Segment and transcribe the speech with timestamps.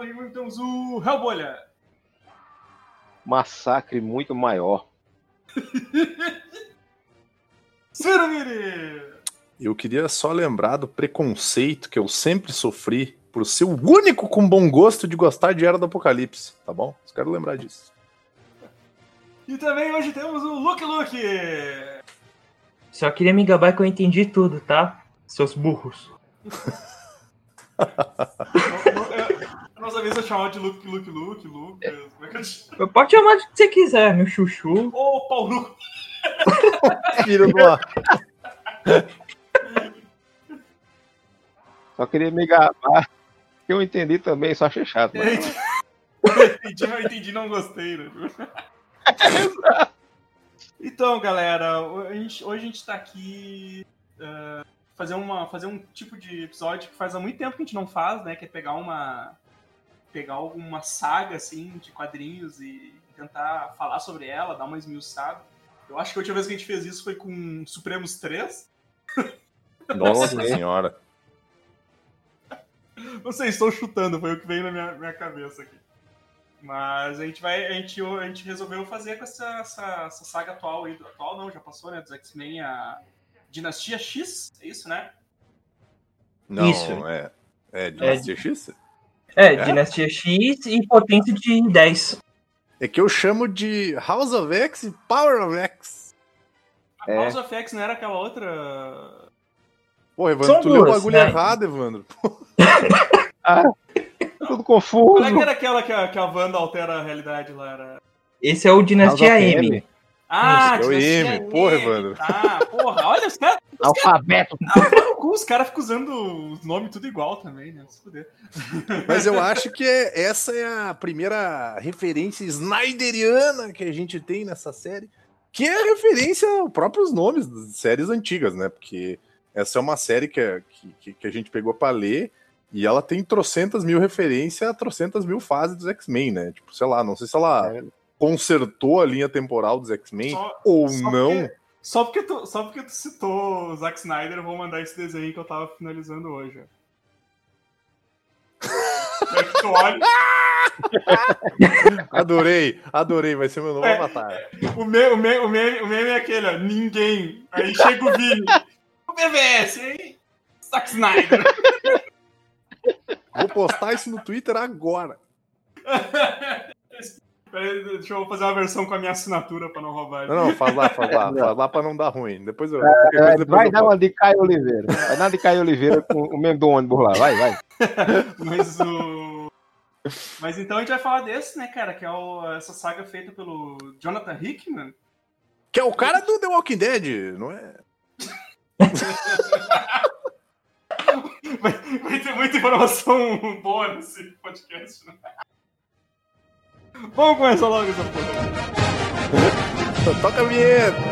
[0.00, 1.58] E temos o Hellbolha!
[3.26, 4.88] Massacre muito maior.
[7.92, 9.02] Ciro Miri!
[9.60, 14.48] Eu queria só lembrar do preconceito que eu sempre sofri por ser o único com
[14.48, 16.94] bom gosto de gostar de Era do Apocalipse, tá bom?
[17.04, 17.92] Só quero lembrar disso.
[19.46, 21.20] E também hoje temos o Luke Luke!
[22.90, 25.04] Só queria me gabar que eu entendi tudo, tá?
[25.26, 26.10] Seus burros.
[29.82, 32.12] Nossa vez eu chamava de Luke, Luke, Luke, Lucas.
[32.14, 32.70] Como é que eu te...
[32.78, 34.92] Eu Pode chamar de que você quiser, meu chuchu.
[34.94, 35.76] Ô, Paulo!
[37.24, 37.80] Filho do ar.
[41.96, 43.10] Só queria me gabar.
[43.66, 45.16] Que eu entendi também, só achei chato.
[45.16, 45.46] Eu Mas...
[46.54, 48.08] entendi, mas entendi, não gostei, né?
[50.80, 53.86] Então, galera, hoje a gente, hoje a gente tá aqui
[54.18, 54.64] uh,
[54.96, 57.74] fazer, uma, fazer um tipo de episódio que faz há muito tempo que a gente
[57.74, 58.34] não faz, né?
[58.36, 59.36] Que é pegar uma
[60.12, 65.40] pegar alguma saga assim de quadrinhos e tentar falar sobre ela, dar uma esmiuçada.
[65.88, 68.70] Eu acho que a última vez que a gente fez isso foi com Supremos 3.
[69.96, 70.98] Nossa senhora.
[73.24, 75.76] Não sei, estou chutando, foi o que veio na minha, minha cabeça aqui.
[76.62, 77.66] Mas a gente vai.
[77.66, 80.94] A gente, a gente resolveu fazer com essa, essa, essa saga atual aí.
[80.94, 82.00] Atual não, já passou, né?
[82.00, 83.00] Dos X-Men, a
[83.50, 85.10] Dinastia X, é isso, né?
[86.48, 87.06] Não, Isso.
[87.06, 87.30] é.
[87.72, 88.70] É Dinastia X?
[89.36, 89.64] É, É?
[89.64, 92.18] Dinastia X e potência de 10.
[92.80, 96.14] É que eu chamo de House of X e Power of X.
[97.06, 97.16] A É.
[97.16, 99.30] House of X não era aquela outra.
[100.16, 101.26] Porra, Evandro, São tu leu o duas, bagulho né?
[101.26, 102.04] errado, Evandro.
[104.38, 105.34] Tudo Qual é confuso.
[105.34, 107.72] que era aquela que a, que a Wanda altera a realidade lá?
[107.72, 108.02] Era...
[108.42, 109.68] Esse é o Dinastia M.
[109.68, 109.84] M.
[110.34, 111.50] Ah, Isso, é o Dinastia M.
[111.50, 111.82] Porra, M.
[111.82, 112.14] Evandro.
[112.16, 113.58] Tá, porra, olha os caras.
[113.80, 114.56] Alfabeto.
[114.66, 117.84] Ah, os caras ficam usando os nomes tudo igual também, né?
[117.88, 118.26] Se fuder.
[119.06, 124.44] Mas eu acho que é- essa é a primeira referência snyderiana que a gente tem
[124.44, 125.08] nessa série,
[125.52, 128.68] que é referência aos próprios nomes das séries antigas, né?
[128.68, 129.18] Porque
[129.54, 130.62] essa é uma série que, é-
[131.00, 132.30] que, que a gente pegou pra ler
[132.72, 136.52] e ela tem trocentas mil referências a trocentas mil fases dos X-Men, né?
[136.52, 137.82] Tipo, sei lá, não sei se ela É.
[138.26, 141.40] consertou a linha temporal dos X-Men ou só não.
[141.40, 144.96] porque- Só porque, tu, só porque tu citou o Zack Snyder, eu vou mandar esse
[144.96, 146.62] desenho que eu tava finalizando hoje.
[149.36, 149.98] É que tu olha,
[152.12, 153.96] Adorei, adorei, vai ser meu novo É.
[153.96, 154.32] avatar.
[154.76, 157.46] o, me, o, me, o, meme, o meme é aquele, ó, ninguém.
[157.52, 158.44] Aí chega o Vini.
[159.08, 160.16] O BBS, aí.
[160.70, 161.42] Zack Snyder.
[163.36, 165.18] Vou postar isso no Twitter agora.
[167.52, 170.26] Peraí, Deixa eu fazer uma versão com a minha assinatura pra não roubar.
[170.26, 172.42] Não, não, faz lá, faz lá, faz lá pra não dar ruim.
[172.44, 172.84] Depois eu.
[172.84, 174.86] É, qualquer coisa depois vai eu dar uma de Caio Oliveira.
[174.90, 177.12] Vai dar uma de Caio Oliveira com o mesmo do ônibus lá.
[177.12, 177.58] Vai, vai.
[178.44, 179.52] Mas o.
[180.40, 181.92] Mas então a gente vai falar desse, né, cara?
[181.94, 184.92] Que é o- essa saga feita pelo Jonathan Hickman.
[185.70, 187.74] Que é o cara do The Walking Dead, não é?
[191.60, 195.14] Vai, vai ter muita informação boa nesse podcast, né?
[197.16, 198.52] Vamos começar logo essa porra.
[200.20, 201.11] Toca a vinheta.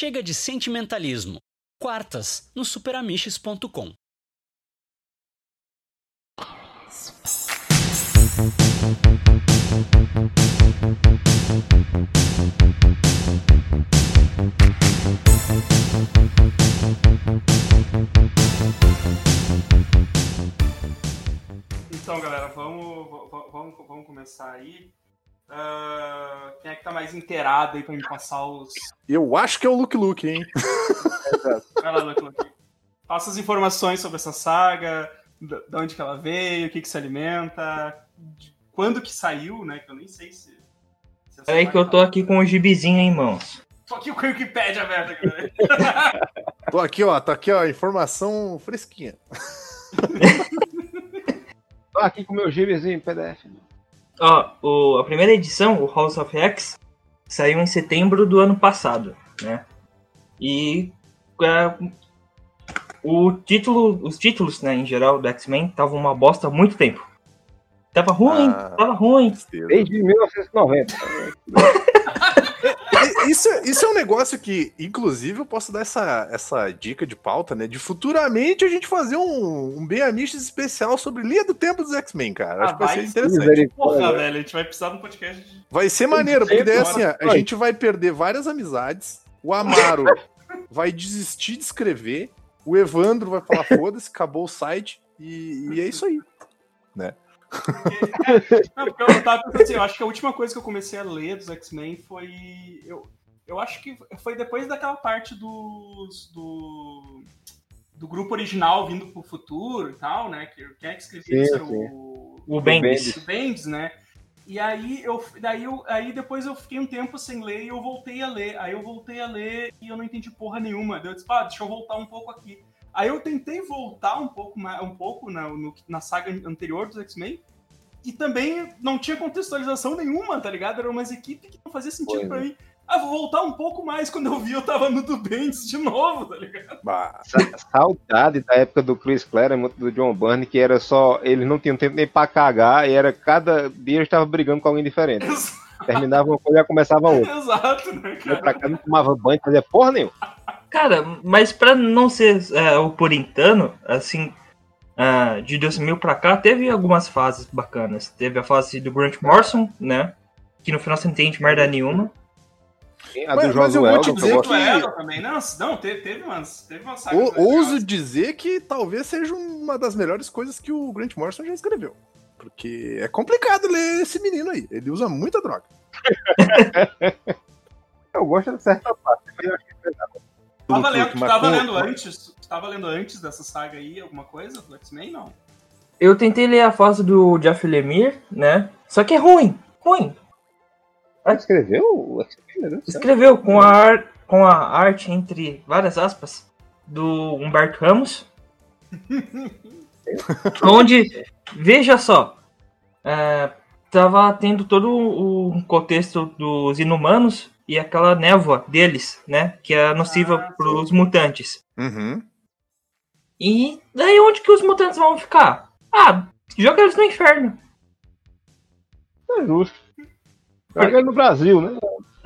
[0.00, 1.40] Chega de sentimentalismo.
[1.82, 3.92] Quartas no superamiches.com.
[21.90, 23.10] Então, galera, vamos,
[23.50, 24.92] vamos, vamos começar aí.
[25.50, 28.72] Ah, quem é que tá mais inteirado aí pra me passar os.
[29.08, 30.44] Eu acho que é o Luke Luke, hein?
[31.82, 32.46] Vai lá, Luke, Luke.
[33.06, 35.10] Passa as informações sobre essa saga,
[35.40, 39.78] de onde que ela veio, o que que se alimenta, de quando que saiu, né?
[39.78, 40.58] Que eu nem sei se.
[41.30, 43.66] se Peraí que eu tô aqui com o gibizinho em mãos.
[43.88, 45.50] Tô aqui com o Wikipedia aberto aqui, né?
[46.70, 47.18] Tô aqui, ó.
[47.18, 47.64] Tá aqui, ó.
[47.64, 49.14] Informação fresquinha.
[51.90, 53.46] Tô aqui com o meu gibizinho PDF.
[54.20, 56.78] Ó, o- a primeira edição, o House of X,
[57.26, 59.64] saiu em setembro do ano passado, né?
[60.40, 60.90] E
[61.42, 61.74] é,
[63.02, 67.06] o título, os títulos, né, em geral, do X-Men estavam uma bosta há muito tempo.
[67.92, 68.74] Tava ruim, Ah.
[68.76, 69.32] tava ruim.
[69.68, 70.94] Desde 1990.
[73.28, 77.14] Isso, é- isso é um negócio que, inclusive, eu posso dar essa, essa dica de
[77.14, 77.66] pauta, né?
[77.66, 81.92] De futuramente a gente fazer um, um bem Amishes especial sobre linha do tempo dos
[81.94, 82.64] X-Men, cara.
[82.64, 83.68] Acho Ah, que vai ser interessante.
[83.76, 85.66] Porra, velho, a gente vai precisar de um podcast de.
[85.70, 89.20] Vai ser maneiro, porque daí assim, ó, a gente vai perder várias amizades.
[89.42, 90.04] O Amaro
[90.70, 92.30] vai desistir de escrever.
[92.64, 95.00] O Evandro vai falar: foda-se, acabou o site.
[95.18, 96.20] E, e é isso aí.
[98.76, 100.98] Não, porque eu tava pensando assim, eu acho que a última coisa que eu comecei
[100.98, 102.82] a ler dos X-Men foi.
[102.86, 103.08] Eu,
[103.48, 106.30] eu acho que foi depois daquela parte dos.
[106.32, 107.24] Do,
[107.94, 110.46] do grupo original vindo pro futuro e tal, né?
[110.46, 111.54] Que, quem é que escrevia Sim, isso?
[111.56, 112.36] Era o.
[112.46, 113.16] O Bendis.
[113.16, 113.90] o Bendis, né?
[114.46, 117.82] E aí eu daí eu aí depois eu fiquei um tempo sem ler e eu
[117.82, 118.56] voltei a ler.
[118.58, 120.98] Aí eu voltei a ler e eu não entendi porra nenhuma.
[121.04, 122.58] Eu disse, pá, deixa eu voltar um pouco aqui.
[122.94, 126.96] Aí eu tentei voltar um pouco mais, um pouco na, no- na saga anterior dos
[126.98, 127.38] X-Men.
[128.04, 130.78] E também não tinha contextualização nenhuma, tá ligado?
[130.78, 132.40] Era umas equipes que não fazia sentido Pois pra é.
[132.44, 132.56] mim.
[132.88, 134.08] Ah, vou voltar um pouco mais.
[134.08, 136.78] Quando eu vi, eu tava no do Bendis de novo, tá ligado?
[136.82, 141.20] Bah, Sa- Saudade da época do Chris Claremont, do John Byrne, que era só.
[141.22, 144.68] Eles não tinham tempo nem pra cagar, e era cada dia eles estavam brigando com
[144.68, 145.26] alguém diferente.
[145.86, 147.36] Terminava uma coisa e já começava outra.
[147.36, 148.36] Exato, né, cara?
[148.40, 150.12] pra cá, não tomava banho, fazia porra nenhuma.
[150.70, 154.32] Cara, mas pra não ser é, o puritano, assim,
[154.96, 158.08] ah, de 2000 pra cá, teve algumas fases bacanas.
[158.08, 160.14] Teve a fase do Grant Morrison, né?
[160.64, 162.10] Que no final você não entende merda nenhuma.
[163.28, 164.48] A Mas- do mas eu vou Josué, te dizer que-
[164.96, 165.20] também.
[165.22, 166.62] Não, não teve, teve umas.
[166.62, 167.36] Teve ou- legais.
[167.36, 171.96] ouso dizer que talvez seja uma das melhores coisas que o Grant Morrison já escreveu.
[172.36, 174.66] Porque é complicado ler esse menino aí.
[174.70, 175.64] Ele usa muita droga.
[178.14, 179.22] Eu gosto de certa parte.
[179.42, 180.12] eu acho que é pesado.
[180.66, 182.34] Tava lendo, tu tava lendo antes?
[182.40, 185.12] Tu tava lendo antes dessa saga aí alguma coisa do X-Men?
[185.12, 185.32] Não.
[186.00, 188.70] Eu tentei ler a fase do Jeff Lemire, né?
[188.88, 190.14] Só que é ruim, ruim.
[191.24, 192.47] Ah, escreveu o X-Men,
[192.86, 196.50] Escreveu com a, ar- com a arte, entre várias aspas,
[196.86, 198.26] do Humberto Ramos.
[200.62, 201.24] onde,
[201.54, 202.38] veja só,
[203.04, 203.50] é,
[203.90, 209.58] tava tendo todo o contexto dos inumanos e aquela névoa deles, né?
[209.62, 210.54] Que é nociva Ah, sim.
[210.56, 211.64] pros mutantes.
[211.76, 212.22] Uhum.
[213.40, 215.70] E daí onde que os mutantes vão ficar?
[215.92, 217.58] Ah, joga eles no inferno.
[219.30, 219.78] É justo.
[220.74, 221.78] Joga no Brasil, né?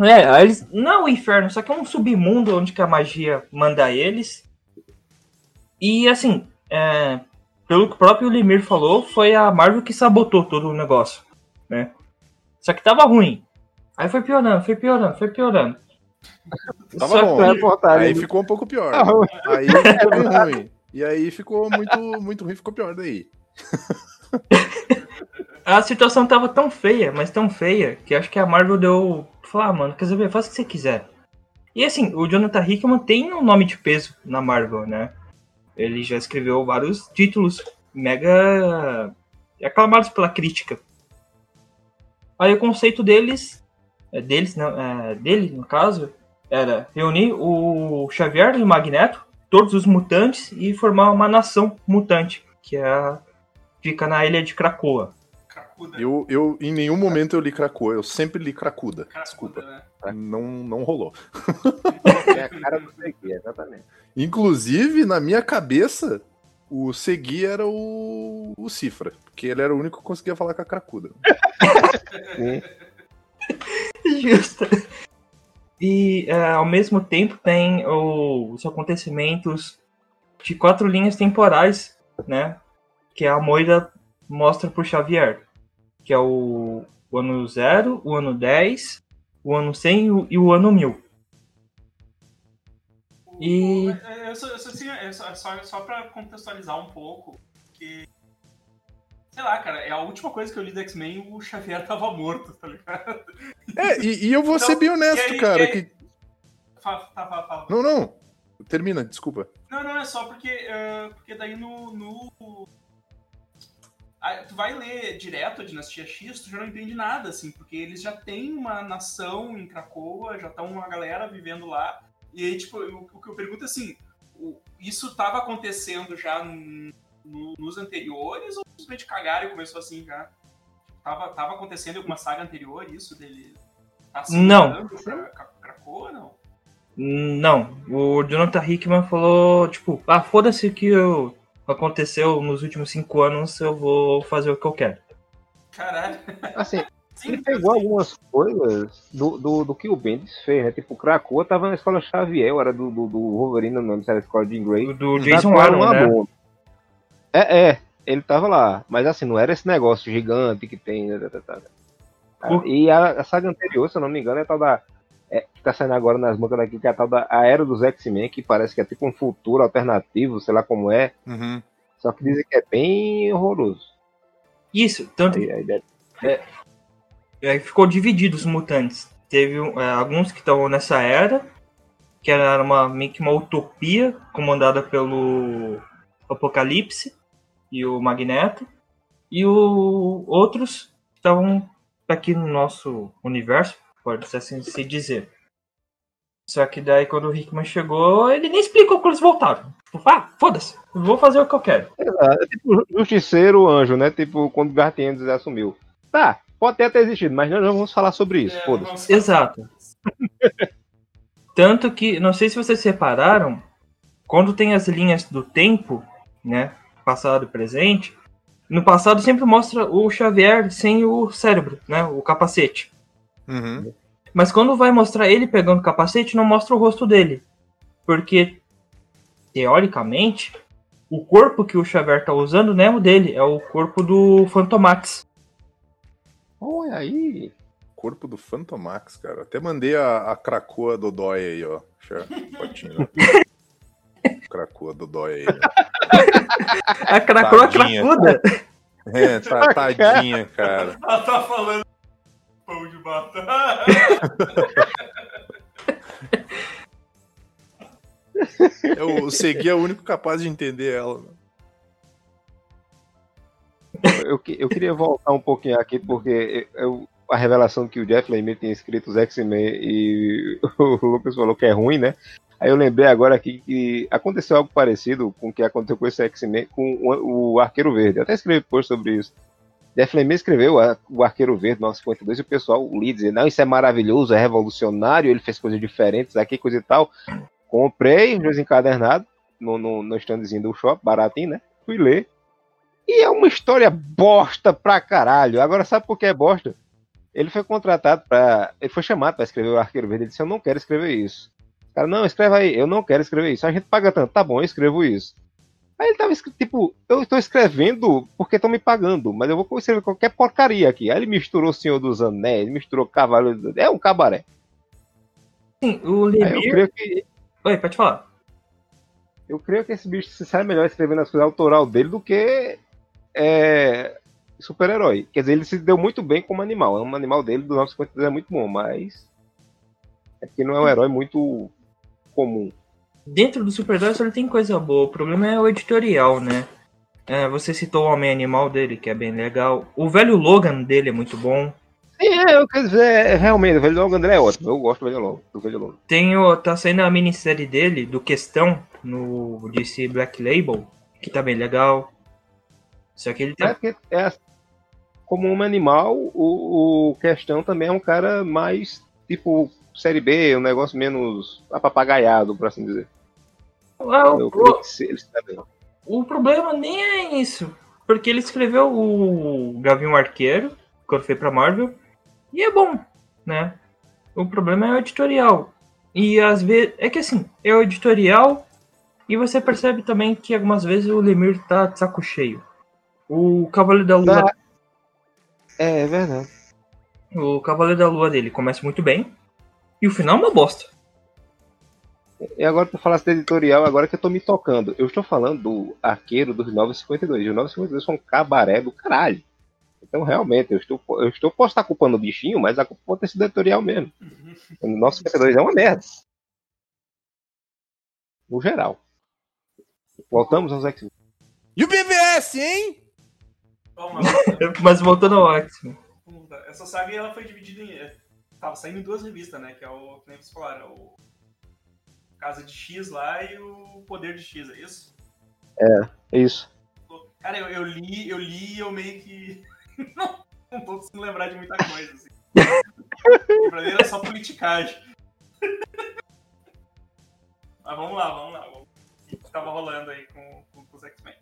[0.04, 0.66] É, aí eles.
[0.72, 4.44] Não o inferno, só que é um submundo onde que a magia manda eles.
[5.80, 7.20] E assim, é,
[7.68, 11.22] pelo que o próprio Lemir falou, foi a Marvel que sabotou todo o negócio.
[11.68, 11.90] Né?
[12.60, 13.42] Só que tava ruim.
[13.96, 15.76] Aí foi piorando, foi piorando, foi piorando.
[16.98, 17.36] Tava Só bom.
[17.36, 17.46] que- É.
[18.08, 18.92] Aí ficou um pouco pior.
[19.48, 20.22] Aí ficou bem
[20.54, 20.70] ruim.
[20.94, 23.26] E aí ficou muito, muito ruim, ficou pior daí.
[25.64, 29.26] a situação tava tão feia, mas tão feia, que acho que a Marvel deu.
[29.52, 30.30] Falou, ah, mano, quer saber?
[30.30, 31.10] Faz o que você quiser.
[31.76, 35.12] E assim, o Jonathan Hickman tem um nome de peso na Marvel, né?
[35.76, 39.14] Ele já escreveu vários títulos mega
[39.62, 40.80] aclamados pela crítica.
[42.38, 43.62] Aí o conceito deles,
[44.10, 46.10] é, deles, não, é, dele no caso,
[46.50, 52.42] era reunir o Xavier e o Magneto, todos os mutantes e formar uma nação mutante,
[52.62, 53.18] que é
[53.82, 55.12] fica na ilha de Krakoa.
[55.90, 56.00] Cracuda.
[56.00, 59.04] Eu, eu, em nenhum momento eu li Krakoa, eu sempre li Cracuda.
[59.06, 59.62] Cracuda, Desculpa.
[59.62, 59.82] né?
[60.12, 61.12] Não, não rolou.
[62.36, 63.84] É a cara do Segui, exatamente.
[64.16, 66.20] Inclusive, na minha cabeça,
[66.70, 70.62] o Segui era o, o Cifra, porque ele era o único que conseguia falar com
[70.62, 71.10] a Cracuda.
[74.20, 74.66] Justo.
[75.80, 79.78] E é, ao mesmo tempo tem o- os acontecimentos
[80.42, 81.96] de quatro linhas temporais,
[82.26, 82.56] né?
[83.14, 83.90] Que a Moira
[84.28, 85.42] mostra pro Xavier.
[86.04, 89.02] Que é o, o ano 0, o ano 10,
[89.44, 91.02] o ano 100 e o- e o ano 1000.
[93.40, 97.40] E- É, assim, é só, só, só pra contextualizar um pouco,
[97.72, 98.06] que.
[99.30, 102.10] Sei lá, cara, é a última coisa que eu li do X-Men o Xavier tava
[102.12, 103.24] morto, tá ligado?
[103.76, 105.62] É, e, e eu vou ser bem honesto, aí- cara.
[105.64, 105.92] aí- Que...
[106.80, 107.66] Fala, fala, fala.
[107.70, 108.14] Não, não.
[108.68, 109.48] Termina, desculpa.
[109.70, 111.92] Não, não, é só porque, eh, porque daí no.
[111.94, 112.68] no...
[114.22, 117.74] Ah, tu vai ler direto a Dinastia X, tu já não entende nada, assim, porque
[117.76, 122.00] eles já têm uma nação em Cracoa, já estão uma galera vivendo lá.
[122.32, 123.96] E aí, tipo, o, o que eu pergunto é assim:
[124.36, 126.92] o- isso estava acontecendo já no-
[127.24, 130.30] no- nos anteriores ou simplesmente cagaram e começou assim já?
[131.02, 133.56] Tava, tava acontecendo em alguma saga anterior isso dele?
[134.12, 134.86] Tá se Não.
[134.86, 135.76] Pra, pra
[136.12, 136.34] não?
[136.96, 141.36] Não, o Jonathan Hickman falou, tipo, ah, foda-se que eu-
[141.70, 144.98] aconteceu nos últimos cinco anos, eu vou fazer o que eu quero.
[145.70, 146.18] Caralho.
[146.56, 146.82] Assim,
[147.14, 150.72] Sim, ele pegou algumas coisas do, do, do que o Bendis fez, né?
[150.72, 154.10] Tipo, o Krakoa tava na escola Xavier, era do, do, do Wolverine, não lembro se
[154.10, 154.86] era a escola de Grey.
[154.86, 156.06] Do, do Jason Aaron, né?
[156.06, 156.28] bomba.
[157.32, 161.06] É, é, ele tava lá, mas assim, não era esse negócio gigante que tem.
[161.06, 161.60] né, tá, tá,
[162.40, 162.66] tá.
[162.66, 164.82] E a, a saga anterior, se eu não me engano, é tal da.
[165.34, 167.64] É, que tá saindo agora nas bancas daqui, que é a tal da a Era
[167.64, 171.14] dos X-Men, que parece que é tipo um futuro alternativo, sei lá como é.
[171.26, 171.62] Uhum.
[171.96, 173.86] Só que dizem que é bem horroroso.
[174.74, 175.82] Isso, tanto Aí, a ideia
[177.42, 179.10] é, ficou dividido os mutantes.
[179.28, 181.44] Teve é, alguns que estavam nessa era,
[182.22, 185.80] que era uma, meio que uma utopia comandada pelo
[186.30, 187.14] Apocalipse
[187.70, 188.66] e o Magneto,
[189.30, 191.68] e o, outros que estavam
[192.06, 195.28] aqui no nosso universo, pode ser assim se dizer.
[196.48, 199.72] Só que daí quando o Hickman chegou, ele nem explicou como eles voltaram.
[199.84, 201.88] Tipo, ah, foda-se, vou fazer o que eu quero.
[201.98, 204.10] É tipo Justiceiro Anjo, né?
[204.10, 205.76] Tipo, quando o Gartiennes assumiu.
[206.10, 208.56] Tá, pode ter até existido, mas nós não vamos falar sobre isso.
[208.56, 208.84] É, Foda-se.
[208.86, 209.68] vamos- Exato.
[211.54, 213.62] Tanto que, não sei se vocês separaram,
[214.26, 216.02] quando tem as linhas do tempo,
[216.44, 216.74] né?
[217.04, 218.16] Passado e presente,
[218.68, 222.02] no passado sempre mostra o Xavier sem o cérebro, né?
[222.04, 222.90] O capacete.
[223.48, 223.92] Uhum.
[224.32, 227.42] Mas quando vai mostrar ele pegando o capacete, não mostra o rosto dele.
[228.06, 228.58] Porque,
[229.52, 230.52] teoricamente,
[231.10, 234.46] o corpo que o Xavier tá usando não é o dele, é o corpo do
[234.48, 235.26] Fantomax.
[236.60, 237.52] Olha aí.
[237.94, 239.42] Corpo do Phantomax, cara.
[239.42, 241.80] Até mandei a, a Cracoa Dodói aí, ó.
[242.00, 243.08] Deixa a fotinho.
[244.50, 245.46] Cracoa Dodói aí.
[245.46, 245.82] ó.
[247.06, 248.02] A Tadinha.
[248.02, 248.42] cracuda.
[249.06, 250.96] É, tá, tadinha, cara.
[251.02, 251.84] Ela tá falando
[252.72, 253.84] pão de batata.
[258.96, 261.22] Eu, o Segui é o único capaz de entender ela.
[264.24, 268.58] Eu, eu queria voltar um pouquinho aqui, porque eu, a revelação que o Jeff Lemire
[268.58, 272.14] tinha escrito os X-Men e o Lucas falou que é ruim, né?
[272.58, 276.22] Aí eu lembrei agora aqui que aconteceu algo parecido com o que aconteceu com esse
[276.24, 278.18] X-Men, com o, o Arqueiro Verde.
[278.18, 279.32] Eu até escrevi depois sobre isso.
[279.96, 280.76] Jeff Lemire escreveu
[281.10, 285.30] o Arqueiro Verde 952 e o pessoal li dizer, não, isso é maravilhoso, é revolucionário,
[285.30, 287.10] ele fez coisas diferentes aqui, coisa e tal.
[287.68, 289.26] Comprei os dois encadernados
[289.60, 291.60] no, no, no standzinho do shopping, baratinho, né?
[291.84, 292.28] Fui ler.
[293.06, 295.60] E é uma história bosta pra caralho.
[295.60, 296.74] Agora, sabe por que é bosta?
[297.34, 298.74] Ele foi contratado pra.
[298.80, 300.24] Ele foi chamado pra escrever o Arqueiro Verde.
[300.24, 301.50] Ele disse: Eu não quero escrever isso.
[301.90, 302.76] O cara, não, escreve aí.
[302.76, 303.66] Eu não quero escrever isso.
[303.66, 304.32] A gente paga tanto.
[304.32, 305.34] Tá bom, eu escrevo isso.
[306.02, 309.78] Aí ele tava escrito, tipo, eu estou escrevendo porque estão me pagando, mas eu vou
[309.78, 311.08] escrever qualquer porcaria aqui.
[311.12, 313.54] Aí ele misturou Senhor dos Anéis, misturou Cavalo.
[313.54, 314.44] do- É um cabaré.
[315.80, 317.24] Sim, o Aí eu creio que.
[317.62, 318.28] Oi, pode falar.
[319.48, 322.80] Eu creio que esse bicho se sai melhor escrevendo as coisas autoral dele do que
[323.32, 324.18] é,
[324.58, 325.28] super-herói.
[325.32, 326.98] Quer dizer, ele se deu muito bem como animal.
[326.98, 329.24] É um animal dele do 952 é muito bom, mas
[330.40, 331.70] é porque não é um herói muito
[332.34, 332.72] comum.
[333.26, 335.04] Dentro do Super só ele tem coisa boa.
[335.04, 336.66] O problema é o editorial, né?
[337.26, 339.86] É, você citou o Homem-Animal dele, que é bem legal.
[339.94, 341.72] O velho Logan dele é muito bom.
[342.20, 344.70] Sim, é, eu quero dizer, é, realmente, o Velho Logan André é ótimo.
[344.70, 345.40] Eu gosto do Velho Logan.
[345.52, 345.96] Do Velho Logan.
[346.06, 350.86] Tem o, tá saindo a minissérie dele, do Questão, no DC Black Label,
[351.20, 352.12] que tá bem legal.
[353.14, 353.74] Só que ele É tá.
[353.74, 354.38] porque é, assim,
[355.26, 360.60] como um animal, o, o Questão também é um cara mais tipo série B, um
[360.60, 363.06] negócio menos apapagaiado, por assim dizer.
[364.00, 364.80] Ah, Eu o,
[365.46, 365.58] bem.
[366.06, 367.74] o problema nem é isso.
[368.06, 370.72] Porque ele escreveu o Gavião Arqueiro,
[371.06, 371.94] quando foi pra Marvel,
[372.52, 372.98] e é bom,
[373.46, 373.74] né?
[374.34, 375.72] O problema é o editorial.
[376.14, 376.94] E às vezes.
[376.98, 378.66] É que assim, é o editorial,
[379.28, 382.62] e você percebe também que algumas vezes o Lemir tá de saco cheio.
[383.28, 384.52] O Cavaleiro da Lua.
[385.78, 386.48] É, é verdade.
[387.34, 389.32] O Cavaleiro da Lua dele começa muito bem.
[390.02, 390.90] E o final é uma bosta.
[392.58, 394.96] E agora tu falasse de editorial, agora que eu tô me tocando.
[394.98, 397.46] Eu estou falando do arqueiro dos 952.
[397.46, 399.40] E os 952 são um cabaré do caralho.
[400.02, 403.20] Então, realmente, eu estou, eu estou posso estar culpando o bichinho, mas a culpa pode
[403.20, 404.12] ter sido editorial mesmo.
[404.82, 406.02] O 952 é uma merda.
[408.50, 409.00] No geral.
[410.28, 411.10] Voltamos aos X-Men.
[411.76, 413.02] E o BVS, hein?
[414.82, 415.96] Mas voltando ao X-Men.
[416.68, 417.98] Essa saga ela foi dividida em.
[418.62, 419.74] É, Tava saindo em duas revistas, né?
[419.74, 420.20] Que é o.
[420.20, 421.12] Que nem vocês falaram, é o.
[422.38, 425.14] Casa de X lá e o Poder de X, é isso?
[425.78, 426.70] É isso.
[427.40, 429.64] Cara, eu, eu li, eu li e eu meio que.
[430.16, 432.28] não, não tô conseguindo lembrar de muita coisa, assim.
[433.70, 434.96] pra mim era só politicagem.
[437.84, 438.68] Mas vamos lá, vamos lá.
[438.68, 438.86] O
[439.26, 441.34] que tava rolando aí com, com, com os X-Men?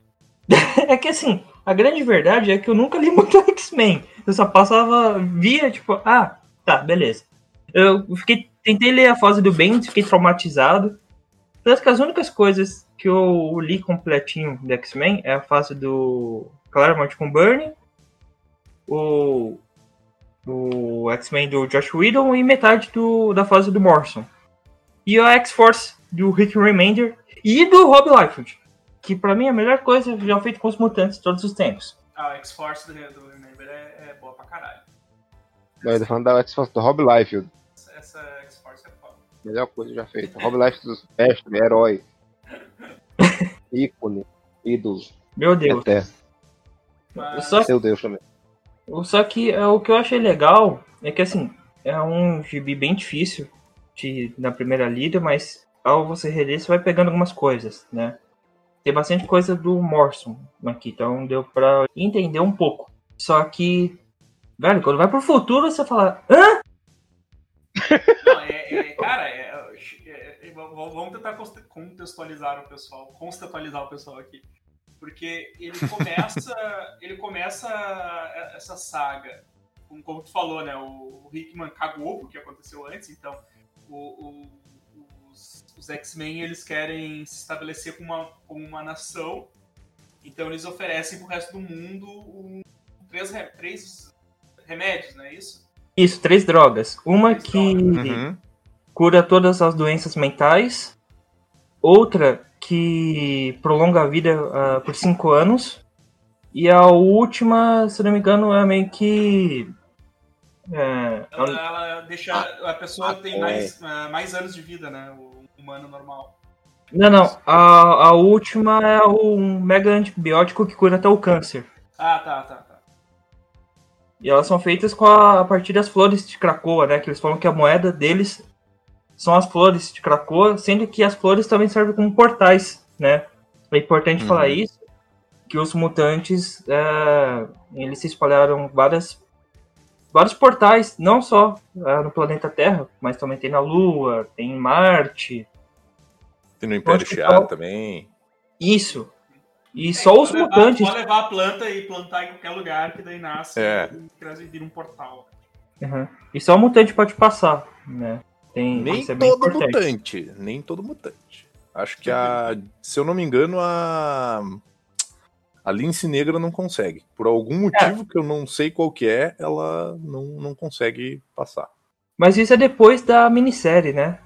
[0.89, 4.05] É que assim, a grande verdade é que eu nunca li muito X-Men.
[4.27, 7.25] Eu só passava, via, tipo, ah, tá, beleza.
[7.73, 10.99] Eu fiquei, tentei ler a fase do Bendis, fiquei traumatizado.
[11.62, 16.47] Tanto que as únicas coisas que eu li completinho do X-Men é a fase do
[16.71, 17.73] Claremont com Burnie,
[18.87, 19.59] o,
[20.47, 24.25] o X-Men do Josh Whedon e metade do, da fase do Morrison.
[25.07, 28.61] E a X-Force do Rick Remender e do Rob Liefeld
[29.02, 31.52] que pra mim é a melhor coisa já feita com os mutantes de todos os
[31.52, 31.99] tempos.
[32.14, 34.81] A X-Force do, do Remember é, é boa pra caralho.
[35.85, 37.49] Mas eu tô falando da X-Force do Rob Liefeld.
[37.75, 39.15] Essa, essa X-Force é foda.
[39.45, 40.39] Melhor coisa já feita.
[40.43, 42.05] Rob Liefeld, mestre, herói.
[43.73, 44.25] Ícone.
[44.65, 45.01] Ídolo.
[45.37, 45.81] Meu Deus.
[45.81, 46.11] Eterno.
[47.15, 48.21] Mas, Só, Seu Deus também.
[49.05, 51.51] só que é, o que eu achei legal é que assim,
[51.85, 53.49] é um gibi bem difícil
[53.95, 58.19] de, na primeira lida, mas ao você reler, você vai pegando algumas coisas, né?
[58.83, 62.90] Tem bastante coisa do Morrison aqui, então deu pra entender um pouco.
[63.19, 63.99] Só que,
[64.61, 66.61] velho, quando vai pro futuro, você fala, hã?
[68.27, 69.73] Não, é, é- cara, é-
[70.07, 71.37] é- é- vamos vamos tentar
[71.68, 74.42] contextualizar o pessoal, conceptualizar o pessoal aqui.
[74.99, 76.55] Porque ele começa,
[77.01, 77.68] ele começa
[78.55, 79.44] essa saga,
[80.05, 80.77] como, tu falou, né?
[80.77, 83.35] O Hickman cagou pro que aconteceu antes, então
[83.88, 84.61] o- o-
[85.31, 89.49] os, os X-Men eles querem se estabelecer como uma, como uma nação,
[90.23, 92.62] então eles oferecem pro resto do mundo um-
[93.09, 94.14] três, três
[94.70, 95.68] remédios, não é isso?
[95.96, 96.96] Isso, três drogas.
[97.04, 98.37] Uma Três que Uhum.
[98.94, 100.96] cura todas as doenças mentais.
[101.83, 105.85] Outra que prolonga a vida ah, por cinco anos.
[106.54, 109.68] E a última, se não me engano, é meio que.
[110.72, 112.35] É, Ela, ela deixa.
[112.64, 115.11] A pessoa tem mais, ah, mais anos de vida, né?
[115.18, 116.38] O humano normal.
[116.92, 117.38] não, não.
[117.46, 121.66] A, a última é um mega antibiótico que cura até o câncer.
[121.98, 122.66] Ah, tá, tá.
[124.22, 126.98] E elas são feitas com a, a partir das flores de Krakoa, né?
[127.00, 128.42] Que eles falam que a moeda deles
[129.16, 133.24] são as flores de Krakoa, sendo que as flores também servem como portais, né?
[133.72, 134.28] É importante Uhum.
[134.28, 134.78] falar isso,
[135.48, 139.22] que os mutantes, é, eles se espalharam várias,
[140.12, 141.54] vários portais, não só
[141.87, 145.46] é, no planeta Terra, mas também tem na Lua, tem em Marte,
[146.59, 148.09] Tem no Império Shi'ar também.
[148.61, 149.11] isso.
[149.74, 150.87] E só os levar- mutantes...
[150.87, 153.88] Pode levar a planta e plantar em qualquer lugar que daí nasce É.
[153.92, 155.28] e vira um portal.
[155.80, 156.06] Uhum.
[156.35, 158.20] E só o mutante pode passar, né?
[158.52, 159.66] Tem, Nem é todo importante.
[159.66, 160.33] mutante.
[160.37, 161.46] Nem todo mutante.
[161.72, 162.59] Acho que a.
[162.83, 164.42] Se eu não me engano, a.
[165.64, 167.04] A Lince Negra não consegue.
[167.16, 171.68] Por algum motivo que eu não sei qual que é, ela não, não consegue passar.
[172.18, 174.18] Mas isso é depois da minissérie, né?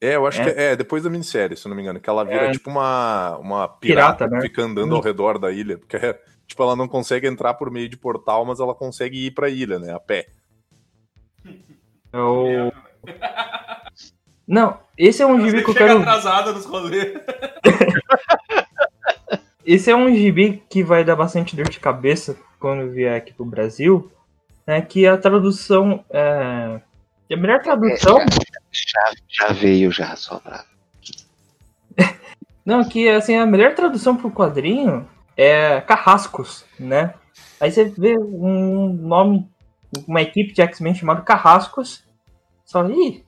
[0.00, 0.44] É, eu acho É.
[0.44, 2.50] que é depois da minissérie, se eu não me engano, que ela vira É.
[2.52, 4.36] tipo uma, uma pirata, Pirata, né?
[4.40, 5.76] que fica andando ao redor da ilha.
[5.76, 5.98] Porque,
[6.46, 9.78] tipo, ela não consegue entrar por meio de portal, mas ela consegue ir pra ilha,
[9.78, 9.92] né?
[9.92, 10.26] A pé.
[12.12, 12.72] É o...
[14.48, 15.98] Não, esse é um gibi que eu quero.
[15.98, 17.12] atrasada nos rolês.
[19.64, 23.44] Esse é um gibi que vai dar bastante dor de cabeça quando vier aqui pro
[23.44, 24.10] Brasil.
[24.66, 26.04] É que a tradução.
[26.10, 26.80] É...
[27.30, 28.18] A melhor tradução.
[28.72, 30.68] Já, já veio, já, sobrado.
[32.64, 37.14] Não, que assim, a melhor tradução pro quadrinho é Carrascos, né?
[37.60, 39.48] Aí você vê um nome,
[40.06, 42.04] uma equipe de X-Men chamado Carrascos.
[42.64, 43.24] Só, ih,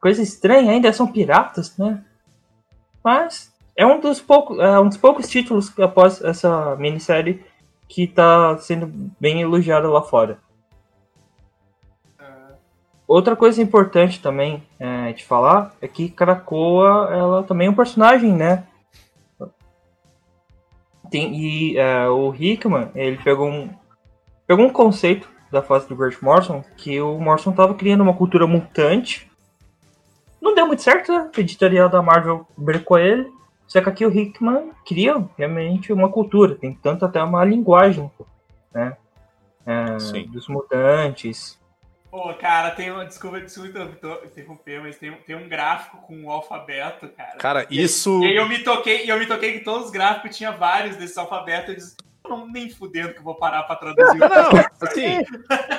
[0.00, 2.02] coisa estranha, ainda são piratas, né?
[3.02, 7.44] Mas é um dos poucos, é um dos poucos títulos após essa minissérie
[7.88, 8.86] que tá sendo
[9.18, 10.38] bem elogiado lá fora.
[13.10, 18.32] Outra coisa importante também é, de falar é que Krakoa, ela também é um personagem,
[18.32, 18.68] né?
[21.10, 23.68] Tem, e é, o Hickman, ele pegou um,
[24.46, 28.46] pegou um conceito da fase do Grant Morrison, que o Morrison tava criando uma cultura
[28.46, 29.28] mutante.
[30.40, 31.28] Não deu muito certo, né?
[31.36, 33.28] O editorial da Marvel brecou ele.
[33.66, 38.08] Só que aqui o Hickman cria realmente uma cultura, tem tanto até uma linguagem,
[38.72, 38.96] né?
[39.66, 40.28] É, Sim.
[40.28, 41.59] dos mutantes.
[42.10, 43.04] Pô, cara, tem uma.
[43.06, 47.36] Desculpa, desculpa interromper- mas tem, um- tem um gráfico com o alfabeto, cara.
[47.38, 48.22] Cara, isso.
[48.24, 50.96] E aí eu me toquei, e eu me toquei que todos os gráficos tinha vários
[50.96, 51.68] desses alfabetos.
[51.68, 51.96] Eu disse,
[52.28, 54.18] não, nem fudendo que eu vou parar pra traduzir.
[54.18, 54.28] Não,
[54.82, 55.24] assim.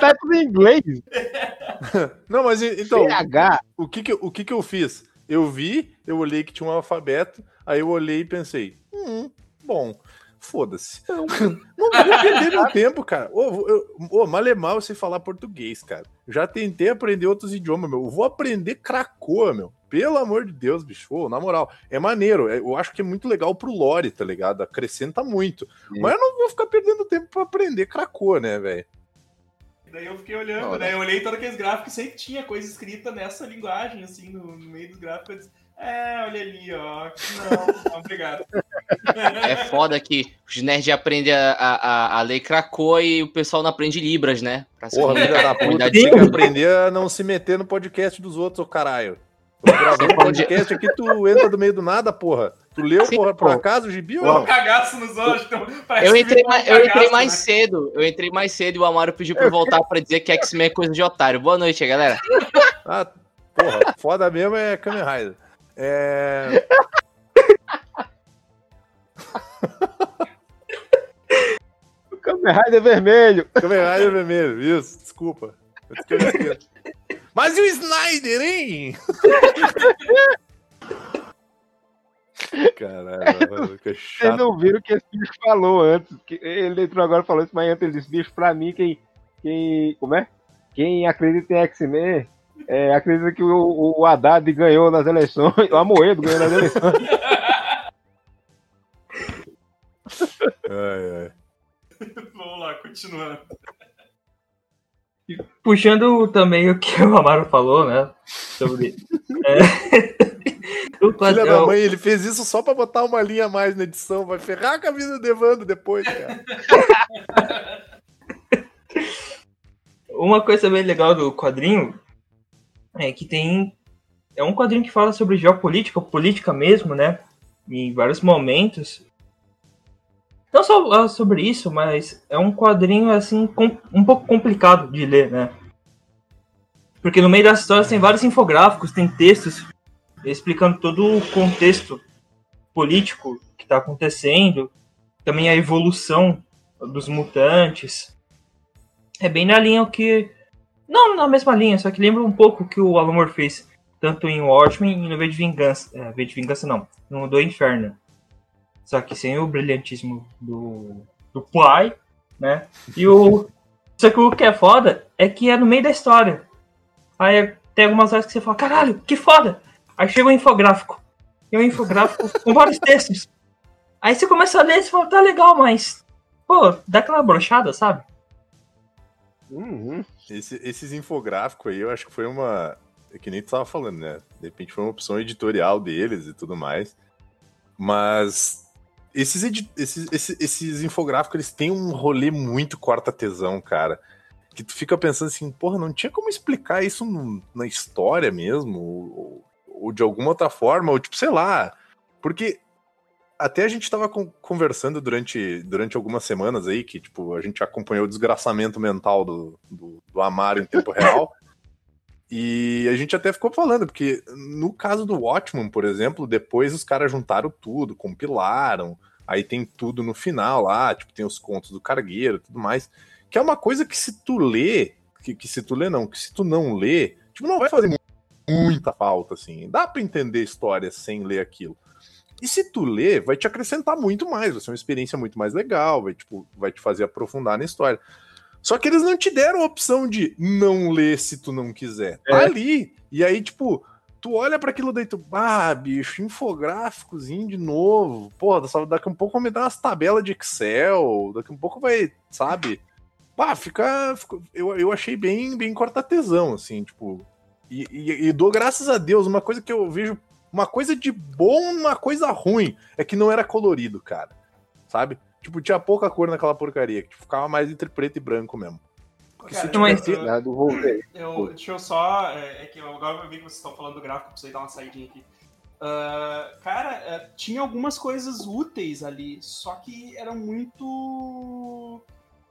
[0.00, 0.82] Tá tudo em inglês.
[2.28, 3.60] Não, mas e- então, PH.
[3.76, 5.04] o que que, o que que eu fiz?
[5.28, 9.30] Eu vi, eu olhei que tinha um alfabeto, aí eu olhei e pensei, hum,
[9.64, 9.94] bom,
[10.42, 11.02] foda-se.
[11.08, 11.26] Não,
[11.78, 13.30] vou perder meu tempo, cara.
[13.32, 16.04] Ô, eu, ô, é mal eu sei falar português, cara.
[16.28, 18.04] Já tentei aprender outros idiomas, meu.
[18.04, 19.72] Eu vou aprender cracoa, meu.
[19.88, 21.06] Pelo amor de Deus, bicho.
[21.14, 22.48] Ô, na moral, é maneiro.
[22.48, 24.62] é- Eu acho que é muito legal pro lore, tá ligado?
[24.62, 25.66] Acrescenta muito.
[25.92, 26.00] Sim.
[26.00, 28.84] Mas eu não vou ficar perdendo tempo pra aprender cracoa, né, velho?
[29.92, 30.78] Daí eu fiquei olhando, Olha.
[30.78, 34.56] daí eu olhei todos aqueles gráficos e sempre tinha coisa escrita nessa linguagem, assim, no,
[34.56, 35.50] no meio dos gráficos.
[35.82, 37.10] É, olha ali, ó.
[37.10, 38.44] Não, obrigado.
[39.42, 43.70] É foda que os nerds aprendem a, a, a, ler Krakoa e o pessoal não
[43.70, 44.64] aprende Libras, né?
[44.78, 47.58] Pra se Porra, filha da a puta, comunidade tem que aprender a não se meter
[47.58, 49.18] no podcast dos outros, ô caralho.
[49.64, 52.52] Tô gravando podcast aqui, tu entra do meio do nada, porra.
[52.74, 55.42] Tu leu, Sim, porra, por acaso, o gibi ou Dá um cagaço nos olhos.
[55.42, 55.66] Então,
[56.00, 57.38] Eu entrei, um mais, eu entrei mais né?
[57.38, 57.92] cedo.
[57.94, 60.68] Eu entrei mais cedo e o Amaro pediu pra eu voltar pra dizer que X-Men
[60.68, 61.40] é coisa de otário.
[61.40, 62.18] Boa noite, galera.
[62.84, 63.06] Ah,
[63.54, 65.36] porra, foda mesmo é Kamen Rider.
[65.84, 66.64] É...
[72.12, 73.48] O Kamen Rider vermelho.
[73.52, 75.54] Kamen Rider vermelho, isso, desculpa.
[77.34, 78.96] Mas e o Snyder, hein?
[82.76, 84.38] Caralho, mano, que Vocês chato.
[84.38, 86.16] não viram o que esse bicho falou antes.
[86.24, 89.00] que ele entrou agora e falou isso, mas antes ele disse, bicho, pra mim, quem.
[89.42, 90.28] quem como é?
[90.74, 92.28] Quem acredita em X-Men
[92.68, 95.70] é, acredita que o, o Haddad ganhou nas eleições.
[95.70, 96.82] O Amoedo ganhou nas eleições.
[100.68, 101.32] Ai, ai.
[102.34, 103.38] Vamos lá, continuando.
[105.62, 108.10] Puxando também o que o Amaro falou, né?
[108.26, 108.96] Sobre.
[109.46, 109.58] é,
[111.06, 113.84] o Filha da mãe, ele fez isso só pra botar uma linha a mais na
[113.84, 114.26] edição.
[114.26, 116.44] Vai ferrar a vida do Evandro depois, cara.
[120.10, 121.98] Uma coisa bem legal do quadrinho
[122.96, 123.76] é que tem.
[124.34, 127.18] É um quadrinho que fala sobre geopolítica, política mesmo, né?
[127.68, 129.04] Em vários momentos.
[130.52, 133.48] Não só ah, sobre isso, mas é um quadrinho assim
[133.92, 135.50] um pouco complicado de ler, né?
[137.00, 139.66] Porque no meio das histórias tem vários infográficos, tem textos
[140.24, 142.00] explicando todo o contexto
[142.72, 144.70] político que está acontecendo,
[145.24, 146.42] também a evolução
[146.80, 148.16] dos mutantes.
[149.20, 150.30] É bem na linha que.
[150.92, 153.66] Não na mesma linha, só que lembra um pouco o que o Alan Moore fez,
[153.98, 155.90] tanto em Watchmen e no V de Vingança.
[155.98, 157.96] É, V de Vingança não, no do Inferno.
[158.84, 160.96] Só que sem o brilhantismo do,
[161.32, 161.94] do Ply,
[162.38, 162.66] né?
[162.94, 163.48] E o.
[163.96, 166.42] Só que o que é foda é que é no meio da história.
[167.18, 169.62] Aí tem algumas horas que você fala, caralho, que foda!
[169.96, 171.00] Aí chega um infográfico.
[171.50, 173.30] E um infográfico com vários textos.
[173.98, 176.04] Aí você começa a ler e você fala, tá legal, mas.
[176.46, 178.02] Pô, dá aquela brochada, sabe?
[179.50, 180.04] Uhum.
[180.30, 182.76] Esse- esses infográficos aí, eu acho que foi uma.
[183.12, 184.18] É que nem tu tava falando, né?
[184.40, 186.96] De repente foi uma opção editorial deles e tudo mais.
[187.78, 188.64] Mas
[189.14, 194.00] esses, edi- esses, esses, esses infográficos, eles têm um rolê muito corta-tesão, cara.
[194.54, 197.04] Que tu fica pensando assim, porra, não tinha como explicar isso
[197.54, 198.78] na história mesmo?
[198.78, 201.76] Ou, ou de alguma outra forma, ou tipo, sei lá.
[202.20, 202.60] Porque
[203.38, 207.62] até a gente tava con- conversando durante, durante algumas semanas aí, que, tipo, a gente
[207.62, 211.32] acompanhou o desgraçamento mental do, do, do Amaro em tempo real.
[212.34, 216.82] E a gente até ficou falando, porque no caso do Watchman, por exemplo, depois os
[216.82, 221.78] caras juntaram tudo, compilaram, aí tem tudo no final lá, tipo, tem os contos do
[221.78, 222.88] cargueiro e tudo mais.
[223.28, 226.18] Que é uma coisa que se tu lê, que, que se tu lê não, que
[226.18, 227.98] se tu não lê, tipo, não vai fazer mu-
[228.48, 229.68] muita falta, assim.
[229.68, 231.76] Dá pra entender história sem ler aquilo.
[232.42, 235.54] E se tu ler, vai te acrescentar muito mais, vai ser uma experiência muito mais
[235.54, 238.00] legal, vai, tipo, vai te fazer aprofundar na história.
[238.60, 242.18] Só que eles não te deram a opção de não ler se tu não quiser.
[242.18, 242.94] Tá ali.
[243.10, 243.84] E aí, tipo,
[244.20, 248.32] tu olha para aquilo daí, tu, ah, bicho, infográficozinho de novo.
[248.38, 251.54] Pô, só daqui a um pouco vai me dar umas tabelas de Excel, daqui a
[251.54, 252.80] um pouco vai, sabe?
[253.36, 254.14] Pá, fica.
[254.16, 257.24] fica- eu, eu achei bem, bem corta-tesão, assim, tipo.
[257.70, 260.18] E, e, e dou graças a Deus, uma coisa que eu vejo.
[260.52, 264.30] Uma coisa de bom, uma coisa ruim, é que não era colorido, cara.
[264.86, 265.18] Sabe?
[265.40, 268.78] Tipo, tinha pouca cor naquela porcaria, que ficava mais entre preto e branco mesmo.
[269.38, 270.06] Porque Cara, se mas-.
[271.14, 272.28] Eu, deixa eu só.
[272.30, 274.60] É, é que eu- agora eu vi que vocês estão falando do gráfico, precisei dar
[274.60, 275.24] uma saidinha aqui.
[275.80, 282.00] Ah, cara, é, tinha algumas coisas úteis ali, só que era muito.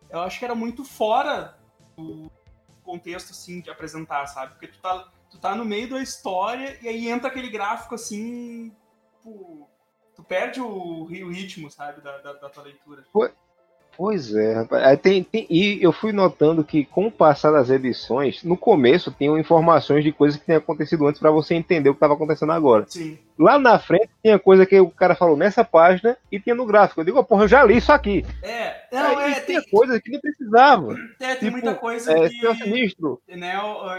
[0.09, 1.57] Eu acho que era muito fora
[1.95, 2.29] do
[2.83, 4.51] contexto, assim, de apresentar, sabe?
[4.53, 8.75] Porque tu tá, tu tá no meio da história e aí entra aquele gráfico assim.
[9.15, 9.69] Tipo,
[10.15, 13.05] tu perde o, o ritmo, sabe, da, da, da tua leitura.
[13.97, 14.99] Pois é, rapaz.
[15.01, 19.37] Tem, tem- e eu fui notando que, com o passar das edições, no começo tinham
[19.37, 22.85] informações de coisas que tinham acontecido antes pra você entender o que estava acontecendo agora.
[22.87, 23.19] Sim.
[23.37, 27.01] Lá na frente tinha coisa que o cara falou nessa página e tinha no gráfico.
[27.01, 28.25] Eu digo, "Oh, porra, eu já li isso aqui.
[28.41, 30.95] É, não, Aí é, tem, coisa que nem precisava.
[31.19, 32.39] é, tem tipo, muita coisa É, que.
[32.39, 33.21] Senhor Sinistro.
[33.27, 33.53] né,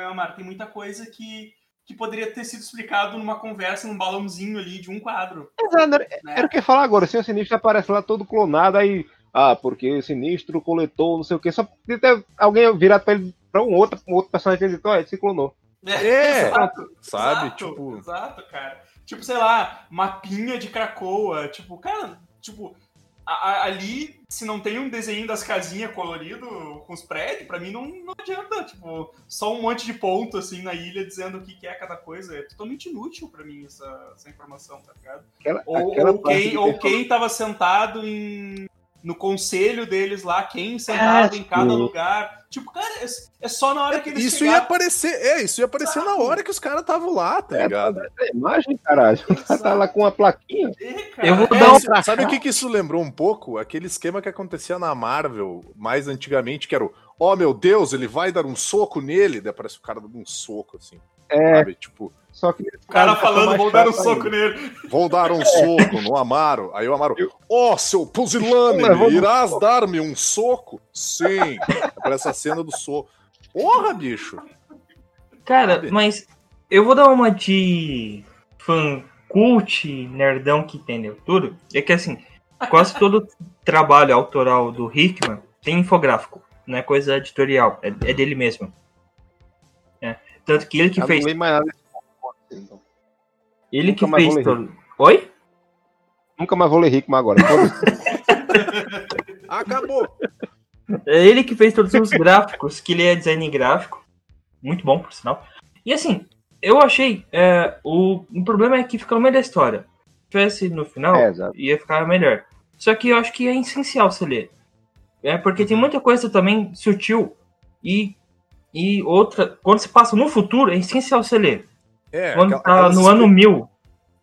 [0.08, 1.52] Amar, tem muita coisa que,
[1.86, 5.48] que poderia ter sido explicado numa conversa, num balãozinho ali de um quadro.
[5.60, 6.34] Exato, era, Né?
[6.36, 7.04] era o que eu ia falar agora.
[7.04, 9.06] O Senhor Sinistro aparece lá todo clonado, aí.
[9.32, 11.50] Ah, porque o Sinistro coletou, não sei o quê.
[11.50, 14.74] Só podia ter alguém virado pra ele pra um outro, um outro personagem que ele
[14.76, 15.54] disse, "Ó, ele se clonou.
[15.86, 17.46] É, exato, sabe?
[17.46, 18.82] exato, Tipo- Exato, cara.
[19.04, 21.48] Tipo, sei lá, mapinha de Cracoa.
[21.48, 22.76] Tipo, cara, tipo,
[23.26, 26.46] a- a- ali, se não tem um desenho das casinhas colorido
[26.86, 28.62] com os prédios, pra mim não, não adianta.
[28.64, 31.96] Tipo, só um monte de ponto, assim, na ilha dizendo o que, que é cada
[31.96, 32.36] coisa.
[32.36, 35.24] É totalmente inútil pra mim essa, essa informação, tá ligado?
[35.40, 38.68] Aquela, Ou, aquela ou quem, que ou quem tava sentado em,
[39.02, 41.76] no conselho deles lá, quem sentado É, em cada sim.
[41.76, 42.42] lugar.
[42.48, 43.06] Tipo, cara, é,
[43.40, 46.10] é só na hora que eles Isso ia chegaram- aparecer, é, isso ia aparecer na
[46.12, 46.22] Exato.
[46.22, 48.00] hora que os caras estavam lá, tá É, ligado?
[48.20, 49.18] É imagem, caralho.
[49.30, 50.70] O cara tá lá com uma plaquinha.
[50.80, 53.10] É, cara, Eu vou é, dar um- isso- sabe o que, que isso lembrou um
[53.10, 53.56] pouco?
[53.56, 58.06] Aquele esquema que acontecia na Marvel mais antigamente, que era o Oh meu Deus, ele
[58.08, 61.00] vai dar um soco nele, daí aparece o cara dando um soco, assim.
[61.30, 61.74] É, Sabe?
[61.74, 62.62] Tipo, só que.
[62.62, 64.72] O cara falando, vou dar um soco nele.
[64.88, 66.70] vou dar um soco no Amaro.
[66.74, 67.14] Aí o Amaro,
[67.48, 70.80] ó, seu pusilânime, irás dar-me um soco?
[70.92, 71.58] Sim.
[71.96, 73.10] Aparece a cena do soco.
[73.52, 74.38] Porra, bicho.
[75.44, 75.90] Cara, Sabe?
[75.90, 76.26] mas
[76.70, 78.24] eu vou dar uma de
[78.58, 81.56] fã cult, nerdão que entendeu tudo.
[81.74, 82.18] É que assim,
[82.70, 83.28] quase todo
[83.64, 88.72] trabalho autoral do Hickman tem infográfico, não é coisa editorial, é, é dele mesmo.
[90.00, 90.16] É.
[90.44, 91.24] Tanto que ele que Eu fez.
[91.24, 91.81] Não mais nada.
[93.72, 94.72] Ele nunca que mais fez vou ler todo.
[94.98, 95.30] Oi?
[96.38, 97.40] Nunca mais vou ler Rickman agora.
[99.48, 100.06] Acabou.
[101.06, 104.04] É ele que fez todos os gráficos, que ele é design gráfico.
[104.62, 105.44] Muito bom, por sinal.
[105.84, 106.26] E assim,
[106.60, 107.24] eu achei.
[107.32, 109.86] é, o, o problema é que fica no meio da história.
[110.24, 112.44] Se tivesse no final, É, ia ficar melhor.
[112.76, 114.50] Só que eu acho que é essencial você ler.
[115.22, 117.36] É porque tem muita coisa também sutil.
[117.82, 118.14] E,
[118.74, 119.58] e outra.
[119.62, 121.68] Quando se passa no futuro, é essencial você ler.
[122.12, 123.68] É, Quando aquela- tá no expli- ano mil.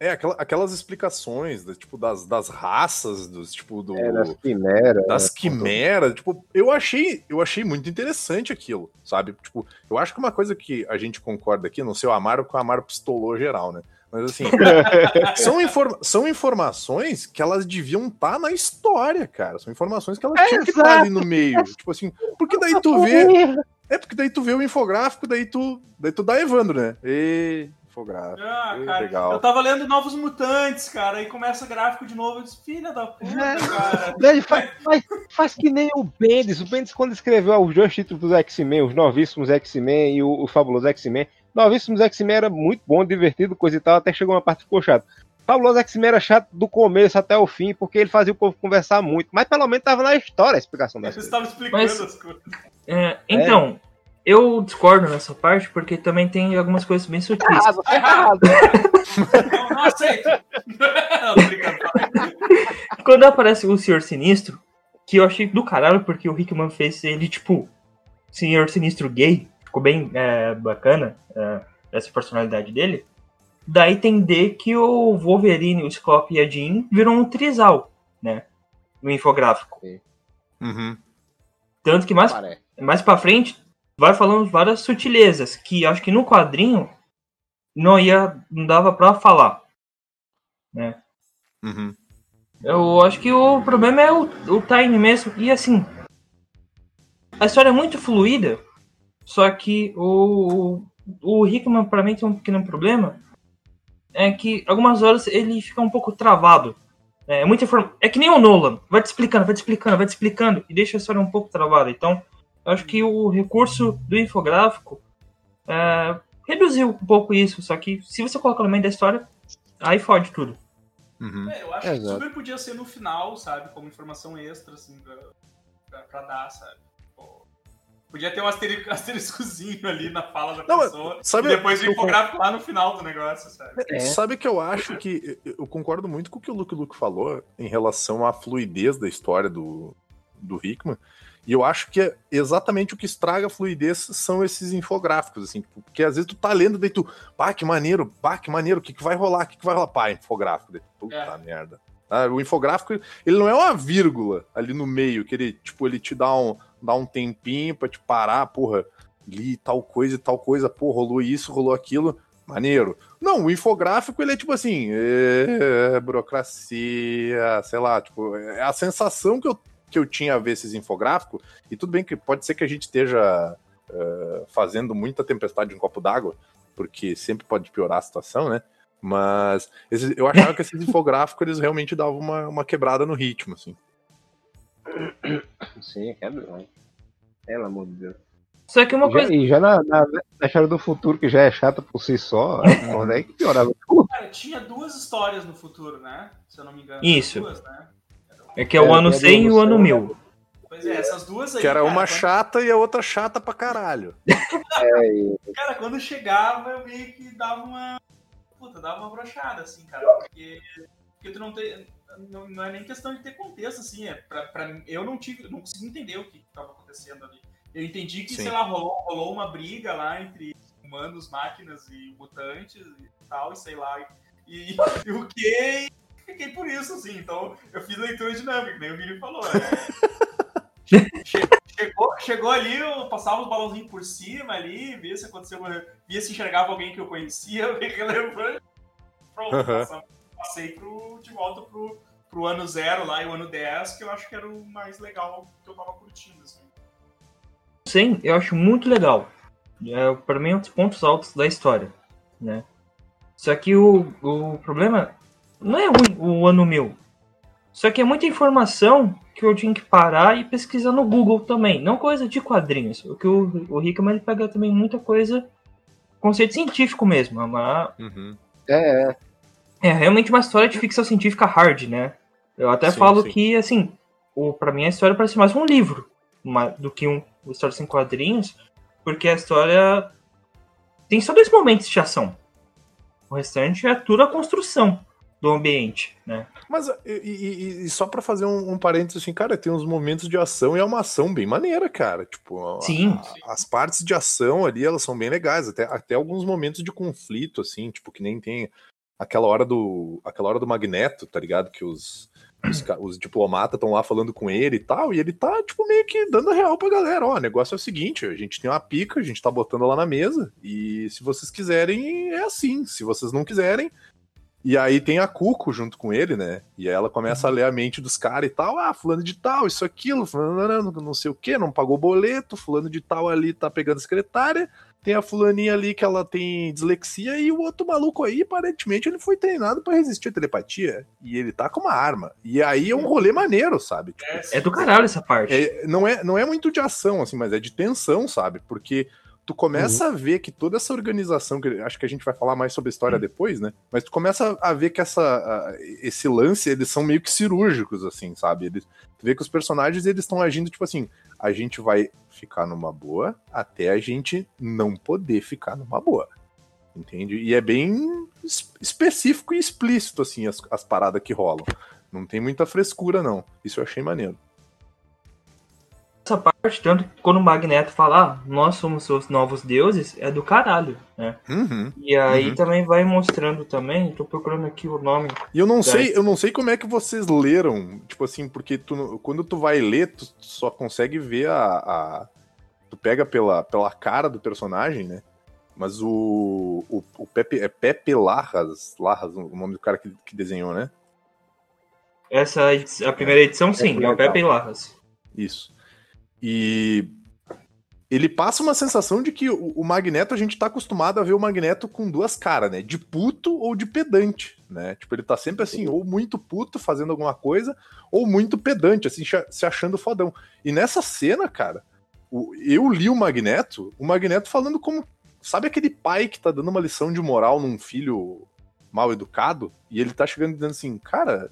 [0.01, 3.97] É, aquela- aquelas explicações, da- tipo, das, das raças, dos, tipo, do...
[3.97, 5.05] É, das quimeras.
[5.07, 9.35] das né, quimeras, tipo, eu achei, eu achei muito interessante aquilo, sabe?
[9.43, 12.45] Tipo, eu acho que uma coisa que a gente concorda aqui, não sei o Amaro,
[12.45, 13.81] porque o Amaro pistolou geral, né?
[14.09, 14.45] Mas assim,
[15.35, 19.59] são, informa- são informações que elas deviam estar na história, cara.
[19.59, 21.61] São informações que elas É, tinham que estar ali no meio.
[21.63, 23.25] Tipo assim, porque daí tu vê.
[23.89, 26.95] É porque daí tu vê o infográfico, daí tu, daí tu dá Evandro, né?
[27.03, 27.69] E
[28.01, 28.41] infográfico.
[28.47, 29.31] Ah, cara, legal.
[29.33, 32.91] eu tava lendo Novos Mutantes, cara, aí começa o gráfico de novo, eu disse, filha
[32.91, 33.57] da puta, É.
[33.57, 34.15] cara.
[34.21, 36.61] Ele faz, faz, faz que nem o Bendis.
[36.61, 40.47] O Bendis, quando escreveu os dois títulos dos X-Men, os novíssimos X-Men e o, o
[40.47, 44.59] fabuloso X-Men, novíssimos X-Men era muito bom, divertido, coisa e tal, até chegou uma parte
[44.59, 45.05] que ficou chato.
[45.45, 49.01] Fabuloso X-Men era chato do começo até o fim, porque ele fazia o povo conversar
[49.01, 51.43] muito, mas pelo menos tava na história a explicação das Eles coisas.
[51.43, 52.41] estavam explicando Mas- as coisas.
[52.87, 53.79] É, então,
[54.29, 57.47] eu discordo nessa parte porque também tem algumas coisas bem sutis.
[57.49, 58.39] Ah, você tá errado.
[59.51, 60.29] Não, não aceito.
[60.69, 63.03] não, aí.
[63.03, 64.61] Quando aparece o Senhor Sinistro,
[65.07, 67.67] que eu achei do caralho, porque o Hickman fez ele, tipo,
[68.29, 71.61] Senhor Sinistro gay, ficou bem é, bacana é,
[71.91, 73.03] essa personalidade dele.
[73.65, 78.43] Dá a entender que o Wolverine, o Scott e a Jean viram um trisal, né?
[79.01, 79.81] No infográfico.
[80.61, 80.95] Uhum.
[81.81, 82.31] Tanto que mais,
[82.79, 83.57] mais pra frente
[83.99, 86.89] vai falando várias sutilezas que acho que no quadrinho
[87.75, 89.61] não ia não dava pra falar.
[91.63, 91.93] Uhum.
[92.63, 95.33] Eu acho que o problema é o, o time mesmo.
[95.37, 95.85] E assim,
[97.39, 98.59] a história é muito fluida,
[99.25, 100.81] só que o,
[101.21, 103.19] o Hickman, pra mim, tem um pequeno problema.
[104.13, 106.75] É que algumas horas ele fica um pouco travado.
[107.27, 107.65] É, muita
[108.01, 110.73] é que nem o Nolan, vai te explicando, vai te explicando, vai te explicando, e
[110.73, 111.91] deixa a história um pouco travada.
[111.91, 112.21] Então,
[112.69, 115.01] acho que o recurso do infográfico
[115.67, 119.27] é, reduziu um pouco isso, só que se você colocar no meio da história,
[119.79, 120.57] aí fode tudo.
[121.19, 121.49] Uhum.
[121.51, 122.01] É, eu acho Exato.
[122.01, 123.73] que super podia ser no final, sabe?
[123.73, 125.15] Como informação extra, assim, pra,
[125.89, 126.77] pra, pra dar, sabe?
[127.15, 127.41] Pô,
[128.09, 131.19] Podia ter um asteri- asteriscozinho ali na fala da Não, pessoa.
[131.21, 133.83] sabe- e depois o eu- infográfico lá no final do negócio, sabe?
[133.89, 133.99] É.
[133.99, 137.43] Sabe que eu acho que eu concordo muito com o que o Luke Luke falou
[137.59, 139.93] em relação à fluidez da história do,
[140.41, 140.97] do Hickman.
[141.47, 145.61] E eu acho que é exatamente o que estraga a fluidez são esses infográficos, assim,
[145.61, 148.79] tipo, porque às vezes tu tá lendo, daí tu, pá, que maneiro, pá, que maneiro,
[148.79, 149.87] o que, que vai rolar, o que, que vai rolar?
[149.87, 151.37] Pá, infográfico, daí, puta É.
[151.37, 151.79] merda.
[152.09, 152.93] Ah, o infográfico,
[153.25, 156.55] ele não é uma vírgula ali no meio, que ele, tipo, ele te dá um,
[156.81, 158.83] dá um tempinho pra te parar, porra,
[159.27, 162.97] li tal coisa e tal coisa, pô, rolou isso, rolou aquilo, maneiro.
[163.21, 169.39] Não, o infográfico, ele é tipo assim, é, burocracia, sei lá, tipo, é a sensação
[169.39, 169.57] que eu,
[169.89, 172.67] que eu tinha a ver esses infográficos, e tudo bem que pode ser que a
[172.67, 173.55] gente esteja
[173.89, 176.35] é, fazendo muita tempestade em copo d'água,
[176.75, 178.61] porque sempre pode piorar a situação, né?
[179.01, 183.53] Mas esses- eu achava que esses infográficos, eles realmente davam uma, uma quebrada no ritmo,
[183.55, 183.75] assim.
[185.81, 186.65] Sim, é bom.
[187.45, 188.15] Pelo amor de Deus.
[188.67, 189.33] Só que uma Já- coisa.
[189.33, 190.05] e já na, na,
[190.39, 192.61] na história do futuro, que já é chata por si só,
[192.95, 194.07] onde é que piorava tudo?
[194.07, 196.29] Cara, tinha duas histórias no futuro, né?
[196.47, 197.03] Se eu não me engano.
[197.03, 197.39] Isso.
[197.39, 197.87] Duas, né?
[198.59, 199.79] É que é o É, ano tem a 100 e o ano evolução.
[200.07, 200.17] 1000.
[200.67, 201.61] Pois é, essas duas aí.
[201.61, 204.15] Que era cara, uma quando- chata e a outra chata pra caralho.
[205.55, 207.99] Cara, quando chegava, eu meio que dava uma.
[208.57, 210.05] Puta, dava uma brochada, assim, cara.
[210.05, 210.61] Porque,
[211.15, 211.87] porque tu não tem.
[212.29, 214.07] Não, não é nem questão de ter contexto, assim.
[214.07, 215.49] É pra, pra mim, eu não tive.
[215.49, 217.39] Não consegui entender o que estava acontecendo ali.
[217.73, 218.43] Eu entendi que, Sim.
[218.43, 223.55] sei lá, rolou, rolou uma briga lá entre humanos, máquinas e mutantes e tal, e
[223.55, 224.05] sei lá.
[224.47, 224.77] E, e
[225.11, 225.87] o que?
[226.31, 227.17] Fiquei por isso, assim.
[227.17, 229.49] Então, eu fiz leitura dinâmica, que nem o Vini falou, né?
[230.85, 235.61] Che- Chegou, chegou ali, eu passava os balãozinhos por cima ali, via se aconteceu,
[236.07, 238.61] via se enxergava alguém que eu conhecia, bem relevante.
[239.33, 240.03] Pronto, passava-
[240.35, 244.11] passei pro, de volta pro, pro ano zero lá e o ano 10, que eu
[244.11, 246.41] acho que era o mais legal que eu tava curtindo.
[246.43, 246.59] Assim.
[247.87, 249.29] 100 eu acho muito legal.
[249.87, 251.93] É, para mim, é um dos pontos altos da história,
[252.41, 252.65] né?
[253.37, 255.15] Só que o, o problema
[255.61, 256.95] não é ruim o ano 1000.
[257.71, 261.81] Só que é muita informação que eu tinha que parar e pesquisar no Google também.
[261.81, 263.03] Não coisa de quadrinhos.
[263.05, 265.47] O que o, o Hickman ele pega também muita coisa,
[266.19, 267.39] conceito científico mesmo.
[267.39, 268.37] É, uma, Uhum.
[268.67, 269.15] É, é.
[269.89, 272.13] é realmente uma história de ficção científica hard, né?
[272.57, 273.29] Eu até Sim, falo sim.
[273.29, 273.91] que, assim,
[274.35, 276.09] o, pra mim a história parece mais um livro
[276.43, 278.55] uma- do que um, uma história sem quadrinhos,
[279.03, 280.11] porque a história
[281.07, 282.35] tem só dois momentos de ação.
[283.29, 284.99] O restante é tudo a construção
[285.41, 286.45] do ambiente, né?
[286.69, 290.27] Mas e, e- e só pra fazer um, um parênteses assim, cara, tem uns momentos
[290.27, 292.25] de ação e é uma ação bem maneira, cara.
[292.25, 293.17] Tipo, a- Sim.
[293.45, 296.91] a- as partes de ação ali, elas são bem legais, até, até alguns momentos de
[296.91, 298.69] conflito, assim, tipo, que nem tem
[299.17, 301.71] aquela hora do aquela hora do Magneto, tá ligado?
[301.71, 302.29] Que os,
[302.69, 306.05] os, os diplomatas estão lá falando com ele e tal, e ele tá, tipo, meio
[306.05, 307.25] que dando a real pra galera.
[307.25, 309.85] Ó, o negócio é o seguinte, a gente tem uma pica, a gente tá botando
[309.85, 312.85] lá na mesa, e se vocês quiserem, é assim.
[312.85, 313.89] Se vocês não quiserem,
[314.63, 316.61] e aí tem a Cuco junto com ele, né?
[316.77, 318.77] E aí ela começa a ler a mente dos caras e tal.
[318.77, 322.89] Ah, fulano de tal, isso, aquilo, fulano não, sei o que, não pagou boleto, fulano
[322.89, 324.69] de tal ali tá pegando a secretária.
[325.01, 329.17] Tem a fulaninha ali que ela tem dislexia e o outro maluco aí, aparentemente, ele
[329.17, 331.07] foi treinado pra resistir à telepatia.
[331.23, 332.33] E ele tá com uma arma.
[332.43, 334.11] E aí é um rolê maneiro, sabe?
[334.11, 335.53] Tipo, É, É do caralho essa parte.
[335.53, 338.59] é, não, é, não é muito de ação, assim, mas é de tensão, sabe?
[338.67, 339.07] Porque
[339.49, 342.55] tu começa a ver que toda essa organização, que acho que a gente vai falar
[342.55, 343.73] mais sobre a história depois, né?
[343.91, 348.05] Mas tu começa a ver que essa, a- esse lance, eles são meio que cirúrgicos,
[348.05, 348.67] assim, sabe?
[348.67, 348.83] Eles,
[349.17, 351.09] tu vê que os personagens, eles estão agindo, tipo assim,
[351.39, 356.29] a gente vai ficar numa boa até a gente não poder ficar numa boa.
[356.95, 357.35] Entende?
[357.37, 361.65] E é bem es- específico e explícito, assim, as, as paradas que rolam.
[362.11, 363.43] Não tem muita frescura, não.
[363.65, 364.37] Isso eu achei maneiro.
[366.29, 370.29] Essa parte, tanto que quando o Magneto fala, ah, nós somos seus novos deuses, é
[370.29, 371.35] do caralho, né?
[371.49, 371.91] Uhum.
[371.97, 372.55] E aí Uhum.
[372.55, 375.29] também vai mostrando também, tô procurando aqui o nome.
[375.51, 378.77] E eu não sei, eu não sei como é que vocês leram, tipo assim, porque
[378.77, 382.27] tu, quando tu vai ler, tu, só consegue ver a, a-
[382.91, 385.23] tu pega pela, pela cara do personagem, né?
[385.75, 390.35] Mas o, o, o Pepe, é Pepe Larras, Larras, o nome do cara que, que
[390.35, 390.91] desenhou, né?
[392.29, 394.95] Essa edi- a primeira edição, sim, é o Pepe Larras.
[395.35, 395.78] Isso.
[396.41, 397.09] E
[398.09, 401.39] ele passa uma sensação de que o, Magneto, a gente tá acostumado a ver o
[401.39, 402.81] Magneto com duas caras, né?
[402.81, 404.95] De puto ou de pedante, né?
[404.95, 407.77] Tipo, ele tá sempre assim, ou muito puto fazendo alguma coisa,
[408.11, 410.33] ou muito pedante, assim, se achando fodão.
[410.65, 411.83] E nessa cena, cara,
[412.65, 415.07] eu li o Magneto, o Magneto falando como.
[415.41, 418.45] Sabe aquele pai que tá dando uma lição de moral num filho
[418.91, 421.51] mal educado, e ele tá chegando dizendo assim, cara,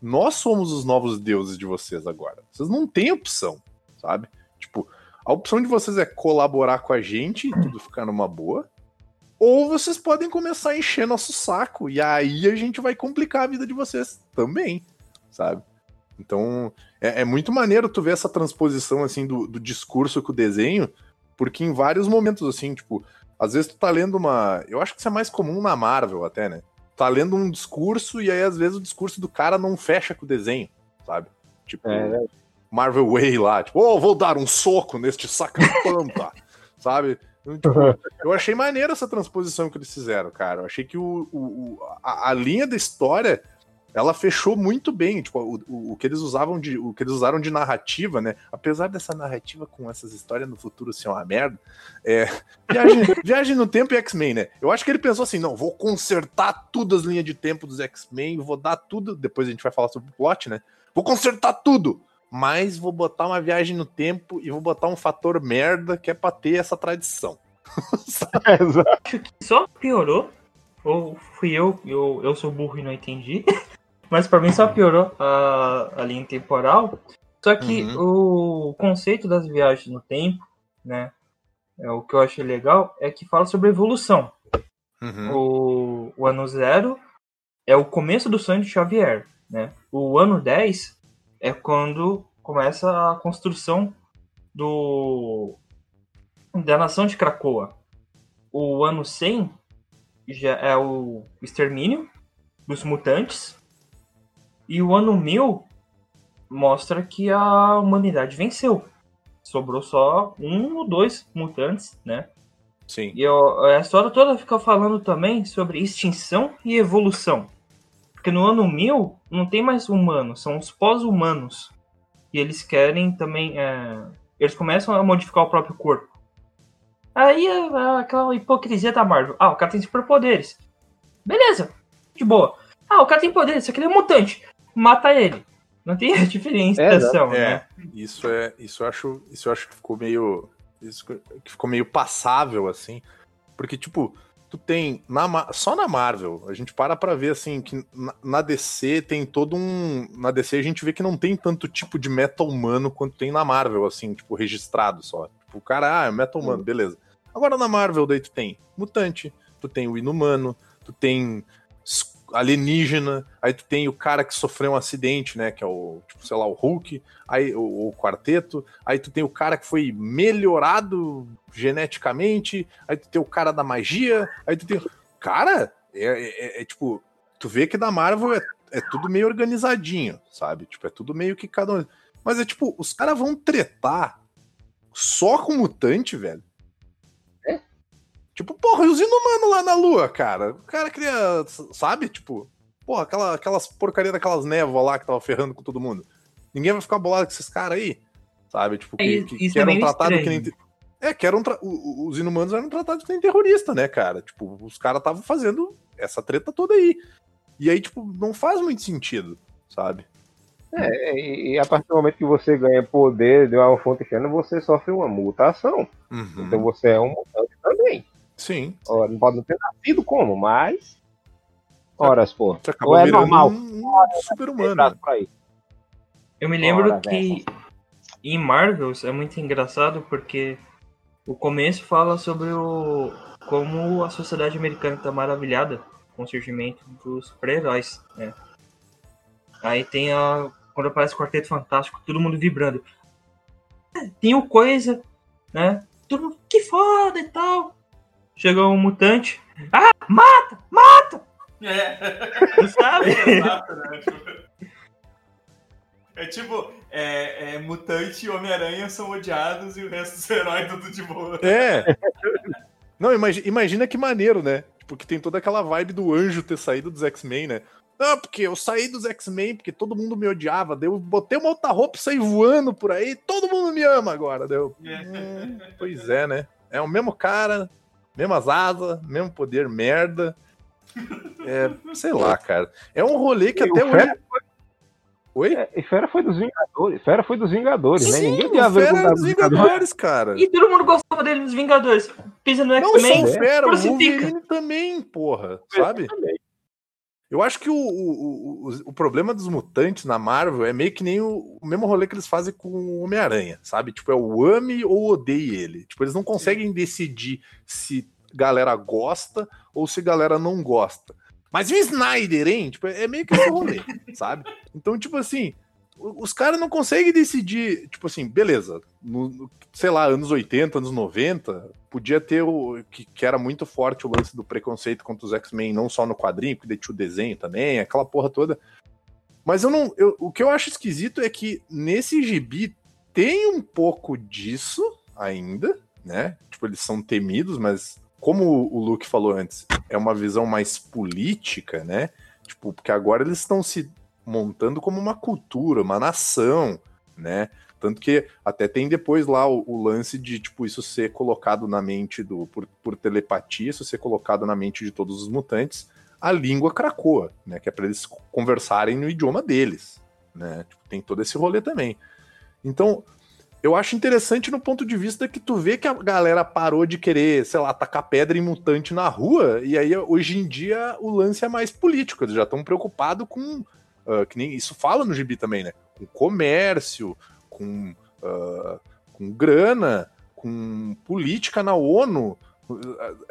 [0.00, 2.42] nós somos os novos deuses de vocês agora.
[2.50, 3.60] Vocês não têm opção,
[3.96, 4.28] sabe?
[4.58, 4.88] Tipo,
[5.24, 8.68] a opção de vocês é colaborar com a gente e tudo ficar numa boa,
[9.38, 13.46] ou vocês podem começar a encher nosso saco, e aí a gente vai complicar a
[13.46, 14.82] vida de vocês também,
[15.30, 15.62] sabe?
[16.18, 20.34] Então, é, é muito maneiro tu ver essa transposição, assim, do, do discurso com o
[20.34, 20.88] desenho,
[21.36, 23.04] porque em vários momentos, assim, tipo,
[23.38, 24.64] às vezes tu tá lendo uma.
[24.68, 26.62] Eu acho que isso é mais comum na Marvel até, né?
[26.96, 30.24] Tá lendo um discurso e aí às vezes o discurso do cara não fecha com
[30.24, 30.68] o desenho,
[31.04, 31.28] sabe?
[31.66, 32.24] Tipo, É,
[32.70, 36.32] Marvel Way lá, tipo, oh, vou dar um soco neste sacapampa,
[36.78, 37.18] sabe?
[37.44, 37.74] Eu, tipo,
[38.24, 40.62] eu achei maneira essa transposição que eles fizeram, cara.
[40.62, 43.40] Eu achei que o, o- a, a linha da história
[43.94, 47.14] ela fechou muito bem, tipo, o, o, o que eles usavam de o que eles
[47.14, 48.34] usaram de narrativa, né?
[48.52, 51.58] Apesar dessa narrativa com essas histórias no futuro ser uma merda,
[52.04, 52.26] é,
[52.70, 54.48] viagem, viagem no tempo e X-Men, né?
[54.60, 57.80] Eu acho que ele pensou assim, não, vou consertar tudo as linhas de tempo dos
[57.80, 60.60] X-Men, vou dar tudo, depois a gente vai falar sobre o plot, né?
[60.94, 65.40] Vou consertar tudo, mas vou botar uma viagem no tempo e vou botar um fator
[65.40, 67.38] merda que é pra ter essa tradição.
[69.04, 70.30] Acho que só piorou.
[70.84, 73.44] Ou fui eu, eu, eu sou burro e não entendi.
[74.08, 76.98] Mas pra mim só piorou a, a linha temporal.
[77.42, 80.44] Só que o conceito das viagens no tempo,
[80.84, 81.12] né?
[81.78, 84.32] É, o que eu achei legal é que fala sobre evolução.
[85.02, 85.32] Uhum.
[85.32, 86.98] O, o ano zero
[87.66, 89.72] é o começo do sonho de Xavier, né?
[89.92, 90.95] O ano 10
[91.40, 93.92] é quando começa a construção
[94.54, 95.56] do
[96.54, 97.76] da nação de Krakoa.
[98.52, 99.50] O ano 100
[100.28, 102.08] já é o extermínio
[102.66, 103.56] dos mutantes.
[104.68, 105.64] E o ano 1000
[106.50, 108.84] mostra que a humanidade venceu.
[109.42, 112.28] Sobrou só um ou dois mutantes, né?
[112.88, 113.12] Sim.
[113.14, 117.48] E eu- a história toda fica falando também sobre extinção e evolução.
[118.26, 121.70] Porque no ano 1000 não tem mais humanos, são os pós-humanos.
[122.32, 123.56] E eles querem também.
[123.56, 124.02] é,
[124.40, 126.08] eles começam a modificar o próprio corpo.
[127.14, 129.36] Aí é é aquela hipocrisia da Marvel.
[129.38, 130.58] Ah, o cara tem superpoderes.
[131.24, 131.72] Beleza,
[132.16, 132.58] de boa.
[132.90, 134.42] Ah, o cara tem poderes, só que ele é um mutante.
[134.74, 135.46] Mata ele.
[135.84, 137.66] Não tem diferenciação, É, né?
[137.94, 140.50] isso é, isso eu acho, isso eu acho que ficou meio,
[140.82, 141.20] isso que
[141.52, 143.00] ficou meio passável assim,
[143.56, 144.16] porque tipo,
[144.56, 148.42] tu tem na só na Marvel, a gente para pra ver assim que na, na
[148.42, 152.08] DC tem todo um, na DC a gente vê que não tem tanto tipo de
[152.08, 155.28] meta humano quanto tem na Marvel assim, tipo registrado só.
[155.44, 156.96] Tipo, o cara, ah, é meta humano, beleza.
[157.34, 161.44] Agora na Marvel daí tu tem mutante, tu tem o inumano, tu tem
[162.32, 166.26] alienígena, aí tu tem o cara que sofreu um acidente, né, que é o, tipo,
[166.26, 169.92] sei lá, o Hulk, aí o, o quarteto, aí tu tem o cara que foi
[169.92, 174.80] melhorado geneticamente, aí tu tem o cara da magia, aí tu tem.
[175.20, 177.02] Cara, é, é- é tipo,
[177.38, 178.40] tu vê que da Marvel é,
[178.72, 180.66] é tudo meio organizadinho, sabe?
[180.66, 181.86] Tipo, é tudo meio que cada um.
[182.24, 184.20] Mas é tipo, os caras vão tretar
[184.92, 186.42] só com mutante, velho.
[188.36, 190.50] Tipo, porra, e os inumanos lá na lua, cara?
[190.50, 191.10] O cara queria,
[191.72, 192.08] sabe?
[192.08, 192.48] Tipo,
[192.84, 196.04] porra, aquela, aquelas porcaria daquelas névoas lá que tava ferrando com todo mundo.
[196.54, 197.98] Ninguém vai ficar bolado com esses caras aí,
[198.50, 198.76] sabe?
[198.78, 200.42] Tipo, que, É, que, que é eram meio tratados que nem.
[201.00, 201.42] É, que eram.
[201.42, 204.20] tra- Os inumanos eram tratados que nem terrorista, né, cara?
[204.20, 206.94] Tipo, os caras estavam fazendo essa treta toda aí.
[207.58, 210.04] E aí, tipo, não faz muito sentido, sabe?
[210.74, 214.28] É, e, e a partir do momento que você ganha poder de uma fonte externa,
[214.28, 215.88] você sofre uma mutação.
[216.10, 216.44] Uhum.
[216.46, 217.55] Então você é um mutante.
[218.36, 218.76] Sim.
[218.86, 221.00] Ora, não pode não ter nascido como, mas.
[221.98, 222.54] Horas, pô.
[222.54, 223.48] Você acabou Ou é virando normal.
[223.48, 224.98] um, um super-humano.
[226.38, 227.44] Eu me lembro Ora, que
[228.22, 230.58] em Marvels é muito engraçado porque
[231.24, 233.12] o começo fala sobre o
[233.48, 235.80] como a sociedade americana está maravilhada
[236.14, 238.34] com o surgimento dos super-heróis, né?
[239.62, 242.84] Aí tem a quando aparece o Quarteto Fantástico, todo mundo vibrando.
[244.20, 245.00] Tem o coisa,
[245.52, 245.86] né?
[246.06, 247.75] Todo mundo, que foda e tal.
[248.36, 249.40] Chegou um mutante.
[249.72, 251.22] Ah, mata, mata,
[251.62, 251.96] É.
[252.68, 253.10] sabe?
[253.30, 253.98] Exato, né?
[253.98, 254.36] Tipo,
[256.16, 260.90] É tipo, é, é, Mutante e Homem-Aranha são odiados e o resto dos heróis tudo
[260.90, 261.38] de boa.
[261.42, 261.96] É.
[262.98, 264.64] Não, imagina, imagina que maneiro, né?
[264.86, 267.62] Porque tem toda aquela vibe do anjo ter saído dos X-Men, né?
[267.98, 270.76] Não, porque eu saí dos X-Men porque todo mundo me odiava.
[270.76, 273.14] Daí eu botei uma outra roupa e saí voando por aí.
[273.14, 274.46] Todo mundo me ama agora.
[274.46, 274.76] Deu.
[274.80, 276.46] Hum, pois é, né?
[276.70, 277.68] É o mesmo cara,
[278.16, 280.36] mesmas asas, mesmo poder merda.
[281.46, 282.70] É, sei lá, cara.
[282.94, 283.96] É um rolê que E até o hoje.
[283.98, 284.18] Fera,
[285.34, 285.54] Oi?
[285.54, 287.02] é, e Fera foi dos Vingadores.
[287.02, 288.18] Fera foi dos Vingadores, né?
[288.18, 290.34] Sim, Ninguém tinha Fera era o dos Vingadores, cara.
[290.40, 292.10] E todo mundo gostava dele nos Vingadores.
[292.42, 293.76] Pisa no Não só X-Men, o Fera, o.
[293.76, 295.60] Wolverine também, porra.
[295.68, 296.06] Sabe?
[297.30, 301.02] Eu acho que o, o, o, o problema dos mutantes na Marvel é meio que
[301.02, 303.92] nem o, o mesmo rolê que eles fazem com o Homem-Aranha, sabe?
[303.92, 305.84] Tipo, é o ame ou odeie ele.
[305.86, 311.14] Tipo, eles não conseguem decidir se galera gosta ou se galera não gosta.
[311.50, 312.70] Mas o Snyder, hein?
[312.70, 313.80] Tipo, é meio que esse rolê,
[314.14, 314.44] sabe?
[314.74, 315.52] Então, tipo assim,
[315.98, 321.70] os caras não conseguem decidir, tipo assim, beleza, no- sei lá, anos 80, anos 90,
[321.96, 325.72] podia ter o que, que era muito forte o lance do preconceito contra os X-Men,
[325.72, 328.58] não só no quadrinho, porque tinha o desenho também, aquela porra toda.
[329.42, 329.94] Mas eu não.
[329.96, 332.76] eu- o que eu acho esquisito é que nesse gibi
[333.14, 334.82] tem um pouco disso
[335.16, 336.36] ainda, né?
[336.50, 341.82] Tipo, eles são temidos, mas como o Luke falou antes, é uma visão mais política,
[341.82, 342.10] né?
[342.46, 343.90] Tipo, porque agora eles estão se
[344.26, 346.78] montando como uma cultura, uma nação,
[347.16, 347.48] né?
[347.78, 351.82] Tanto que até tem depois lá o, o lance de, tipo, isso ser colocado na
[351.82, 352.46] mente do.
[352.46, 355.88] Por, por telepatia, isso ser colocado na mente de todos os mutantes,
[356.20, 357.60] a língua cracoa, né?
[357.60, 360.00] Que é para eles conversarem no idioma deles,
[360.34, 360.64] né?
[360.68, 361.96] Tipo, tem todo esse rolê também.
[362.64, 363.04] Então,
[363.62, 366.98] eu acho interessante no ponto de vista que tu vê que a galera parou de
[366.98, 371.10] querer, sei lá, tacar pedra em mutante na rua, e aí hoje em dia o
[371.10, 373.64] lance é mais político, eles já estão preocupados com.
[374.06, 375.72] ah, que nem isso fala no gibi também, né?
[375.98, 377.16] Com comércio,
[377.56, 378.78] com, ah,
[379.12, 382.38] com grana, com política na ONU.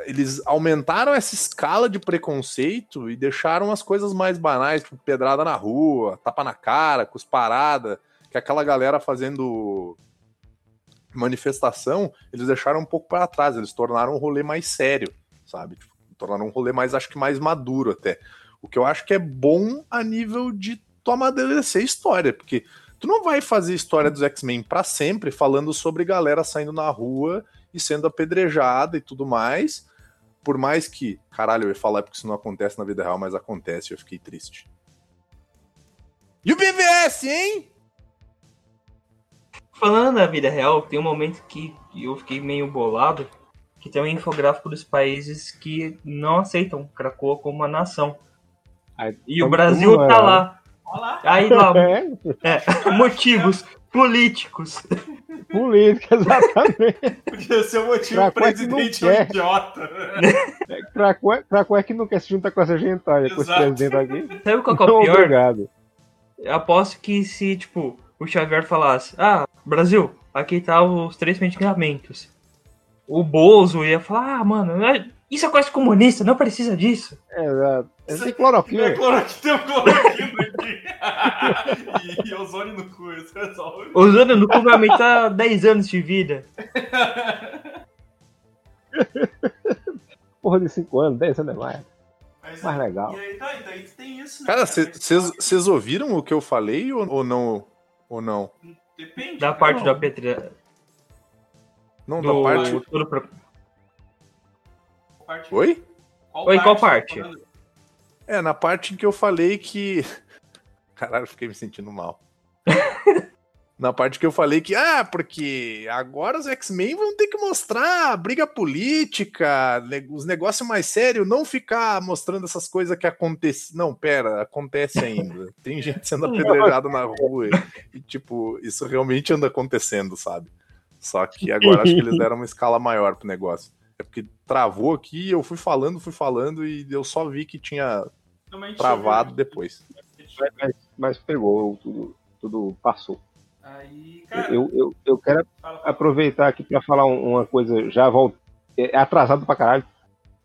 [0.05, 5.55] Eles aumentaram essa escala de preconceito e deixaram as coisas mais banais, tipo pedrada na
[5.55, 7.99] rua, tapa na cara, cusparada,
[8.31, 9.97] que aquela galera fazendo
[11.13, 15.13] manifestação, eles deixaram um pouco para trás, eles tornaram um rolê mais sério,
[15.45, 15.75] sabe?
[15.75, 18.19] Tipo, tornaram um rolê mais, acho que mais maduro até.
[18.61, 22.65] O que eu acho que é bom a nível de tu amadurecer história, porque
[22.99, 27.45] tu não vai fazer história dos X-Men para sempre falando sobre galera saindo na rua
[27.73, 29.87] e sendo apedrejada e tudo mais.
[30.43, 33.33] Por mais que, caralho, eu ia falar porque isso não acontece na vida real, mas
[33.33, 34.69] acontece, eu fiquei triste.
[36.43, 37.67] E o BVS, hein?
[39.73, 43.27] Falando da vida real, tem um momento que eu fiquei meio bolado,
[43.79, 48.17] que tem um infográfico dos países que não aceitam Krakoa como uma nação.
[48.97, 50.61] Aí, E o Brasil tá lá.
[50.85, 51.19] Olha lá.
[51.23, 52.11] Aí lá, É,
[52.43, 54.81] é, motivos políticos.
[55.49, 57.11] política, exatamente.
[57.25, 59.89] Podia ser o motivo Krakow é presidente é um idiota.
[60.93, 63.95] Krakow é, Krakow é que não quer se juntar com essa gentalha, com esse presidente
[63.95, 64.41] aqui.
[64.43, 65.15] Sabe qual que é o pior?
[65.15, 65.69] obrigado.
[66.37, 72.29] Eu aposto que se, tipo, o Xavier falasse, ah, Brasil, aqui tá os três medicamentos.
[73.07, 77.17] O Bozo ia falar, ah, mano, é- isso é coisa comunista, não precisa disso.
[77.31, 77.89] É, Exato.
[78.07, 78.93] Esse tem É cloroquina.
[78.93, 80.83] cloroquina, tem um cloroquina aqui.
[82.25, 83.91] e, e ozônio no cu, isso resolve.
[83.93, 86.45] O Zano no cu vai aumentar 10 anos de vida.
[90.41, 91.85] Porra de 5 anos, 10 anos é mais.
[92.41, 93.13] Mas, Mais legal.
[93.15, 94.47] E aí, tá, e daí tem isso, né?
[94.47, 97.65] Cara, vocês ouviram o que eu falei ou, ou não?
[98.07, 98.51] Ou não?
[98.95, 99.39] Depende.
[99.39, 99.57] Da né?
[99.57, 100.51] parte Não, da Petra.
[102.07, 102.71] Não, Do, da parte.
[105.25, 105.83] Tudo pro- qual parte- Oi?
[106.33, 107.21] Oi, qual parte?
[107.21, 107.31] tá?
[108.27, 110.03] É, na parte em que eu falei que.
[110.95, 112.19] Caralho, fiquei me sentindo mal.
[113.77, 118.13] na parte que eu falei que, ah, porque agora os X-Men vão ter que mostrar
[118.13, 123.75] a briga política, os negócios mais sérios, não ficar mostrando essas coisas que acontecem.
[123.77, 125.53] Não, pera, acontece ainda.
[125.61, 127.49] Tem gente sendo apedrejada na rua
[127.93, 130.49] e, tipo, isso realmente anda acontecendo, sabe?
[130.99, 133.71] Só que agora acho que eles deram uma escala maior pro negócio.
[133.99, 138.05] É porque travou aqui, eu fui falando, fui falando e eu só vi que tinha
[138.77, 139.85] travado depois.
[140.39, 143.19] Mas, mas- mas pegou, tudo, tudo passou.
[143.63, 148.09] Aí, cara, Eu, eu, eu quero fala, aproveitar aqui pra falar um- uma coisa, já
[148.09, 148.37] volto,
[148.77, 149.85] é atrasado pra caralho,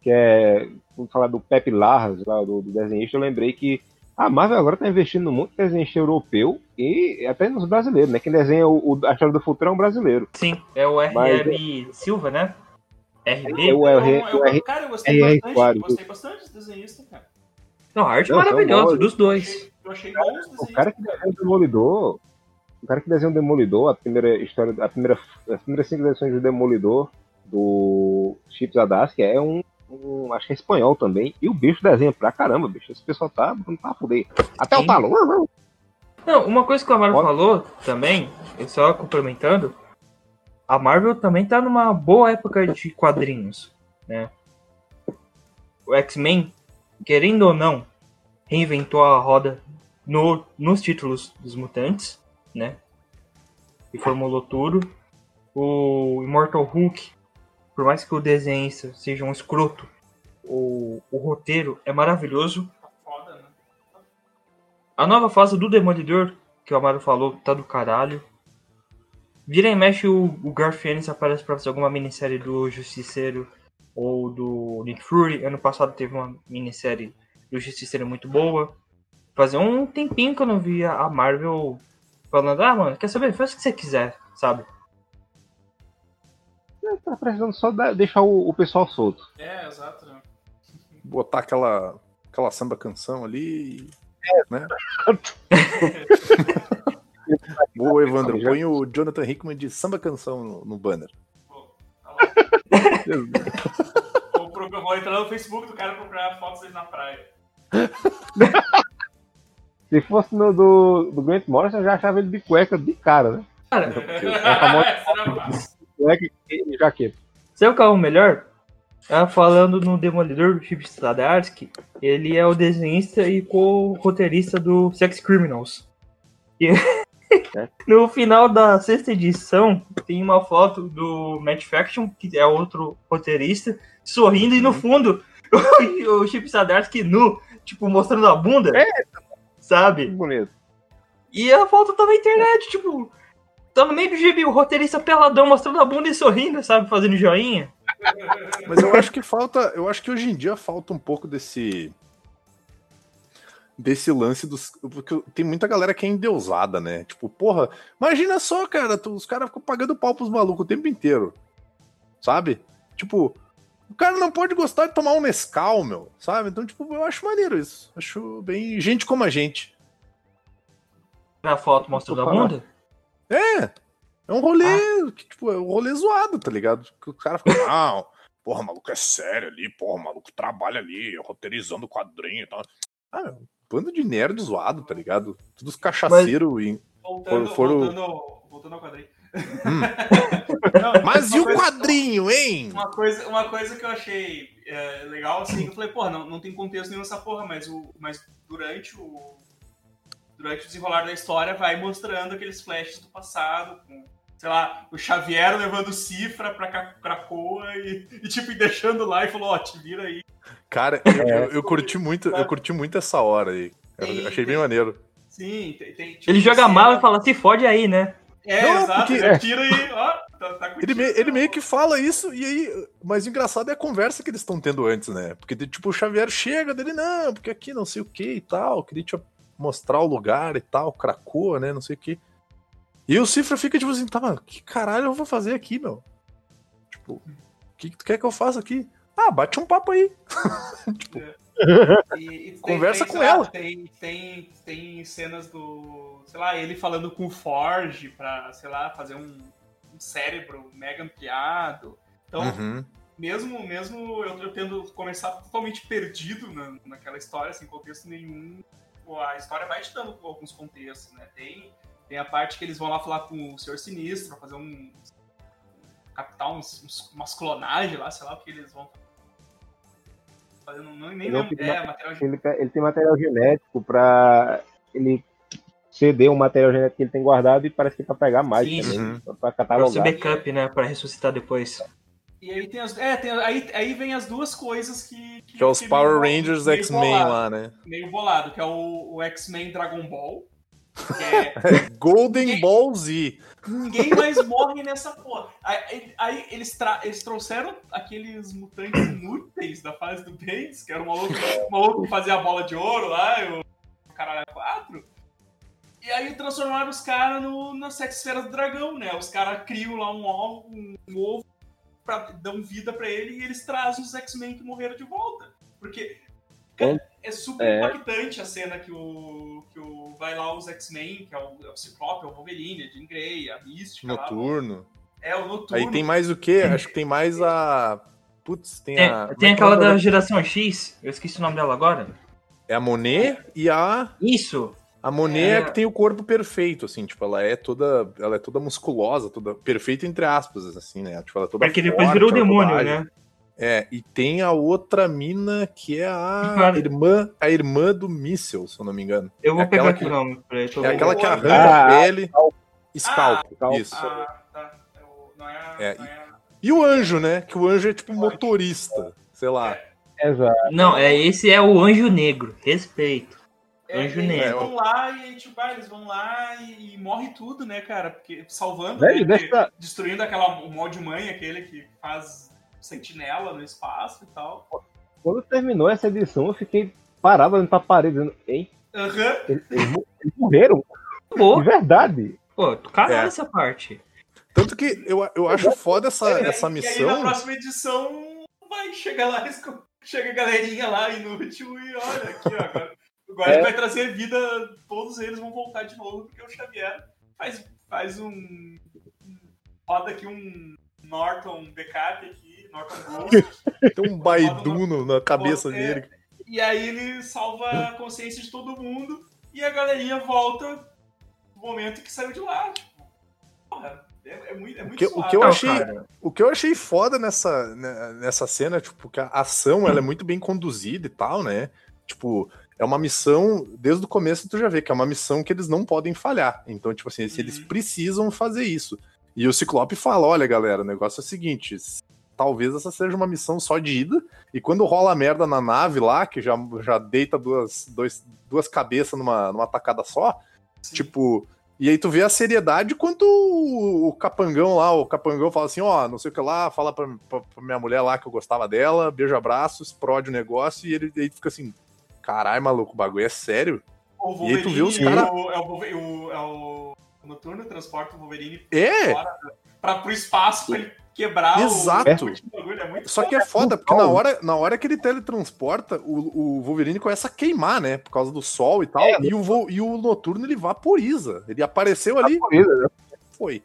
[0.00, 3.82] que é, vamos falar do Pepe Larraz, lá do, do desenhista, eu lembrei que
[4.16, 8.20] a Marvel agora tá investindo muito em desenhista europeu e até nos brasileiros, né?
[8.20, 10.28] Quem desenha o, o- a história do futuro é um brasileiro.
[10.34, 12.54] Sim, é o Mas- RM Silva, né?
[13.30, 15.54] É o Não, R, eu- o R, cara, eu gostei R- bastante.
[15.58, 15.80] R4.
[15.80, 17.26] Gostei bastante desse desenhista, cara.
[17.94, 18.98] Não, a arte Não, maravilhosa bons.
[18.98, 19.48] dos Eu dois.
[19.48, 20.68] achei, eu achei bons desenhistas.
[20.68, 22.18] o cara que desenha o Demolidor,
[22.82, 25.18] o cara que desenha o Demolidor, a primeira história, a primeira,
[25.50, 27.10] as primeiras cinco edições do Demolidor,
[27.46, 32.12] do Chips Adaski, é um, um- acho que é espanhol também, e o bicho desenha
[32.12, 34.26] pra caramba, bicho, esse pessoal tá, não tá fuder.
[34.58, 34.84] Até Sim.
[34.84, 35.48] o talo.
[36.26, 38.28] Não, uma coisa que a Marvel Pode- falou também,
[38.68, 39.74] só complementando,
[40.70, 43.74] a Marvel também tá numa boa época de quadrinhos,
[44.06, 44.30] né?
[45.84, 46.54] O X-Men,
[47.04, 47.84] querendo ou não,
[48.46, 49.60] reinventou a roda
[50.06, 52.22] no, nos títulos dos mutantes,
[52.54, 52.76] né?
[53.92, 54.78] E formulou tudo.
[55.52, 57.10] O Immortal Hulk,
[57.74, 59.88] por mais que o desenhista seja um escroto,
[60.44, 62.70] o, o roteiro é maravilhoso.
[63.26, 63.40] Né?
[64.96, 66.32] A nova fase do Demolidor,
[66.64, 68.22] que o Amaro falou, tá do caralho.
[69.50, 73.48] Vira e mexe o, o Garfienes aparece pra fazer alguma minissérie do Justiceiro
[73.96, 75.44] ou do Nick Fury.
[75.44, 77.12] Ano passado teve uma minissérie
[77.50, 78.72] do Justiceiro muito boa.
[79.34, 81.80] Fazer um tempinho que eu não via a Marvel
[82.30, 83.32] falando, ah, mano, quer saber?
[83.32, 84.64] Faz o que você quiser, sabe?
[87.04, 89.20] Tá precisando só deixar o, o pessoal solto.
[89.36, 90.06] É, exato.
[90.06, 90.22] né?
[91.02, 91.96] Botar aquela,
[92.30, 93.78] aquela samba canção ali.
[93.78, 93.90] e-
[94.48, 94.68] Né?
[97.80, 98.40] Boa, Evandro.
[98.42, 101.08] Põe o Jonathan Hickman de samba canção no, no banner.
[101.48, 102.18] Tá lá.
[104.36, 107.26] Vou, pro- vou entrar no Facebook do cara procurar fotos dele na praia.
[109.88, 113.30] Se fosse no do, do Grant Morrison, eu já achava ele de cueca de cara,
[113.30, 113.44] né?
[113.70, 115.76] Cara, Será massa?
[115.96, 117.16] Cueca e jaqueta.
[117.54, 118.44] sabe é o melhor?
[119.08, 121.70] Ah, falando no Demolidor do Chip Stadarsky,
[122.02, 125.88] ele é o desenhista e co-roteirista do Sex Criminals.
[126.60, 126.68] E
[127.86, 133.78] no final da sexta edição, tem uma foto do Matt Faction, que é outro roteirista,
[134.04, 135.22] sorrindo e no fundo
[136.20, 138.72] o Chip Stadarsky nu, tipo, mostrando a bunda.
[139.58, 140.06] Sabe?
[140.06, 140.50] Que bonito.
[141.32, 143.10] E a foto tá na internet, tipo,
[143.72, 146.88] tá no meio do gibi, o roteirista peladão mostrando a bunda e sorrindo, sabe?
[146.88, 147.72] Fazendo joinha.
[148.66, 149.72] Mas eu acho que falta.
[149.74, 151.92] Eu acho que hoje em dia falta um pouco desse.
[153.82, 154.72] Desse lance dos.
[154.80, 157.04] Porque tem muita galera que é endeusada, né?
[157.04, 160.86] Tipo, porra, imagina só, cara, tu- os caras ficam pagando pau pros malucos o tempo
[160.86, 161.32] inteiro.
[162.20, 162.62] Sabe?
[162.94, 163.34] Tipo,
[163.88, 166.50] o cara não pode gostar de tomar um Nescau, meu, sabe?
[166.50, 167.90] Então, tipo, eu acho maneiro isso.
[167.96, 168.78] Acho bem.
[168.80, 169.74] Gente como a gente.
[171.42, 172.64] A foto mostrando a bunda.
[173.30, 173.62] É.
[174.28, 174.66] É um rolê,
[175.12, 176.86] que, tipo, é um rolê zoado, tá ligado?
[177.02, 178.06] Que o cara fica, não,
[178.44, 182.62] porra, maluco é sério ali, porra, maluco trabalha ali, roteirizando quadrinho e tal.
[183.10, 185.36] Ah, meu, bando de nerd zoado, tá ligado?
[185.56, 186.80] Todos cachaceiros e.
[187.02, 189.08] Voltando, For- foram- voltando, voltando ao quadrinho.
[189.34, 189.80] Hum.
[190.80, 192.70] Não, Mas e o coisa- quadrinho, hein?
[192.72, 196.40] Uma coisa, uma coisa que eu achei é, legal, assim, eu falei, porra, não, não
[196.40, 199.38] tem contexto nenhum nessa porra, mas, o, mas durante o.
[200.36, 204.04] Durante o desenrolar da história vai mostrando aqueles flashes do passado, com,
[204.38, 209.48] sei lá, o Xavier levando cifra pra Cracoa e, e, tipo, deixando lá e falou,
[209.50, 210.22] ó, te vira aí.
[210.70, 213.72] Cara, eu, eu- eu curti muito, eu curti muito essa hora aí.
[213.98, 214.96] Eu Tem- achei tem- bem maneiro.
[215.28, 215.92] Sim, tem.
[215.94, 218.14] tem tipo, Ele joga mal e fala, se fode aí, né?
[218.46, 221.50] É, Não, exato, porque- ele tira e, ó, tá, tá Ele, contigo, me- ele meio
[221.50, 222.86] que fala isso, e aí.
[223.04, 225.34] Mas o engraçado é a conversa que eles estão tendo antes, né?
[225.34, 228.82] Porque, tipo, o Xavier chega dele, não, porque aqui não sei o que e tal,
[228.82, 229.18] queria te
[229.58, 231.72] mostrar o lugar e tal, Cracoa, né?
[231.72, 232.18] Não sei o que.
[233.06, 236.02] E o Cifra fica tipo assim, tá, mano, que caralho eu vou fazer aqui, meu?
[236.90, 237.22] Tipo, o
[237.76, 238.88] que, que tu quer que eu faça aqui?
[239.26, 240.12] Ah, bate um papo aí.
[242.16, 243.46] E- e tem- Conversa tem, com lá, ela.
[243.46, 246.22] Tem, tem, tem cenas do.
[246.24, 249.38] Sei lá, ele falando com o Forge pra, sei lá, fazer um,
[249.92, 251.98] um cérebro mega ampliado.
[252.28, 252.82] Então, Uhum.
[253.18, 258.62] mesmo, mesmo eu, eu tendo começado totalmente perdido na, naquela história, sem contexto nenhum,
[259.04, 261.28] pô, a história vai te dando alguns contextos, né?
[261.34, 261.70] Tem,
[262.08, 264.90] tem a parte que eles vão lá falar com o Senhor Sinistro, pra fazer um.
[266.14, 268.88] captar uns, uns- umas clonagens lá, sei lá o que eles vão
[270.72, 270.82] fazer.
[270.82, 271.48] Não, nem Ele não lembro.
[271.48, 274.60] fica É, material Ele, ele tem material genético pra
[274.94, 275.24] ele
[275.90, 278.68] ceder o material genético que ele tem guardado e parece que é pra pegar mais
[278.68, 279.20] Sim, também, sim.
[279.20, 280.04] pra Pra ser catalogar.
[280.04, 280.68] backup, né?
[280.68, 281.82] Pra ressuscitar depois.
[282.42, 282.96] E aí tem as.
[282.96, 285.42] É, tem, aí, aí vem as duas coisas que.
[285.42, 287.70] Que é os que Power Rangers X-Men lá, né?
[287.84, 290.44] Meio bolado, que é o, o X-Men Dragon Ball.
[291.20, 293.38] É, Golden Ninguém- Ball Z.
[293.66, 295.48] ninguém mais morre nessa porra.
[295.62, 301.02] Aí, aí eles, tra- eles trouxeram aqueles mutantes inúteis da fase do Bendis, que era
[301.02, 301.32] o maluco,
[301.66, 303.36] o maluco que fazia a bola de ouro lá,
[304.08, 305.04] o caralho 4.
[306.02, 309.14] E aí transformaram os caras no- na sete esferas do dragão, né?
[309.14, 311.44] Os caras criam lá um ovo, um, um ovo
[312.04, 315.52] pra, dão vida pra ele e eles trazem os X-Men que morreram de volta.
[315.78, 316.18] Porque
[316.76, 317.78] cara, é super É.
[317.86, 321.70] impactante a cena que o, que o vai lá os X-Men, que é o, é
[321.70, 324.20] o Ciclope, é o Wolverine, a Jean Grey, a Mística lá.
[324.20, 324.86] Noturno.
[325.22, 325.76] É o Noturno.
[325.76, 326.62] Aí tem mais o quê?
[326.62, 328.00] Acho que tem mais a.
[328.44, 329.26] Putz, tem Tem, a.
[329.26, 332.08] como tem é é aquela da geração X, eu esqueci o nome dela agora.
[332.68, 334.14] É a Monet e a.
[334.20, 334.76] Isso!
[335.02, 335.58] A Monet é...
[335.60, 335.62] É.
[335.62, 338.12] que tem o corpo perfeito, assim, tipo, ela é toda.
[338.18, 339.54] Ela é toda musculosa, toda.
[339.54, 341.22] Perfeita entre aspas, assim, né?
[341.22, 341.66] Tipo, ela é toda.
[341.66, 343.06] Porque depois forte, virou o é demônio, né?
[343.62, 346.78] É, e tem a outra mina que é a Cara.
[346.78, 349.30] irmã, a irmã do míssel, se eu não me engano.
[349.42, 350.72] Eu vou É pegar aqui o nome pra ele.
[350.82, 352.30] É aquela que Ah, arranca a pele.
[352.96, 353.76] Scalpo, Scalpo.
[353.78, 353.94] isso.
[353.96, 354.72] Ah, tá.
[354.96, 355.00] É
[355.38, 356.26] não é, a- É, não é a-
[356.62, 357.42] E o anjo, né?
[357.42, 359.76] Que o anjo é tipo motorista, sei lá.
[360.22, 360.54] Exato.
[360.72, 362.54] Não, é, esse é o Anjo Negro.
[362.64, 363.38] Respeito.
[363.88, 364.58] É, Anjo eles negro.
[364.58, 368.10] vão lá e, tipo, ah, eles vão lá e, e morre tudo, né, cara?
[368.10, 369.38] Porque salvando, Velho, né?
[369.38, 372.49] porque Destruindo aquela, o molde mãe, aquele que faz
[372.80, 374.84] sentinela no espaço e tal.
[375.22, 379.36] Quando terminou essa edição, eu fiquei parado olhando pra parede, dizendo, ei, Aham.
[379.48, 380.76] eles, eles mo- eles morreram,
[381.30, 382.38] de Pô, verdade.
[382.56, 383.26] pô, caralho É.
[383.26, 384.00] essa parte.
[384.54, 387.20] Tanto que eu, eu acho foda essa, É, essa E aí na missão.
[387.20, 389.44] próxima edição vai chegar lá,
[390.02, 392.64] chega a galerinha lá inútil e olha aqui, ó.
[392.64, 392.92] Agora,
[393.28, 393.54] agora É.
[393.54, 394.38] ele vai trazer vida,
[394.88, 397.04] todos eles vão voltar de novo, porque o Xavier
[397.38, 398.28] faz, faz um.
[398.30, 398.78] um-
[399.86, 402.94] roda aqui um Norton backup aqui, Norton
[403.28, 403.46] Ghost.
[403.94, 405.72] Tem um baiduno na cabeça É.
[405.72, 406.08] dele.
[406.46, 410.84] E aí ele salva a consciência de todo mundo e a galerinha volta
[411.54, 412.70] no momento que saiu de lá.
[412.72, 412.90] Tipo,
[413.68, 415.30] porra, é, é muito, é muito que- o suave.
[415.30, 419.20] que eu achei- cara, O que eu achei foda nessa, né, nessa cena, tipo, que
[419.20, 421.70] a ação ela é muito bem conduzida e tal, né?
[422.06, 425.52] Tipo, é uma missão, desde o começo tu já vê que é uma missão que
[425.52, 426.62] eles não podem falhar.
[426.66, 427.64] Então, tipo assim, se eles Uhum.
[427.68, 428.98] precisam fazer isso.
[429.36, 431.76] E o Ciclope fala: olha, galera, o negócio é o seguinte.
[432.40, 434.22] Talvez essa seja uma missão só de ida.
[434.54, 438.66] E quando rola a merda na nave lá, que já, já deita duas, dois, duas
[438.66, 440.40] cabeças numa, numa tacada só,
[440.80, 440.94] Sim.
[440.94, 441.46] Tipo,
[441.78, 446.08] e aí tu vê a seriedade quando o, capangão lá, o capangão fala assim, ó,
[446.08, 448.66] não sei o que lá, fala pra, pra- pra minha mulher lá que eu gostava
[448.66, 451.74] dela, beija abraço, explode o negócio, e ele, aí fica assim,
[452.22, 453.82] caralho, maluco, o bagulho é sério?
[454.40, 455.58] E aí tu vê os Wolverine, cara- o- É
[455.94, 459.36] o, é o Noturno transporta o Wolverine É, fora
[459.82, 460.92] pra, pro espaço pra ele
[461.28, 462.24] quebrar Exato.
[462.26, 462.28] o.
[462.80, 466.58] É muito só que é foda, porque na hora, na hora que ele teletransporta, o,
[466.58, 469.18] o Wolverine começa a queimar, né, por causa do sol e tal, É.
[469.22, 472.86] e, o, e o Noturno ele vaporiza, ele apareceu ali, Corrida, né?
[473.36, 473.62] foi.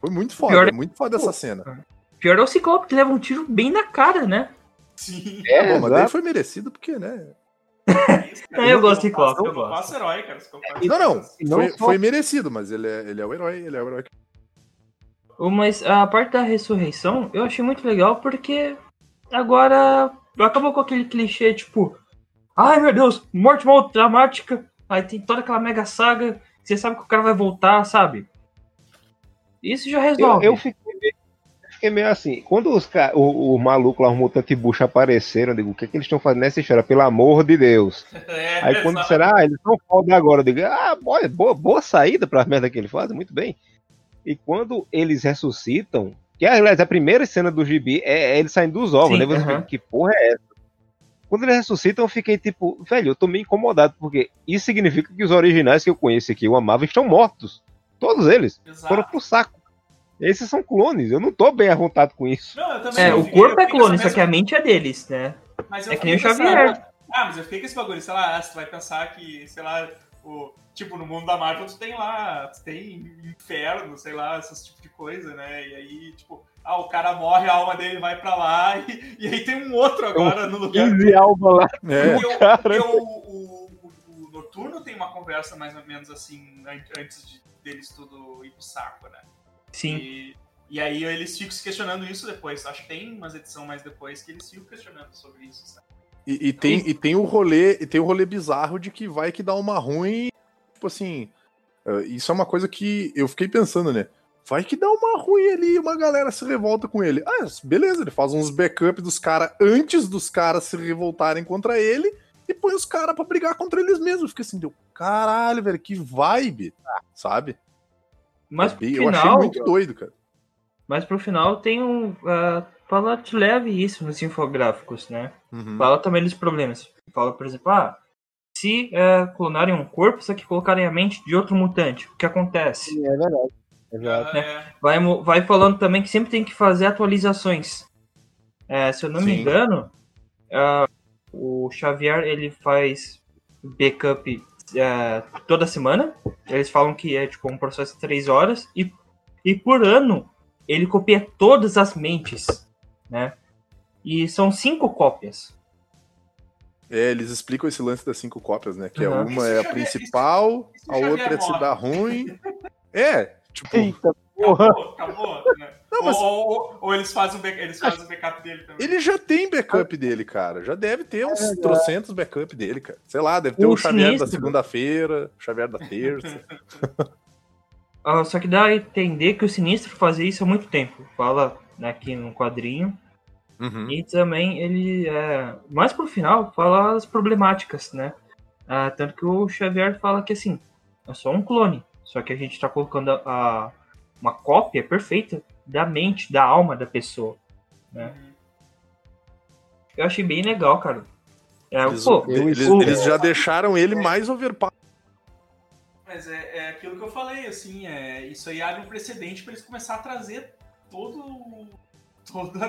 [0.00, 1.84] Foi muito foda, Pior é- muito foda essa cena.
[2.20, 4.50] pior é o Ciclope que leva um tiro bem na cara, né?
[4.96, 5.42] Sim.
[5.46, 7.26] É, Bom, mas daí foi merecido, porque, né,
[7.86, 7.88] É,
[8.72, 9.70] eu gosto de Ciclope, eu Eu gosto.
[9.76, 10.38] faço herói, cara.
[10.84, 11.24] Não, não.
[11.40, 13.86] E não Foi, foi merecido, mas ele é, ele é o herói, ele é o
[13.88, 14.04] herói.
[15.38, 18.76] Mas a parte da ressurreição eu achei muito legal porque
[19.32, 21.96] agora acabou com aquele clichê tipo,
[22.56, 26.96] ai meu Deus, morte mal dramática, aí tem toda aquela mega saga, que você sabe
[26.96, 28.26] que o cara vai voltar, sabe?
[29.62, 30.46] Isso já Eu, resolve.
[30.46, 31.14] eu fiquei, meio,
[31.62, 35.56] eu fiquei meio assim, quando os o, o maluco lá, os mutantes bucha apareceram, eu
[35.56, 36.82] digo, o que, é que eles estão fazendo nessa história?
[36.82, 38.06] Pelo amor de Deus.
[38.28, 41.82] É, Aí quando disseram, ah, eles estão foda agora, eu digo, ah, boa, boa, boa
[41.82, 43.56] saída pra merda que eles fazem, muito bem.
[44.28, 48.78] E quando eles ressuscitam, que aliás, a primeira cena do gibi é, é eles saindo
[48.78, 49.24] dos ovos, Sim, né?
[49.26, 49.56] Você aham.
[49.56, 50.40] fica, que porra é essa?
[51.30, 55.24] Quando eles ressuscitam, eu fiquei tipo, velho, eu tô meio incomodado, porque isso significa que
[55.24, 57.62] os originais que eu conheço aqui, eu amava, estão mortos.
[57.98, 58.60] Todos eles.
[58.66, 58.86] Exato.
[58.86, 59.58] Foram pro saco.
[60.20, 62.54] Esses são clones, eu não tô bem à vontade com isso.
[62.58, 64.60] Não, eu também É, o fiquei- corpo eu é clone, só que a mente é
[64.60, 65.34] deles, né?
[65.70, 66.82] Mas eu É que nem o Xavier.
[67.10, 69.88] Ah, mas eu fiquei com esse bagulho, sei lá, você vai pensar que, sei lá,
[70.22, 74.64] o, tipo, no mundo da Marvel tu tem lá, tu tem inferno, sei lá, esse
[74.66, 75.68] tipo de coisa, né?
[75.68, 79.26] E aí, tipo, ah, o cara morre, a alma dele vai pra lá, e, e
[79.28, 80.88] aí tem um outro agora no lugar.
[80.90, 81.66] 15 alma lá.
[81.88, 82.58] É, Porque, o, cara.
[82.62, 87.42] porque o, o- o- Noturno tem uma conversa mais ou menos assim, an- antes de,
[87.62, 89.18] deles tudo ir pro saco, né?
[89.72, 89.96] Sim.
[89.96, 90.36] E,
[90.70, 92.64] e aí eles ficam se questionando isso depois.
[92.66, 95.86] Acho que tem umas edições mais depois que eles ficam questionando sobre isso, sabe?
[96.26, 99.32] E, e tem, e tem o rolê, e tem o rolê bizarro de que vai
[99.32, 100.28] que dá uma ruim,
[100.78, 101.28] tipo assim,
[101.84, 104.06] eh, isso é uma coisa que eu fiquei pensando, né?
[104.48, 107.22] Vai que dá uma ruim ali e uma galera se revolta com ele.
[107.26, 112.14] Ah, beleza, ele faz uns backup dos caras antes dos caras se revoltarem contra ele
[112.48, 114.30] e põe os caras pra brigar contra eles mesmos.
[114.30, 116.72] Fica assim, deu, caralho, velho, que vibe,
[117.14, 117.58] sabe?
[118.48, 120.12] Mas É pro eu achei final, muito doido, cara.
[120.86, 122.12] mas pro final tem um.
[122.12, 125.30] Uh, fala te leve isso nos infográficos, né?
[125.52, 125.76] Uhum.
[125.76, 126.88] Fala também dos problemas.
[127.12, 127.98] Fala, por exemplo, ah,
[128.60, 132.26] se eh, clonarem um corpo, só que colocarem a mente de outro mutante, o que
[132.26, 132.98] acontece?
[133.04, 133.52] É verdade.
[133.90, 134.36] Exato.
[134.36, 137.86] É, Vai, vai falando também que sempre tem que fazer atualizações.
[138.68, 139.40] Eh, se eu não me Sim.
[139.40, 139.90] engano,
[140.52, 140.88] ah,
[141.32, 143.22] o Xavier ele faz
[143.62, 144.44] backup
[145.46, 146.14] toda semana.
[146.46, 148.92] Eles falam que é tipo um processo de três horas e,
[149.44, 150.28] e por ano
[150.66, 152.68] ele copia todas as mentes,
[153.08, 153.32] né?
[154.04, 155.57] E são cinco cópias.
[156.90, 158.88] É, eles explicam esse lance das cinco cópias, né?
[158.88, 159.26] Que é Uhum.
[159.26, 162.38] uma E se é a principal, e se a outra é se dá ruim.
[162.92, 164.66] É, tipo, Eita, porra.
[164.66, 165.54] acabou, acabou.
[165.58, 165.70] Né?
[165.92, 168.76] Não, mas- ou, ou- ou- eles fazem o back- eles fazem o backup dele também.
[168.86, 170.62] ele já tem backup dele, cara.
[170.64, 172.98] Já deve ter uns trocentos backup dele, cara.
[173.06, 176.40] Sei lá, deve ter O o Xavier da segunda-feira, o Xavier da terça.
[178.04, 181.04] Ah, só que dá a entender que o Sinistro fazia isso há muito tempo.
[181.14, 182.96] Fala aqui no quadrinho.
[183.60, 183.90] Uhum.
[183.90, 188.12] E também ele, é, mais pro final, fala as problemáticas, né?
[188.68, 190.60] Ah, tanto que o Xavier fala que assim,
[191.08, 191.82] é só um clone.
[192.04, 193.70] Só que a gente tá colocando a, a-
[194.20, 197.36] uma cópia perfeita da mente, da alma da pessoa.
[197.92, 198.14] né?
[199.96, 201.04] Eu achei bem legal, cara.
[201.70, 204.72] É, Eles, pô, eles- o- eles já deixaram ele mais overpower.
[206.06, 209.52] Mas é, é aquilo que eu falei, assim, é, isso aí abre um precedente pra
[209.52, 210.54] eles começar a trazer
[210.90, 211.66] todo.
[212.30, 212.60] Todos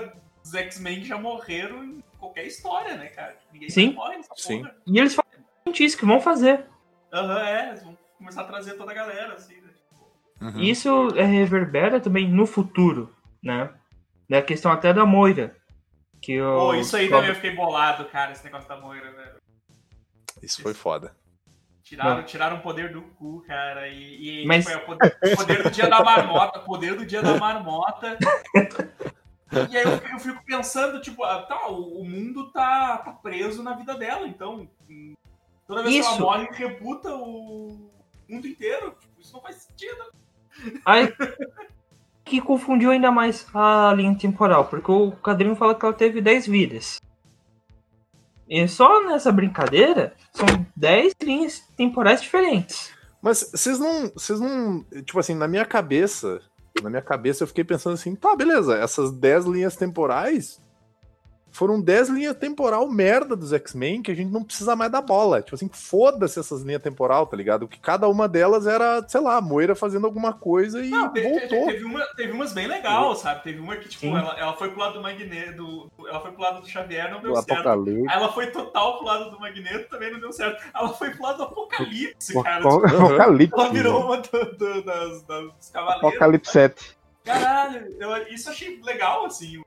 [0.50, 3.38] os X-Men que já morreram em qualquer história, né, cara?
[3.54, 3.94] Ninguém Sim.
[3.94, 4.60] morre nessa Sim.
[4.64, 4.76] porra.
[4.86, 5.30] E eles falam
[5.80, 6.66] isso que vão fazer.
[7.14, 9.70] Aham, é, eles vão começar a trazer toda a galera, assim, né?
[10.42, 10.60] Uhum.
[10.60, 13.74] E Isso é, reverbera também no futuro, né?
[14.28, 15.56] Na questão até da Moira.
[16.22, 19.36] Que o, Pô, isso aí também eu fiquei bolado, cara, esse negócio da Moira, velho.
[20.42, 21.16] Isso foi foda.
[21.84, 22.24] Tiraram, Não.
[22.24, 25.64] tiraram o poder do cu, cara, e, e Mas- tipo, é o poder, o poder
[25.64, 28.18] do dia da marmota, poder do dia da marmota.
[29.52, 33.64] E aí eu, fico- eu fico pensando, tipo, ah, tá, o, mundo tá, tá preso
[33.64, 34.70] na vida dela, então
[35.68, 36.22] toda vez que ela Isso.
[36.22, 37.90] morre, rebuta o
[38.28, 38.96] mundo inteiro.
[39.00, 40.04] Tipo, isso não faz sentido.
[40.86, 41.14] Aí,
[42.24, 46.48] que confundiu ainda mais a linha temporal, porque o quadrinho fala que ela teve 10
[46.48, 47.00] vidas.
[48.48, 50.46] E só nessa brincadeira, são
[50.76, 52.92] 10 linhas temporais diferentes.
[53.22, 54.10] Mas vocês não.
[54.10, 54.84] Vocês não.
[55.04, 56.42] Tipo assim, na minha cabeça.
[56.82, 60.62] Na minha cabeça eu fiquei pensando assim, tá, beleza, essas 10 linhas temporais
[61.52, 65.42] foram 10 linhas temporal merda dos X-Men que a gente não precisa mais dar bola.
[65.42, 67.68] Tipo assim, foda-se essas linhas temporal, tá ligado?
[67.68, 71.66] Que cada uma delas era, sei lá, a Moira fazendo alguma coisa e Não, voltou.
[71.68, 73.44] teve, uma, teve umas bem legais, sabe?
[73.44, 76.62] Teve uma que, tipo, ela, ela foi pro lado do Magneto, ela foi pro lado
[76.62, 77.52] do Xavier, não deu Do certo.
[77.68, 78.14] Apocalipse.
[78.16, 80.64] Ela foi total pro lado do Magneto, também não deu certo.
[80.74, 82.58] Ela foi pro lado do Apocalipse, O cara.
[82.58, 83.54] Tipo, Apocalipse.
[83.60, 86.08] ela virou uma do- do- das, das- dos cavaleiros.
[86.10, 86.98] Apocalipse 7.
[87.26, 89.62] Caralho, eu, isso eu achei legal, assim.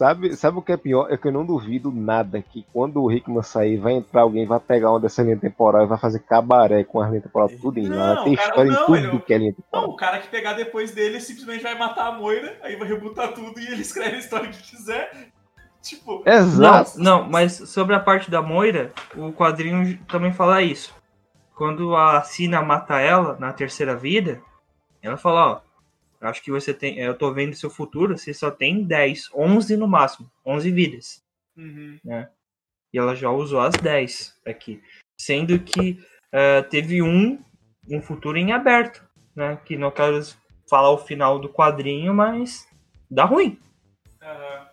[0.00, 1.12] Sabe, sabe o que é pior?
[1.12, 4.58] É que eu não duvido nada que quando o Hickman sair, vai entrar alguém, vai
[4.58, 7.86] pegar uma dessa linha temporal e vai fazer cabaré com as linhas temporal tudo em
[7.90, 8.14] lá.
[8.14, 9.90] Não, Tem cara, história não, em tudo ele- que é linha Não, temporal.
[9.90, 13.60] o cara que pegar depois dele simplesmente vai matar a Moira, aí vai rebutar tudo
[13.60, 15.28] e ele escreve a história que quiser.
[15.82, 16.92] Tipo, Exato.
[16.98, 20.94] Não, não, mas sobre a parte da Moira, o quadrinho também fala isso.
[21.54, 24.40] Quando a Sina mata ela na terceira vida,
[25.02, 25.69] ela fala, ó,
[26.20, 29.88] acho que você tem, eu tô vendo seu futuro, você só tem 10, 11 no
[29.88, 31.22] máximo, 11 vidas.
[31.56, 31.98] uhum.
[32.92, 34.82] E ela já usou as 10 aqui.
[35.20, 36.02] Sendo que
[36.32, 37.38] eh, teve um,
[37.88, 39.04] um futuro em aberto,
[39.34, 39.58] né?
[39.64, 40.20] Que não quero
[40.68, 42.66] falar o final do quadrinho, mas
[43.10, 43.58] dá ruim.
[44.22, 44.70] aham.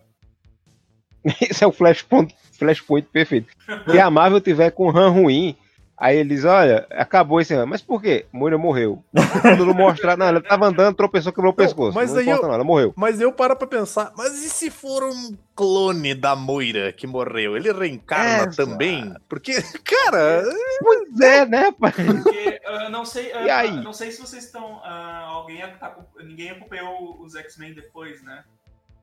[1.42, 3.52] Esse é o flashpoint, flashpoint perfeito.
[3.90, 5.56] Se a Marvel tiver com RAM ruim,
[5.98, 7.66] aí eles, olha, acabou esse RAM.
[7.66, 8.26] Mas por quê?
[8.32, 9.02] Moira morreu.
[9.42, 11.94] Quando não mostrar, não, ela tava andando, tropeçou, quebrou o Não, pescoço.
[11.94, 12.92] mas não aí importa eu- não, ela morreu.
[12.96, 17.56] Mas eu paro pra pensar, mas e se for um clone da Moira que morreu?
[17.56, 18.56] Ele reencarna Exato.
[18.56, 19.14] também?
[19.28, 19.52] Porque,
[19.84, 20.44] cara,
[20.80, 21.94] Pois é, né, rapaz?
[21.96, 23.82] Porque ah, não sei, ah, E aí?
[23.82, 24.80] não sei se vocês estão.
[24.84, 28.44] ah, alguém tá, ninguém acompanhou os X-Men depois, né?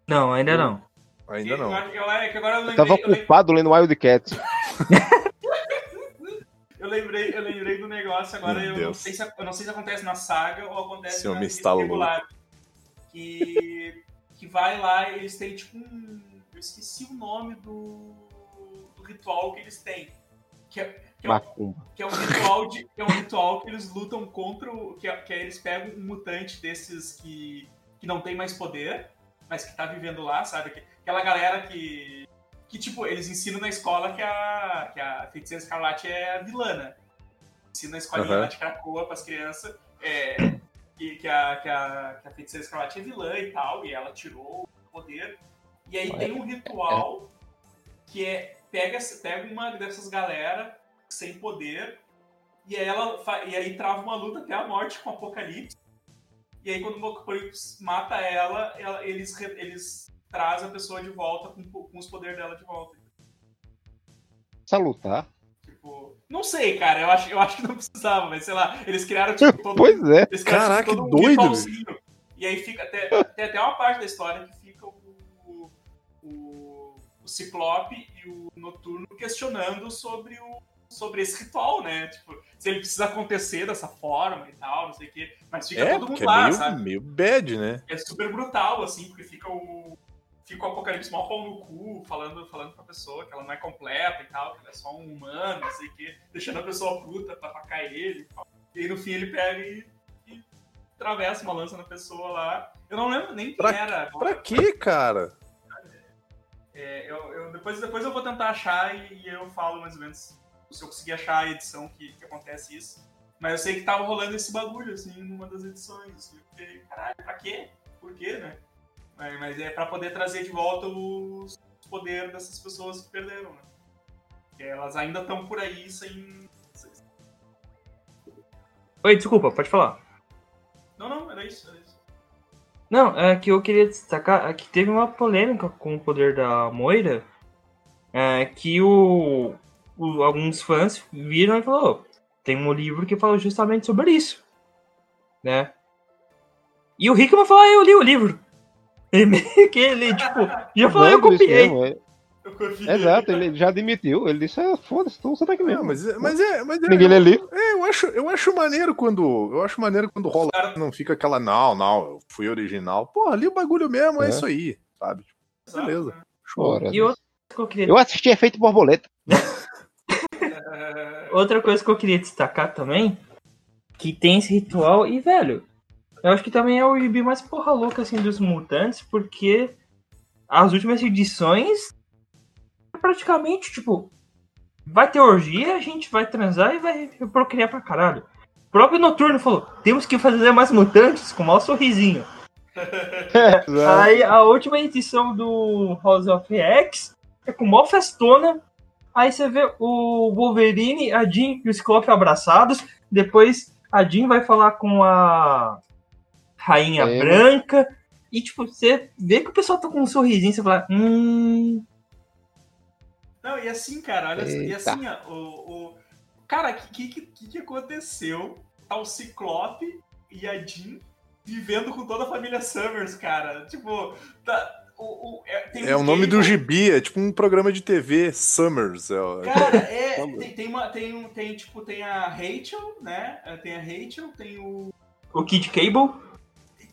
[0.07, 0.81] Não, ainda não.
[1.27, 1.71] ainda não.
[1.73, 4.31] Eu, eu, eu Eu lembrei, tava eu lembrei, ocupado lendo Wildcat.
[6.85, 8.59] eu lembrei, eu lembrei do negócio agora.
[8.59, 11.27] Meu Eu não, sei se, eu não sei se acontece na saga ou acontece Esse
[11.27, 11.33] na
[11.83, 12.27] regular.
[13.11, 14.03] Que,
[14.35, 16.21] que vai lá e eles têm tipo um.
[16.53, 18.13] Eu esqueci o nome do,
[18.95, 20.09] do ritual que eles têm.
[20.69, 20.85] Que é,
[21.19, 24.25] que é, um- que é um ritual de, que é um ritual que eles lutam
[24.25, 27.69] contra o que, é- que é eles pegam um mutante desses que,
[27.99, 29.09] que não tem mais poder,
[29.49, 30.71] mas que tá vivendo lá, sabe?
[30.71, 32.27] Que- Aquela galera que
[32.75, 36.75] que tipo, eles ensinam na escola que a que a Feiticeira Escarlate é a vilã,
[36.75, 36.95] né?
[37.71, 38.41] Ensina na escolinha Aham.
[38.41, 40.35] lá de Cracoa pras crianças é,
[40.97, 44.11] que, que, a, que, a, que a Feiticeira Escarlate é vilã e tal, e ela
[44.11, 45.39] tirou o poder.
[45.89, 47.31] E aí tem um ritual
[48.07, 51.99] que é pega, pega uma dessas galera sem poder
[52.67, 55.77] e aí ela e aí trava uma luta até a morte com o Apocalipse.
[56.63, 61.49] E aí quando o Apocalipse mata ela, ela- eles eles trazem a pessoa de volta
[61.49, 62.97] com, com os poderes dela de volta.
[64.65, 65.27] Salutar.
[65.63, 69.05] Tipo, não sei, cara, eu acho, eu acho que não precisava, mas sei lá, eles
[69.05, 70.27] criaram tipo todo Pois é.
[70.29, 71.99] eles criaram, Caraca, tipo, todo que doido, ritualzinho.
[72.37, 75.71] E aí fica até tem até uma parte da história que fica o,
[76.21, 82.07] o, o Ciclope e o Noturno questionando sobre o sobre esse ritual, né?
[82.07, 85.37] Tipo, se ele precisa acontecer dessa forma e tal, não sei o quê.
[85.51, 86.83] Mas fica É, todo mundo é lá, meio, sabe?
[86.83, 87.83] meio bad, né?
[87.87, 89.97] É super brutal, assim, porque fica o.
[90.45, 93.57] Fica o Apocalipse mal pau no cu, falando, falando pra pessoa que ela não é
[93.57, 96.63] completa e tal, que ela é só um humano, não sei o quê, deixando a
[96.63, 98.47] pessoa puta pra atacar ele e tal.
[98.75, 99.87] E aí no fim ele pega e,
[100.27, 100.43] e
[100.95, 102.73] atravessa uma lança na pessoa lá.
[102.89, 104.05] Eu não lembro nem quem Pra- era.
[104.11, 105.35] Pra quê, cara?
[106.75, 110.01] É, eu, eu- depois, depois eu vou tentar achar e, e eu falo mais ou
[110.01, 110.37] menos
[110.69, 113.03] se eu conseguir achar a edição que, que acontece isso.
[113.39, 116.13] Mas eu sei que tava rolando esse bagulho, assim, numa das edições.
[116.15, 117.69] Assim, eu fiquei, caralho, pra quê?
[117.99, 118.57] Por quê, né?
[119.17, 121.57] Mas, mas é pra poder trazer de volta os
[121.89, 123.61] poderes dessas pessoas que perderam, né?
[124.49, 126.49] Porque elas ainda estão por aí sem.
[129.03, 129.99] Oi, desculpa, pode falar.
[130.97, 131.95] Não, não, era isso, era isso.
[132.89, 136.71] Não, é que eu queria destacar é que teve uma polêmica com o poder da
[136.71, 137.23] Moira,
[138.13, 139.55] é, que o,
[139.97, 142.05] o- alguns fãs viram e falou,
[142.43, 144.43] tem um livro que fala justamente sobre isso,
[145.43, 145.73] né?
[146.97, 148.39] E o Hickman falou, ah, eu li o livro.
[149.15, 150.39] Ele meio que ele, tipo,
[150.75, 151.67] já falou, eu copiei.
[151.83, 151.97] é.
[152.93, 154.27] Exato, ele já admitiu.
[154.27, 155.79] Ele disse, ah, foda-se, então você tá aqui mesmo.
[155.79, 157.49] Não, mas, é- mas é, mas é, Ninguém lê livro.
[157.51, 161.39] é, eu acho, eu acho maneiro quando, eu acho maneiro quando rola, não fica aquela
[161.39, 163.07] não, não, eu fui original.
[163.07, 164.29] Porra, ali o bagulho mesmo, é, É.
[164.29, 165.23] isso aí, sabe?
[165.67, 166.09] Exato, beleza.
[166.11, 166.21] né?
[166.45, 166.65] Show.
[166.65, 169.09] Ora, E outra coisa que eu queria Eu assisti Efeito Borboleta.
[171.31, 173.17] Outra coisa que eu queria destacar também,
[173.97, 175.63] que tem esse ritual, e velho,
[176.25, 179.75] eu acho que também é o gibi mais porra louca assim dos mutantes, porque
[180.49, 181.93] as últimas edições
[182.99, 184.11] praticamente, tipo,
[184.87, 188.23] vai ter orgia, a gente vai transar e vai procriar pra caralho.
[188.67, 192.25] O próprio Noturno falou, temos que fazer mais mutantes com o maior sorrisinho.
[194.01, 197.15] Aí a última edição do House of X
[197.45, 198.59] é com mó festona.
[199.13, 202.83] Aí você vê o Wolverine, a Jean e o Ciclope abraçados.
[203.11, 205.79] Depois a Jean vai falar com a
[206.65, 207.19] Rainha É.
[207.19, 207.87] Branca.
[208.31, 211.85] E tipo, você vê que o pessoal tá com um sorrisinho, você fala, hum.
[213.43, 214.75] Não, e assim, cara, olha só, e Eita.
[214.91, 215.97] assim, ó, o, o...
[216.47, 218.57] Cara, o que, que, que, que aconteceu?
[218.89, 219.99] Tá o Ciclope
[220.31, 220.99] e a Jean
[221.43, 223.65] vivendo com toda a família Summers, cara.
[223.67, 225.03] Tipo, tá, o,
[225.37, 228.31] o- é, tem É um o nome do gibi, é tipo um programa de TV,
[228.33, 229.11] Summers.
[229.11, 230.37] É, Cara, é, Falou.
[230.39, 233.39] tem, tem, uma, tem, um- tem, tipo, tem a Rachel, né?
[233.61, 234.91] Tem a Rachel, tem o...
[235.31, 236.13] O Kid Cable.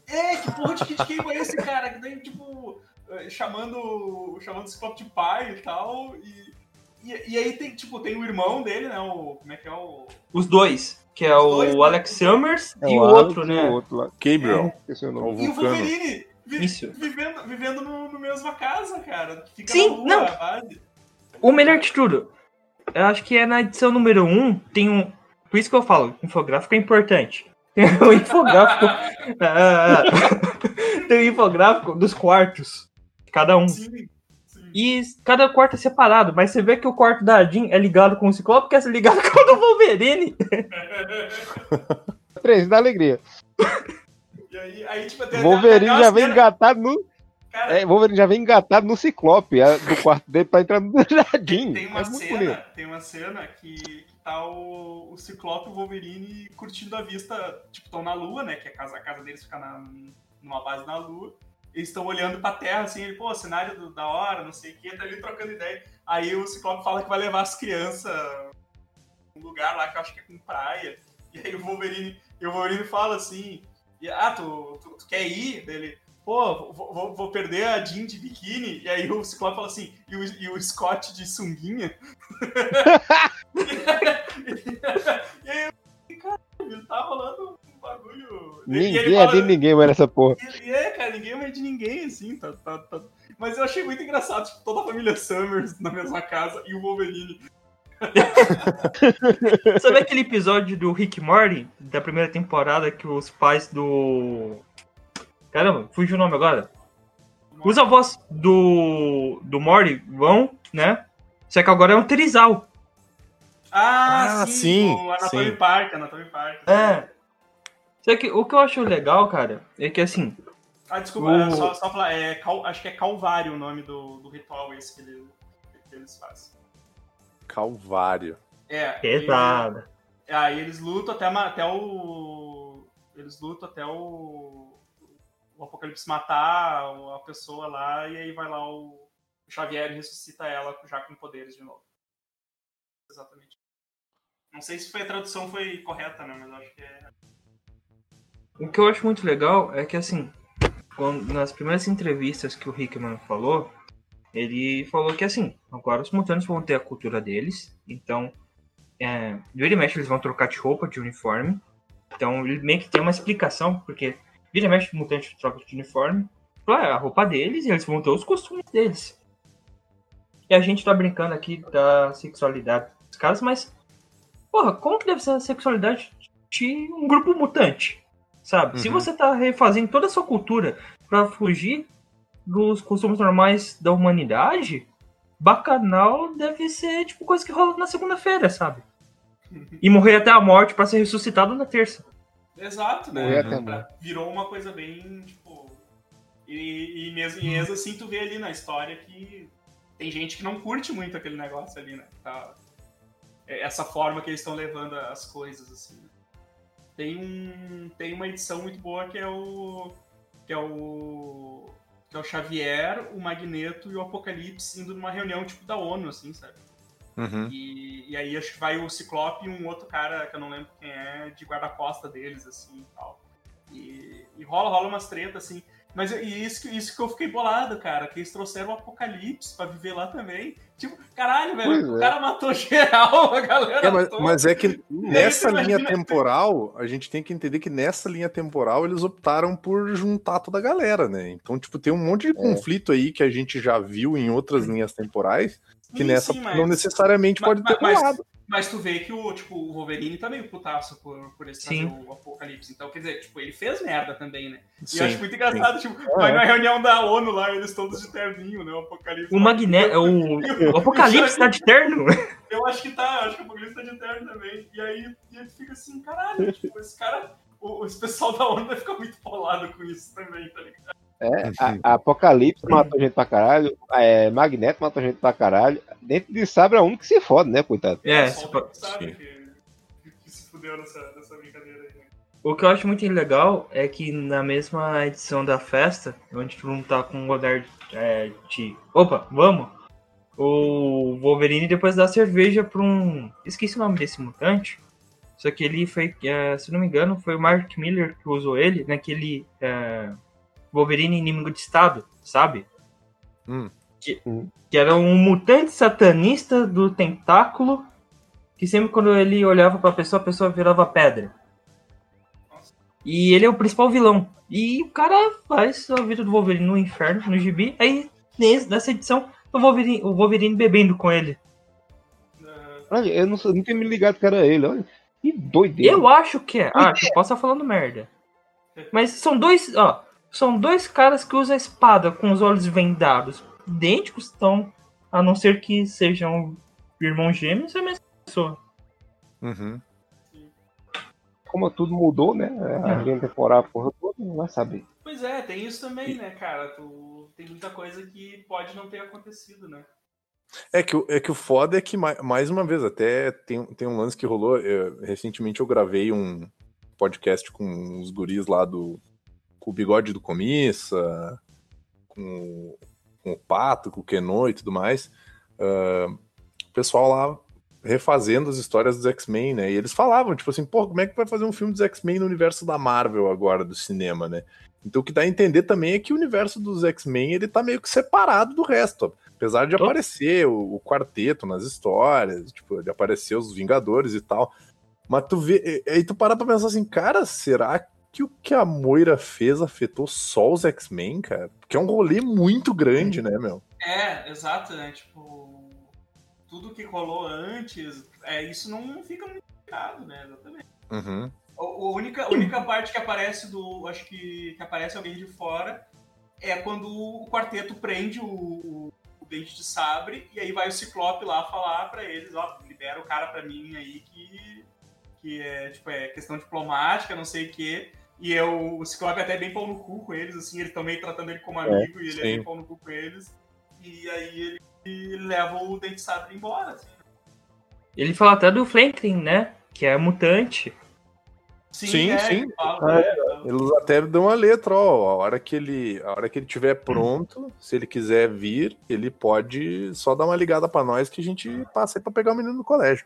[0.09, 1.90] É, que porra de Kid Cable é esse, cara?
[1.90, 2.80] Que tem, tipo,
[3.11, 6.53] eh, chamando, chamando o Ciclope de pai e tal, e...
[7.05, 8.96] E, e aí tem, tipo, tem o irmão dele, né?
[9.00, 9.34] O.
[9.34, 10.07] Como é que é o.
[10.32, 11.05] Os dois.
[11.16, 11.82] Que é Os o dois, né?
[11.84, 13.68] Alex Summers É e o outro, né?
[13.68, 14.05] O outro lá.
[14.24, 15.44] Gabriel, Esqueci o o nome.
[15.44, 15.53] E o.
[15.53, 16.92] Wolverine vi- Isso.
[16.92, 19.44] vivendo, vivendo no, no mesma casa, cara.
[19.57, 20.68] Fica Sim, na rua, não.
[21.40, 22.30] O melhor de tudo,
[22.94, 25.11] eu acho que é na edição número 1, tem um.
[25.50, 27.50] Por isso que eu falo, infográfico é importante.
[28.06, 28.86] o infográfico.
[29.40, 30.02] ah,
[31.08, 32.88] tem o infográfico dos quartos.
[33.32, 33.66] Cada um.
[33.68, 34.08] Sim,
[34.46, 34.70] sim.
[34.74, 38.16] E cada quarto é separado, mas você vê que o quarto da Jean é ligado
[38.16, 40.36] com o Ciclope, que é ligado com o do Wolverine.
[42.42, 43.20] Três da alegria.
[44.50, 47.04] E aí, aí tipo, tem Wolverine tem já vem cena- engatado no.
[47.50, 50.92] Cara, É, Wolverine já vem engatado no Ciclope a- do quarto dele pra entrar no
[51.08, 51.72] jardim.
[51.72, 56.48] tem uma é cena, tem uma cena que tá o, o Ciclope e o Wolverine
[56.50, 58.56] curtindo a vista, tipo, estão na lua, né?
[58.56, 59.78] Que a casa, a casa deles fica na,
[60.42, 61.34] numa base na lua.
[61.74, 64.76] Eles estão olhando pra terra, assim, ele, pô, cenário do- da hora, não sei o
[64.76, 65.82] que, tá ali trocando ideia.
[66.06, 68.12] Aí o Ciclope fala que vai levar as crianças
[69.34, 70.98] um lugar lá que eu acho que é com praia.
[71.32, 73.62] E aí o Wolverine, o Wolverine fala assim,
[74.12, 75.64] ah, tu, tu, tu quer ir?
[75.64, 78.80] Dele, pô, vou, vou- perder a Jean de biquíni.
[78.82, 81.94] E aí o Ciclope fala assim, e o, e o Scott de sunguinha?
[85.44, 85.70] e aí
[86.08, 88.62] eu, caralho, tá rolando um bagulho.
[88.66, 90.36] Ninguém é fala- de ninguém, mas essa porra.
[90.62, 93.00] e é, cara, ninguém é de ninguém, assim, tá, tá, tá.
[93.38, 96.80] Mas eu achei muito engraçado, tipo, toda a família Summers na mesma casa e o
[96.80, 97.40] Wolverine.
[99.80, 104.56] Sabe aquele episódio do Rick Morty, da primeira temporada, que os pais do.
[105.53, 106.70] Caramba, fugiu o nome agora.
[107.64, 111.05] Os avós do, do Morty vão, né?
[111.48, 112.66] Só que agora é um trisal.
[113.70, 115.57] Ah, Ah, sim, sim, o Anatomy sim.
[115.57, 116.68] Park, Anatomy Park.
[116.68, 117.09] É.
[118.03, 120.36] Só que o que eu acho legal, cara, é que assim,
[120.90, 123.82] Ah, desculpa, O- é só, só falar, é, Cal- acho que é Calvário o nome
[123.82, 125.26] do, do ritual esse que, ele-
[125.88, 126.53] que eles fazem.
[127.46, 128.36] Calvário.
[128.68, 129.88] É, pesada.
[130.28, 132.84] e- aí eles lutam até, até o...
[133.16, 134.71] Eles lutam até o...
[135.64, 139.08] Apocalipse matar a pessoa lá, e aí vai lá o
[139.48, 141.82] Xavier e ressuscita ela já com poderes de novo.
[143.10, 143.58] Exatamente.
[144.52, 146.34] Não sei se foi a tradução foi correta, né?
[146.34, 147.10] Mas eu acho que é.
[148.60, 150.32] O que eu acho muito legal é que, assim,
[150.96, 153.72] quando- nas primeiras entrevistas que o Hickman falou,
[154.32, 158.32] ele falou que, assim, agora os mutantes vão ter a cultura deles, então,
[159.00, 161.60] é, vira e mexe eles vão trocar de roupa, de uniforme,
[162.14, 164.16] então ele meio que tem uma explicação, porque
[164.53, 166.28] vira mexe mutante troca de uniforme,
[166.68, 169.20] é a roupa deles e eles vão ter os costumes deles.
[170.48, 173.74] E a gente tá brincando aqui da sexualidade os caras, mas.
[174.50, 176.12] Porra, como que deve ser a sexualidade
[176.50, 178.03] de um grupo mutante?
[178.42, 178.80] Sabe?
[178.80, 178.94] Se Uhum.
[178.94, 180.78] você tá refazendo toda a sua cultura
[181.09, 181.86] pra fugir
[182.46, 184.86] dos costumes normais da humanidade,
[185.38, 188.82] bacanal deve ser tipo coisa que rola na segunda-feira, sabe?
[189.80, 192.05] E morrer até a morte pra ser ressuscitado na terça.
[192.57, 193.22] Exato, né?
[194.00, 195.70] Virou uma coisa bem, tipo.
[196.46, 199.48] E, e mesmo, e mesmo assim tu vê ali na história que
[199.96, 202.07] tem gente que não curte muito aquele negócio ali, né?
[202.22, 202.55] Tá,
[203.46, 206.03] é essa forma que eles estão levando as coisas, assim.
[206.96, 207.88] Tem um.
[207.96, 209.92] Tem uma edição muito boa que é o.
[210.46, 211.70] Que é o.
[212.09, 216.09] Que é o Xavier, o Magneto e o Apocalipse indo numa reunião tipo da ONU,
[216.09, 216.55] assim, sabe?
[217.16, 217.48] Uhum.
[217.50, 220.48] E, e aí acho que vai o Ciclope e um outro cara que eu não
[220.50, 223.20] lembro quem é, de guarda-costa deles, assim e tal.
[223.70, 225.62] E, e rola, rola umas tretas, assim.
[225.94, 229.54] Mas e isso, que- isso que eu fiquei bolado, cara, que eles trouxeram o Apocalipse
[229.54, 230.56] pra viver lá também.
[230.78, 232.00] Tipo, caralho, velho, Pois o é.
[232.00, 236.86] cara matou geral, a galera É, mas, mas é que nessa linha imagina- temporal, a
[236.86, 241.08] gente tem que entender que nessa linha temporal eles optaram por juntar toda a galera,
[241.10, 241.28] né?
[241.28, 244.64] Então, tipo, tem um monte de conflito aí que a gente já viu em outras
[244.64, 245.60] linhas temporais,
[245.93, 248.20] que Sim, nessa sim, mas- não necessariamente mas- pode ter mas-.
[248.49, 251.86] Mas tu vê que o, tipo, o Wolverine tá meio putaço por, por esse Sim.
[252.07, 252.70] o Apocalipse.
[252.72, 254.61] Então, quer dizer, tipo, ele fez merda também, né?
[254.82, 256.16] E Sim, eu acho muito engraçado, tipo, É.
[256.16, 258.72] vai na reunião da ONU lá, eles todos de terninho, né?
[258.72, 259.34] O Apocalipse.
[259.34, 259.97] O Magneto.
[259.99, 260.36] O,
[260.74, 262.05] o Apocalipse tá de terno.
[262.51, 264.68] Eu acho que tá, eu acho que o Apocalipse tá de terno também.
[264.74, 267.36] E aí e ele fica assim, caralho, tipo, esse cara.
[267.59, 270.97] O, esse pessoal da ONU vai ficar muito bolado com isso também, tá ligado?
[271.22, 275.80] É, a, a Apocalipse matou gente pra caralho, é, Magneto matou gente pra caralho.
[276.00, 278.00] Dentro de Sabre é o único que se fode, né, coitado?
[278.04, 281.84] É, Só só- o que sabe que, que se fudeu nessa, nessa brincadeira aí.
[281.98, 282.04] né?
[282.42, 286.70] O que eu acho muito legal é que na mesma edição da festa, onde todo
[286.72, 288.76] mundo tá com um olhar é, de.
[288.92, 289.68] Opa, vamos!
[290.36, 293.30] O Wolverine depois dá cerveja pra um.
[293.46, 294.80] Esqueci o nome desse mutante.
[295.36, 298.56] Só que ele foi, é, se não me engano, foi o Mark Miller que usou
[298.56, 300.10] ele naquele é,
[300.72, 302.66] Wolverine inimigo de Estado, sabe?
[303.46, 303.70] Hum.
[304.00, 304.20] Que,
[304.70, 307.84] que era um mutante satanista do tentáculo
[308.62, 311.34] que sempre quando ele olhava pra pessoa, a pessoa virava pedra.
[313.04, 314.28] E ele é o principal vilão.
[314.48, 317.74] E o cara faz a vida do Wolverine no inferno, no gibi.
[317.76, 318.08] Aí,
[318.38, 321.36] nessa edição, o Wolverine, o Wolverine bebendo com ele.
[322.88, 324.84] Olha, eu não, não tinha me ligado que era ele, olha.
[325.20, 325.92] Que doideira.
[325.94, 326.70] Eu acho que é.
[326.74, 328.08] Ah, eu posso estar falando merda.
[328.92, 330.04] Mas são dois, ó.
[330.33, 333.45] São dois caras que usam a espada com os olhos vendados.
[333.68, 334.72] Idênticos, estão.
[335.12, 336.57] A não ser que sejam
[337.01, 338.59] irmãos gêmeos, é a mesma pessoa.
[339.43, 339.78] Uhum.
[341.49, 342.47] Como tudo mudou, né?
[342.85, 344.87] A linha temporal, a porra toda, não vai saber.
[345.05, 346.68] Pois é, tem isso também, né, cara?
[346.70, 349.85] Tu, tem muita coisa que pode não ter acontecido, né?
[350.72, 353.64] É que, o- é que o foda é que, mai- mais uma vez, até tem,
[353.74, 354.57] tem um lance que rolou.
[354.59, 356.49] eu- recentemente eu gravei um
[356.97, 358.99] podcast com os guris lá do.
[359.62, 361.38] Com o bigode do Comissa,
[362.08, 362.78] com, o-
[363.22, 365.08] com o Pato, com o Kenô e tudo mais.
[365.61, 366.07] ah,
[366.68, 367.38] o pessoal lá
[367.84, 369.70] refazendo as histórias dos X-Men, né?
[369.70, 372.18] E eles falavam, tipo assim, pô, como é que vai fazer um filme dos X-Men
[372.20, 374.42] no universo da Marvel agora, do cinema, né?
[374.84, 377.62] Então o que dá a entender também é que o universo dos X-Men ele tá
[377.62, 379.12] meio que separado do resto.
[379.37, 384.53] Apesar de aparecer o, o quarteto nas histórias, tipo, de aparecer os Vingadores e tal.
[385.08, 385.82] Mas tu vê.
[385.88, 387.78] Aí tu para pra pensar assim, cara, será
[388.13, 391.51] que o que a Moira fez afetou só os X-Men, cara?
[391.59, 393.63] Porque é um rolê muito grande, né, meu?
[393.80, 394.93] É, exato, né?
[394.93, 395.71] Tipo,
[396.47, 400.25] tudo que rolou antes, é, isso não fica muito ligado, né?
[400.26, 400.67] Exatamente.
[400.91, 401.33] Uhum.
[401.59, 403.89] A, a única, a única parte que aparece do.
[403.89, 405.87] Acho que, que aparece alguém de fora
[406.39, 408.93] é quando o quarteto prende o, o,
[409.26, 413.05] dente de sabre e aí vai o Ciclope lá falar pra eles, ó, libera o
[413.05, 414.64] cara pra mim aí que.
[415.22, 417.93] Que é, tipo, é questão diplomática, não sei o quê.
[418.22, 421.00] E eu, o Ciclope é até bem pau no cu com eles, assim, eles também
[421.00, 422.36] tratando ele como amigo e ele é sim.
[422.36, 423.34] bem pau no cu com eles.
[423.82, 426.86] E aí ele, ele leva o dente de sabre embora, assim.
[427.96, 429.54] Ele fala até do Franklin, né?
[429.74, 430.72] Que é mutante.
[431.72, 432.42] Sim, é, sim.
[432.42, 435.11] ele fala, é, Eles até dão a letra, ó.
[435.11, 439.11] A hora que ele, a hora que ele tiver pronto, se ele quiser vir, ele
[439.11, 442.36] pode só dar uma ligada pra nós que a gente passa aí pra pegar o
[442.36, 443.04] menino no colégio.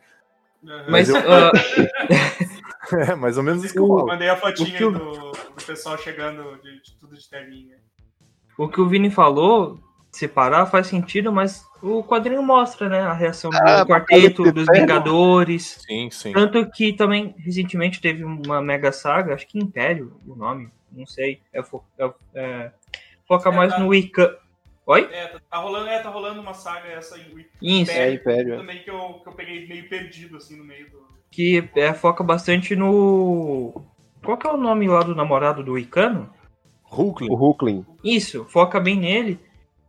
[0.62, 0.90] Aham.
[0.90, 1.52] Mas, eu- ah,
[3.10, 4.06] É mais ou menos isso que Eu rola.
[4.06, 7.76] mandei a fotinha O que eu- do, do pessoal chegando de, de tudo de terninha.
[8.58, 9.78] o que o Vini falou,
[10.12, 13.00] separar faz sentido, mas o quadrinho mostra, né?
[13.00, 14.66] A reação do Ah, quarteto, dos.
[14.72, 15.78] Vingadores.
[15.86, 16.32] Sim, sim.
[16.32, 21.40] Tanto que também, recentemente, teve uma mega saga, acho que Império, o nome, não sei.
[21.52, 22.72] É, fo- é- é-
[23.28, 23.78] foca É, mais tá.
[23.78, 24.38] no Wicca.
[24.86, 25.08] Oi?
[25.12, 27.46] É, tá, tá rolando, é, tá rolando uma saga essa aí.
[27.60, 27.90] Isso.
[27.90, 28.54] É, Império.
[28.54, 28.56] é.
[28.56, 31.04] Também que eu, que eu peguei meio perdido, assim, no meio do.
[31.30, 33.82] Que é, foca bastante no.
[34.24, 36.30] Qual que é o nome lá do namorado do Icano?
[36.90, 37.30] Hulkling.
[37.30, 37.84] O Hulkling.
[38.02, 39.40] Isso, foca bem nele.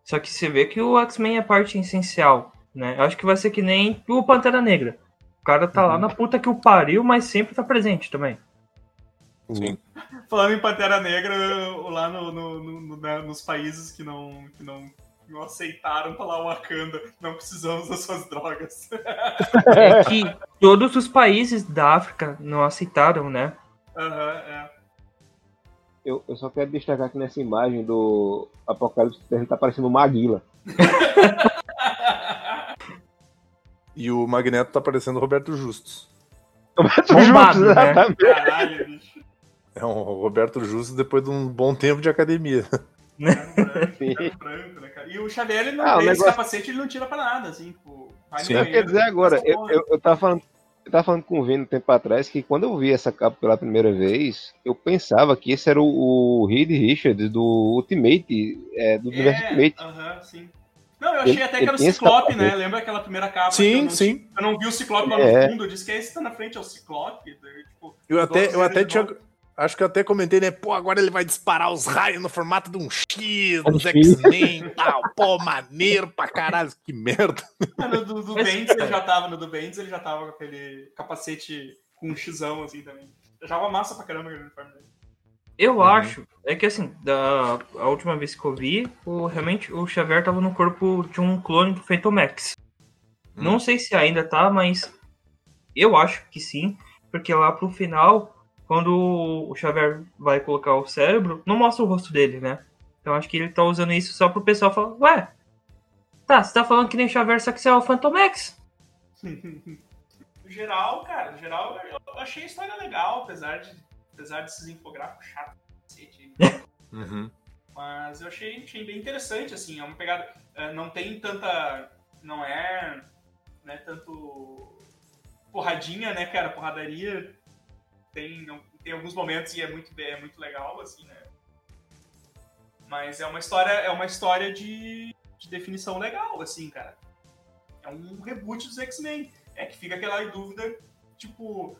[0.03, 2.95] Só que você vê que o X-Men é parte essencial, né?
[2.97, 4.97] Eu acho que vai ser que nem o Pantera Negra.
[5.41, 8.37] O cara tá lá na puta que o pariu, mas sempre tá presente também.
[9.51, 9.77] Sim.
[10.29, 11.35] Falando em Pantera Negra,
[11.89, 14.89] lá no, no- no- no- na- nos países que não, que não,
[15.29, 17.01] não aceitaram, lá o Wakanda.
[17.19, 18.89] Não precisamos das suas drogas.
[19.75, 20.23] É que
[20.59, 23.53] todos os países da África não aceitaram, né?
[23.95, 24.71] Aham, é.
[26.05, 30.41] Eu, eu só quero destacar que nessa imagem do Apocalipse Terra tá parecendo uma águila.
[33.97, 36.07] E o Magneto tá parecendo o Roberto Justus.
[37.11, 37.71] Bombado, né?
[37.71, 38.17] exatamente.
[38.17, 39.19] Caralho, bicho.
[39.73, 42.63] É um Roberto Justus depois de um bom tempo de academia.
[43.19, 44.13] Branco, Sim.
[44.15, 45.07] cara branco, né, cara?
[45.07, 47.49] E o Xavier, ele não, Ah, o esse negócio- capacete, ele não tira pra nada,
[47.49, 48.11] assim, tipo.
[48.29, 48.53] Vai no Sim.
[48.53, 50.41] Eu banheiro, quero dizer agora, eu, eu, eu tava falando.
[50.85, 53.35] Eu tava falando com o Vini um tempo atrás que quando eu vi essa capa
[53.41, 55.85] pela primeira vez, eu pensava que esse era o,
[56.43, 59.75] o Reed Richards do Ultimate, é, do universo É, Ultimate.
[59.79, 60.49] aham, sim.
[60.97, 62.55] Não, eu achei Ele- até que era o tem esse Ciclope, né?
[62.55, 63.49] Lembra aquela primeira capa?
[63.49, 64.27] que Sim, eu não, sim.
[64.37, 65.45] Eu não vi o Ciclope lá É.
[65.47, 67.37] no fundo, eu disse que esse tá na frente, é o Ciclope.
[67.41, 69.05] daí, tipo, Eu até, eu até tinha.
[69.57, 70.51] Acho que eu até comentei, né?
[70.51, 73.83] Pô, agora ele vai disparar os raios no formato de um X, Um dos.
[73.87, 75.01] X-Men e tal.
[75.15, 77.41] Pô, maneiro pra caralho, que merda.
[77.79, 80.91] Ah, no do, do ele já tava, no do Bendis ele já tava com aquele
[80.95, 83.09] capacete com um xão assim também.
[83.41, 84.85] Já tava massa pra caramba aquele uniforme dele.
[85.57, 85.81] Eu Uhum.
[85.83, 90.23] acho, é que assim, da a última vez que eu vi, o, realmente o Xavier
[90.23, 92.55] tava no corpo de um clone do Phantom Max.
[93.35, 93.41] Hum.
[93.43, 94.93] Não sei se ainda tá, mas
[95.75, 96.77] eu acho que sim,
[97.11, 98.36] porque lá pro final,
[98.67, 102.63] quando o Xavier vai colocar o cérebro, não mostra o rosto dele, né?
[103.01, 105.31] Então acho que ele tá usando isso só pro pessoal falar, ué,
[106.25, 108.61] tá, você tá falando que nem Xavier, só que você é o Phantom Max?
[110.43, 113.69] No geral, cara, no geral eu achei a história legal, apesar de,
[114.13, 116.33] apesar desses infográficos chatos, cacete,
[116.93, 117.29] Uhum.
[117.75, 120.27] Mas eu achei, achei bem interessante, assim, é uma pegada.
[120.55, 121.91] é, não tem tanta.
[122.23, 123.03] Não é.
[123.63, 124.73] Não é tanto.
[125.51, 126.49] Porradinha, né, cara?
[126.49, 127.36] Porradaria.
[128.17, 128.47] Tem,
[128.83, 131.23] tem alguns momentos e é muito, é muito legal, assim, né?
[132.87, 136.97] Mas é uma história, é uma história de, de definição legal, assim, cara.
[137.83, 139.31] É um reboot dos X-Men.
[139.53, 140.79] É que fica aquela dúvida,
[141.15, 141.77] tipo,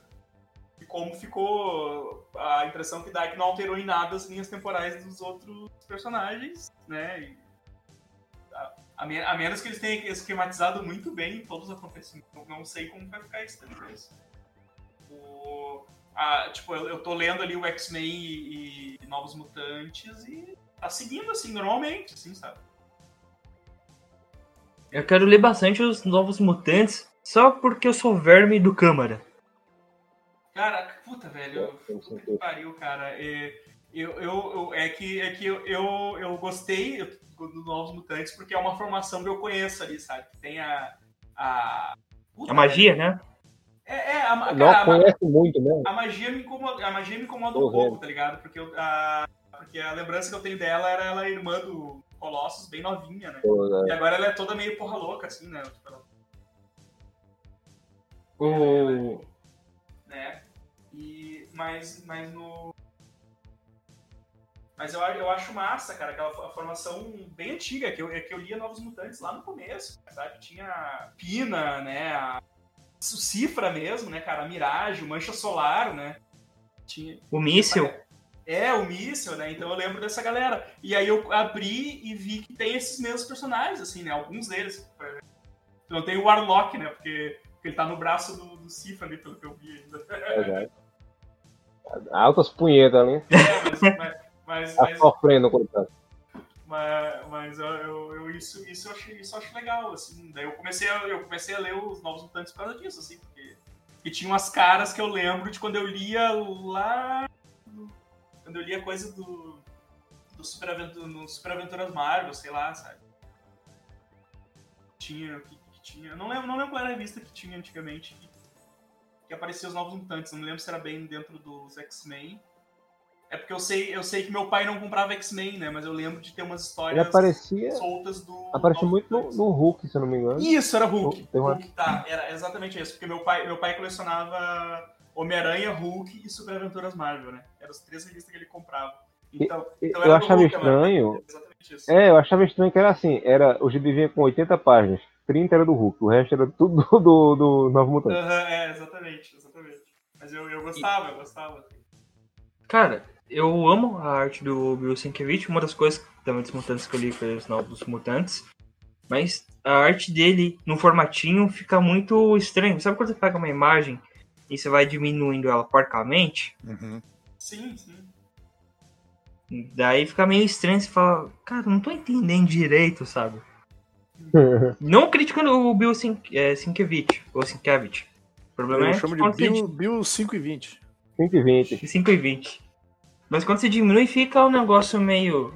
[0.78, 4.48] de como ficou a impressão que dá é que não alterou em nada as linhas
[4.48, 7.20] temporais dos outros personagens, né?
[7.22, 7.38] E
[8.54, 12.30] a, a me- a menos que eles tenham esquematizado muito bem todos os acontecimentos.
[12.48, 14.12] Não sei como vai ficar isso depois.
[16.18, 20.58] O, a- tipo, eu, eu tô lendo ali o X-Men e, e Novos Mutantes e
[20.80, 22.58] tá seguindo assim, normalmente, assim, sabe?
[24.92, 29.22] Eu quero ler bastante os Novos Mutantes, só porque eu sou verme do Câmara.
[30.54, 31.68] Cara, puta, velho.
[31.86, 33.10] Puta que pariu, cara.
[33.22, 33.54] É,
[33.94, 38.56] eu, eu, eu- é que, é que eu, eu, eu gostei do Novos Mutantes porque
[38.56, 40.26] é uma formação que eu conheço ali, sabe?
[40.32, 40.96] Que tem a.
[41.36, 41.94] A,
[42.36, 43.20] Puta, A magia, né?
[43.88, 45.82] É, é a, Não cara, conhece muito, né?
[45.86, 48.42] a magia me incomoda, a magia me incomoda um pouco, tá ligado?
[48.42, 52.68] Porque, eu, a, porque a lembrança que eu tenho dela era ela irmã do Colossus,
[52.68, 53.42] bem novinha, né?
[53.88, 55.64] E agora ela é toda meio porra louca, assim, né?
[55.64, 56.04] Tipo, ela-
[58.40, 59.22] O...
[60.06, 60.44] né?
[60.94, 62.76] E, mas, mas no.
[64.76, 68.38] Mas eu, eu acho massa, cara, aquela formação bem antiga, que eu, é que eu
[68.38, 70.40] lia Novos Mutantes lá no começo, sabe?
[70.40, 72.14] Tinha a Pina, né?
[72.14, 72.44] A
[73.00, 74.48] Cifra mesmo, né, cara?
[74.48, 76.18] Mirage, o Mancha Solar, né?
[76.86, 77.90] Tinha, O míssil.
[78.46, 79.52] é, o míssil, né?
[79.52, 80.66] Então eu lembro dessa galera.
[80.82, 84.12] E aí eu abri e vi que tem esses mesmos personagens, assim, né?
[84.12, 84.90] Alguns deles.
[85.90, 86.88] Não tem o Warlock, né?
[86.90, 89.98] Porque, porque ele tá no braço do, do Cifra ali, pelo que eu vi ainda.
[90.36, 90.72] Exato.
[92.12, 93.16] Altas punhetas ali.
[93.30, 94.16] É, mas, mas,
[94.46, 95.88] mas, Tá mas, sofrendo, coitado.
[96.68, 100.32] Mas- mas eu, eu- isso, isso, eu achei, isso eu acho legal, assim.
[100.32, 103.18] Daí eu comecei, a, eu comecei a ler os Novos Mutantes por causa disso, assim,
[103.18, 103.58] porque
[104.12, 107.30] tinha umas caras que eu lembro de quando eu lia lá.
[108.44, 109.60] Quando eu lia coisa do.
[110.38, 113.00] do Super Aventura, no Super Aventuras Marvel, sei lá, sabe?
[114.98, 115.40] Tinha.
[115.42, 116.16] Que, que tinha.
[116.16, 118.16] Não lembro, não lembro qual era a revista que tinha antigamente.
[118.16, 118.30] Que,
[119.28, 120.32] que aparecia os Novos Mutantes.
[120.32, 122.42] Não lembro se era bem dentro dos X-Men.
[123.30, 125.70] É porque eu sei, eu sei que meu pai não comprava X-Men, né?
[125.70, 128.50] Mas eu lembro de ter umas Ele histórias aparecia, soltas do.
[128.54, 130.40] aparecia muito no, no Hulk, se eu não me engano.
[130.40, 131.28] Isso, era Hulk.
[131.28, 132.06] Tem uma- Hulk, tá.
[132.08, 132.94] Era exatamente isso.
[132.94, 137.44] Porque meu pai, meu pai colecionava Homem-Aranha, Hulk e Super Aventuras Marvel, né?
[137.60, 138.94] Eram as três revistas que ele comprava.
[139.34, 140.60] Então, Eu então do achava Hulk, né?
[140.62, 141.26] estranho, Exatamente.
[141.30, 141.92] exatamente isso.
[141.92, 145.54] É, eu achava estranho que era assim, era, o gibi vinha com 80 páginas, 30
[145.56, 148.16] era do Hulk, o resto era tudo do, do, do Novo Mutante.
[148.18, 149.82] Aham, é, exatamente, exatamente.
[150.18, 151.64] Mas eu, eu gostava, eu gostava.
[152.70, 156.96] Cara, eu amo a arte do Bill Sienkiewicz, uma das coisas também dos mutantes que
[156.96, 158.46] eu li foi os novos mutantes.
[159.10, 162.80] Mas a arte dele no formatinho fica muito estranho.
[162.80, 164.00] Sabe quando você pega uma imagem
[164.50, 166.56] e você vai diminuindo ela porcamente?
[166.64, 167.02] Uhum.
[167.38, 167.96] Sim, sim.
[169.74, 173.40] Daí fica meio estranho, você fala, cara, não tô entendendo direito, sabe?
[174.82, 178.04] Não criticando o Bill Sink, é, Sienkiewicz, ou Sienkiewicz.
[178.52, 180.82] O problema Eu é chamo que de Bill, Bill 5 e 20.
[181.18, 181.88] 120.
[181.88, 182.67] 5 e 20.
[183.30, 185.54] Mas quando você diminui, fica um negócio meio.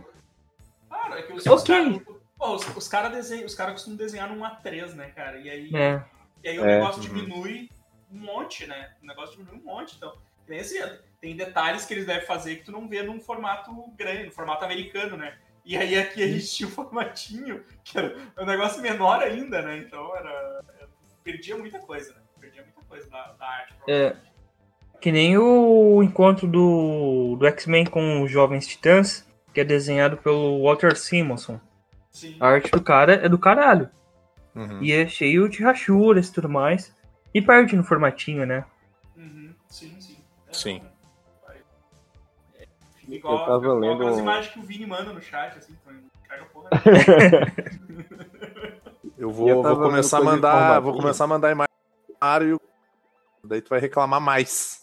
[0.90, 1.56] Claro, é que os, Ok.
[1.56, 2.18] os caras.
[2.38, 5.38] Pô, os, os caras desenham, os caras costumam desenhar num A3, né, cara?
[5.38, 6.04] E aí, É.
[6.44, 7.08] e aí o É, negócio uhum.
[7.08, 7.70] diminui
[8.12, 8.94] um monte, né?
[9.02, 9.96] O negócio diminui um monte.
[9.96, 10.14] Então,
[10.48, 10.78] tem, assim,
[11.22, 14.66] tem detalhes que eles devem fazer que tu não vê num formato grande, no formato
[14.66, 15.38] americano, né?
[15.64, 19.78] E aí aqui a gente tinha um formatinho que era um negócio menor ainda, né?
[19.78, 20.30] Então era.
[20.78, 20.92] era-
[21.24, 22.20] Perdia muita coisa, né?
[22.40, 23.76] Perdia muita coisa da, da arte.
[23.88, 24.16] É.
[25.02, 30.64] Que nem o encontro do, do X-Men com os Jovens Titãs, que é desenhado pelo
[30.64, 31.60] Walter Simonson.
[32.12, 32.38] Sim.
[32.40, 33.90] A arte do cara é do caralho.
[34.56, 34.82] Uhum.
[34.84, 36.96] E é cheio de rachuras e tudo mais.
[37.34, 38.64] E perde no formatinho, né?
[39.18, 40.18] Uhum, Sim, sim.
[40.50, 40.82] É, Sim.
[42.60, 42.66] É,
[43.08, 45.96] igual, Eu tava lendo aquelas um- imagens que o Vini manda no chat, assim, então
[46.28, 46.70] caga porra.
[49.18, 50.80] Eu vou, eu vou começar a mandar.
[50.80, 51.70] Vou começar a mandar imagem
[52.08, 52.60] pro Mário.
[53.44, 54.81] Daí tu vai reclamar mais.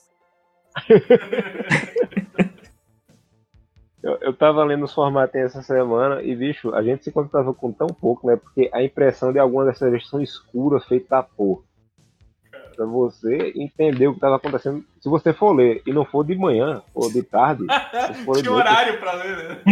[4.02, 7.72] Eu, eu tava lendo os formatinhos essa semana e, bicho, a gente se contava com
[7.72, 8.36] tão pouco, né?
[8.36, 11.62] Porque a impressão de algumas dessas revistas são escuras, feitas da porra.
[12.76, 16.36] Pra você entender o que tava acontecendo, se você for ler e não for de
[16.36, 17.64] manhã ou de tarde,
[18.24, 19.62] for de Tinha horário pra ler, né?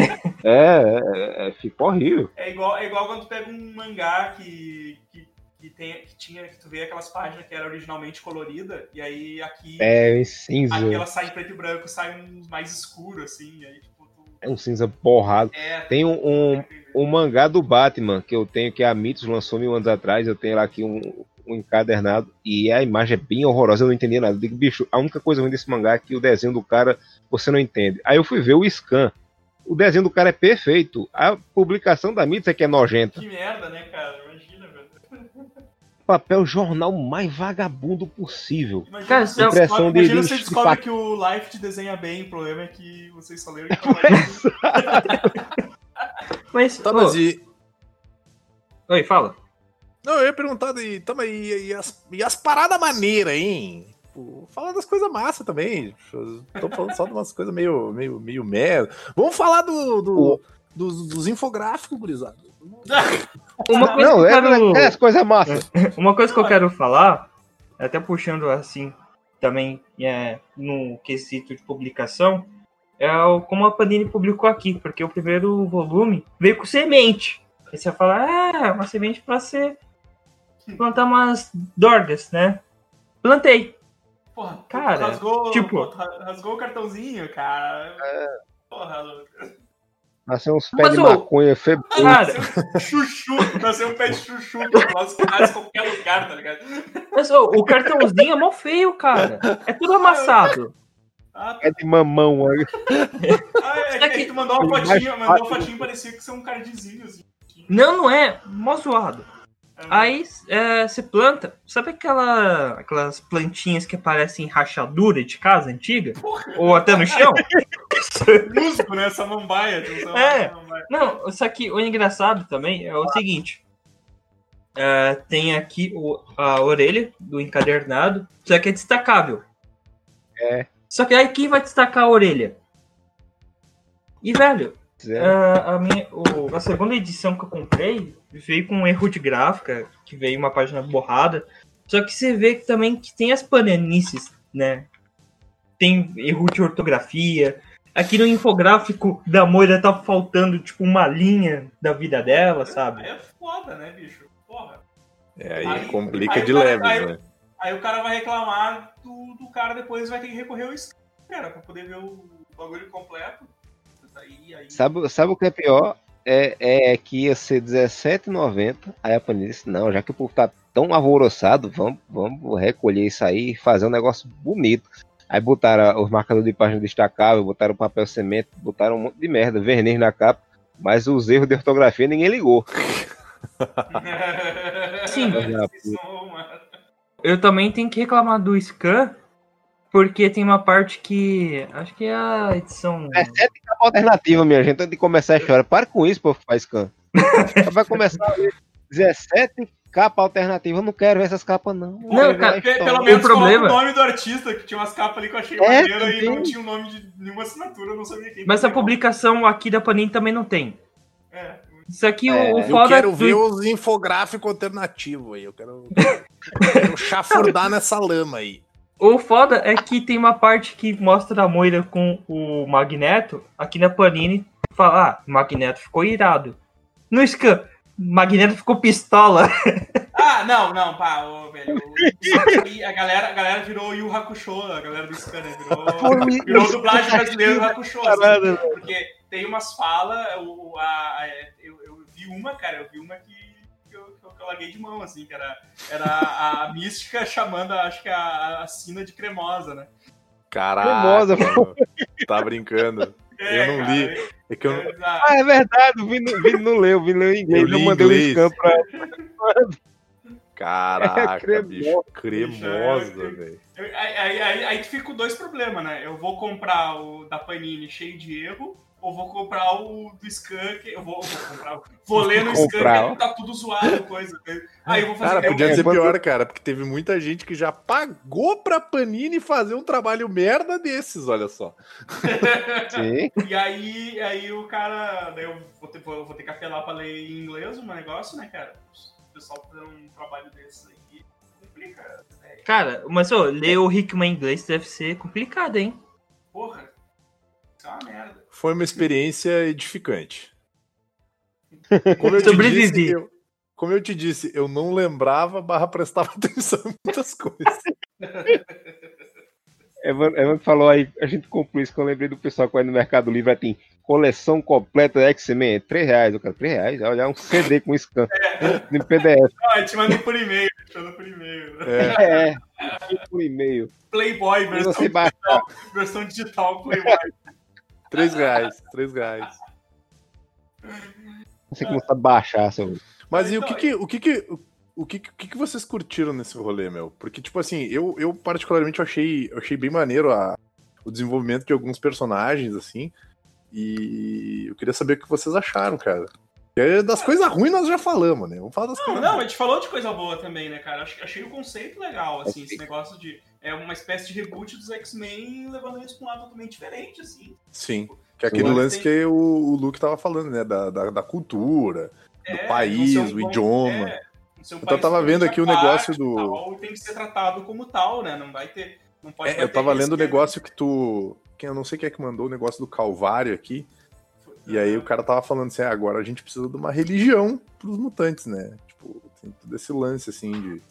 [0.43, 2.29] é, é, é, fica horrível.
[2.37, 5.26] É igual, é igual quando tu pega um mangá que, que,
[5.61, 9.43] que, tem, que tinha, que tu vê aquelas páginas que era originalmente colorida, e aí
[9.43, 10.77] aqui, É em cinza.
[10.77, 14.07] aqui ela sai em preto e branco, sai uns mais escuro, assim, e aí tipo,
[14.15, 14.23] tu...
[14.41, 15.51] É um cinza borrado.
[15.55, 16.65] É, Tem um, um,
[16.95, 20.29] um mangá do Batman que eu tenho, que a Mitos lançou mil anos atrás.
[20.29, 21.01] Eu tenho lá aqui um,
[21.47, 22.31] um encadernado.
[22.45, 24.35] E a imagem é bem horrorosa, eu não entendi nada.
[24.35, 26.99] Eu digo, bicho, a única coisa ruim desse mangá é que o desenho do cara
[27.31, 27.99] você não entende.
[28.05, 29.11] Aí eu fui ver o scan.
[29.65, 31.09] O desenho do cara é perfeito.
[31.13, 33.19] A publicação da Mitos é que é nojenta.
[33.21, 34.17] Que merda, né, cara?
[34.25, 34.87] Imagina, velho.
[36.07, 38.85] Papel jornal mais vagabundo possível.
[38.87, 40.83] Imagina, Cara, você é- descobre, Impressão de- imagina de- você de descobre fato.
[40.83, 43.89] que o Life te desenha bem, o problema é que vocês só leram que
[46.53, 46.79] Mas.
[46.79, 47.43] Tá, mas e.
[48.89, 49.35] Oi, fala.
[50.05, 51.01] Não, eu ia perguntar de.
[51.01, 53.87] Tamo aí, e as, e as paradas maneiras, hein?
[54.15, 55.95] Pô, Fala das coisas massa também.
[56.61, 58.95] Tô falando só de umas coisas meio, meio, meio merda.
[59.17, 60.41] Vamos falar do, do-
[60.75, 62.37] dos, dos infográficos, gurizada.
[63.69, 64.77] Uma coisa Não, que é, eu quero...
[64.77, 65.71] é as coisas massas.
[65.97, 67.31] Uma coisa que eu quero falar,
[67.79, 68.93] até puxando assim,
[69.41, 72.45] também é, no quesito de publicação,
[72.99, 77.43] é o, como a Panini publicou aqui, porque o primeiro volume veio com semente.
[77.73, 79.77] Aí você fala, ah, uma semente para você
[80.77, 82.61] plantar umas dorgas, né?
[83.23, 83.77] Plantei.
[84.35, 87.97] Porra, Cara, rasgou, tipo- rasgou o cartãozinho, cara.
[88.69, 89.66] Porra, Lucas.
[90.27, 92.03] Nasceu uns pés de maconha febroso.
[92.03, 96.59] Cara, Chuchu, nasceu um pé de chuchu que nasce qualquer lugar, tá ligado?
[97.13, 99.39] mas, o cartãozinho é mó feio, cara.
[99.67, 100.75] É tudo amassado.
[101.33, 101.69] Ah, tá.
[101.69, 102.49] É de mamão.
[102.49, 102.67] aí.
[103.63, 106.37] Ah, é, Será que que- tu mandou uma fotinha, mandou uma fotinha parecia que são
[106.37, 107.23] um cardzinho, assim.
[107.69, 108.41] Não, não é.
[108.47, 109.25] Mó zoado.
[109.79, 116.15] Ah, Aí é, você planta, sabe aquela, aquelas plantinhas que parecem rachadura de casa antiga?
[116.57, 117.33] Ou até no chão?
[118.55, 119.11] musgo, né?
[119.11, 119.85] Samambaia.
[120.17, 120.51] É.
[120.91, 123.63] Não, só que o engraçado também é o seguinte.
[124.75, 129.43] é, tem aqui o- a orelha do encadernado, só que é destacável.
[130.39, 130.67] É.
[130.89, 132.57] Só que aí quem vai destacar a orelha?
[134.23, 135.25] E, velho, Zero.
[135.25, 139.19] Ah, a, minha, o- a segunda edição que eu comprei veio com um erro de
[139.19, 141.47] gráfica, que veio uma página borrada.
[141.87, 144.87] Só que você vê que também que tem as pananices, né?
[145.79, 147.61] Tem erro de ortografia.
[147.95, 153.03] Aqui no infográfico da Moira tá faltando, tipo, uma linha da vida dela, sabe?
[153.03, 154.27] Aí é foda, né, bicho?
[154.47, 154.83] Porra.
[155.39, 157.19] É, aí, Aí- complica aí de aí- né?
[157.59, 160.75] Aí o cara vai reclamar do, do cara, depois vai ter que recorrer ao
[161.29, 163.45] cara, pra poder ver o bagulho completo.
[164.15, 164.71] Aí, aí...
[164.71, 165.97] Sabe, sabe o que é pior?
[166.29, 166.57] É,
[166.93, 168.75] é que ia ser R$17,90.
[169.01, 173.07] Aí a Panini disse: Não, já que o povo tá tão alvoroçado, vamos, vamos recolher
[173.07, 174.91] isso aí e fazer um negócio bonito.
[175.29, 179.61] Aí botaram os marcadores de página destacável, botaram papel cimento, botaram um monte de merda,
[179.61, 180.43] verniz na capa.
[180.79, 182.67] Mas os erros de ortografia ninguém ligou.
[185.07, 185.33] Sim.
[187.23, 189.15] Eu também tenho que reclamar do Scan,
[189.97, 191.67] porque tem uma parte que.
[191.73, 193.09] Acho que é a edição.
[193.15, 195.65] É sete capa alternativa, minha gente, antes de começar a chorar.
[195.65, 196.91] Para com isso, pô, faz scan.
[197.73, 198.53] Vai começar a ler
[198.91, 200.81] 17 capa alternativa.
[200.81, 201.99] Eu não quero ver essas capas, não.
[202.03, 202.61] Não, cara.
[202.61, 205.35] Pelo O menos problema- coloca o nome do artista, que tinha umas capas ali que
[205.35, 208.35] eu achei É, maneiro e não tinha o nome de nenhuma assinatura, eu não sabia
[208.35, 208.45] quem.
[208.45, 210.79] Mas a publicação aqui da Panini também não tem.
[211.33, 211.55] É.
[211.89, 215.45] Isso aqui, É, o, o eu foda Eu quero ver os infográficos alternativos aí.
[215.45, 218.61] Eu quero, eu quero chafurdar nessa lama aí.
[218.99, 223.45] O foda é que tem uma parte que mostra a Moira com o Magneto.
[223.59, 226.57] Aqui na Panini fala: ah, Magneto ficou irado.
[227.11, 227.63] No Scan,
[227.99, 229.49] Magneto ficou pistola.
[230.19, 231.79] Ah, não, não, pá, ô, velho.
[232.65, 237.11] Aí, a galera, a galera virou Yu Hakusho, a galera do Scanner virou, virou dublagem
[237.11, 238.01] brasileira do Hakusho.
[238.09, 240.75] assim, porque tem umas falas, o-
[241.63, 243.33] eu, eu vi uma, cara, eu vi uma que,
[243.89, 245.57] que, eu, que eu- que eu larguei de mão, assim, que era,
[245.91, 249.87] era a mística chamando, acho que a, a Sina de cremosa, né?
[250.51, 251.75] Caraca, Cremosa, mano.
[252.27, 253.15] Tá brincando.
[253.39, 254.29] É, Eu não cara, li.
[254.49, 257.43] É que eu, eu- ah, é verdade, o Vini, não leu, o Vini leu em
[257.43, 257.71] inglês.
[257.71, 258.37] Eu mandei inglês.
[258.37, 258.77] o scan pra.
[260.55, 261.69] Caraca, Cremosa.
[261.69, 262.03] bicho.
[262.15, 263.61] Cremosa, velho.
[263.79, 266.05] aí, aí, aí, aí que fica dois problemas, né?
[266.05, 268.77] Eu vou comprar o da Panini cheio de erro,
[269.07, 273.11] ou vou comprar o do que eu vou, vou comprar, vou ler no Comprar.
[273.13, 274.37] que tá tudo zoado, coisa.
[274.85, 277.47] Aí eu vou fazer Cara, podia é, ser quando- pior, cara, porque teve muita gente
[277.47, 281.75] que já pagou pra Panini fazer um trabalho merda desses, olha só.
[282.91, 283.31] Sim.
[283.49, 285.31] E aí, aí o cara.
[285.31, 288.37] Daí eu vou ter, vou, vou ter que apelar pra ler em inglês um negócio,
[288.37, 288.75] né, cara?
[289.31, 291.25] O pessoal fazendo um trabalho desses aí
[291.61, 292.03] complica.
[292.43, 292.57] né?
[292.65, 295.95] Cara, mas ô, ler o Hickman em inglês deve ser complicado, hein?
[296.53, 296.91] Porra,
[297.87, 298.45] isso é uma merda.
[298.51, 300.53] Foi uma experiência edificante.
[302.19, 302.91] Como eu te Sobrevivi.
[302.91, 303.31] disse, eu,
[303.75, 307.83] como eu te disse, eu não lembrava, barra prestava atenção em muitas coisas.
[310.03, 312.85] Evan, Evan falou aí, a gente comprou isso que eu lembrei do pessoal que vai
[312.85, 317.03] no Mercado Livre, aí tem coleção completa da X-Men, 3 reais, eu quero 3 reais,
[317.03, 318.29] olha, um CD com scan,
[318.93, 321.83] em PDF, Ah, eu te mandei por e-mail, te mandou por e-mail.
[321.83, 322.57] É, é,
[323.29, 325.33] por e-mail, Playboy, versão, você baixa,
[325.93, 327.17] versão digital Playboy.
[328.11, 329.59] Três reais, três reais.
[331.71, 332.97] você começa a baixar, seu...
[333.31, 334.47] Mas e o que que, o que que,
[334.95, 337.11] o que, que- o que que vocês curtiram nesse rolê, meu?
[337.19, 340.57] Porque, tipo assim, eu, eu particularmente achei, achei bem maneiro a,
[341.05, 343.11] o desenvolvimento de alguns personagens, assim,
[343.73, 346.27] e eu queria saber o que vocês acharam, cara.
[347.07, 348.57] Das coisas ruins nós já falamos, né?
[348.59, 351.05] Vamos falar das Não, coisas não, a gente falou de coisa boa também, né, cara?
[351.05, 353.41] Acho- Achei o conceito legal, assim, esse negócio de.
[353.63, 357.57] É uma espécie de reboot dos X-Men levando eles pra um lado totalmente diferente, assim.
[357.73, 358.07] Sim.
[358.39, 360.63] Que é aquele lance tem- que o, o Luke tava falando, né?
[360.65, 362.11] Da, da, da cultura.
[362.47, 364.11] É, país, não ser o bom- idioma.
[364.11, 367.15] é, um Então, país eu tava vendo aqui o negócio do- tal, tem que ser
[367.15, 368.37] tratado como tal, né?
[368.37, 369.01] Não vai ter.
[369.23, 371.35] Não pode É, eu tava lendo o esquema- negócio que tu.
[371.57, 373.87] Quem eu não sei quem é que mandou o negócio do Calvário aqui.
[374.67, 377.61] E aí o cara tava falando assim, ah, agora a gente precisa de uma religião
[377.79, 378.77] pros mutantes, né?
[378.89, 380.83] Tipo, tem todo esse lance assim de.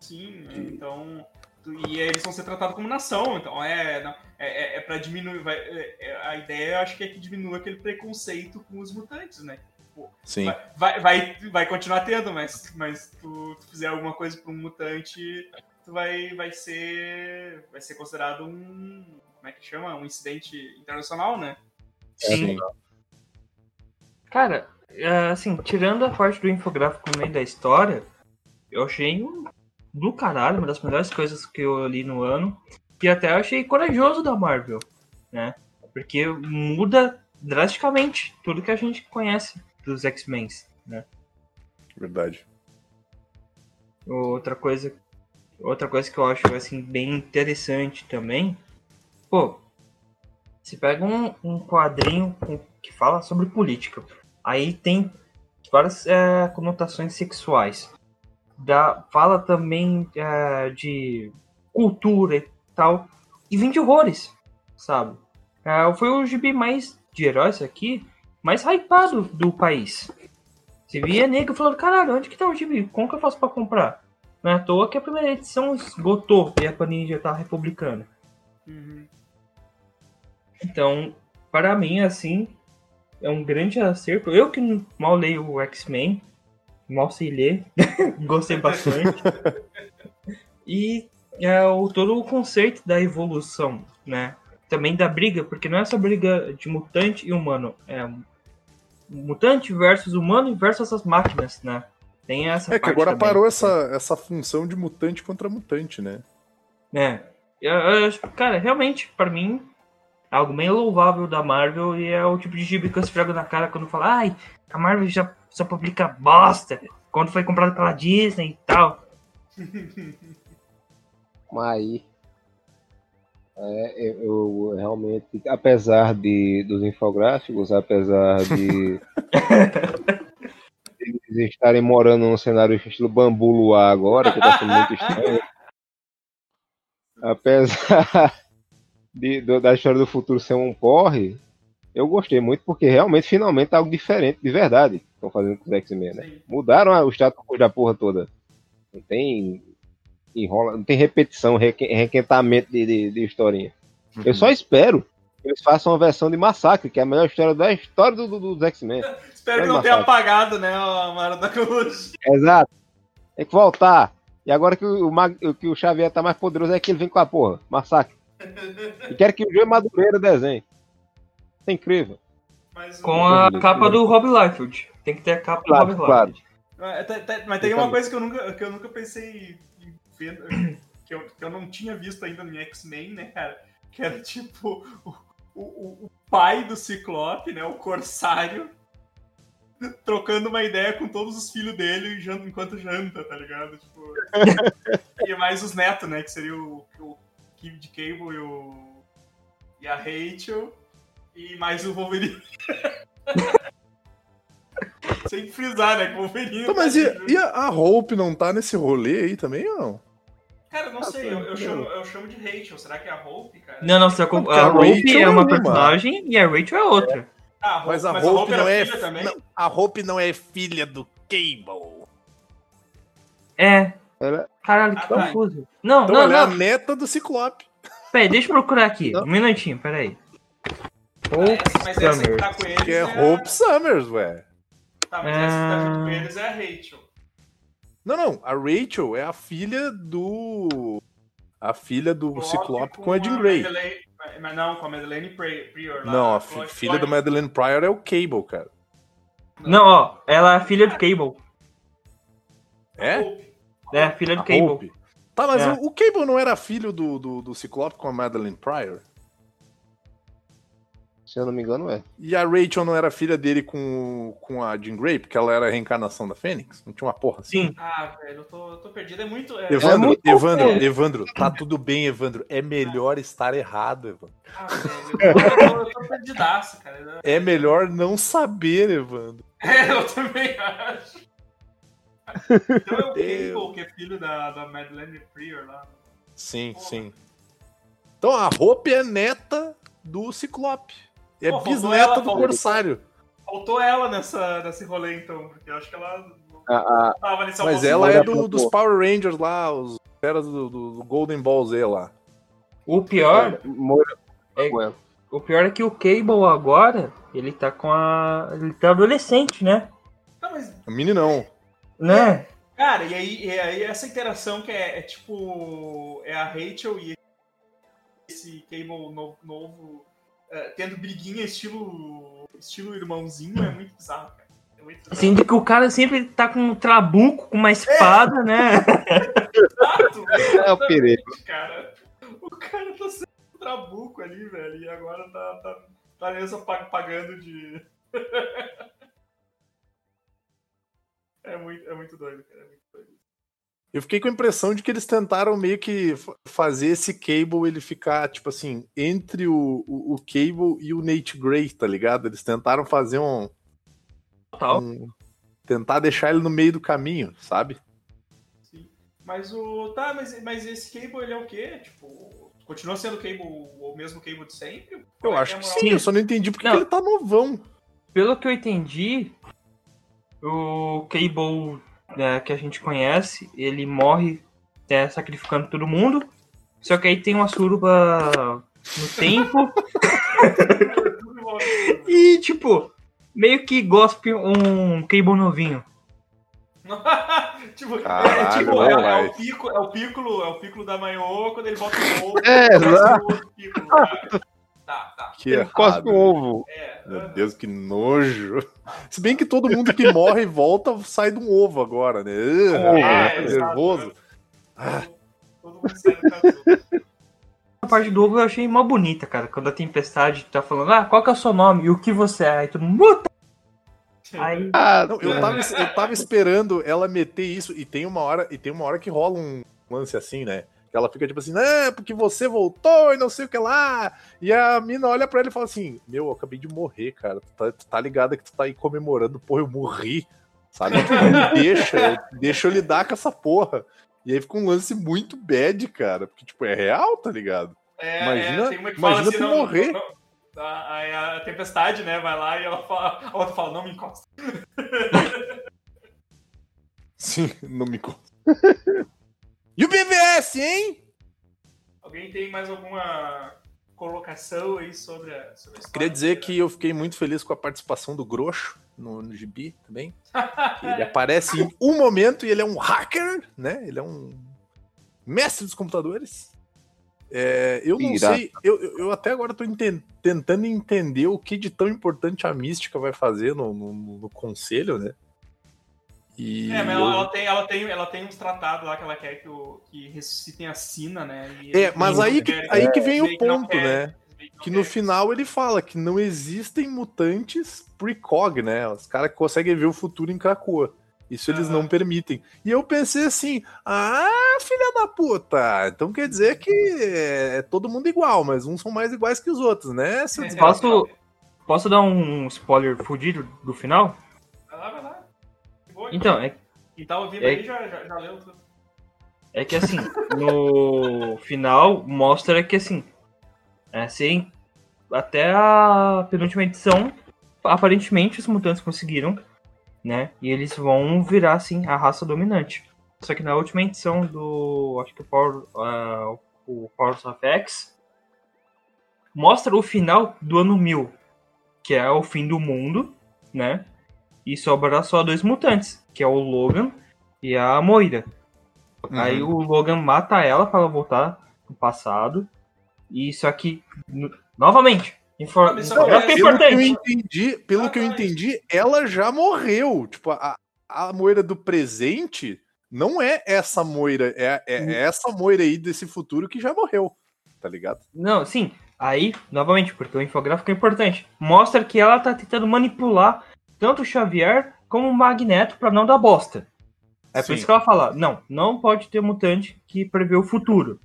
[0.00, 0.52] Sim, né?
[0.52, 1.26] de- então.
[1.88, 5.42] E eles vão ser tratados como nação, então é, não, é, é, é pra diminuir.
[5.42, 8.92] Vai, é- é- a ideia, eu acho que é que diminua aquele preconceito com os
[8.92, 9.58] mutantes, né?
[10.24, 10.46] Sim.
[10.46, 14.56] Vai, vai, vai, vai continuar tendo, mas, mas tu, tu fizer alguma coisa pra um
[14.56, 15.50] mutante,
[15.84, 17.66] tu vai, vai ser.
[17.70, 19.04] Vai ser considerado um.
[19.36, 19.94] Como é que chama?
[19.96, 21.56] Um incidente internacional, né?
[22.16, 22.56] Sim.
[24.30, 28.02] Cara, é, assim, tirando a parte do infográfico no meio da história,
[28.70, 29.44] eu achei um
[29.92, 32.56] do caralho, uma das melhores coisas que eu li no ano.
[33.02, 34.78] E até eu achei corajoso da Marvel,
[35.32, 35.54] né?
[35.92, 40.46] Porque muda drasticamente tudo que a gente conhece dos X-Men,
[40.86, 41.04] né?
[41.96, 42.46] Verdade.
[44.06, 44.94] Outra coisa,
[45.58, 48.56] outra coisa que eu acho assim bem interessante também,
[49.28, 49.58] pô,
[50.62, 52.36] se pega um, um quadrinho
[52.82, 54.02] que fala sobre política,
[54.44, 55.10] aí tem
[55.70, 57.92] várias é, conotações sexuais,
[58.58, 61.32] da, fala também é, de
[61.72, 63.08] cultura e tal,
[63.50, 64.34] e vem de horrores,
[64.76, 65.16] sabe?
[65.64, 68.06] É, foi o gibi mais de heróis aqui,
[68.42, 70.10] mais hypado do país.
[70.86, 72.86] Você via nego falando, caralho, onde que tá o gibi?
[72.88, 74.02] Como que eu faço pra comprar?
[74.42, 78.06] Não é à toa que a primeira edição esgotou e a Panini já tá republicando.
[78.66, 79.06] Uhum.
[80.64, 81.14] Então,
[81.52, 82.48] para mim, assim,
[83.22, 84.30] é um grande acerto.
[84.30, 86.22] Eu que mal leio o X-Men,
[86.88, 87.64] mal sei ler,
[88.26, 89.22] gostei bastante.
[90.66, 91.08] e
[91.40, 94.36] é, o, todo o conceito da evolução, né?
[94.68, 98.08] Também da briga, porque não é essa briga de mutante e humano, é
[99.08, 101.84] mutante versus humano versus essas máquinas, né?
[102.26, 103.26] Tem essa É que agora também.
[103.26, 106.20] parou essa, essa função de mutante contra mutante, né?
[106.94, 107.20] É.
[107.60, 109.60] Eu, eu cara, realmente, pra mim,
[110.30, 113.44] algo bem louvável da Marvel e é o tipo de gibi que eu esfrego na
[113.44, 114.36] cara quando fala, ai,
[114.70, 116.80] a Marvel já só publica bosta
[117.10, 119.02] quando foi comprada pela Disney e tal.
[121.52, 122.04] Mas aí.
[123.62, 128.98] É, eu, eu realmente, apesar de, dos infográficos, apesar de
[130.98, 135.40] eles estarem morando num cenário estilo bambu luar agora, que tá sendo muito estranho.
[137.22, 138.32] Apesar
[139.12, 141.36] de, do- da história do futuro ser um porre,
[141.94, 145.72] eu gostei muito porque realmente, finalmente, é algo diferente, de verdade, estão fazendo com os
[145.72, 146.22] X-Men, né?
[146.24, 146.38] Sim.
[146.48, 148.28] Mudaram a- o status quo da porra toda.
[148.92, 149.62] Não tem
[150.34, 153.72] enrola, não tem repetição, reque- requentamento de, de, de historinha.
[154.24, 155.04] Eu só espero
[155.42, 158.26] que eles façam uma versão de Massacre, que é a melhor história da história do,
[158.28, 159.02] do- dos X-Men.
[159.34, 162.12] Espero que não Vai tenha apagado, né, a Mara da Cruz.
[162.26, 162.70] Exato.
[163.34, 164.12] Tem que voltar.
[164.44, 165.10] E agora que o,
[165.54, 167.58] que o Xavier tá mais poderoso é que ele vem com a porra.
[167.70, 168.14] Massacre.
[169.10, 170.64] E quero que o Joe Madureira desenhe.
[171.60, 172.18] Isso é incrível.
[172.74, 174.88] Mas, Com a capa do Rob Liefeld.
[175.04, 176.30] Tem que ter a capa Claro, do Rob claro.
[176.30, 176.50] Liefeld.
[176.80, 179.94] É, tá- tá- Mas tem uma coisa que eu nunca, que eu nunca pensei em
[180.18, 180.42] ver,
[181.04, 183.60] que eu, que eu não tinha visto ainda no X-Men, né, cara?
[183.92, 185.14] Que era tipo o,
[185.54, 185.62] o,
[186.06, 187.62] o pai do Ciclope, né?
[187.64, 188.70] O Corsário,
[190.04, 193.76] trocando uma ideia com todos os filhos dele enquanto janta, tá ligado?
[193.76, 194.14] Tipo,
[195.26, 196.22] e mais os netos, né?
[196.22, 197.18] Que seria o, o
[197.60, 198.74] Kid Cable e, o,
[199.80, 200.72] e a Rachel,
[201.36, 202.40] e mais o Wolverine.
[205.28, 206.06] Sem frisar, né?
[206.08, 206.62] Que o Wolverine.
[206.62, 209.78] Então, mas tá e, e a, a Hope não tá nesse rolê aí também ou
[209.78, 210.00] não?
[210.70, 212.78] Cara, eu não sei, eu, eu chamo, eu chamo de Rachel.
[212.78, 213.78] Será que é a Hope, cara?
[213.82, 217.28] Não, não, a a Hope é é uma personagem e a Rachel é outra.
[217.60, 218.86] Ah, a Hope, Mas a mas Hope era não é.
[218.86, 219.24] filha também?
[219.24, 222.06] não, a Hope não é filha do Cable.
[223.58, 223.92] É.
[224.20, 225.26] Ela- Caralho, que Ah, tá.
[225.26, 225.66] confuso.
[225.82, 226.56] Não, Então não, ela é a não.
[226.56, 227.64] neta do Ciclope.
[228.12, 229.12] Peraí, deixa eu procurar aqui.
[229.12, 229.22] Não.
[229.22, 230.16] Um minutinho, peraí.
[230.68, 232.36] Ah, Hope essa- mas essa que Summer.
[232.40, 234.44] tá com eles Que é é Hope Summers, ué.
[235.08, 236.02] Tá, mas essa que tá junto Ah.
[236.02, 236.98] com eles é a Rachel.
[238.04, 238.40] Não, não.
[238.44, 241.00] A Rachel é a filha do.
[241.60, 243.62] A filha do Ciclope com a Jean Grey.
[243.62, 243.96] Madeleine-
[244.40, 246.12] mas não, com a Madeleine Pri- Prior lá.
[246.12, 248.70] Não, a a fi- filha da Chloe- Madeleine Pryor é o Cable, cara.
[249.60, 251.36] Não, ó, ela é filha do Cable.
[252.96, 253.49] É?
[253.90, 253.96] Hope.
[253.98, 254.62] É, filha do A Cable.
[254.62, 254.92] Hope.
[255.34, 255.72] Tá, mas É.
[255.72, 259.00] o, o Cable não era filho do, do, do Ciclope com a Madeleine Pryor?
[261.24, 262.02] Se eu não me engano, é.
[262.18, 265.68] E a Rachel não era filha dele com, com a Jean Grey, porque ela era
[265.68, 266.82] a reencarnação da Fênix?
[266.84, 267.68] Não tinha uma porra assim?
[267.68, 267.74] Sim.
[267.78, 269.22] Ah, velho, eu tô, eu tô perdido.
[269.22, 269.56] É muito.
[269.56, 270.82] É, Evandro, muito Evandro, pouco.
[270.82, 272.44] Evandro, tá tudo bem, Evandro.
[272.48, 274.34] É melhor estar errado, Evandro.
[274.56, 274.90] Ah, velho,
[275.22, 277.20] eu tô, eu tô perdidaço, cara.
[277.22, 279.44] É melhor não saber, Evandro.
[279.62, 281.29] É, eu também acho.
[282.70, 283.14] Então é o.
[283.14, 285.86] Cable, que é filho da, da Madeleine Prior lá.
[286.34, 287.12] Sim, sim.
[288.18, 289.74] Então a Hope é neta
[290.04, 290.94] do Ciclope.
[291.40, 292.38] É Pô, bisneta ela, do faltou.
[292.38, 293.00] Corsário.
[293.44, 297.46] Faltou ela nessa, nesse rolê, então, porque eu acho que ela não A, a, tava
[297.46, 301.40] nesse Mas ela é do- dos Power Rangers lá, os caras do, do- do Golden
[301.42, 302.10] Ball Z lá.
[302.86, 303.58] O pior,
[304.56, 304.94] É- ela.
[305.30, 308.50] o pior é que o Cable agora, ele tá com a.
[308.52, 309.88] Ele tá adolescente, né?
[310.42, 311.44] Não, mas A Mini não.
[312.00, 312.46] Né?
[312.76, 316.22] Cara, e aí, e aí essa interação que é, é tipo.
[316.24, 317.14] É a Rachel e
[318.28, 320.06] esse Cable novo, novo
[320.50, 322.48] é, tendo briguinha estilo.
[322.58, 324.48] estilo irmãozinho é muito bizarro, cara.
[324.78, 325.12] É muito bizarro.
[325.12, 328.76] Assim, de que o cara sempre tá com um trabuco, com uma espada, né?
[329.54, 330.24] Exato,
[330.64, 331.22] É o perigo.
[331.44, 331.94] cara.
[332.40, 335.84] O cara tá sendo um trabuco ali, velho, e agora tá, tá,
[336.18, 337.84] tá nessa pag- pagando de.
[341.44, 342.60] é, muito, é muito doido, cara.
[342.60, 343.08] É muito doido.
[343.92, 347.66] Eu fiquei com a impressão de que eles tentaram meio que fa- fazer esse Cable
[347.66, 352.28] ele ficar, tipo assim, entre o, o, o Cable e o Nate Gray, tá ligado?
[352.28, 353.48] Eles tentaram fazer um,
[354.52, 354.80] Total.
[354.80, 355.08] um-
[355.66, 357.78] Tentar deixar ele no meio do caminho, sabe?
[358.62, 358.88] Sim.
[359.24, 359.92] Mas o.
[359.92, 361.78] Tá, mas, mas esse Cable ele é o quê?
[361.84, 362.50] Tipo.
[362.64, 365.04] Continua sendo o Cable, o mesmo Cable de sempre?
[365.24, 365.80] Eu é acho a que moral?
[365.80, 366.74] sim, eu só não entendi porque Não.
[366.74, 367.60] que ele tá novão.
[368.12, 369.32] Pelo que eu entendi,
[370.42, 371.78] o Cable
[372.16, 374.42] né, que a gente conhece, ele morre
[374.88, 376.22] né, sacrificando todo mundo.
[376.80, 378.62] Só que aí tem uma suruba
[378.98, 379.72] no tempo
[382.08, 382.90] e, tipo,
[383.34, 385.84] meio que gospe um Cable novinho.
[387.76, 390.20] tipo, é, Caralho, tipo, não é, é o pico, é o pico,
[390.80, 392.40] é o da Maiô quando ele bota o ovo.
[392.44, 393.40] É, exato.
[394.92, 395.32] Tá, tá.
[395.38, 395.72] Que errado.
[395.72, 396.64] cospe um ovo.
[396.68, 397.02] É.
[397.06, 398.58] Meu Deus, que nojo.
[399.08, 402.32] Se bem que todo mundo que morre e volta sai de um ovo agora, né?
[402.32, 403.66] ovo, É, Ah, exato.
[403.66, 404.12] nervoso.
[404.82, 405.20] Todo-
[405.62, 407.00] Todo mundo sai do.
[407.82, 409.46] A parte do ovo eu achei mó bonita, cara.
[409.48, 412.12] Quando a tempestade tá falando, ah, qual que é o seu nome e o que
[412.12, 412.58] você é?
[412.58, 413.22] Aí todo mundo.
[414.72, 418.56] Ah, Não, eu tava, eu tava esperando ela meter isso e tem uma hora e
[418.56, 420.64] tem uma hora que rola um lance assim, né?
[420.90, 424.12] Que ela fica tipo assim, ah, porque você voltou e não sei o que lá.
[424.42, 427.40] E a mina olha pra ele e fala assim: Meu, eu acabei de morrer, cara.
[427.40, 430.26] Tu tá, tu tá ligado que tu tá aí comemorando, porra, eu morri.
[430.70, 430.96] Sabe?
[430.98, 433.84] Tipo, deixa, deixa eu lidar com essa porra.
[434.26, 436.26] E aí fica um lance muito bad, cara.
[436.26, 437.76] Porque, tipo, é real, tá ligado?
[437.98, 439.92] É, Imagina- é, tem uma que imagina assim, tu não, morrer.
[439.92, 440.00] não-
[440.56, 443.84] não- a, aí a tempestade, né, vai lá e ela fala, a outra fala, não
[443.84, 444.26] me encosta.
[447.16, 448.18] Sim, não me conta.
[449.80, 451.04] e o BVS, hein?
[452.02, 453.54] Alguém tem mais alguma
[453.96, 455.92] colocação aí sobre a, sobre a história?
[455.92, 459.74] Queria dizer que eu fiquei muito feliz com a participação do Groxo no, no Gibi
[459.86, 460.14] também.
[460.82, 463.86] Ele aparece em um momento e ele é um hacker, né?
[463.86, 464.36] Ele é um
[465.26, 466.50] mestre dos computadores.
[467.30, 468.34] É, eu não Pirata.
[468.36, 472.52] sei, eu, eu- até agora tô enten- tentando entender o que de tão importante a
[472.52, 475.14] mística vai fazer no, no- no conselho, né?
[476.40, 479.14] E É, mas ela, ela tem, ela, tem, ela tem uns tratados lá que ela
[479.14, 481.54] quer que, o, que ressuscitem a Sina, né?
[481.62, 484.14] e É, mas aí que, aí que vem o ponto, querem, né?
[484.62, 488.88] Que no final ele fala que não existem mutantes precog, né?
[488.88, 490.94] Os caras que conseguem ver o futuro em Krakoa.
[491.30, 491.74] Isso eles Aham.
[491.74, 492.42] não permitem.
[492.64, 495.88] E eu pensei assim: ah, filha da puta!
[495.88, 499.60] Então quer dizer que é todo mundo igual, mas uns são mais iguais que os
[499.60, 500.24] outros, né?
[500.24, 500.56] É?
[500.56, 501.06] Posso,
[501.66, 504.16] posso dar um spoiler fudido do final?
[506.12, 506.54] Então, é,
[506.96, 508.56] Quem tá ouvindo é- aí já, já, já leu tudo.
[509.52, 509.98] é que assim,
[510.38, 513.04] no final mostra que assim,
[513.92, 514.50] assim,
[515.12, 517.12] até a penúltima edição,
[517.64, 519.38] aparentemente os mutantes conseguiram,
[520.04, 520.30] né?
[520.40, 522.84] E eles vão virar assim a raça dominante.
[523.22, 527.98] Só que na última edição do, acho que o Power, ah, o Powers of X
[529.34, 531.12] mostra o final do ano 1000,
[531.82, 533.14] que é o fim do mundo,
[533.52, 533.84] né?
[534.46, 536.90] E sobra só dois mutantes, que é o Logan
[537.42, 538.24] e a Moira.
[539.12, 542.48] Aí o Logan mata ela para ela voltar pro passado.
[543.10, 546.34] E só que, no- novamente, infor Ah, mas isso infográfico é.
[546.36, 546.90] Pelo que eu importante.
[547.12, 550.06] entendi, pelo que eu Ah, entendi, ela já morreu.
[550.06, 550.54] Tipo, a,
[550.88, 552.60] a Moira do presente
[552.90, 557.12] não é essa Moira, é, é- é essa Moira aí desse futuro que já morreu.
[557.60, 558.00] Tá ligado?
[558.14, 558.72] Não, sim.
[558.98, 561.26] Aí, novamente, porque o infográfico é importante.
[561.38, 563.44] Mostra que ela tá tentando manipular
[563.80, 566.68] tanto o Xavier como o Magneto pra não dar bosta.
[567.32, 567.54] É por Sim.
[567.54, 571.00] isso que ela fala, não, não pode ter mutante que prevê o futuro.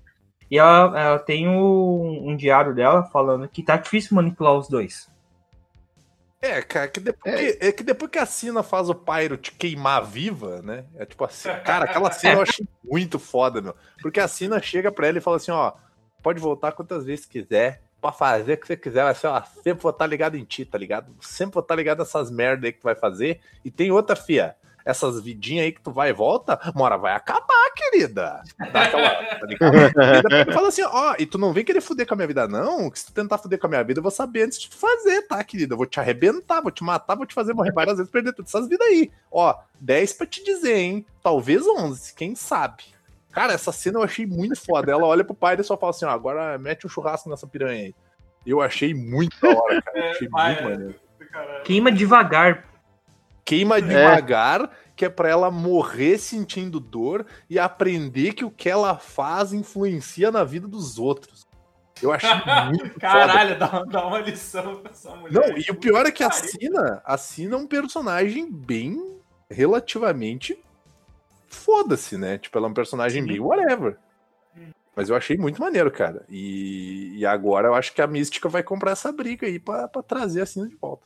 [0.50, 5.10] E ela, ela tem um, um diário dela falando que tá difícil manipular os dois.
[6.42, 9.52] É, cara, que depois, que, é que depois que a Sina faz o Pyro te
[9.52, 10.86] queimar viva, né?
[10.96, 13.76] É tipo assim, cara, aquela cena eu achei muito foda, meu.
[14.02, 15.74] Porque a Sina chega pra ela e fala assim, ó,
[16.22, 19.92] pode voltar quantas vezes quiser, pra fazer o que você quiser, ser, ó, sempre vou
[19.92, 21.14] estar ligado em ti, tá ligado?
[21.22, 23.40] Sempre vou estar ligado nessas merda aí que tu vai fazer.
[23.64, 24.56] E tem outra, fia,
[24.86, 28.44] essas vidinhas aí que tu vai e volta, uma hora vai acabar, querida.
[28.72, 29.74] Dá aquela, tá ligado?
[30.54, 32.90] Fala assim, ó, e tu não vem querer fuder com a minha vida, não?
[32.92, 35.24] Que se tu tentar fuder com a minha vida, eu vou saber antes de fazer,
[35.24, 35.74] tá, querida?
[35.74, 38.54] Eu vou te arrebentar, vou te matar, vou te fazer morrer várias vezes, perder todas
[38.54, 39.12] essas vidas aí.
[39.32, 41.06] Ó, 10 pra te dizer, hein?
[41.24, 42.95] Talvez 11, quem sabe?
[43.36, 44.94] Cara, essa cena eu achei muito foda.
[44.94, 47.88] Ela olha pro pai e só fala assim, ó, agora mete um churrasco nessa piranha
[47.88, 47.96] aí.
[48.48, 50.00] Eu achei muito da hora, cara.
[50.00, 50.70] É, achei vai, muito é.
[50.70, 50.96] maneiro.
[51.66, 52.64] Queima devagar.
[53.44, 58.98] Queima devagar, que é pra ela morrer sentindo dor e aprender que o que ela
[58.98, 61.46] faz influencia na vida dos outros.
[62.02, 62.30] Eu achei
[62.72, 63.00] muito foda.
[63.02, 65.34] Caralho, dá, dá uma lição pra essa mulher.
[65.34, 66.50] Não, e o pior é que a Pariu.
[66.52, 69.20] Sina, a Sina é um personagem bem
[69.52, 70.58] relativamente
[71.56, 72.38] foda-se, né?
[72.38, 73.28] Tipo, ela é um personagem Sim.
[73.28, 73.98] bem whatever.
[74.58, 74.70] Hum.
[74.96, 76.26] Mas eu achei muito maneiro, cara.
[76.30, 80.04] E, e agora eu acho que a Mística vai comprar essa briga aí pra, pra
[80.04, 81.06] trazer a Sina de volta.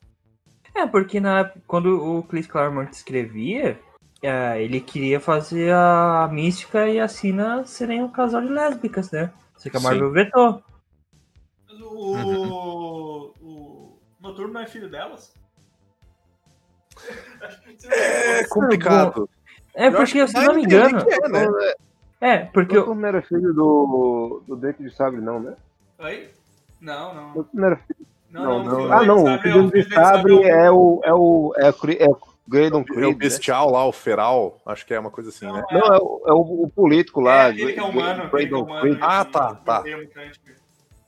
[0.76, 3.80] É, porque na, quando o Chris Claremont escrevia,
[4.22, 9.32] é, ele queria fazer a Mística e a Sina serem um casal de lésbicas, né?
[9.58, 9.86] Só que a Sim.
[9.88, 10.64] Marvel vetou.
[11.68, 13.34] Mas O, Uhum.
[13.42, 15.34] o Noturno não é filho delas?
[17.92, 19.30] É complicado.
[19.74, 21.06] É porque, que se não me engano.
[21.06, 21.48] que é, né?
[22.22, 22.78] É, porque.
[22.78, 25.54] O não era filho do, do Dente de Sabre, não, né?
[26.00, 26.30] Oi?
[26.82, 27.42] Não, não.
[27.42, 28.08] O não era filho.
[28.32, 28.94] Não, Não, não, não.
[28.94, 29.24] Ah, não.
[29.24, 31.02] O é filho filho de Sabre é o.
[31.04, 31.54] É o.
[31.58, 32.18] É o é o
[32.50, 33.10] Graydon É o Creed.
[33.10, 33.14] né?
[33.14, 35.64] bestial lá, o feral, acho que é uma coisa assim, né?
[35.72, 37.44] Não, é o, é o, o político lá.
[37.44, 38.82] É aquele que é humano, que é Graydon humano.
[38.82, 38.98] Creed.
[39.02, 39.84] Ah, tá, tá.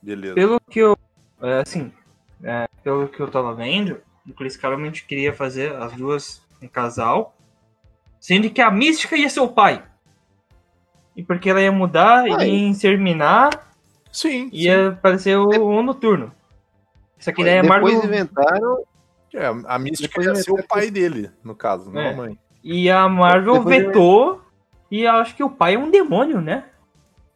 [0.00, 0.34] Beleza.
[0.34, 0.96] Pelo que eu,
[1.40, 1.92] É, assim,
[2.44, 7.34] é, pelo que eu tava vendo, o Chris claramente queria fazer as duas em casal,
[8.22, 9.82] sendo que a Mística ia ser o pai.
[11.16, 12.48] E porque ela ia mudar, Ai.
[12.48, 13.50] ia inserminar,
[14.12, 14.48] Sim.
[14.52, 16.32] ia aparecer o, o noturno.
[17.18, 18.04] Só que daí a Depois Marvel.
[18.04, 18.76] inventaram.
[19.30, 19.38] sim.
[19.38, 22.12] É, a Mística Depois ia ser o pai dele, no caso, não É.
[22.12, 22.38] a mãe.
[22.62, 24.40] E a Marvel Depois vetou.
[24.90, 26.64] E eu acho que o pai é um demônio, né?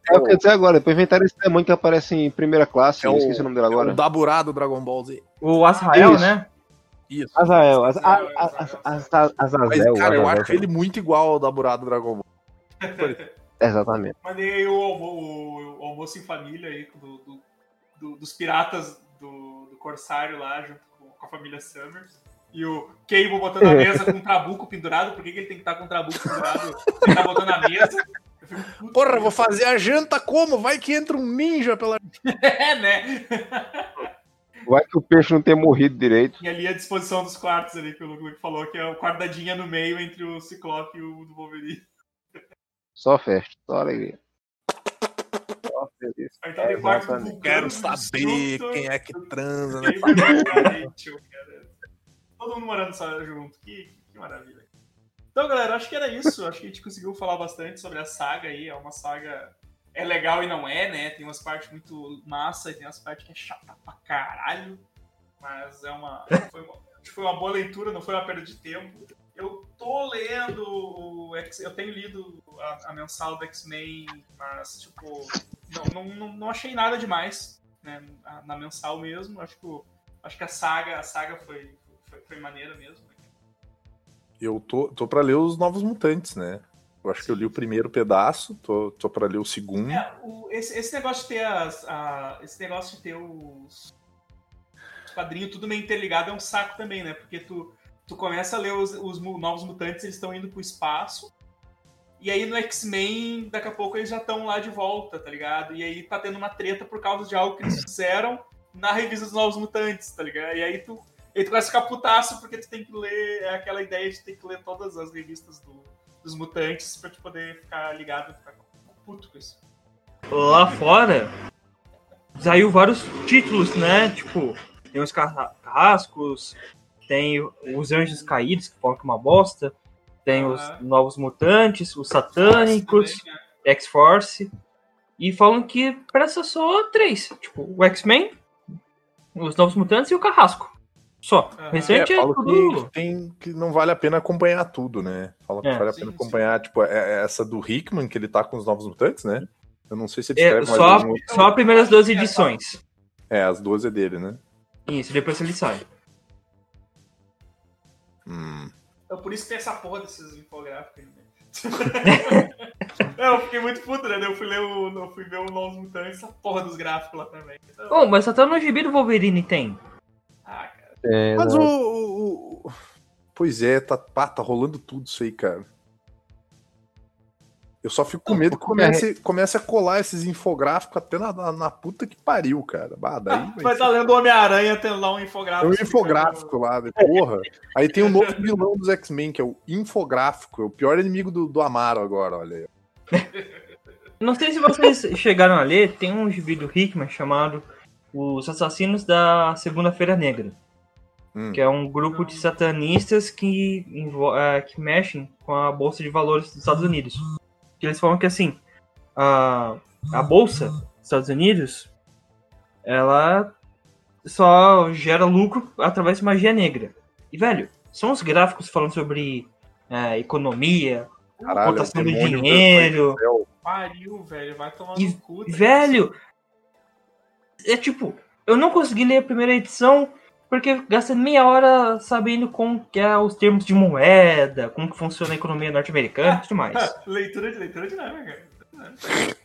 [0.08, 0.74] É o que eu ia dizer agora.
[0.78, 3.04] Depois inventaram esse demônio que aparece em primeira classe.
[3.04, 3.90] É eu o- esqueci o nome dele É agora.
[3.92, 5.22] o Daburado Dragon Ball Z.
[5.40, 6.20] O Azrael, Isso.
[6.22, 6.46] né?
[7.08, 7.32] Isso.
[7.40, 7.84] Azael.
[7.84, 8.80] Az- a- Azael, a- Azael.
[8.84, 9.04] az-
[9.38, 9.94] az- Mas, Azazel.
[9.94, 12.24] cara, eu acho ele muito igual ao Daburado Dragon Ball.
[13.60, 14.16] Exatamente.
[14.22, 17.40] Mandei aí o, almo- o almoço em família aí do, do-
[18.00, 22.20] do- dos piratas do, do Corsário lá, junto com, com a família Summers.
[22.52, 25.14] E o Cable botando a mesa com um trabuco pendurado.
[25.14, 26.76] Por que, que ele tem que estar com um trabuco pendurado?
[27.06, 28.04] Ele tá botando a mesa.
[28.46, 30.58] Fico, "Putz, Porra, vou fazer a janta como?
[30.58, 31.98] Vai que entra um ninja pela.
[32.42, 33.26] É, né?
[34.66, 36.44] Vai que o peixe não tenha morrido direito.
[36.44, 39.18] E ali a disposição dos quartos ali, que o Luke falou, que é o quarto
[39.18, 41.80] da Dinha no meio entre o Ciclope e o do Wolverine.
[42.94, 44.18] Só festa, só alegria.
[45.66, 46.38] Só feliz.
[46.40, 46.76] Tá.
[46.76, 49.92] Vulcano, Quero saber quem é que transa, né?
[52.38, 53.58] Todo mundo morando só junto.
[53.60, 54.66] Que, que maravilha.
[55.30, 56.46] Então, galera, acho que era isso.
[56.46, 58.68] Acho que a gente conseguiu falar bastante sobre a saga aí.
[58.68, 59.54] É uma saga.
[59.96, 61.10] É legal e não é, né?
[61.10, 64.78] Tem umas partes muito massa e tem umas partes que é chata pra caralho.
[65.40, 66.26] Mas é uma.
[66.50, 66.74] Foi uma,
[67.14, 69.06] foi uma boa leitura, não foi uma perda de tempo.
[69.34, 74.06] Eu tô lendo o X, eu tenho lido a, a mensal do X-Men,
[74.38, 75.26] mas tipo,
[75.94, 78.02] não, não, não, achei nada demais, né?
[78.44, 79.40] Na, mensal mesmo.
[79.40, 79.80] Acho que,
[80.22, 81.74] acho que a saga, a saga foi,
[82.10, 83.04] foi, foi maneira mesmo.
[84.38, 86.60] Eu tô, tô pra ler os Novos Mutantes, né?
[87.06, 89.90] Eu acho que eu li o primeiro pedaço, tô, tô pra ler o segundo.
[89.90, 93.94] É, o- esse, esse negócio de ter as, a- esse negócio de ter os,
[95.06, 97.14] os quadrinhos tudo meio interligado é um saco também, né?
[97.14, 97.72] Porque tu,
[98.06, 101.32] tu começa a ler os, os novos mutantes, eles estão indo pro espaço.
[102.20, 105.74] E aí no X-Men, daqui a pouco eles já estão lá de volta, tá ligado?
[105.76, 108.40] E aí tá tendo uma treta por causa de algo que eles fizeram
[108.74, 110.56] na revista dos Novos Mutantes, tá ligado?
[110.56, 110.98] E aí tu,
[111.36, 114.18] aí tu começa a ficar putaço porque tu tem que ler é aquela ideia de
[114.24, 115.84] ter que ler todas as revistas do-
[116.26, 118.52] dos mutantes pra tu poder ficar ligado, ficar
[119.04, 119.56] puto com isso.
[120.28, 121.30] Lá fora,
[122.40, 124.10] saiu vários títulos, né?
[124.10, 124.56] Tipo,
[124.92, 126.56] tem os carra- carrascos,
[127.06, 127.40] tem
[127.76, 129.72] os anjos caídos, que falam que é uma bosta,
[130.24, 133.32] tem os novos mutantes, os satânicos, né?
[133.64, 134.50] X-Force,
[135.16, 137.28] e falam que presta só três.
[137.40, 138.36] Tipo, o X-Men,
[139.32, 140.75] os novos mutantes e o carrasco.
[141.26, 141.50] Só.
[141.58, 141.68] Aham.
[141.68, 142.84] O restante é, falo tudo.
[142.84, 145.34] que, tem, que não vale a pena acompanhar tudo, né?
[145.44, 145.76] Fala que É.
[145.76, 146.16] vale a Sim, pena sim.
[146.16, 146.88] acompanhar, tipo, é-
[147.18, 149.42] é essa do Hickman, que ele tá com os Novos Mutantes, né?
[149.90, 151.34] Eu não sei se ele É, escreve mais só, outro.
[151.34, 152.80] só as primeiras 12 edições.
[153.28, 154.38] É, as duas é dele, né?
[154.86, 155.80] Isso, depois ele sai.
[158.24, 158.70] Hum.
[159.04, 161.22] Então por isso que tem essa porra desses infográficos aí, né?
[163.18, 164.24] É, eu fiquei muito puto, né?
[164.24, 164.88] Eu fui ler o.
[164.90, 167.58] Eu fui ver o Novos Mutantes, essa porra dos gráficos lá também.
[167.68, 169.76] Então, Bom, mas até no gibi do Wolverine tem.
[170.44, 170.68] ah.
[171.10, 172.72] É, Mas o, o- o-
[173.34, 175.64] Pois é, tá, pá, tá rolando tudo isso aí, cara.
[177.84, 181.52] Eu só fico com medo que comece, comece a colar esses infográficos até na, na,
[181.52, 182.96] na puta que pariu, cara.
[182.96, 185.68] Bah, daí Tu vai vai estar lendo o Homem-Aranha, tendo lá um É infográfico.
[185.68, 186.90] um explicando- infográfico lá, né?
[186.92, 187.40] porra.
[187.76, 190.62] Aí tem o novo vilão dos X-Men, que é o infográfico.
[190.62, 192.56] É o pior inimigo do, do Amaro agora, olha
[193.12, 193.24] aí.
[194.18, 197.62] Não sei se vocês chegaram a ler, tem um do Hickman chamado
[198.12, 200.50] Os Assassinos da Segunda-feira Negra.
[201.36, 201.52] Hum.
[201.52, 203.84] Que é um grupo de satanistas que,
[204.38, 207.14] eh, que mexem com a Bolsa de Valores dos Estados Unidos.
[207.78, 208.58] Que eles falam que assim,
[209.14, 209.76] a,
[210.14, 211.92] a Bolsa dos Estados Unidos,
[212.82, 213.54] ela
[214.24, 216.94] só gera lucro através de magia negra.
[217.30, 219.46] E, velho, são os gráficos falando sobre
[219.90, 221.06] eh, economia,
[221.38, 223.14] Caralho, é cotação do demônio dinheiro.
[223.62, 224.56] Pariu, velho.
[224.56, 225.44] Vai tomar E- no cu.
[225.44, 226.14] tá Velho,
[227.66, 228.14] é tipo,
[228.46, 230.08] eu não consegui ler a primeira edição
[230.48, 235.32] porque gastei meia hora sabendo como que é os termos de moeda, como que funciona
[235.32, 236.94] a economia norte-americana e tudo mais.
[237.06, 238.46] leitura de leitura dinâmica.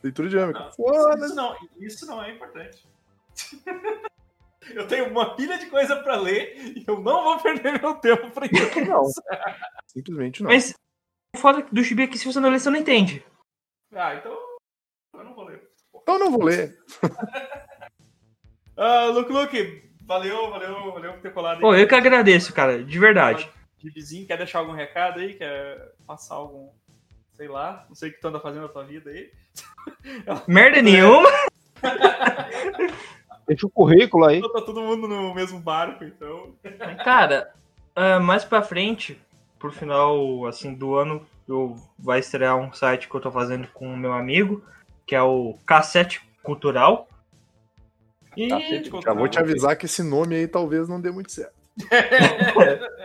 [0.03, 0.59] Leitura dinâmica.
[0.59, 1.25] Não, Foda-se.
[1.25, 2.87] isso, não, isso não é importante.
[4.75, 8.29] Eu tenho uma pilha de coisa pra ler e eu não vou perder meu tempo
[8.29, 8.79] pra isso.
[8.87, 9.03] Não.
[9.87, 10.51] Simplesmente não.
[10.51, 10.73] Mas
[11.35, 13.25] o foda do gibi é que se você não ler, você não entende.
[13.93, 14.31] Ah, então
[15.15, 15.67] eu não vou ler.
[15.95, 16.77] Então eu não vou ler.
[18.77, 21.61] Ah, Luke, Luke, valeu, valeu, valeu por ter colado aí.
[21.61, 23.49] Pô, eu que agradeço, cara, de verdade.
[23.77, 25.33] De vizinho, quer deixar algum recado aí?
[25.35, 26.69] Quer passar algum.
[27.33, 29.31] Sei lá, não sei o que tu anda fazendo na tua vida aí.
[30.47, 31.29] Merda nenhuma.
[33.47, 34.41] Deixa o currículo aí.
[34.41, 36.53] Tá todo mundo no mesmo barco, então.
[37.03, 37.51] Cara,
[37.95, 39.19] ah, mais pra frente,
[39.57, 43.91] pro final assim, do ano, eu vai estrear um site que eu tô fazendo com
[43.91, 44.63] o meu amigo,
[45.07, 47.07] que é o Cassete Cultural.
[48.35, 51.53] E Cacete Já vou te avisar que esse nome aí talvez não dê muito certo.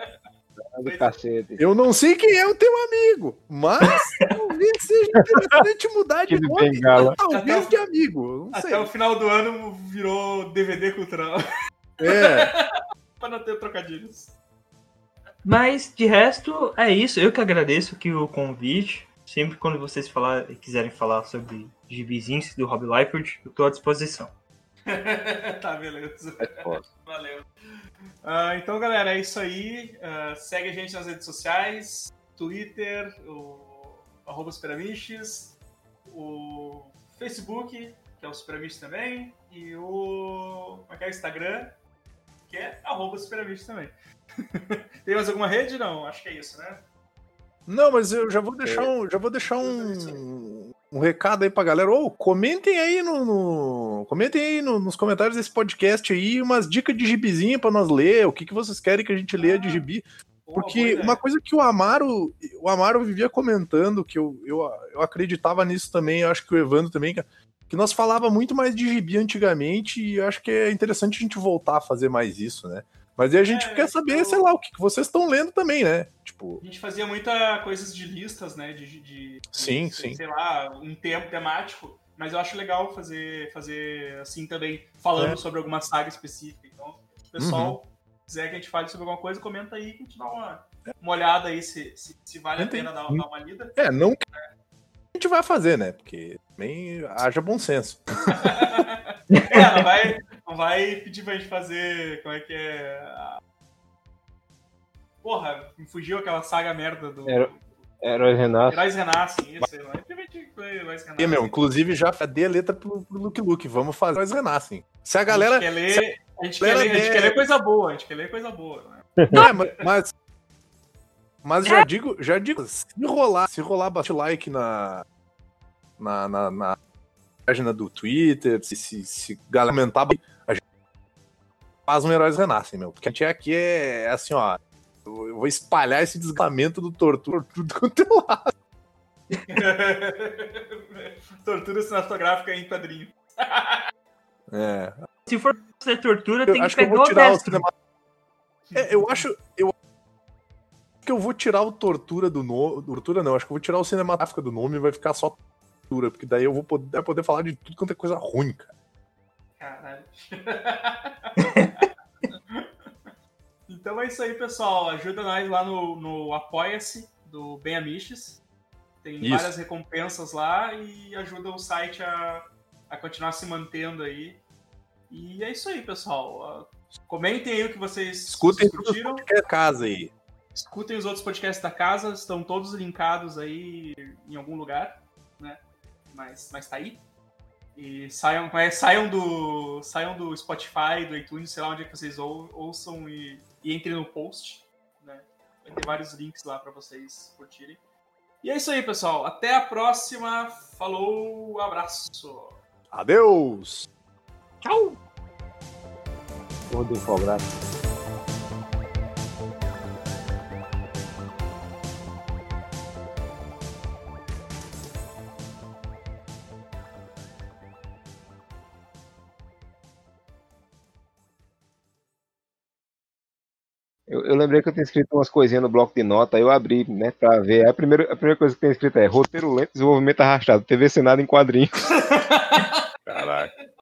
[1.59, 3.81] Eu não sei quem é o teu amigo, mas
[4.29, 6.71] talvez seja interessante mudar de Que nome.
[6.71, 7.15] bengala.
[7.17, 11.39] Talvez de amigo, Até o final do ano virou DVD cultural.
[11.99, 12.47] É,
[13.19, 14.29] pra não ter trocadilhos.
[15.43, 17.21] Mas de resto, é isso.
[17.21, 19.09] Eu que agradeço aqui o convite.
[19.25, 24.29] Sempre quando vocês falar, quiserem falar sobre gibizinhos do Rob Liefeld, eu tô à disposição.
[25.61, 26.37] tá, beleza.
[26.39, 26.63] É.
[27.05, 27.45] Valeu.
[28.23, 29.99] Ah, então, galera, é isso aí.
[30.03, 35.59] Ah, segue a gente nas redes sociais: Twitter, o arroba Superamiches,
[36.07, 36.85] o
[37.19, 41.11] Facebook, que é o Superamiches também, e o, como é que é?
[41.11, 41.71] Instagram,
[42.49, 43.91] que é arroba Superamiches também.
[45.05, 45.79] Tem mais alguma rede?
[45.79, 46.81] Não, acho que é isso, né?
[47.67, 50.56] Não, mas eu já vou deixar um, já vou deixar um,
[50.93, 51.91] um recado aí pra galera.
[51.91, 56.97] Ô, comentem aí no, no- comentem aí no- nos comentários desse podcast aí umas dicas
[56.97, 58.27] de gibizinha pra nós ler.
[58.27, 60.03] O que, que vocês querem que a gente leia de gibi?
[60.47, 64.61] Boa, Porque boa uma coisa que o Amaro, o Amaro vivia comentando, que eu, eu,
[64.93, 67.25] eu acreditava nisso também, acho que o Evandro também, que-
[67.77, 71.79] nós falava muito mais de gibi antigamente e acho que é interessante a gente voltar
[71.79, 72.85] a fazer mais isso, né?
[73.17, 75.51] Mas aí a gente É, quer saber, eu- sei lá, o que, vocês estão lendo
[75.53, 76.07] também, né?
[76.25, 78.73] Tipo, A gente fazia muita coisas de listas, né?
[78.75, 80.15] De, de- Sim, de, sim.
[80.15, 81.99] Sei lá, um tempo temático.
[82.19, 85.37] Mas eu acho legal fazer, fazer assim também, falando É.
[85.37, 86.67] sobre alguma saga específica.
[86.67, 87.87] Então, se o pessoal
[88.27, 90.67] quiser que a gente fale sobre alguma coisa, comenta aí que a gente dá uma,
[91.01, 92.83] uma olhada aí se, se, se vale a Entendi.
[92.85, 93.71] pena dar, dar uma lida.
[93.77, 95.93] é, não que a gente vai fazer, né?
[95.93, 98.03] Porque também haja bom senso.
[99.29, 102.23] É, não vai, não vai pedir pra gente fazer.
[102.23, 102.99] Como é que é?
[102.99, 103.39] a-
[105.23, 107.29] Porra, me fugiu aquela saga merda do.
[107.29, 107.51] Era-
[108.03, 108.79] Heróis Renascem.
[108.79, 109.77] Heróis Renascem, isso.
[109.83, 109.99] Não é
[110.77, 111.25] Heróis Renascem.
[111.25, 113.67] E, meu, inclusive já dei a letra pro, pro Luke Luke.
[113.67, 114.19] Vamos fazer.
[114.21, 114.85] Nós renascem.
[115.03, 115.57] Se a galera.
[115.57, 117.59] A gente quer ler, a gente quer galera ler, a gente der- quer ler coisa
[117.59, 118.85] boa, a gente quer ler coisa boa.
[119.17, 119.29] Né?
[119.33, 120.15] É, mas, mas.
[121.43, 125.05] mas já digo, já digo, se rolar, se rolar bate like na.
[125.99, 126.79] Na, na, na
[127.47, 130.21] página do Twitter, se, se, se galera gente
[131.87, 132.93] faz um Heróis Renascem, meu.
[132.93, 134.59] Porque a gente aqui é, é assim, ó.
[135.07, 138.53] Eu vou espalhar esse desgamento do tortura tudo quanto é lado.
[141.45, 143.09] Tortura cinematográfica em quadrinho.
[144.53, 144.93] É.
[145.27, 147.33] Se for fazer tortura, Eu tem que acho que eu pegar vou o tirar o
[147.33, 147.53] destro.
[147.53, 147.73] cinema...
[148.75, 149.37] É, eu acho.
[149.57, 149.73] Eu
[151.05, 152.83] que eu vou tirar o tortura do nome.
[152.83, 155.37] Tortura não, acho que eu vou tirar o cinematográfica do nome e vai ficar só
[155.83, 158.75] tortura, porque daí eu vou poder, poder falar de tudo quanto é coisa ruim, cara.
[159.59, 160.05] Caralho.
[163.87, 164.89] então é isso aí, pessoal.
[164.91, 168.43] Ajuda nós lá no, no Apoia-se do Bem Amiches.
[169.01, 169.31] Tem Isso.
[169.31, 172.45] várias recompensas lá e ajuda o site a,
[172.91, 174.37] a continuar se mantendo aí.
[175.09, 176.43] E é isso aí, pessoal.
[176.43, 176.77] Ah,
[177.07, 179.15] Comentem aí o que vocês Escutem discutiram.
[179.31, 180.11] é casa aí.
[180.53, 183.95] Escutem os outros podcasts da casa, estão todos linkados aí
[184.29, 185.01] em algum lugar,
[185.39, 185.59] né?
[186.13, 186.99] Mas, mas tá aí.
[187.77, 192.19] E saiam, saiam, do, saiam do Spotify, do iTunes, sei lá onde é que vocês
[192.19, 194.65] ou- ouçam e, e entrem no post,
[195.03, 195.21] né?
[195.65, 197.77] Vai ter vários links lá pra vocês curtirem.
[198.45, 199.27] E é isso aí, pessoal.
[199.27, 200.49] Até a próxima.
[200.79, 202.49] Falou, abraço.
[202.93, 203.89] Adeus!
[204.61, 204.97] Tchau!
[206.71, 207.86] Porra do
[224.17, 226.51] Eu, eu lembrei que eu tinha escrito umas coisinhas no bloco de nota, aí eu
[226.51, 227.69] abri, né, pra ver.
[227.69, 231.21] A primeira, a primeira coisa que tem escrito é roteiro lento, desenvolvimento arrastado, TV Senado
[231.21, 231.71] em quadrinhos.
[233.05, 233.76] Caraca.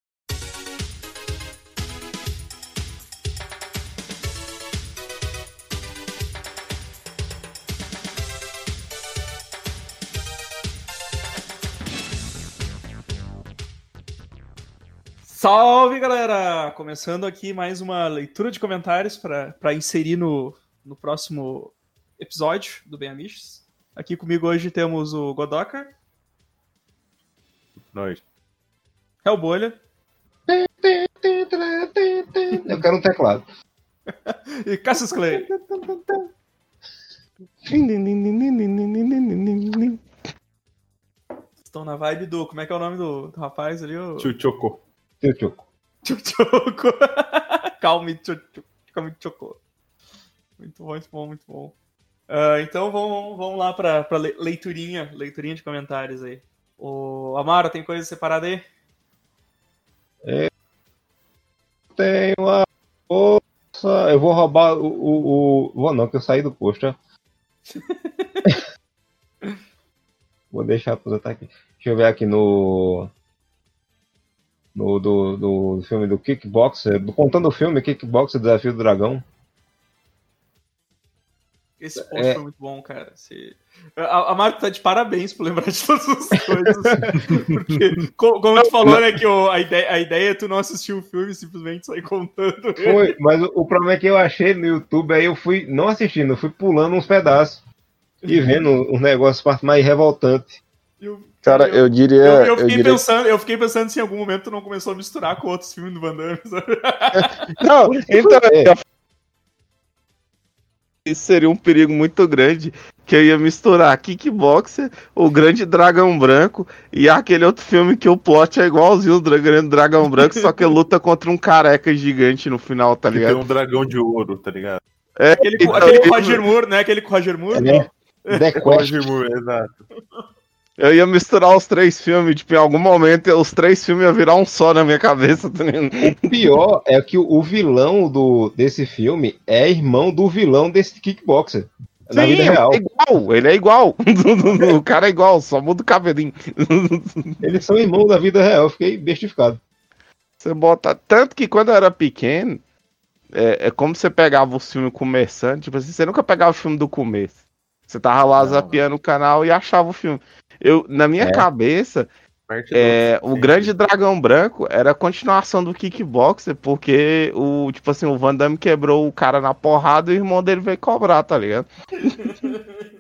[15.45, 16.71] Salve, galera!
[16.71, 21.71] Começando aqui mais uma leitura de comentários para inserir no, no próximo
[22.19, 23.63] episódio do Bem Amiches.
[23.95, 25.87] Aqui comigo hoje temos o Godoka,
[27.93, 28.23] Nós.
[29.23, 29.79] Hellbolha
[32.65, 33.45] Eu quero um teclado.
[34.65, 35.47] e Cassius Clay.
[41.63, 42.47] Estão na vibe do.
[42.47, 43.95] Como é que é o nome do, do rapaz ali?
[43.95, 44.84] O Tio Choco.
[45.25, 45.67] Tio Tchuco.
[46.05, 46.93] Tchutchuco.
[47.81, 48.69] Calme, tchutchuco.
[48.93, 49.59] Calme, tchocou.
[50.59, 51.73] Muito bom, muito bom, muito bom.
[52.29, 53.73] Ah, então vamos, vamos lá
[54.19, 56.43] le- leiturinha, leiturinha de comentários aí.
[56.77, 58.63] O Amaro, tem coisa separada aí?
[61.97, 62.65] Tenho a
[63.09, 64.11] força.
[64.11, 64.87] Eu vou roubar o.
[64.87, 65.73] o, o...
[65.75, 66.95] Vou não, que eu saí do posto.
[70.53, 71.47] vou deixar aposentar aqui.
[71.77, 73.09] Deixa eu ver aqui no.
[74.75, 76.99] No do, do filme do Kickboxer.
[76.99, 79.23] Do, contando o filme Kickboxer Desafio do Dragão.
[81.81, 82.35] Esse post É.
[82.35, 83.13] foi muito bom, cara.
[83.97, 86.77] A, a Marco tá de parabéns por lembrar de todas as coisas.
[87.47, 90.93] Porque, co- como tu falou, né, que a, ideia, a ideia é tu não assistir
[90.95, 92.75] o filme e simplesmente sair contando.
[92.75, 95.89] Foi, mas o, o problema é que eu achei no YouTube, aí eu fui não
[95.89, 97.63] assistindo, eu fui pulando uns pedaços
[98.23, 100.63] e vendo os negócios parte mais revoltante.
[101.01, 102.17] E o- Cara, eu, eu diria.
[102.23, 104.61] eu, eu Eu, fiquei diria pensando, eu fiquei pensando se em algum momento tu não
[104.63, 106.39] começou a misturar com outros filmes do Van Damme.
[106.45, 106.81] sabe?
[107.63, 108.41] Não, então.
[108.53, 108.75] É.
[111.07, 112.73] Isso seria um perigo muito grande.
[113.05, 118.17] Que eu ia misturar Kickboxer, o Grande Dragão Branco e aquele outro filme que o
[118.17, 122.59] plot é igualzinho o Grande Dragão Branco, só que luta contra um careca gigante no
[122.59, 123.43] final, tá Que tem ligado?
[123.43, 124.81] um dragão de ouro, tá ligado?
[125.19, 126.79] É, Aquele, então, aquele com eu- Roger Moore, né?
[126.79, 127.69] Aquele com Roger Moore.
[128.25, 128.65] É, The Quest.
[128.65, 129.75] Roger Moore, exato.
[130.77, 134.35] Eu ia misturar os três filmes, tipo, em algum momento os três filmes iam virar
[134.35, 135.65] um só na minha cabeça, tá?
[136.23, 141.67] O pior é que o, vilão do, desse filme é irmão do vilão desse kickboxer.
[142.13, 142.73] Na Sim, vida real.
[142.73, 143.97] é igual, ele é igual.
[144.77, 146.35] o cara é igual, só muda o cabelinho.
[147.41, 148.65] Eles são irmãos da vida real.
[148.65, 149.59] Eu fiquei bestificado.
[150.37, 150.95] Você bota.
[150.95, 152.61] Tanto que quando eu era pequeno,
[153.33, 156.77] é, é como você pegava o filme começando, tipo assim, você nunca pegava o filme
[156.77, 157.45] do começo.
[157.87, 158.51] Você tava lá Não.
[158.51, 160.21] zapeando o canal e achava o filme.
[160.61, 161.33] Eu, na minha É.
[161.33, 162.09] cabeça,
[162.73, 168.19] é, o Grande Dragão Branco era a continuação do Kickboxer, porque o, tipo assim, o
[168.19, 171.67] Van Damme quebrou o cara na porrada e o irmão dele veio cobrar, tá ligado?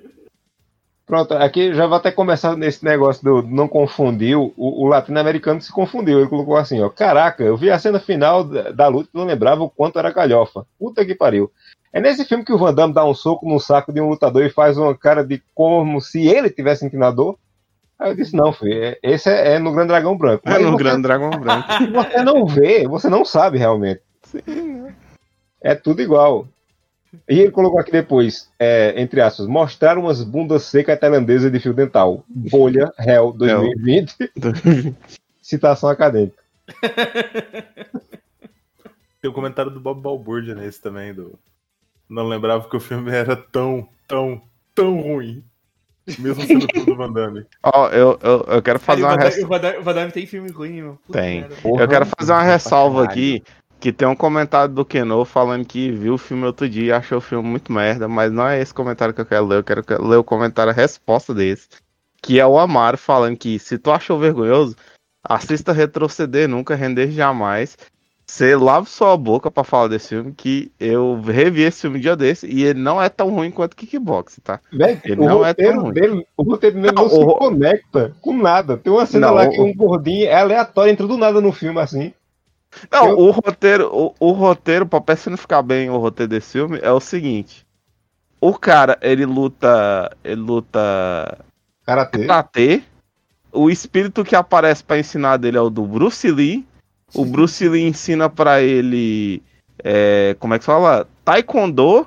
[1.06, 4.36] Pronto, aqui já vai até começar nesse negócio do não confundir.
[4.38, 6.18] O, o latino-americano se confundiu.
[6.18, 9.26] Ele colocou assim: ó, caraca, eu vi a cena final da, da luta e não
[9.26, 10.64] lembrava o quanto era galhofa.
[10.78, 11.52] Puta que pariu.
[11.92, 14.44] É nesse filme que o Van Damme dá um soco no saco de um lutador
[14.44, 17.36] e faz uma cara de como se ele tivesse inclinador.
[17.98, 20.48] Aí eu disse: não, filho, é- esse é, é no Grande Dragão Branco.
[20.48, 21.68] É no você- Grande Dragão Branco.
[21.92, 24.00] você não vê, você não sabe realmente.
[25.60, 26.46] É tudo igual.
[27.28, 31.72] E ele colocou aqui depois, é, entre aspas, mostrar umas bundas secas tailandesas de fio
[31.72, 32.24] dental.
[32.28, 34.16] Bolha, réu, 2020.
[35.40, 36.42] Citação acadêmica.
[39.20, 41.38] Tem o comentário do Bob Balbúrdia nesse também, do.
[42.08, 44.42] Não lembrava que o filme era tão, tão,
[44.74, 45.42] tão ruim.
[46.18, 47.46] Mesmo sendo filme do Van Damme.
[47.62, 50.50] Ó, eu, eu, eu quero fazer uma Van Damme, res- o, Van Damme, tem filme
[50.50, 50.98] ruim, meu.
[51.06, 51.40] Puta Tem.
[51.40, 51.56] merda.
[51.64, 53.42] Eu quero fazer uma ressalva aqui,
[53.80, 57.18] que tem um comentário do Keno falando que viu o filme outro dia e achou
[57.18, 59.82] o filme muito merda, mas não é esse comentário que eu quero ler, eu quero
[59.82, 61.68] que- ler o comentário a resposta desse,
[62.22, 64.74] que é o Amaro falando que se tu achou vergonhoso,
[65.26, 67.76] assista Retroceder Nunca, Render Jamais,
[68.26, 72.16] você lava sua boca pra falar desse filme, que eu revi esse filme um dia
[72.16, 74.60] desse e ele não é tão ruim quanto Kickbox, tá?
[74.72, 75.92] Velho, Ele o não é tão ruim.
[75.92, 78.76] dele, o roteiro dele não, Não, se o- conecta com nada.
[78.78, 81.78] Tem uma cena Não, lá que um gordinho é aleatório, entra do nada no filme
[81.80, 82.12] assim.
[82.90, 86.90] Não, Eu- o roteiro, o, o roteiro, pra personificar bem o roteiro desse filme, é
[86.90, 87.64] o seguinte.
[88.40, 90.10] O cara, ele luta.
[90.24, 91.38] Ele luta
[91.86, 92.26] Karatê.
[92.26, 92.82] karatê.
[93.52, 96.66] O espírito que aparece pra ensinar dele é o do Bruce Lee.
[97.14, 99.42] O Bruce Lee ensina pra ele.
[99.82, 101.06] é, como é que fala?
[101.24, 102.06] Taekwondo.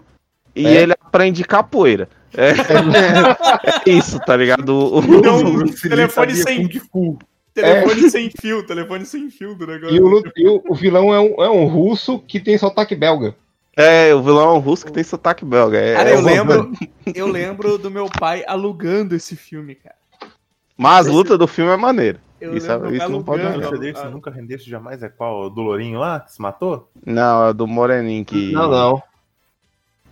[0.56, 0.82] E É.
[0.82, 2.10] ele aprende capoeira.
[2.36, 2.54] É, é
[3.90, 4.70] isso, tá ligado?
[4.70, 7.18] O- o- Então, O Bruce telefone sem- Fu.
[7.54, 9.96] Telefone sem fio, telefone sem fio do negócio.
[9.96, 13.36] E, o, e o- o vilão é um, é um russo que tem sotaque belga.
[13.76, 15.78] É, o vilão é um russo que tem sotaque belga.
[15.78, 16.72] É, Cara, é eu lembro,
[17.16, 19.96] eu lembro do meu pai alugando esse filme, cara.
[20.76, 22.20] Mas a luta do filme é maneira.
[22.40, 23.64] Eu Isso lembro é- isso não pode alugando.
[23.72, 25.46] Nunca desse, a- nunca rendesse jamais é qual?
[25.46, 26.90] O do Lourinho lá, que se matou?
[27.06, 28.52] Não, é do Moreninho que.
[28.52, 29.04] Não, não.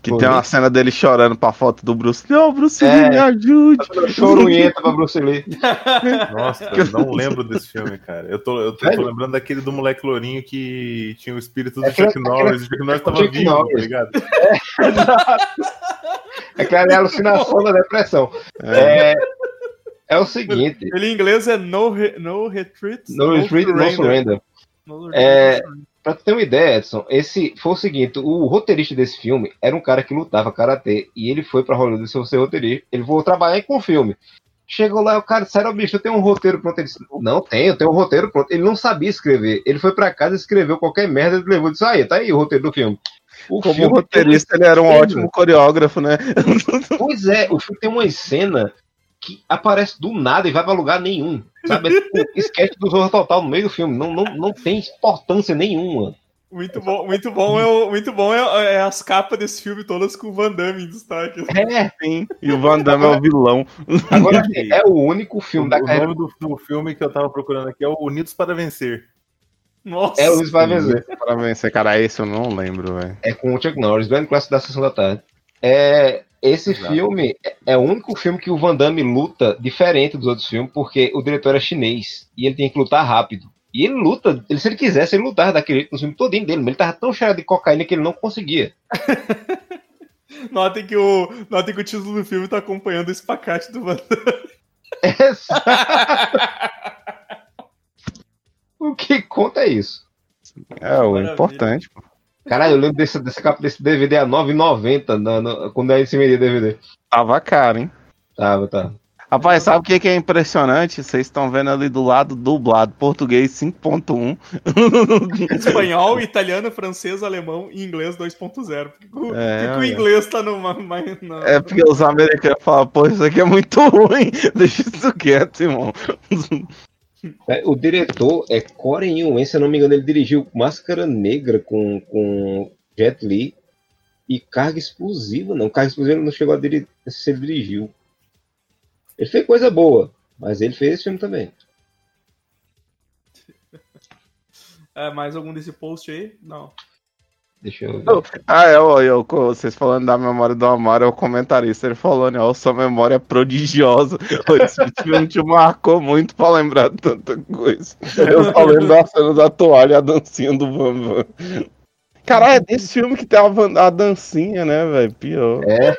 [0.01, 2.23] Que Foi tem uma cena dele chorando pra foto do Bruce.
[2.29, 2.93] Não, Bruce É.
[2.93, 4.13] Lee, me ajude.
[4.13, 5.43] Chorunheta pra Bruce Lee.
[6.31, 8.27] Nossa, eu não lembro desse filme, cara.
[8.27, 11.87] Eu tô, eu tô, tô lembrando daquele do moleque lourinho que tinha o espírito do
[11.87, 12.61] É Chuck Norris.
[12.61, 13.73] O Chuck Norris tava Chuck vivo, Norris.
[13.73, 14.09] tá ligado?
[16.57, 18.31] É é a alucinação da depressão.
[18.61, 19.15] É, é
[20.17, 20.87] o seguinte.
[20.93, 23.03] Ele em inglês é No, re, no Retreat.
[23.09, 24.41] No retreat, no surrender.
[24.85, 25.95] No É, retreat, surrender.
[26.05, 29.75] Pra tu ter uma ideia, Edson, esse foi o seguinte: o roteirista desse filme era
[29.75, 32.85] um cara que lutava karatê e ele foi pra Hollywood ser ser roteirista.
[32.91, 34.15] Ele foi trabalhar com o filme.
[34.67, 36.77] Chegou lá, o cara, sério, bicho, eu tenho um roteiro pronto.
[36.77, 38.51] Ele disse, não, tenho, eu tenho um roteiro pronto.
[38.51, 39.63] Ele não sabia escrever.
[39.65, 42.37] Ele foi pra casa, escreveu qualquer merda, ele levou e disse, aí, tá aí o
[42.37, 42.99] roteiro do filme.
[43.49, 46.19] O Como filme roteirista, ele era um ótimo coreógrafo, né?
[46.99, 48.71] Pois é, o filme tem uma cena
[49.25, 51.41] que aparece do nada e vai pra lugar nenhum.
[51.65, 51.89] Sabe?
[51.89, 53.97] É tipo esquete do Zorro Total no meio do filme.
[53.97, 56.13] Não, não, não tem importância nenhuma.
[56.51, 60.15] Muito bom, muito bom, é, o- muito bom é, é as capas desse filme todas
[60.15, 61.43] com o Van Damme em destaque.
[61.57, 62.25] É, Sim.
[62.41, 63.65] E o Van Damme é o vilão.
[64.09, 66.05] agora assim, é o único filme o da carreira.
[66.07, 69.05] nome do, do filme que eu tava procurando aqui é o Unidos para Vencer.
[69.83, 70.21] Nossa.
[70.21, 71.05] É o Luiz vai vencer.
[71.17, 73.17] Pra vencer, cara, esse eu não lembro, velho.
[73.21, 75.21] É com o Chuck Norris, grande clássico da sessão da tarde.
[75.61, 76.93] É, esse Exato.
[76.93, 80.71] filme é- é o único filme que o Van Damme luta diferente dos outros filmes,
[80.73, 83.47] porque o diretor é chinês e ele tem que lutar rápido.
[83.73, 86.59] E ele luta, ele, se ele quisesse, ele lutava daquele jeito no filme todinho dele,
[86.59, 88.73] mas ele tava tão cheio de cocaína que ele não conseguia.
[90.51, 93.95] Notem que, o, notem que o título do filme tá acompanhando o espacate do Van
[93.95, 94.49] Damme.
[98.79, 100.03] o que conta é isso.
[100.79, 101.33] É, o Maravilha.
[101.33, 102.03] importante, pô.
[102.47, 106.05] Caralho, eu lembro desse, desse capa desse DVD a R$ 9,90 na- na- quando aí
[106.05, 106.77] se vendia DVD.
[107.09, 107.91] Tava caro, hein?
[108.37, 108.91] Tava, tá.
[109.31, 111.01] Rapaz, sabe o que, que é impressionante?
[111.03, 114.37] Vocês estão vendo ali do lado dublado, português 5.1.
[115.51, 118.89] Espanhol, italiano, francês, alemão e inglês 2.0.
[118.91, 119.87] Por que, que o- É, que o olha.
[119.87, 120.75] inglês tá numa.
[120.75, 124.29] mais- na- É porque os americanos falam, pô, isso aqui é muito ruim.
[124.53, 125.91] Deixa isso quieto, irmão.
[127.47, 131.59] É, O diretor é Corey Yuen, se eu não me engano, ele dirigiu Máscara Negra
[131.59, 133.55] com, com Jet Li
[134.27, 135.55] e Carga Explosiva.
[135.55, 137.93] Não, Carga Explosiva não chegou a dirigir, se ele dirigiu.
[139.17, 141.51] Ele fez coisa boa, mas ele fez esse filme também.
[144.93, 146.37] É, mais algum desse post aí?
[146.41, 146.71] Não.
[147.65, 148.43] Deixa eu ver.
[148.45, 152.29] Ah, é, ó, eu, vocês falando da memória do Amaro, é o comentarista, ele falou,
[152.29, 154.19] né, ó, sua memória é prodigiosa.
[154.63, 157.95] Esse filme te marcou muito pra lembrar de tanta coisa.
[158.29, 161.25] Eu só lembro da cena da toalha e a dancinha do Bambam.
[162.23, 165.13] Caralho, é desse filme que tem a, a dancinha, né, velho?
[165.15, 165.63] Pior.
[165.67, 165.97] É,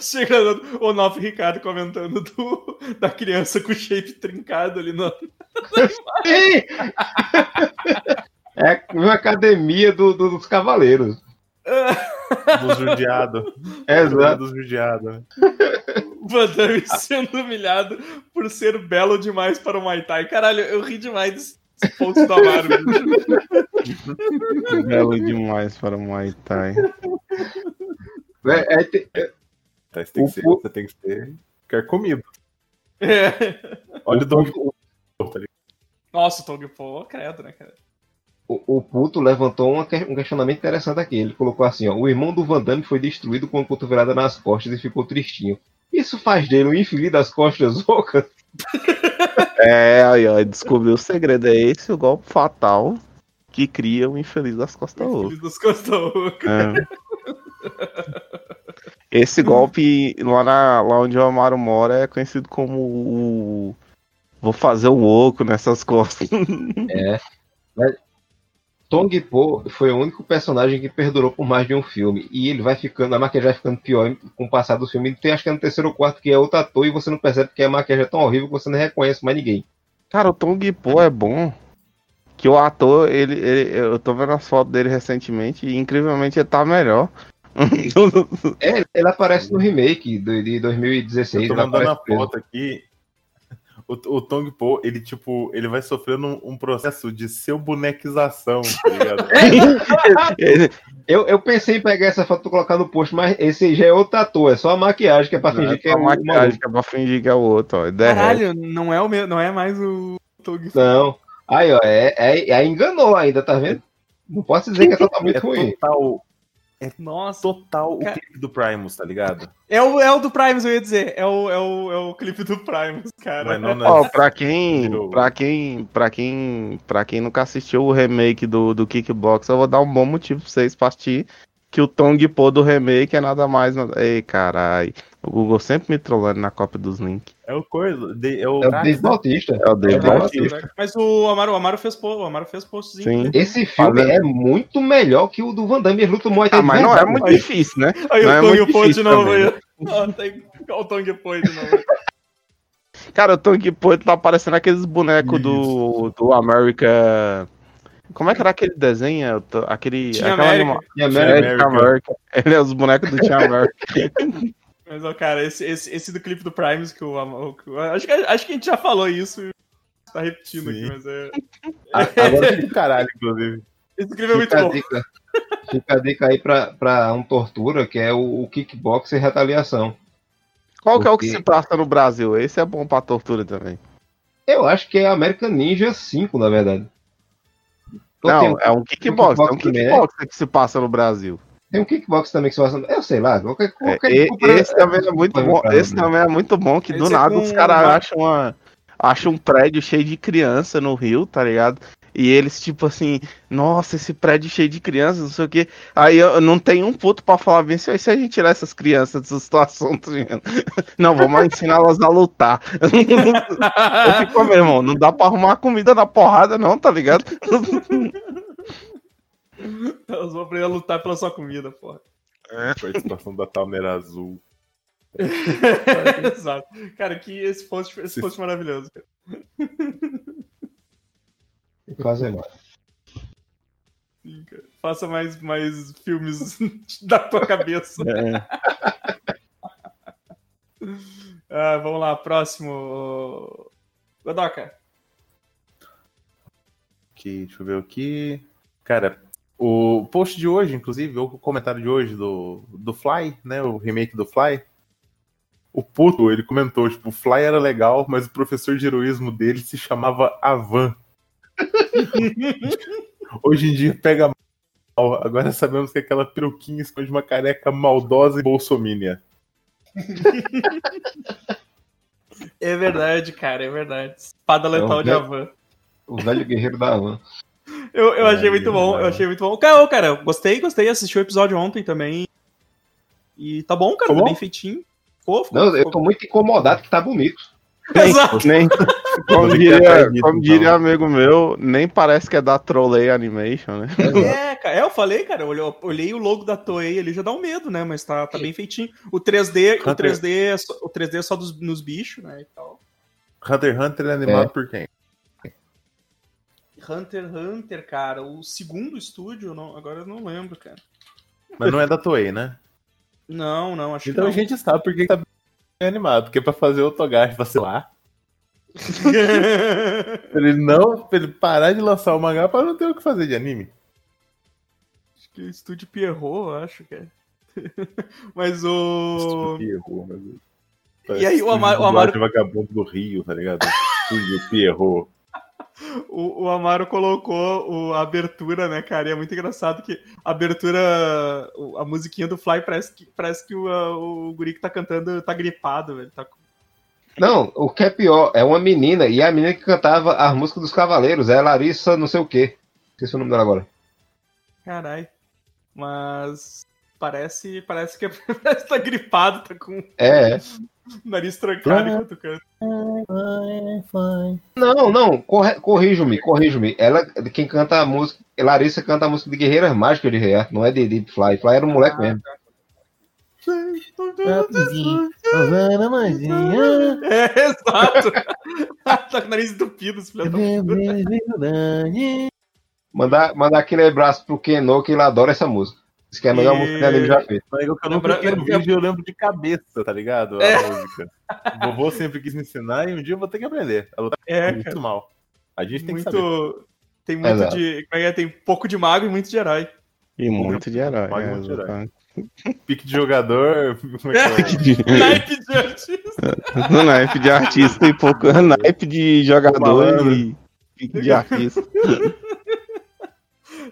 [0.00, 0.36] Chega
[0.80, 5.12] o Novo Ricardo comentando do, da criança com o shape trincado ali no.
[6.24, 6.62] Sim!
[8.58, 11.20] é uma academia do- do- dos cavaleiros.
[12.62, 13.52] Dos judiados.
[13.86, 14.38] É, exato.
[14.44, 15.22] Dos judiados.
[16.28, 17.98] Van Damme sendo humilhado
[18.34, 20.26] por ser belo demais para o Muay Thai.
[20.28, 22.68] Caralho, eu ri demais desse post do Amaro.
[22.68, 24.16] bicho.
[24.86, 26.74] Belo demais para o Muay Thai.
[28.46, 29.08] É, é, te-
[29.90, 31.34] Tá, você, tem que ser, O- você tem que ser.
[31.68, 32.22] Quer comido.
[33.00, 33.30] É.
[34.04, 34.72] Olha o Dom o,
[35.24, 35.48] tá ligado?
[36.12, 37.74] Nossa, o Tong Po, credo, né, cara?
[38.48, 41.16] O, o puto levantou uma um questionamento interessante aqui.
[41.16, 44.38] Ele colocou assim: ó, o irmão do Van Damme foi destruído com a cotovelada nas
[44.38, 45.58] costas e ficou tristinho.
[45.92, 48.24] Isso faz dele um infeliz das costas ocas?
[49.60, 51.48] É, aí, ó, descobriu o segredo.
[51.48, 52.96] É esse o golpe fatal
[53.50, 55.30] que cria o infeliz das costas ocas.
[55.30, 56.48] Filho dos Costa Oca.
[56.48, 56.86] É.
[59.10, 63.76] Esse golpe lá, na, lá onde o Amaro mora é conhecido como o.
[64.40, 66.30] Vou fazer um oco nessas costas.
[66.90, 67.18] É.
[67.74, 67.96] Mas
[68.88, 72.26] Tong Po foi o único personagem que perdurou por mais de um filme.
[72.30, 75.14] E ele vai ficando, a maquiagem vai ficando pior com o passar do filme.
[75.14, 77.18] Tem acho que é no terceiro ou quarto que é outro ator e você não
[77.18, 79.64] percebe que a maquiagem é tão horrível que você não reconhece mais ninguém.
[80.08, 81.52] Cara, o Tong Po é bom.
[82.36, 86.48] Que o ator, ele, ele- eu tô vendo as fotos dele recentemente e incrivelmente ele
[86.48, 87.08] tá melhor.
[88.60, 91.42] É, ele aparece no remake do- de 2016.
[91.44, 92.82] Eu tô mandando a foto aqui.
[93.88, 98.60] O, o Tong Po, ele, tipo, ele vai sofrendo um, um processo de seu bonequização,
[98.60, 99.26] tá ligado?
[100.38, 100.68] Ele-
[101.08, 103.92] Eu, eu pensei em pegar essa foto e colocar no post, mas esse já é
[103.94, 106.58] outro ator, é só a maquiagem que é pra fingir que é a o maquiagem
[106.60, 107.90] que é pra fingir que é o outro, ó.
[107.90, 110.78] Caralho, não é, o meu, não é mais o Tong Po.
[110.78, 111.16] Não.
[111.48, 113.82] Aí, ó, é, é, é- enganou ainda, tá vendo?
[114.28, 115.70] Não posso dizer que é totalmente É ruim.
[115.80, 116.22] total,
[116.98, 117.42] Nossa.
[117.42, 119.48] total o Cara- clipe do Primus, tá ligado?
[119.68, 121.14] É o, é o do Primus, eu ia dizer.
[121.16, 123.58] É o, é o, é o clipe do Primus, cara.
[123.58, 128.46] Mas não, não pra quem, pra quem, pra quem, pra quem nunca assistiu o remake
[128.46, 131.26] do, do Kickbox, eu vou dar um bom motivo pra vocês assistir,
[131.70, 135.98] que o Tong Po do remake é nada mais, ei, carai, o Google sempre me
[135.98, 137.34] trollando na cópia dos links.
[137.48, 138.14] É o coisa.
[138.14, 139.58] de- é o, É o Dave Bautista.
[139.64, 140.70] É o Dave É, Bautista.
[140.76, 143.04] Mas o Amaro, o Amaro fez, o Amaro fez postzinho.
[143.10, 143.22] Sim.
[143.24, 143.30] né?
[143.32, 146.02] Esse filme Fazendo- é muito melhor que o do Van Damme.
[146.02, 147.92] Ele luta Muay Thai Ah, mas não é muito difícil, né?
[148.10, 150.12] Aí Não é o Tong muito Po de difícil novo aí.
[150.12, 151.84] Tem o Tong Po de novo.
[153.14, 157.48] Cara, o Tong Po ele tá parecendo aqueles bonecos do, do America...
[158.12, 159.42] Como é que era aquele desenho?
[159.68, 160.10] Aquele...
[160.10, 160.70] Tinha aquela América.
[160.70, 162.14] anima- a Tinha Mary- É, Team America.
[162.44, 163.74] Ele é os bonecos do Team America.
[164.88, 168.06] Mas, ó, cara, esse, esse, esse do clipe do Primes que o, o- que acho,
[168.06, 169.42] que, acho que a gente já falou isso.
[169.42, 169.50] e
[170.12, 170.84] Tá repetindo Sim.
[170.86, 171.30] aqui, mas é.
[171.94, 173.62] A- Agora caralho, inclusive.
[173.98, 174.70] Esse clipe é muito bom.
[174.70, 175.02] dica,
[175.70, 179.94] fica a dica aí pra, pra um tortura, que é o, o kickbox e retaliação.
[180.82, 182.36] Qual que é o que Porque- se passa no Brasil?
[182.38, 183.78] Esse é bom pra tortura também.
[184.46, 186.86] Eu acho que é American Ninja 5, na verdade.
[188.24, 189.36] Não, tem, é um kickbox.
[189.36, 191.38] kickbox É um também, kickbox que se passa no Brasil.
[191.70, 192.78] Tem um kickbox também que se passa.
[192.88, 195.62] Eu sei lá, qualquer, É, qualquer culpa- esse também é muito bom.
[195.72, 198.56] Esse também é muito bom, que do Esse é nada com os caras acham uma.
[198.98, 201.80] Acham um prédio cheio de criança no Rio, tá ligado?
[202.12, 205.68] E eles, tipo assim, nossa, esse prédio cheio de crianças, não sei o quê.
[205.94, 208.72] Aí eu não tenho um puto pra falar bem se, se a gente tirar essas
[208.72, 210.42] crianças dessa situação, tá ligado?
[210.98, 212.60] Não, vamos ensiná-las a lutar.
[212.82, 217.24] Eu fico, meu irmão, não dá pra arrumar comida na porrada, não, tá ligado?
[220.08, 222.00] Elas vão aprender a lutar pela sua comida, porra.
[222.80, 224.42] Participação da Talneira Azul.
[226.32, 226.68] Exato.
[226.96, 228.90] Cara, que esse post, esse post maravilhoso.
[228.90, 229.06] cara.
[231.86, 232.46] Tem que fazer mais.
[234.22, 234.64] Sim, cara.
[234.80, 236.58] Faça mais, mais filmes
[237.02, 238.02] da tua cabeça.
[241.50, 243.70] Ah, vamos lá, próximo.
[244.22, 244.74] Godoka.
[247.14, 248.46] Que, deixa eu ver aqui.
[248.84, 249.20] Cara,
[249.58, 253.60] o post de hoje, inclusive, ou o comentário de hoje do, do Fly, né?
[253.62, 254.62] O remake do Fly.
[255.72, 259.58] O puto, ele comentou, tipo, o Fly era legal, mas o professor de heroísmo dele
[259.60, 260.94] se chamava Avan.
[263.42, 264.30] Hoje em dia pega
[264.96, 265.14] mal.
[265.22, 269.22] Agora sabemos que aquela peruquinha esconde uma careca maldosa e bolsomínia.
[272.60, 274.14] É verdade, cara, é verdade.
[274.16, 275.48] Espada letal É um de velho- Avan.
[276.06, 277.20] O velho guerreiro da Havan.
[277.92, 279.56] Eu, eu achei muito bom, eu achei muito bom.
[279.56, 280.88] Cara, cara, gostei, gostei.
[280.88, 282.26] Assisti o episódio ontem também.
[283.36, 284.24] E tá bom, cara, tá bom?
[284.24, 284.84] bem feitinho.
[285.20, 287.36] Ficou, Não, eu tô muito incomodado que tá bonito.
[287.94, 288.46] Exato.
[288.46, 288.68] Nem,
[289.28, 293.88] como diria, como diria amigo meu, nem parece que é da Trolley Animation, né?
[294.52, 297.12] É, cara, é, eu falei, cara, eu olhei, eu olhei o logo da Toei ali,
[297.14, 297.84] já dá um medo, né?
[297.84, 298.90] Mas tá, tá bem feitinho.
[299.10, 302.42] O 3D, o Hunter- 3D, é só- o 3D é só dos, nos bichos, né?
[302.42, 302.78] E tal.
[303.48, 304.48] Hunter x Hunter é animado É.
[304.52, 304.86] por quem?
[306.88, 310.76] Hunter x Hunter, cara, o segundo estúdio, não, agora eu não lembro, cara.
[311.58, 312.56] Mas não é da Toei, né?
[313.28, 316.42] Não, não, acho Então que a gente sabe por que tá bem animado, porque é
[316.42, 317.90] pra fazer o Togashi vacilar.
[320.30, 323.02] Pra ele não, pra ele parar de lançar o mangá pra não ter o que
[323.02, 323.68] fazer de anime.
[325.16, 327.06] acho que o estúdio Pierrot, acho que é.
[328.34, 329.16] Mas o.
[329.18, 331.20] Estúdio Pierrot, meu Deus.
[331.22, 333.66] E aí, o Amaro- o Amaro- vagabundo do Rio, tá ligado?
[334.04, 335.08] Estúdio Pierrot.
[336.08, 339.08] O, o Amaro colocou o- a abertura, né, cara?
[339.08, 340.78] E é muito engraçado que a abertura,
[341.78, 345.22] a musiquinha do Fly parece que, parece que o, a- o guri que tá cantando
[345.22, 346.10] tá gripado, velho.
[346.10, 346.26] Tá...
[347.18, 350.34] Não, o que é pior, é uma menina, e é a menina que cantava as
[350.34, 352.56] músicas dos Cavaleiros, é a Larissa não sei o quê.
[352.92, 353.66] Esqueci o nome dela agora.
[354.64, 355.08] Caralho.
[355.74, 356.66] Mas
[356.98, 358.08] parece, parece que
[358.42, 360.40] parece que tá gripado, tá com o É, é.
[361.04, 362.42] nariz trancado enquanto canta.
[364.56, 366.74] Não, não, corrijo-me, corrijo-me.
[366.78, 370.64] Ela, quem canta a música, Larissa canta a música de Guerreiras Mágicas de Rei, não
[370.64, 371.38] é de Deep Fly.
[371.38, 372.20] Fly era um moleque mesmo.
[377.04, 378.12] É, exato.
[378.84, 380.72] tá com o nariz entupido, esse filho da puta.
[382.92, 385.80] Mandar, mandar aquele abraço pro Keno, que ele adora essa música.
[386.10, 387.40] Diz que é a melhor E- música que ele já fez.
[387.52, 390.40] Mas eu Lembra- cliquei no lembra- vídeo eu lembro de cabeça, tá ligado?
[390.40, 390.56] A É.
[390.70, 391.10] música.
[391.62, 393.88] O vovô sempre quis me ensinar e um dia eu vou ter que aprender.
[393.96, 394.80] A lutar É, muito cara.
[394.80, 395.10] mal.
[395.56, 396.18] A gente tem que saber.
[396.18, 396.64] Muito.
[397.04, 397.56] Tem muito Exato.
[397.56, 397.86] de.
[397.90, 398.12] Como é que é?
[398.12, 399.68] Tem pouco de mago e muito de herói.
[400.18, 401.08] E muito de herói.
[401.08, 401.90] Pode é, muito de herói.
[402.66, 403.78] Pique de jogador.
[404.02, 404.44] Como é que é?
[404.58, 406.68] De- Naipe de artista.
[406.70, 410.34] No naipe de artista e pouco naipe de jogador e
[410.76, 411.62] pique de artista.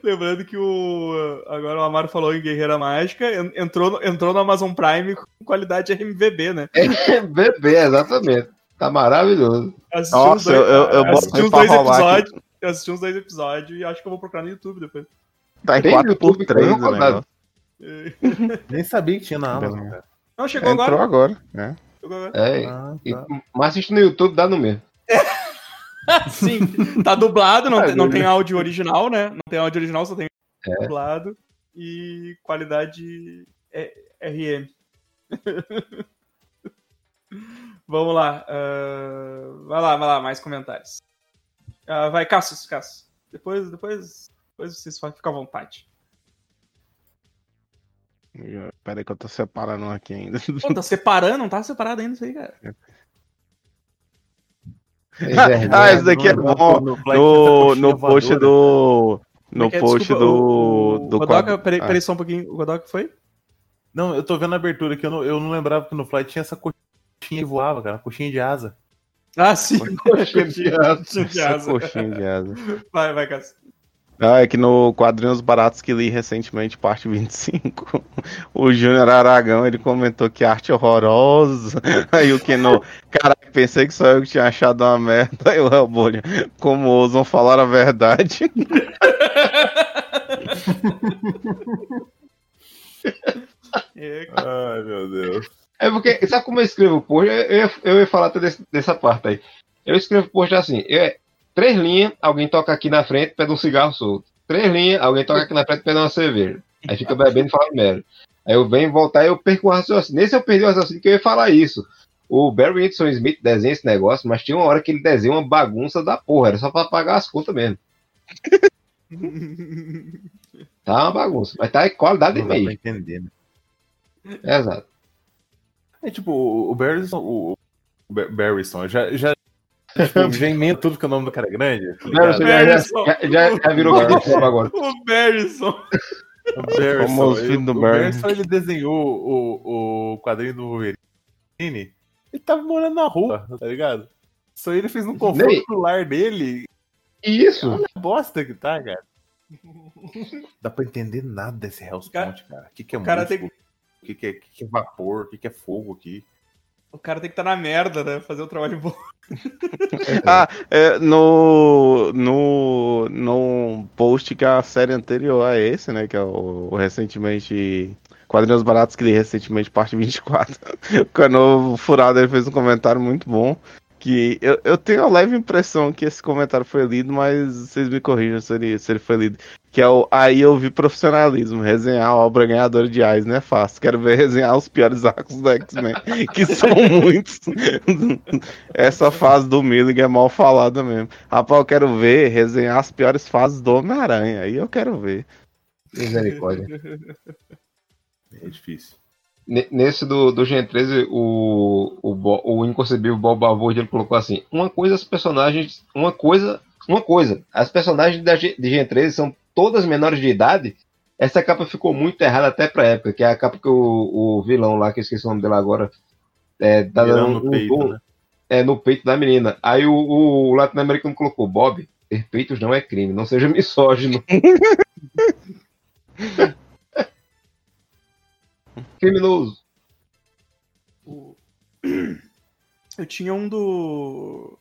[0.07, 1.43] Lembrando que o.
[1.49, 5.45] Agora o Amaro falou em Guerreira Mágica, en- entrou, no- entrou no Amazon Prime com
[5.45, 6.69] qualidade RMVB, né?
[7.29, 8.49] Bebê, exatamente.
[8.79, 9.75] Tá maravilhoso.
[9.93, 11.89] Assisti Nossa, uns dois, eu- eu- eu assisti uns dois aqui.
[11.89, 12.33] episódios.
[12.61, 15.07] Eu assisti uns dois episódios e acho que eu vou procurar no YouTube depois.
[15.65, 16.09] Tá em Tem 4x3
[16.39, 17.25] YouTube, o não, negócio.
[18.71, 20.05] Nem sabia que tinha na Amazon, cara.
[20.39, 21.03] Não, chegou Entrou agora.
[21.03, 21.77] agora, né?
[22.01, 22.33] Chegou agora.
[22.35, 23.27] É, Ah, e- tá.
[23.55, 24.81] mas assiste no YouTube, dá no mesmo.
[26.31, 29.31] Sim, tá dublado, não, tem, não tem áudio original, né?
[29.31, 30.29] Não tem áudio original, só tem
[30.67, 30.75] É.
[30.83, 31.37] dublado.
[31.75, 34.69] E qualidade é- RM.
[37.89, 38.45] Vamos lá.
[38.49, 41.01] ah, vai lá, vai lá, mais comentários.
[41.87, 43.09] Ah, vai, Cassius, Cassius.
[43.31, 45.89] Depois, depois, depois vocês ficam à vontade.
[48.85, 50.39] Pera aí que eu tô separando aqui ainda.
[50.61, 51.39] Pô, tá separando?
[51.39, 52.55] Não tá separado ainda isso aí, cara.
[55.73, 56.81] Ah, esse daqui é bom.
[56.81, 58.39] no No, no post voadora.
[58.41, 59.21] do.
[59.53, 59.81] No é que é?
[59.81, 60.99] post Desculpa, do.
[61.09, 61.87] do Godoka, quadro- peraí, Ah.
[61.87, 62.53] peraí só um pouquinho.
[62.53, 63.11] O Godoka foi?
[63.95, 66.31] Não, eu tô vendo a abertura aqui, eu não, eu não lembrava que no Flight
[66.31, 66.75] tinha essa coxinha
[67.21, 68.77] que voava, cara, coxinha de asa.
[69.37, 69.79] Ah, sim.
[69.97, 70.97] Coxinha de asa.
[70.97, 71.71] Coxinha de Essa asa.
[71.71, 72.55] coxinha de asa.
[72.93, 73.55] Vai, vai, Cássio.
[74.19, 78.03] Ah, é que no Quadrinhos Baratos que li recentemente, parte 25,
[78.55, 81.81] o Júnior Aragão, ele comentou que arte horrorosa.
[82.11, 85.51] Aí o Keno, cara, pensei que só eu que tinha achado uma merda.
[85.51, 86.23] Aí o Hellbolha,
[86.59, 88.51] como ousam falar a verdade.
[94.37, 95.49] Ai, meu Deus.
[95.79, 97.29] É porque, sabe como eu escrevo o post?
[97.31, 99.41] Eu, eu, ia- eu ia falar até desse- dessa parte aí.
[99.85, 101.19] Eu escrevo o post assim: é,
[101.57, 104.27] três linhas, alguém toca aqui na frente, pede um cigarro solto.
[104.47, 106.63] Três linhas, alguém toca aqui na frente, pede uma cerveja.
[106.87, 108.05] Aí fica bebendo e falando merda.
[108.47, 110.21] Aí eu venho voltar e eu perco o raciocínio.
[110.23, 111.85] Nesse eu perdi o raciocínio que eu ia falar isso.
[112.29, 115.47] O Barry Whitson Smith desenha esse negócio, mas tinha uma hora que ele desenha uma
[115.47, 116.49] bagunça da porra.
[116.51, 117.79] Era só pra pagar as contas mesmo.
[120.85, 121.55] Tá uma bagunça.
[121.59, 122.71] Mas tá em qualidade de Não dá pra meio.
[122.73, 124.39] entender, né?
[124.45, 124.87] Exato.
[126.03, 127.53] É tipo, o, Barrison, o,
[128.09, 129.35] o Bar- Barrison, já, já,
[129.97, 131.99] tipo, já emenda tudo que o nome do cara é grande.
[131.99, 132.39] tá ligado?
[132.43, 132.67] já,
[133.29, 134.71] já, já, virou que agora.
[134.73, 135.71] O Barryson.
[136.57, 137.81] O Barrison, Famoso ele- filho do o.
[137.81, 140.97] Barrison, ele desenhou o, o quadrinho do Wolverine.
[141.59, 144.09] Ele tava morando na rua, tá ligado?
[144.55, 146.65] Isso aí ele fez no conforto Nem- do lar dele.
[147.23, 147.69] Isso.
[147.71, 149.03] Olha a bosta que tá, cara.
[150.61, 152.69] Dá pra entender nada desse Hellspawn, cara.
[152.71, 153.51] O que, que é o cara tem- O
[154.07, 155.25] que, que, é, o que, que é vapor?
[155.25, 156.25] O que, que é fogo aqui?
[156.97, 158.21] O cara tem que estar na merda, né?
[158.21, 158.95] Fazer o trabalho bom.
[160.25, 166.21] Ah, é, no, no, no post que a série anterior a esse, né, que é
[166.21, 167.97] o, o recentemente
[168.29, 170.55] Quadrinhos Baratos que li recentemente, parte 24,
[171.03, 173.57] o Cano Furado ele fez um comentário muito bom,
[174.07, 178.01] que eu, eu tenho a leve impressão que esse comentário foi lido, mas vocês me
[178.01, 179.39] corrijam se ele, se ele foi lido,
[179.73, 183.41] que é o Aí eu vi profissionalismo, resenhar a obra ganhadora de Ais, não é
[183.41, 185.95] fácil, quero ver resenhar os piores arcos do X-Men,
[186.33, 187.41] que são muitos.
[188.73, 191.09] Essa fase do Milligan é mal falada mesmo.
[191.29, 194.43] Rapaz, eu quero ver resenhar as piores fases do Homem-Aranha.
[194.43, 195.27] Aí eu quero ver.
[195.93, 196.65] Misericórdia.
[198.43, 198.97] É difícil.
[199.47, 204.17] Ne- Nesse do, do Gen 13, o, o, Bo- o inconcebível Bob Bavold, ele colocou
[204.17, 205.85] assim: uma coisa, as personagens.
[205.95, 206.61] Uma coisa.
[206.89, 207.43] Uma coisa.
[207.53, 210.77] As personagens da, de Gen 13 são todas menores de idade.
[211.19, 214.43] Essa capa ficou muito errada até pra época, que é a capa que o, o
[214.43, 215.91] vilão lá, que eu esqueci o nome dele agora,
[216.61, 217.99] é, tá dando no um- peito, um- né?
[218.51, 219.57] é, no peito da menina.
[219.63, 224.23] Aí o, o latino-americano colocou: Bob, ter peitos não é crime, não seja misógino.
[229.01, 229.59] Criminoso.
[231.05, 231.37] O-
[232.99, 234.59] Eu tinha um do.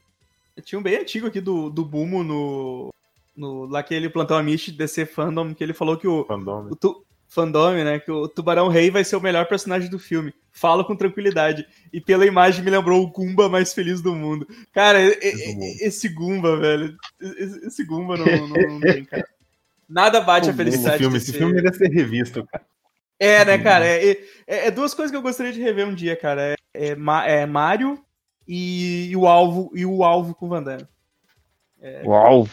[0.58, 2.90] Eu tinha um bem antigo aqui do, do Bumo no.
[3.36, 6.68] no lá que ele plantou a Mish DC Fandom, que ele falou que o, Fandom.
[6.70, 7.98] o tu, Fandom, né?
[8.00, 10.34] Que o Tubarão Rei vai ser o melhor personagem do filme.
[10.52, 11.66] Falo com tranquilidade.
[11.94, 14.46] E pela imagem me lembrou o Goomba mais feliz do mundo.
[14.74, 15.64] Cara, e- e- mundo.
[15.82, 16.96] esse Goomba, velho.
[17.22, 19.26] Esse, esse Goomba não, não, não tem, cara.
[19.88, 20.98] Nada bate a Esse felicidade.
[20.98, 22.66] filme, esse filme merece ser revisto, cara.
[23.20, 23.86] É, né, cara?
[23.86, 24.12] É,
[24.48, 26.54] é- é duas coisas que eu gostaria de rever um dia, cara.
[26.54, 26.96] É, é,
[27.42, 28.04] é Mario
[28.48, 30.88] e, e o alvo e o alvo com o Van Damme.
[32.04, 32.50] O alvo.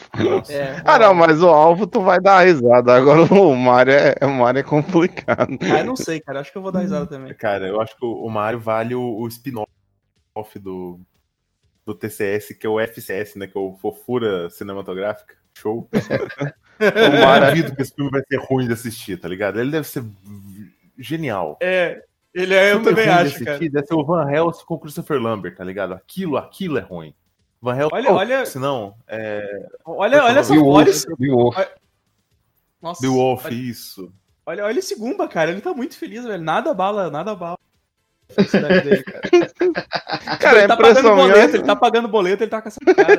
[0.51, 2.95] É, Ah, não, mas o alvo tu vai dar risada.
[2.95, 5.57] Agora o Mario é, o Mario é complicado.
[5.63, 6.41] Ah, eu não sei, cara.
[6.41, 7.33] Acho que eu vou dar risada também.
[7.35, 11.01] Cara, eu acho que o o Mario vale o, o spin-off do,
[11.87, 13.47] do TCS, que é o FCS, né?
[13.47, 15.35] Que é o Fofura Cinematográfica.
[15.57, 15.89] Show.
[16.83, 19.61] Eu Mario- duvido que esse filme vai ser ruim de assistir, tá ligado?
[19.61, 20.05] Ele deve ser
[20.99, 21.59] genial.
[21.61, 22.03] É,
[22.35, 23.59] ele é, eu Filme também de acho, assistir cara.
[23.59, 25.95] Deve ser o Van Helsing com o Christopher Lambert, tá ligado?
[25.95, 27.15] Aquilo, aquilo é ruim.
[27.61, 29.67] Van Helsing, Olha- olha- senão, é...
[29.85, 31.57] Olha, olha essa Beowulf, olha, esse- Beowulf.
[32.81, 34.13] Nossa, Beowulf, olha, isso.
[34.45, 35.51] olha, olha esse Gumba, cara.
[35.53, 36.43] Ele tá muito feliz, velho.
[36.43, 37.57] Nada bala, nada bala.
[38.35, 40.39] dele, cara.
[40.39, 42.81] Cara, ele é tá pagando impressão boleto, ele tá pagando boleto, ele tá com essa
[42.81, 43.17] cara.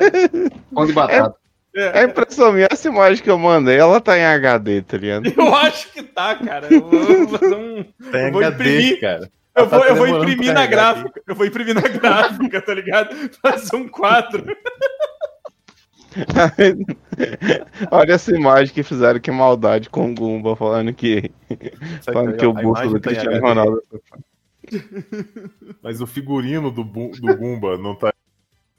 [0.74, 1.36] Pão de batata.
[1.38, 5.26] É, É impressão minha, essa imagem que eu mandei, ela tá em HD, tá ligado?
[5.36, 6.68] eu acho que tá, cara.
[6.72, 7.82] Eu vou fazer um.
[8.10, 9.00] Tá em Eu vou HD, imprimir.
[9.00, 9.30] cara.
[9.56, 11.22] Eu Tá vou, eu vou demorando imprimir na carregar gráfica.
[11.26, 13.14] Eu vou imprimir na gráfica, tá ligado?
[13.42, 14.44] Fazer um quadro.
[17.90, 21.30] Olha essa imagem que fizeram, que maldade com o Gumba, falando que,
[22.04, 23.82] falando que que o a busto do tá Cristiano Ronaldo.
[25.82, 28.12] Mas o figurino do, do Goomba não tá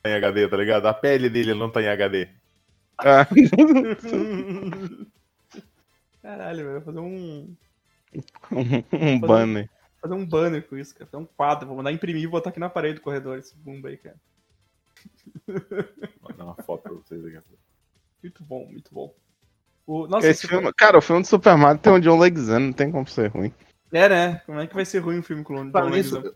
[0.06, 0.86] em HD, tá ligado?
[0.88, 2.28] A pele dele não tá em HD.
[2.98, 3.28] Ah,
[6.22, 6.82] Caralho, velho.
[6.82, 7.56] Fazer um.
[8.92, 9.70] um banner.
[10.02, 11.06] Fazer um banner com isso, cara.
[11.06, 11.68] Fazer um quadro.
[11.68, 14.16] Vou mandar imprimir e botar aqui na parede do corredor esse bumbo aí, cara.
[16.22, 17.38] Vou dar uma foto pra vocês aqui.
[18.24, 19.14] Muito bom, muito bom.
[19.86, 22.74] O, nossa, Esse filme, cara, o filme do Super Mario tem o John Leguizamo, não
[22.74, 23.54] tem como ser ruim.
[23.92, 24.42] É, né?
[24.46, 26.34] Como é que vai ser ruim um filme com o John Leguizamo?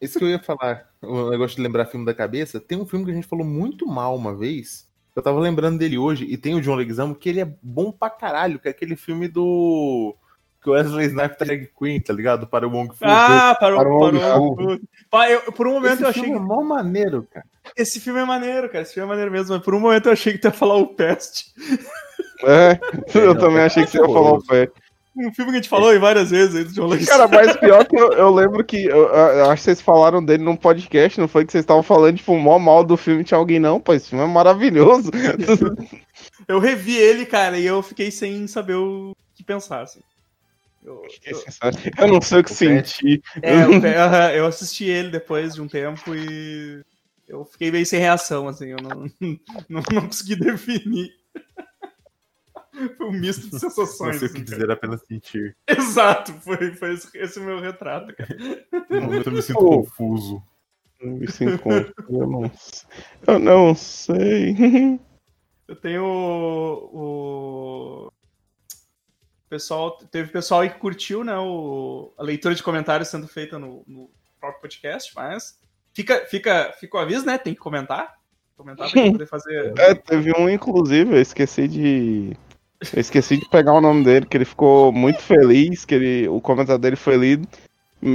[0.00, 3.06] esse que eu ia falar, o negócio de lembrar filme da cabeça, tem um filme
[3.06, 6.54] que a gente falou muito mal uma vez, eu tava lembrando dele hoje, e tem
[6.54, 10.14] o John Leguizamo, que ele é bom pra caralho, que é aquele filme do...
[10.62, 12.46] que o Wesley Snipes tá drag queen, tá ligado?
[12.46, 13.04] Para o Wong Fu.
[13.04, 14.12] Ah, Para o parou.
[14.56, 14.80] Wong
[15.10, 17.46] Pá, eu- por um momento Esse eu achei filme que é mó maneiro, cara.
[17.76, 18.82] esse filme é maneiro, cara.
[18.82, 20.76] Esse filme é maneiro mesmo, mas por um momento eu achei que tu ia falar
[20.76, 21.52] o Pest.
[22.42, 22.78] É,
[23.14, 24.68] eu não, também é achei que você ia falar o pé.
[25.16, 26.88] Um filme que a gente falou aí várias vezes aí do John.
[27.06, 28.84] Cara, mas pior que eu, eu lembro que.
[28.84, 32.16] Eu, eu acho que vocês falaram dele num podcast, não foi que vocês estavam falando,
[32.16, 35.10] tipo, mó mal do filme tinha alguém, não, pô, esse filme é maravilhoso.
[36.48, 40.00] Eu revi ele, cara, e eu fiquei sem saber o que pensar, assim.
[40.84, 41.40] Eu, eu-
[41.96, 43.22] Eu não sei o que sentir.
[43.40, 46.82] é, eu, eu assisti ele depois de um tempo e
[47.26, 48.90] eu fiquei meio sem reação, assim, eu não,
[49.70, 51.10] não, não consegui definir.
[52.98, 54.16] Foi um misto de Não sensações.
[54.16, 54.56] sei o que assim, cara.
[54.58, 55.56] dizer, apenas sentir.
[55.68, 58.36] Exato, foi, foi esse, esse o meu retrato, cara.
[58.90, 59.78] No momento eu me sinto Oh.
[59.82, 60.42] confuso.
[61.00, 62.88] Eu me sinto confuso, eu não sei.
[63.26, 65.00] Eu não sei.
[65.68, 68.08] Eu tenho o.
[68.08, 68.12] o
[69.48, 73.84] pessoal, teve pessoal aí que curtiu, né, o, a leitura de comentários sendo feita no,
[73.86, 74.10] no
[74.40, 75.58] próprio podcast, mas
[75.92, 77.38] fica, fica, fica o aviso, né?
[77.38, 78.14] Tem que comentar.
[78.56, 79.74] Comentar pra poder fazer.
[79.78, 82.36] É, teve um, inclusive, eu esqueci de.
[82.92, 86.40] Eu esqueci de pegar o nome dele, que ele ficou muito feliz, que ele, o
[86.40, 87.46] comentário dele foi lido.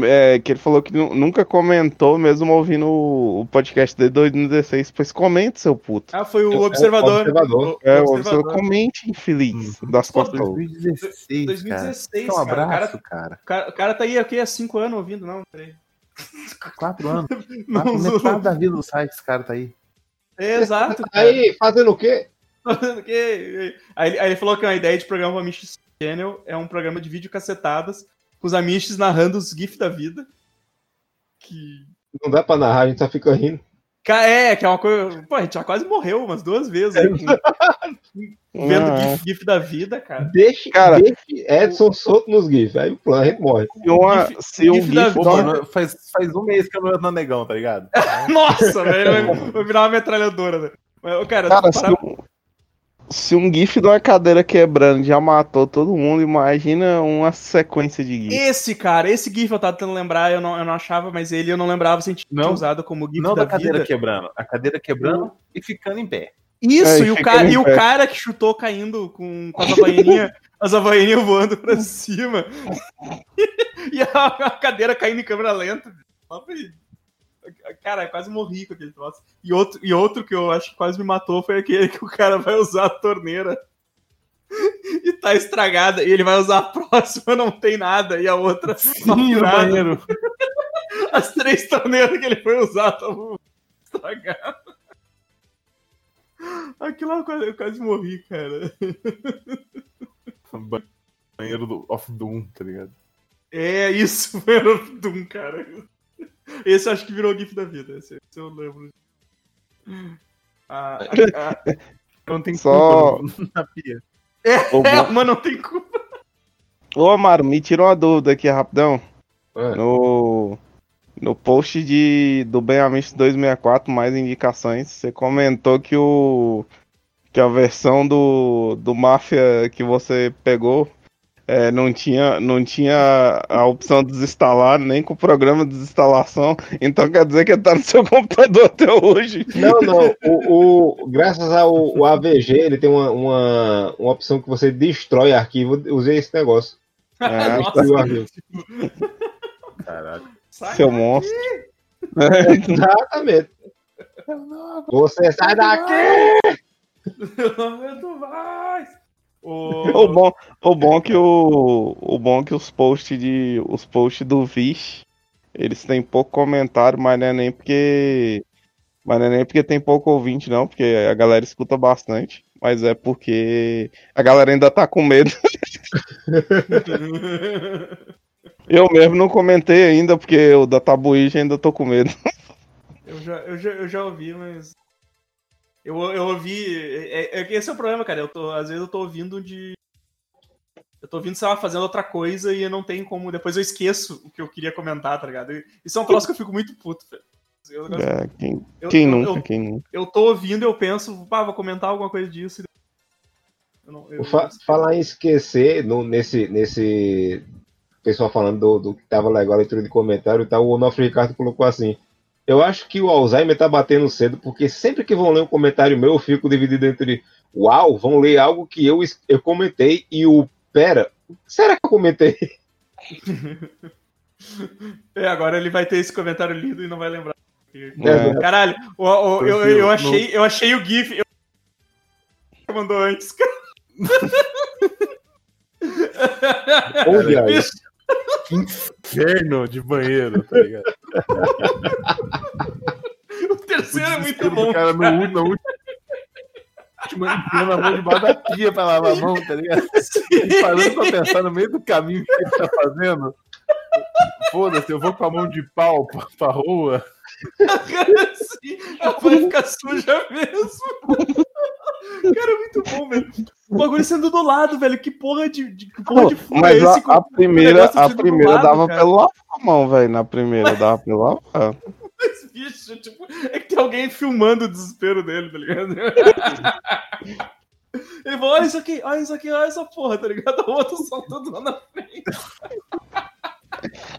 [0.04, 4.92] é, que ele falou que nu- nunca comentou, mesmo ouvindo o, o podcast de 2016.
[4.92, 6.16] Pois comente, seu puto.
[6.16, 7.22] Ah, foi o É, o observador.
[7.22, 7.68] observador.
[7.70, 9.80] O- É, o observador, comente, infeliz.
[9.90, 10.40] Das Pô, costas.
[10.40, 12.38] 2016, 2016, cara.
[12.38, 13.40] Um abraço, cara.
[13.42, 15.74] O cara, o cara tá aí aqui há cinco anos ouvindo, não, peraí.
[16.78, 17.28] Quatro anos.
[17.68, 19.72] Não, Quatro, não, metade da vida do site esse cara tá aí.
[20.38, 21.02] é, exato.
[21.10, 21.26] cara.
[21.28, 22.28] Aí, fazendo o quê?
[22.76, 23.76] Fazendo o quê?
[23.96, 27.00] Aí, ele- aí ele falou que a ideia de programa Amish Channel é um programa
[27.02, 28.06] de vídeo cacetadas
[28.40, 30.26] com os Amishes narrando os GIFs da vida.
[31.40, 31.86] Que.
[32.24, 33.60] Não dá pra narrar, a gente só fica rindo.
[34.08, 35.24] É, que é uma coisa.
[35.30, 37.08] Pô, a gente já quase morreu umas duas vezes aí,
[38.54, 40.24] vendo Ah, GIF, GIF da vida, cara.
[40.34, 42.76] Deixe, Cara- deixe Edson solto nos GIFs.
[42.76, 43.68] Aí o a gente morre.
[43.84, 46.78] se, uma, GIF- se um GIF da GIF Pô, mano, faz, faz um mês que
[46.78, 47.88] eu não ando na negão, tá ligado?
[48.30, 50.72] Nossa, velho, vai- vai virar uma metralhadora, né?
[51.04, 52.09] Mas, ô, cara, Cara, para- se um,
[53.10, 58.24] se um GIF de uma cadeira quebrando já matou todo mundo, imagina uma sequência de
[58.24, 58.36] GIF.
[58.36, 61.52] esse, cara, esse GIF eu tava tentando lembrar, eu não, eu não achava, mas ele
[61.52, 62.54] eu não lembrava se tinha Não.
[62.54, 63.86] usado como GIF Não da, da cadeira vida.
[63.88, 64.30] quebrando.
[64.36, 66.32] A cadeira quebrando e ficando em pé.
[66.62, 69.72] Isso, É, e, o cara, em e o cara que chutou caindo com, com as
[69.72, 72.46] havaianinhas as havaianinhas voando pra cima.
[73.94, 75.90] e a, a cadeira caindo em câmera lenta.
[76.28, 76.54] Só pra-
[77.84, 79.22] Cara, eu quase morri com aquele troço.
[79.44, 82.08] E outro, e outro que eu acho que quase me matou foi aquele que o
[82.08, 83.58] cara vai usar a torneira
[85.04, 86.04] e tá estragada.
[86.04, 88.22] E ele vai usar a próxima, não tem nada.
[88.22, 89.68] E a outra, Sim, maturada.
[89.68, 90.04] banheiro.
[91.12, 93.40] As três torneiras que ele foi usar estavam
[93.84, 94.70] estragadas.
[96.80, 98.74] Aquilo eu quase, eu quase morri, cara.
[101.38, 102.94] Banheiro do Off Doom, tá ligado?
[103.52, 105.66] É isso, foi o Doom, cara.
[106.66, 107.98] Esse eu acho que virou o GIF da vida.
[107.98, 108.90] Esse, esse eu lembro.
[110.68, 111.00] Ah,
[111.36, 111.76] a- a-
[112.28, 114.04] Não tem Só- culpa na pia.
[114.72, 116.00] Ô, é, mas não tem culpa.
[116.96, 119.02] Ô, Amaro, me tira uma dúvida aqui rapidão.
[119.56, 119.76] É.
[119.76, 120.58] No,
[121.20, 126.66] no post de, do Bem Amish 264, mais indicações, você comentou que o
[127.32, 130.90] que a versão do, do Mafia que você pegou
[131.50, 136.56] é, não, tinha, não tinha a opção de desinstalar, nem com o programa de desinstalação.
[136.80, 139.46] Então quer dizer que tá no seu computador até hoje.
[139.56, 140.16] Não, não.
[140.24, 145.34] O, o- graças ao o AVG, ele tem uma, uma, uma opção que você destrói
[145.34, 145.82] arquivo.
[145.86, 146.78] Eu Usei esse negócio.
[147.20, 148.26] É, Destruiu o arquivo.
[149.84, 150.24] Caralho.
[150.52, 151.36] Sai seu daqui, monstro.
[152.70, 153.50] Exatamente.
[154.92, 156.60] Você sai daqui!
[157.38, 158.99] Eu não aguento mais.
[159.42, 159.90] O...
[160.04, 160.32] O bom,
[160.64, 165.06] o bom que o, o bom que os posts de os posts do Vish,
[165.54, 168.44] eles têm pouco comentário, mas não é nem porque
[169.06, 172.84] mas não é nem porque tem pouco ouvinte não, porque a galera escuta bastante, mas
[172.84, 175.32] é porque a galera ainda tá com medo.
[178.70, 182.12] Eu mesmo não comentei ainda porque o da Tabuíja ainda tô com medo.
[183.06, 184.76] Eu já, eu, já, eu já ouvi, mas.
[185.90, 186.76] Eu, eu ouvi.
[187.10, 188.20] É, é, esse é o problema, cara.
[188.20, 189.74] Eu tô, às vezes eu tô ouvindo de.
[191.02, 193.32] Eu tô ouvindo, sei lá, fazendo outra coisa e eu não tenho como.
[193.32, 195.52] Depois eu esqueço o que eu queria comentar, tá ligado?
[195.84, 197.24] Isso é um troço que eu fico muito puto, velho.
[197.72, 199.90] Eu, É, quem, eu- quem eu- nunca, eu- quem nunca.
[199.92, 202.64] eu tô ouvindo, eu penso, pá, vou comentar alguma coisa disso.
[203.86, 207.44] Eu não, eu, Fa- falar em esquecer, no- nesse, nesse
[208.04, 211.34] pessoal falando do, do que tava legal a leitura de comentário, tá, o Onofre Ricardo
[211.36, 211.98] colocou assim.
[212.50, 215.96] Eu acho que o Alzheimer tá batendo cedo, porque sempre que vão ler um comentário
[215.96, 217.24] meu, eu fico dividido entre
[217.56, 221.12] uau, vão ler algo que eu, eu comentei e o pera,
[221.46, 222.36] será que eu comentei?
[225.14, 227.36] É, agora ele vai ter esse comentário lido e não vai lembrar.
[227.76, 228.40] É.
[228.40, 231.18] Caralho, o- o- eu, Tranquilo, eu, achei, eu achei o GIF.
[231.18, 231.26] Eu...
[232.74, 233.52] mandou antes, cara.
[237.08, 237.56] Olha aí.
[237.56, 237.72] Bicho,
[238.48, 240.84] Que inferno de banheiro, tá ligado?
[243.52, 244.74] o terceiro é muito Desespero do bom.
[244.74, 245.60] cara no, ú- na última.
[247.46, 249.88] Enfiando a mão debaixo da pia pra lavar a mão, tá ligado?
[250.32, 253.36] E parando pra pensar no meio do caminho que ele tá fazendo.
[254.52, 257.04] Foda-se, eu vou com a mão de pau pra, pra rua.
[257.58, 258.34] Cara,
[259.00, 260.70] ela vai ficar suja mesmo.
[262.36, 263.32] Cara, é muito bom, velho.
[263.70, 265.00] O bagulho sendo do lado, velho.
[265.00, 267.04] Que porra de, de, que porra de Mas é esse?
[267.10, 269.00] a, a primeira, a primeira lado, dava cara?
[269.00, 270.10] pelo lavar mão, velho.
[270.10, 271.76] Na primeira dava pelo lavar.
[272.22, 275.96] Esse bicho, tipo, é que tem alguém filmando o desespero dele, tá ligado?
[278.26, 280.60] Ele falou, olha isso aqui, olha isso aqui, olha essa porra, tá ligado?
[280.68, 282.24] O outro saltando lá na frente.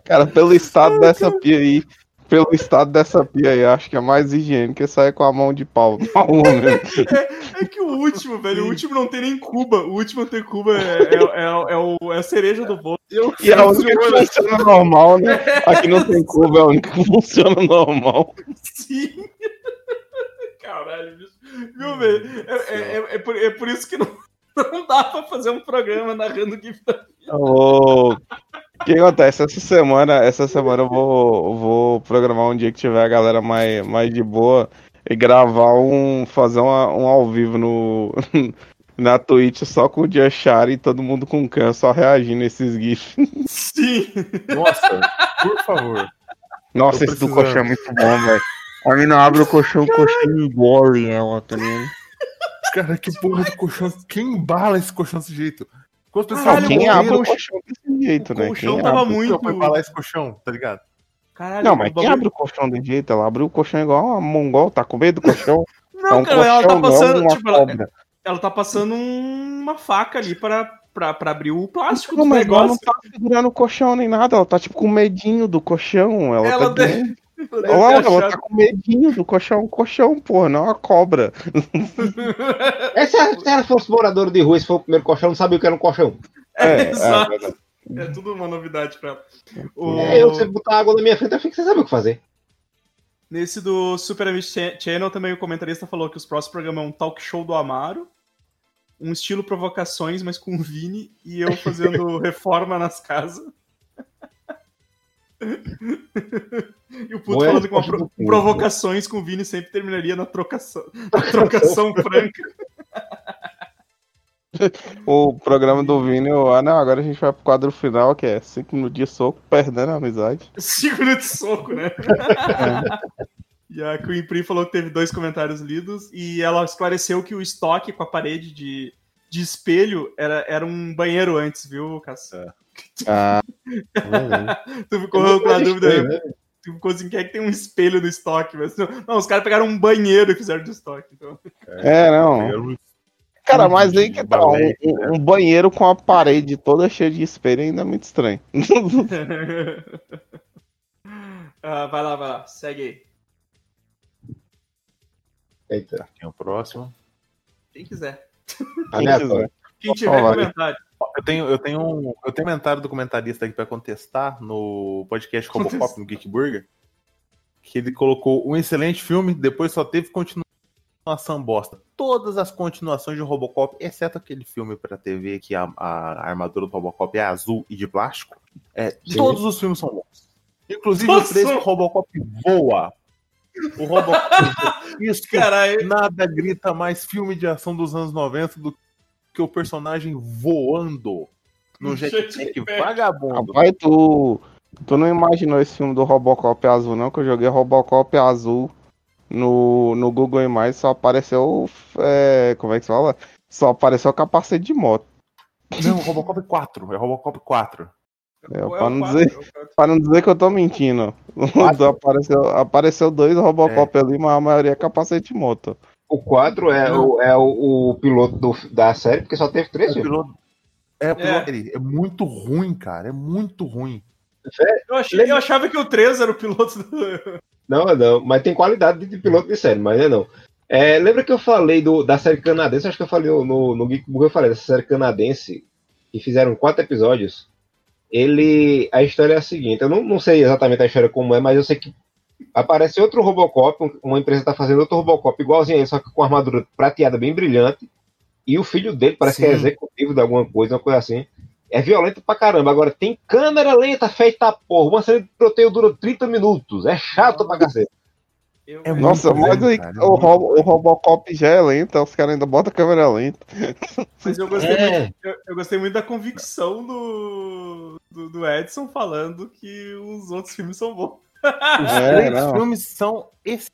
[0.04, 1.84] Cara, pelo estado dessa pia aí,
[2.30, 5.52] pelo estado dessa pia aí, acho que é mais higiênico é sair com a mão
[5.52, 6.80] de pau rua mesmo.
[7.60, 9.82] É que o último, velho, o último não tem nem Cuba.
[9.82, 12.98] O último a ter Cuba é, é, é, é o- é a cereja do bolo.
[13.42, 15.34] E a única que funciona normal, né?
[15.66, 18.34] Aqui não tem curva, é a única que funciona normal.
[18.62, 19.12] Sim.
[20.62, 21.32] Caralho, bicho.
[21.76, 22.44] Viu, velho?
[22.48, 24.06] É, é, é, é por, é por isso que não,
[24.72, 27.04] não dá pra fazer um programa narrando o GIF da
[27.36, 28.16] Ô,
[28.80, 29.42] O que acontece?
[29.42, 33.86] Essa semana, essa semana eu vou, vou programar um dia que tiver a galera mais,
[33.86, 34.70] mais de boa
[35.08, 36.24] e gravar um.
[36.26, 38.14] fazer uma- um ao vivo no,
[38.96, 42.74] na Twitch só com o Diachari e todo mundo com câncer só reagindo a esses
[42.74, 43.16] GIFs.
[43.46, 44.06] Sim.
[44.54, 45.00] Nossa,
[45.42, 46.08] por favor.
[46.74, 48.40] Nossa, esse do colchão é muito bom, velho.
[48.86, 51.90] A mina abre o colchão, o colchão engole ela, tá ligado?
[52.72, 53.92] Cara, que porra de colchão.
[54.08, 55.66] Quem embala esse colchão desse jeito?
[56.12, 58.46] Pessoas Caralho, Quem o abre o colchão- colchão desse jeito, o né?
[58.48, 59.14] colchão Quem tava abre?
[59.14, 60.80] muito- Foi embalar esse colchão, tá ligado?
[61.34, 63.12] Caralho, Não, mas o quem bagulho- abre o colchão desse jeito?
[63.12, 65.64] Ela abriu o colchão igual uma mongol, tá com medo do colchão?
[65.94, 67.20] Não, é um cara, ela tá colchão, não é passando.
[67.20, 67.90] uma Tipo, ela, cobra.
[68.24, 70.64] ela tá passando um- uma faca ali pra,
[70.94, 72.80] pra, pra abrir o plástico Não, do mas ela não negócio.
[72.84, 76.34] tá segurando o colchão nem nada, ela tá tipo com medinho do colchão.
[76.34, 77.14] Ela, Ela tá deve
[77.52, 79.66] Olha ela tá com medinho do colchão.
[79.68, 81.32] Colchão, porra, não é uma cobra.
[82.94, 85.36] É, se, ela, se ela fosse moradora de rua, esse foi o primeiro colchão, não
[85.36, 86.16] sabia o que era um colchão.
[86.56, 87.32] É, Exato.
[87.32, 87.56] é verdade.
[87.96, 89.24] É tudo uma novidade pra ela.
[89.74, 91.90] O- É, eu, você botar água na minha frente, eu fico sem saber o que
[91.90, 92.20] fazer.
[93.30, 96.86] Nesse do Super Amish Cha- Channel também o comentarista falou que os próximos programas é
[96.88, 98.08] um talk show do Amaro,
[99.00, 103.44] um estilo provocações, mas com o Vini e eu fazendo reforma nas casas.
[105.42, 108.24] E o Puto Não é falando resposta pro- Puto.
[108.26, 112.42] provocações com o Vini sempre terminaria na trocação, na trocação franca.
[115.06, 118.26] O programa do Vini, eu- ah não, agora a gente vai pro quadro final, que
[118.26, 120.50] é 5 minutos de soco, perdendo a amizade.
[120.58, 121.90] Cinco minutos de soco, né?
[123.70, 127.40] E a Queen Pri falou que teve dois comentários lidos e ela esclareceu que o
[127.40, 128.92] estoque com a parede de,
[129.30, 132.52] de espelho era, era um banheiro antes, viu, Cássio?
[133.06, 133.40] Ah,
[134.90, 136.20] Tu ficou É com a dúvida, estranho, né?
[136.62, 138.56] tu ficou assim, quem é que tem um espelho no estoque?
[138.56, 141.08] Mas, não, não, os caras pegaram um banheiro e fizeram de estoque.
[141.14, 141.38] Então.
[141.66, 142.48] é, não.
[142.50, 142.78] Eu-
[143.44, 147.10] Cara, mas aí que tá, um, Balé, um- um banheiro com a parede toda cheia
[147.10, 148.38] de espelho ainda é muito estranho.
[151.62, 153.02] Ah, vai lá, vai lá, segue aí.
[155.68, 156.92] Eita, Quem é o próximo?
[157.72, 158.28] Quem quiser.
[158.92, 159.50] aleatório.
[159.80, 160.76] Quem tiver comentário.
[161.16, 165.06] Eu tenho, eu tenho um, eu tenho um comentário do comentarista aqui pra contestar no
[165.08, 166.68] podcast Robocop no Geek Burger.
[167.62, 171.80] Que ele colocou um excelente filme, depois só teve continuação bosta.
[171.96, 176.72] Todas as continuações de Robocop, exceto aquele filme pra TV que a, a armadura do
[176.72, 178.36] Robocop é azul e de plástico,
[178.74, 180.28] é, todos os filmes são bons.
[180.68, 182.08] Inclusive Todos o três que são- o Robocop
[182.44, 182.92] voa.
[183.78, 184.20] O Robocop.
[185.00, 185.86] Isso Caralho.
[185.86, 188.78] Nada grita mais filme de ação dos anos 90 do que
[189.40, 191.28] o personagem voando
[191.80, 193.52] no jetpack vagabundo.
[193.52, 194.40] Rapaz, tu,
[194.86, 197.10] tu não imaginou esse filme do Robocop azul, não?
[197.10, 198.70] Que eu joguei Robocop azul
[199.28, 201.68] no, no Google Imagens, só apareceu.
[201.98, 203.16] é, como é que se fala?
[203.48, 205.06] Só apareceu capacete de moto.
[205.84, 206.92] Não, Robocop 4.
[206.92, 207.88] É Robocop 4.
[208.52, 209.70] É, Ou é pra, não quatro, dizer, é quatro.
[209.76, 211.14] pra não dizer que eu tô mentindo.
[211.88, 215.76] apareceu, apareceu dois Robocop ali, mas a maioria é capacete moto.
[216.10, 219.94] O 4 é, o, é o, o piloto do- da série, porque só teve três
[219.96, 220.34] É, piloto,
[220.98, 221.70] é, piloto dele.
[221.72, 223.08] é muito ruim, cara.
[223.08, 224.02] É muito ruim.
[224.88, 227.38] Eu, achei, eu achava que o 3 era o piloto do.
[227.68, 230.26] Não, não, mas tem qualidade de piloto de série, mas é não.
[230.68, 232.88] É, lembra que eu falei do, da série canadense?
[232.88, 235.64] Acho que eu falei no, no, no Geek Burger, eu falei dessa série canadense,
[236.10, 237.48] que fizeram quatro episódios.
[238.10, 238.88] Ele.
[238.92, 241.56] A história é a seguinte: eu não, não sei exatamente a história como é, mas
[241.56, 241.94] eu sei que
[242.54, 246.10] aparece outro Robocop, um- uma empresa tá fazendo outro Robocop igualzinho a ele, só que
[246.12, 247.88] com armadura prateada bem brilhante.
[248.46, 249.54] E o filho dele parece que é Sim.
[249.56, 251.26] executivo de alguma coisa, uma coisa assim.
[251.70, 252.70] É violento pra caramba.
[252.70, 254.88] Agora tem câmera lenta feita a porra.
[254.88, 256.84] Uma cena de tiroteio dura 30 minutos.
[256.84, 257.90] É chato pra cacete.
[258.84, 262.34] É Nossa, mas aí, é o, muito Robo- o Robocop já é lento, os caras
[262.34, 263.38] ainda botam a câmera lenta.
[264.24, 265.00] Mas eu gostei, É.
[265.00, 270.54] muito, eu, eu gostei muito da convicção do, do, do Edson falando que os outros
[270.54, 271.18] filmes são bons.
[271.42, 272.54] Os É, três não.
[272.54, 273.70] filmes são esse.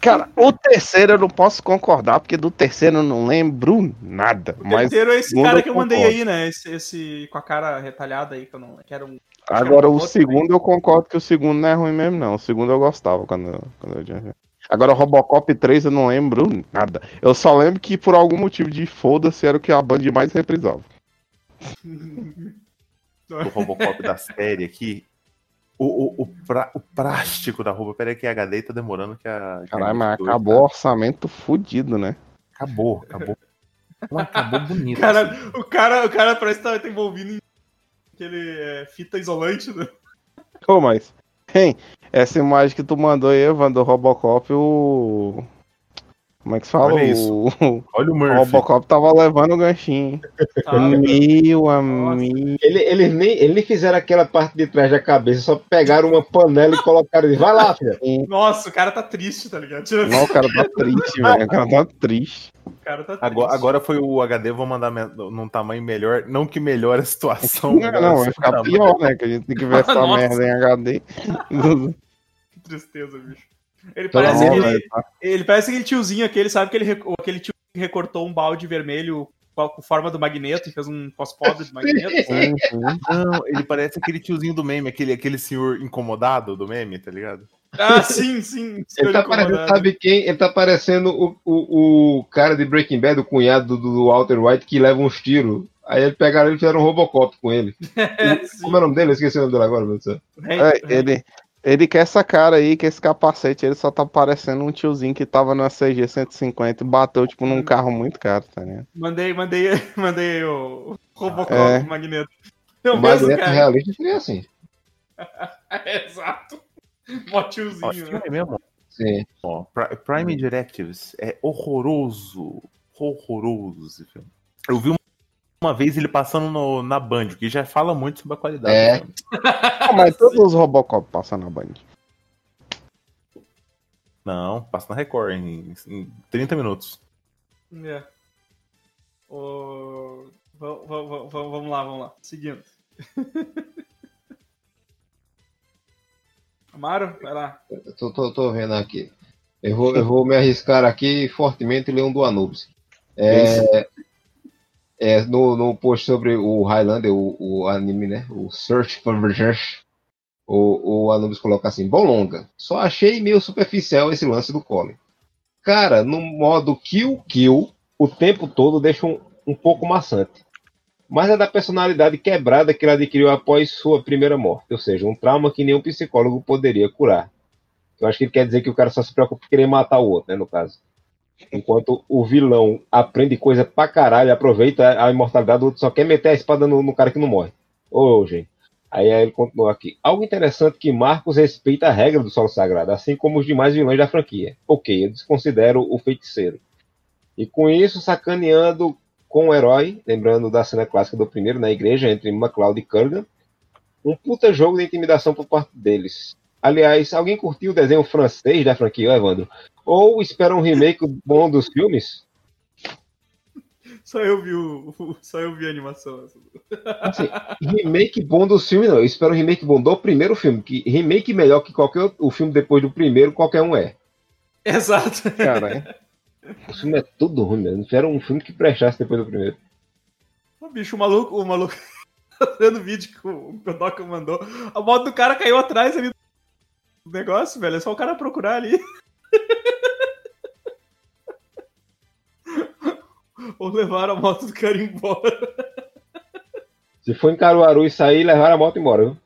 [0.00, 4.54] Cara, o terceiro eu não posso concordar, porque do terceiro eu não lembro nada.
[4.60, 6.16] O Mas terceiro é esse cara que eu mandei concordo.
[6.18, 6.48] aí, né?
[6.48, 8.76] Esse, esse com a cara retalhada aí, que eu não.
[8.84, 9.18] Que era um.
[9.48, 12.34] agora o outro segundo eu concordo que o segundo não é ruim mesmo, não.
[12.34, 14.34] O segundo eu gostava quando, eu- quando eu tinha.
[14.68, 17.00] Agora o Robocop 3 eu não lembro nada.
[17.22, 20.32] Eu só lembro que por algum motivo de foda-se era o que a Band mais
[20.32, 20.82] reprisava.
[21.84, 25.06] do Robocop da série aqui.
[25.78, 27.94] O, o, o, pra- o plástico da roupa.
[27.94, 29.62] Pera aí que a HD tá demorando que a.
[29.70, 32.12] Caralho, mas editora acabou o orçamento fudido, né?
[32.12, 33.36] tá- Acabou, acabou.
[34.10, 35.00] Não acabou bonito.
[35.00, 35.48] Cara, assim.
[35.54, 37.38] o, cara, o cara parece que tá envolvido em
[38.14, 39.70] aquele é, fita isolante.
[39.76, 39.86] Né?
[40.66, 41.14] Ô, mas.
[41.54, 41.76] Hein,
[42.12, 45.44] essa imagem que tu mandou aí, Evan, do Robocop, o.
[46.46, 46.94] Como é que se fala?
[46.94, 47.34] Olha isso.
[47.34, 47.84] O...
[47.92, 48.36] Olha o o Murphy.
[48.36, 50.12] Robocop tava levando o ganchinho.
[50.14, 50.20] hein?
[50.64, 50.78] Tá?
[50.78, 52.56] Meu amigo.
[52.62, 56.22] Ele, eles, nem, eles nem fizeram aquela parte de trás da cabeça, só pegaram uma
[56.22, 57.36] panela e colocaram.
[57.36, 57.98] Vai lá, filha.
[58.28, 59.90] Nossa, o cara tá triste, tá ligado?
[60.08, 61.44] Não, o cara tá triste, velho.
[61.44, 62.52] O cara tá triste.
[62.64, 63.18] O cara tá.
[63.20, 66.26] Agora, agora foi o HD, vou mandar num tamanho melhor.
[66.28, 67.74] Não que melhore a situação.
[67.74, 69.16] Não, não, vai ficar Não, pior, né?
[69.16, 71.02] Que a gente tem que ver essa merda em HD.
[72.52, 73.55] Que tristeza, bicho.
[73.94, 76.66] Ele parece, Não, aquele, velho, tá- ele parece aquele tiozinho aquele, sabe?
[76.66, 80.86] Aquele, reco- aquele tio que recortou um balde vermelho com forma do magneto e fez
[80.86, 82.10] um pós-pobre do magneto.
[82.10, 82.80] Sim, sim.
[83.08, 87.48] Não, ele parece aquele tiozinho do meme, aquele, aquele senhor incomodado do meme, tá ligado?
[87.78, 88.84] Ah, sim, sim.
[88.98, 90.22] Ele tá parecendo, sabe quem?
[90.26, 94.38] Ele tá parecendo o, o, o cara de Breaking Bad, o cunhado do, do Walter
[94.38, 95.66] White, que leva uns tiros.
[95.86, 97.74] Aí eles pegaram ele e fizeram um Robocop com ele.
[98.62, 99.10] Como é o nome dele?
[99.10, 100.20] Eu esqueci o nome dele agora, meu Deus do céu.
[100.48, 101.24] É, ele,
[101.66, 105.26] ele quer essa cara aí, que esse capacete, ele só tá parecendo um tiozinho que
[105.26, 108.86] tava na CG 150 e bateu, tipo, num carro muito caro, tá ligado?
[108.94, 111.80] Mandei, mandei, mandei o Robocop É.
[111.80, 112.28] do magneto.
[112.84, 113.50] É o mesmo, Magneto cara.
[113.52, 114.44] realista seria assim.
[116.06, 116.60] Exato.
[117.30, 117.88] Mó Ó, tiozinho.
[117.88, 117.94] né?
[117.94, 118.60] filme é mesmo.
[118.88, 119.24] Sim.
[119.42, 122.62] Ó, Pri- Prime Directives é horroroso.
[122.98, 124.28] Horroroso esse filme.
[124.68, 124.98] Eu vi uma
[125.76, 128.98] vez ele passando no- na Band, o que já fala muito sobre a qualidade É.
[129.00, 129.14] do filme.
[129.80, 131.74] Ah, mas todos os Robocop passam na Band.
[134.24, 137.00] Não, passa na Record em, em 30 minutos.
[137.84, 138.02] É.
[139.28, 140.26] O...
[140.54, 142.12] va- va- va- va- Vamos lá, vamos lá.
[142.22, 142.62] Seguindo.
[146.72, 147.60] Amaro, vai lá.
[147.98, 149.10] Tô, tô, tô vendo aqui.
[149.62, 152.68] Eu vou, eu vou me arriscar aqui fortemente e ler um do Anubis.
[153.16, 153.88] É,
[154.98, 158.26] é, no, no post sobre o Highlander, o, o anime, né?
[158.30, 159.78] O Search for Vengeance,
[160.46, 164.96] o, o Anubis coloca assim: Bom longa, só achei meio superficial esse lance do Colin.
[165.62, 170.44] Cara, no modo kill, kill, o tempo todo deixa um, um pouco maçante.
[171.08, 175.14] Mas é da personalidade quebrada que ele adquiriu após sua primeira morte, ou seja, um
[175.14, 177.30] trauma que nenhum psicólogo poderia curar.
[178.00, 179.98] Eu acho que ele quer dizer que o cara só se preocupa em querer matar
[179.98, 180.78] o outro, né, no caso.
[181.52, 186.30] Enquanto o vilão aprende coisa pra caralho, aproveita a imortalidade, o outro só quer meter
[186.30, 187.52] a espada no, no cara que não morre.
[187.90, 188.48] Ô, gente.
[188.90, 189.98] Aí, ele continua aqui.
[190.02, 193.98] Algo interessante que Marcos respeita a regra do solo sagrado, assim como os demais vilões
[193.98, 194.56] da franquia.
[194.66, 196.58] Ok, eu desconsidero o feiticeiro.
[197.36, 198.96] E com isso, sacaneando
[199.28, 203.26] com o herói, lembrando da cena clássica do primeiro na igreja entre MacLeod e Kurgan,
[204.04, 206.36] um puta jogo de intimidação por parte deles.
[206.66, 209.48] Aliás, alguém curtiu o desenho francês da franquia, Evandro?
[209.84, 212.24] Ou espera um remake bom dos filmes?
[214.02, 214.94] Só eu vi o.
[214.98, 216.26] o- Só eu vi a animação.
[217.00, 217.28] Assim,
[217.60, 218.96] remake bom dos filmes, não.
[218.98, 220.60] Eu espero um remake bom do primeiro filme.
[220.62, 223.94] Que remake melhor que qualquer outro, o filme depois do primeiro, qualquer um é.
[224.64, 225.30] Exato.
[225.36, 225.96] Cara,
[226.68, 227.82] O filme é tudo ruim mesmo.
[227.82, 229.56] Espero um filme que prestasse depois do primeiro.
[230.60, 231.74] Ô, bicho, o maluco, o maluco
[232.38, 234.40] tá vendo o vídeo que o Godoka mandou.
[234.74, 236.10] A moto do cara caiu atrás ali
[237.10, 237.76] negócio, velho.
[237.76, 238.80] É só o cara procurar ali.
[243.58, 245.54] Ou levaram a moto do cara embora.
[247.02, 249.16] Se for em Caruaru e sair, levaram a moto embora, viu?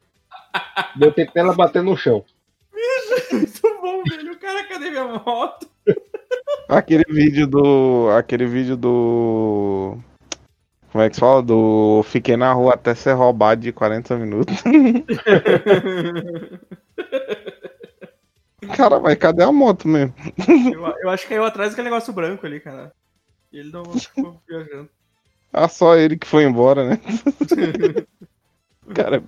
[0.96, 2.24] Deu tempo dela bater no chão.
[3.32, 4.32] Muito bom, velho.
[4.32, 5.68] O cara, cadê minha moto?
[6.68, 8.10] Aquele vídeo do.
[8.16, 9.96] Aquele vídeo do.
[10.92, 11.42] Como é que se fala?
[11.42, 12.02] Do.
[12.04, 14.56] Fiquei na rua até ser roubado de 40 minutos.
[18.76, 20.14] Cara, mas cadê a moto mesmo?
[20.72, 22.92] Eu, eu acho que caiu atrás daquele negócio branco ali, cara.
[23.52, 24.88] E ele não ficou viajando.
[25.52, 27.00] Ah, só ele que foi embora, né?
[28.94, 29.22] Cara,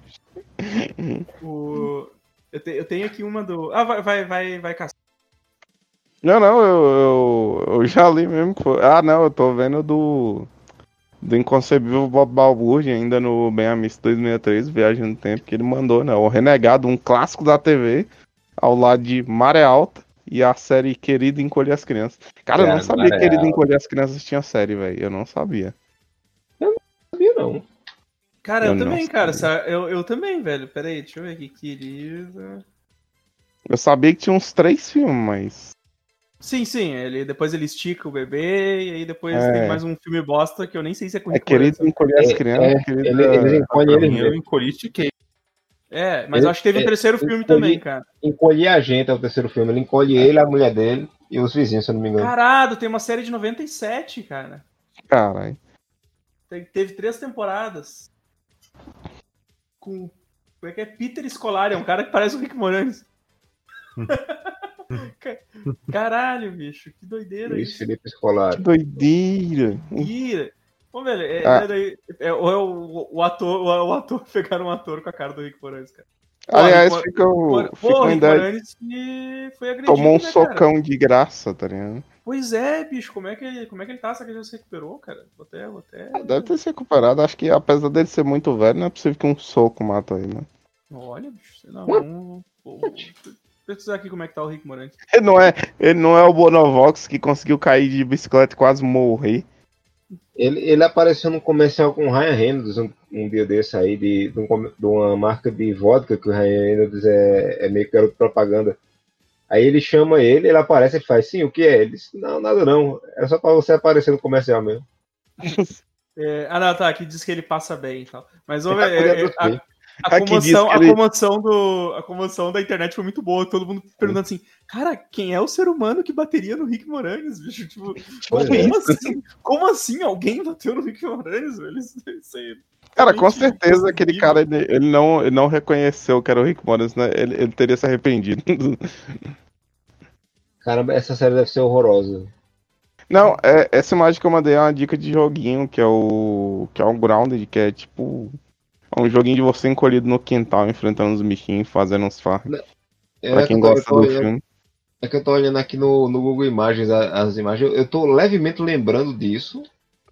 [1.42, 2.08] O...
[2.52, 3.72] Eu, te- eu tenho aqui uma do.
[3.72, 4.94] Ah, vai, vai, vai, vai caçar.
[6.22, 6.84] Não, não, eu,
[7.66, 8.54] eu, eu já li mesmo.
[8.60, 10.46] foi- Ah, não, eu tô vendo do.
[11.20, 16.02] Do Inconcebível Bob Balbúrdia, ainda no Bem Amisto 2003, Viagem no Tempo, que ele mandou,
[16.02, 16.12] né?
[16.14, 18.08] O Renegado, um clássico da TV,
[18.62, 22.20] ao lado de Maré Alta e a série Querido Encolher as Crianças.
[22.44, 23.44] Cara, eu não sabia Maré que Querido.
[23.46, 25.02] Encolher as Crianças tinha série, velho.
[25.02, 25.74] Eu não sabia.
[26.60, 26.72] Não
[27.12, 27.62] sabia, não.
[28.40, 29.32] Cara, eu, Eu não também, cara.
[29.66, 30.68] Eu, eu também, velho.
[30.68, 31.48] Pera aí, deixa eu ver aqui.
[31.48, 32.64] Querida.
[33.68, 35.70] Eu sabia que tinha uns três filmes, mas.
[36.40, 36.92] Sim, sim.
[36.94, 39.52] Ele, depois ele estica o bebê, e aí depois É.
[39.52, 41.86] tem mais um filme bosta que eu nem sei se é com É Querido.
[41.86, 42.64] Encolher as É, Crianças.
[42.72, 45.10] é, querido, ele- eles encolhem ele Eu encolhi e estiquei.
[45.94, 48.04] É, mas Ele- eu acho que teve um é, terceiro ele filme também, cara.
[48.22, 49.70] Encolher a gente é o terceiro filme.
[49.72, 52.24] Ele encolhe ele, a mulher dele e os vizinhos, se eu não me engano.
[52.24, 54.64] Caralho, tem uma série de 97, cara.
[55.06, 55.56] Caralho.
[56.48, 58.10] Tem- teve três temporadas.
[59.78, 60.08] Com.
[60.60, 60.86] Como é que é?
[60.86, 63.04] Peter Scolari, é um cara que parece o Rick Moranis.
[65.20, 65.38] Ca-
[65.92, 67.78] Caralho, bicho, que doideira Luiz isso.
[67.78, 68.56] Felipe Escolar.
[68.56, 69.78] Que doideira.
[69.90, 70.52] Ira.
[70.92, 71.62] Ô, velho, é, Ah.
[71.64, 75.00] é daí- é- ou é o, o ator, ou é o ator pegaram um ator
[75.02, 76.06] com a cara do Rick Moranis, cara.
[76.46, 78.20] Pô, Aliás, Rick fica, o, fica Pô, uma Rick.
[78.20, 80.32] Moranis que foi agredido, Tomou um né, cara?
[80.32, 82.02] socão de graça, tá ligado?
[82.24, 84.12] Pois é, bicho, como é que, como é que ele tá?
[84.14, 85.24] Será que ele já se recuperou, cara?
[85.36, 86.22] Vou até, vou até...
[86.24, 87.20] Deve ter se recuperado.
[87.22, 90.34] Acho que apesar dele ser muito velho, não é possível que um soco mata ele,
[90.34, 90.42] né?
[90.92, 92.42] Olha, bicho, sei lá, vamos...
[93.66, 94.94] pesquisar aqui como é que tá o Rick Moranis.
[95.12, 98.84] Ele não é, ele não é o Bonovox que conseguiu cair de bicicleta e quase
[98.84, 99.44] morrer.
[100.34, 104.28] Ele, ele apareceu num comercial com o Ryan Reynolds um, um dia desse aí, de,
[104.28, 104.46] de, um
[104.78, 108.76] de uma marca de vodka que o Ryan Reynolds é, é meio que garoto propaganda.
[109.48, 111.82] Aí ele chama ele, ele aparece e faz, sim, o que é?
[111.82, 114.86] Ele disse, não, nada não, é só pra você aparecer no comercial mesmo.
[116.14, 118.28] É, ah, não, tá, aqui diz que ele passa bem e tal.
[118.46, 119.60] Mas, Ele tá cuidando é- dos
[120.02, 123.48] a, comoção, a, ele- comoção do, a comoção da internet foi muito boa.
[123.48, 127.40] Todo mundo perguntando assim, cara, quem é o ser humano que bateria no Rick Moranis,
[127.40, 127.66] bicho?
[127.68, 127.94] Tipo,
[128.28, 128.68] como, é.
[128.78, 129.22] assim?
[129.42, 131.78] Como assim alguém bateu no Rick Moranis, velho?
[132.36, 132.56] Aí.
[132.94, 136.64] Cara, com certeza aquele cara, ele, ele não, ele não reconheceu que era o Rick
[136.64, 137.10] Moranis, né?
[137.14, 138.42] Ele, ele teria se arrependido.
[140.60, 142.26] Caramba, essa série deve ser horrorosa.
[143.12, 146.66] Não, é, essa imagem que eu mandei é uma dica de joguinho, que é o.
[146.72, 148.32] que é o Grounded, que é tipo.
[148.96, 152.60] É um joguinho de você encolhido no quintal, enfrentando os bichinhos, fazendo uns fardos.
[153.22, 154.42] É, Pra quem que eu tô- gosta do olhando- filme.
[155.00, 158.06] É que eu tô olhando aqui no, no Google Imagens as imagens, eu, eu tô
[158.06, 159.62] levemente lembrando disso.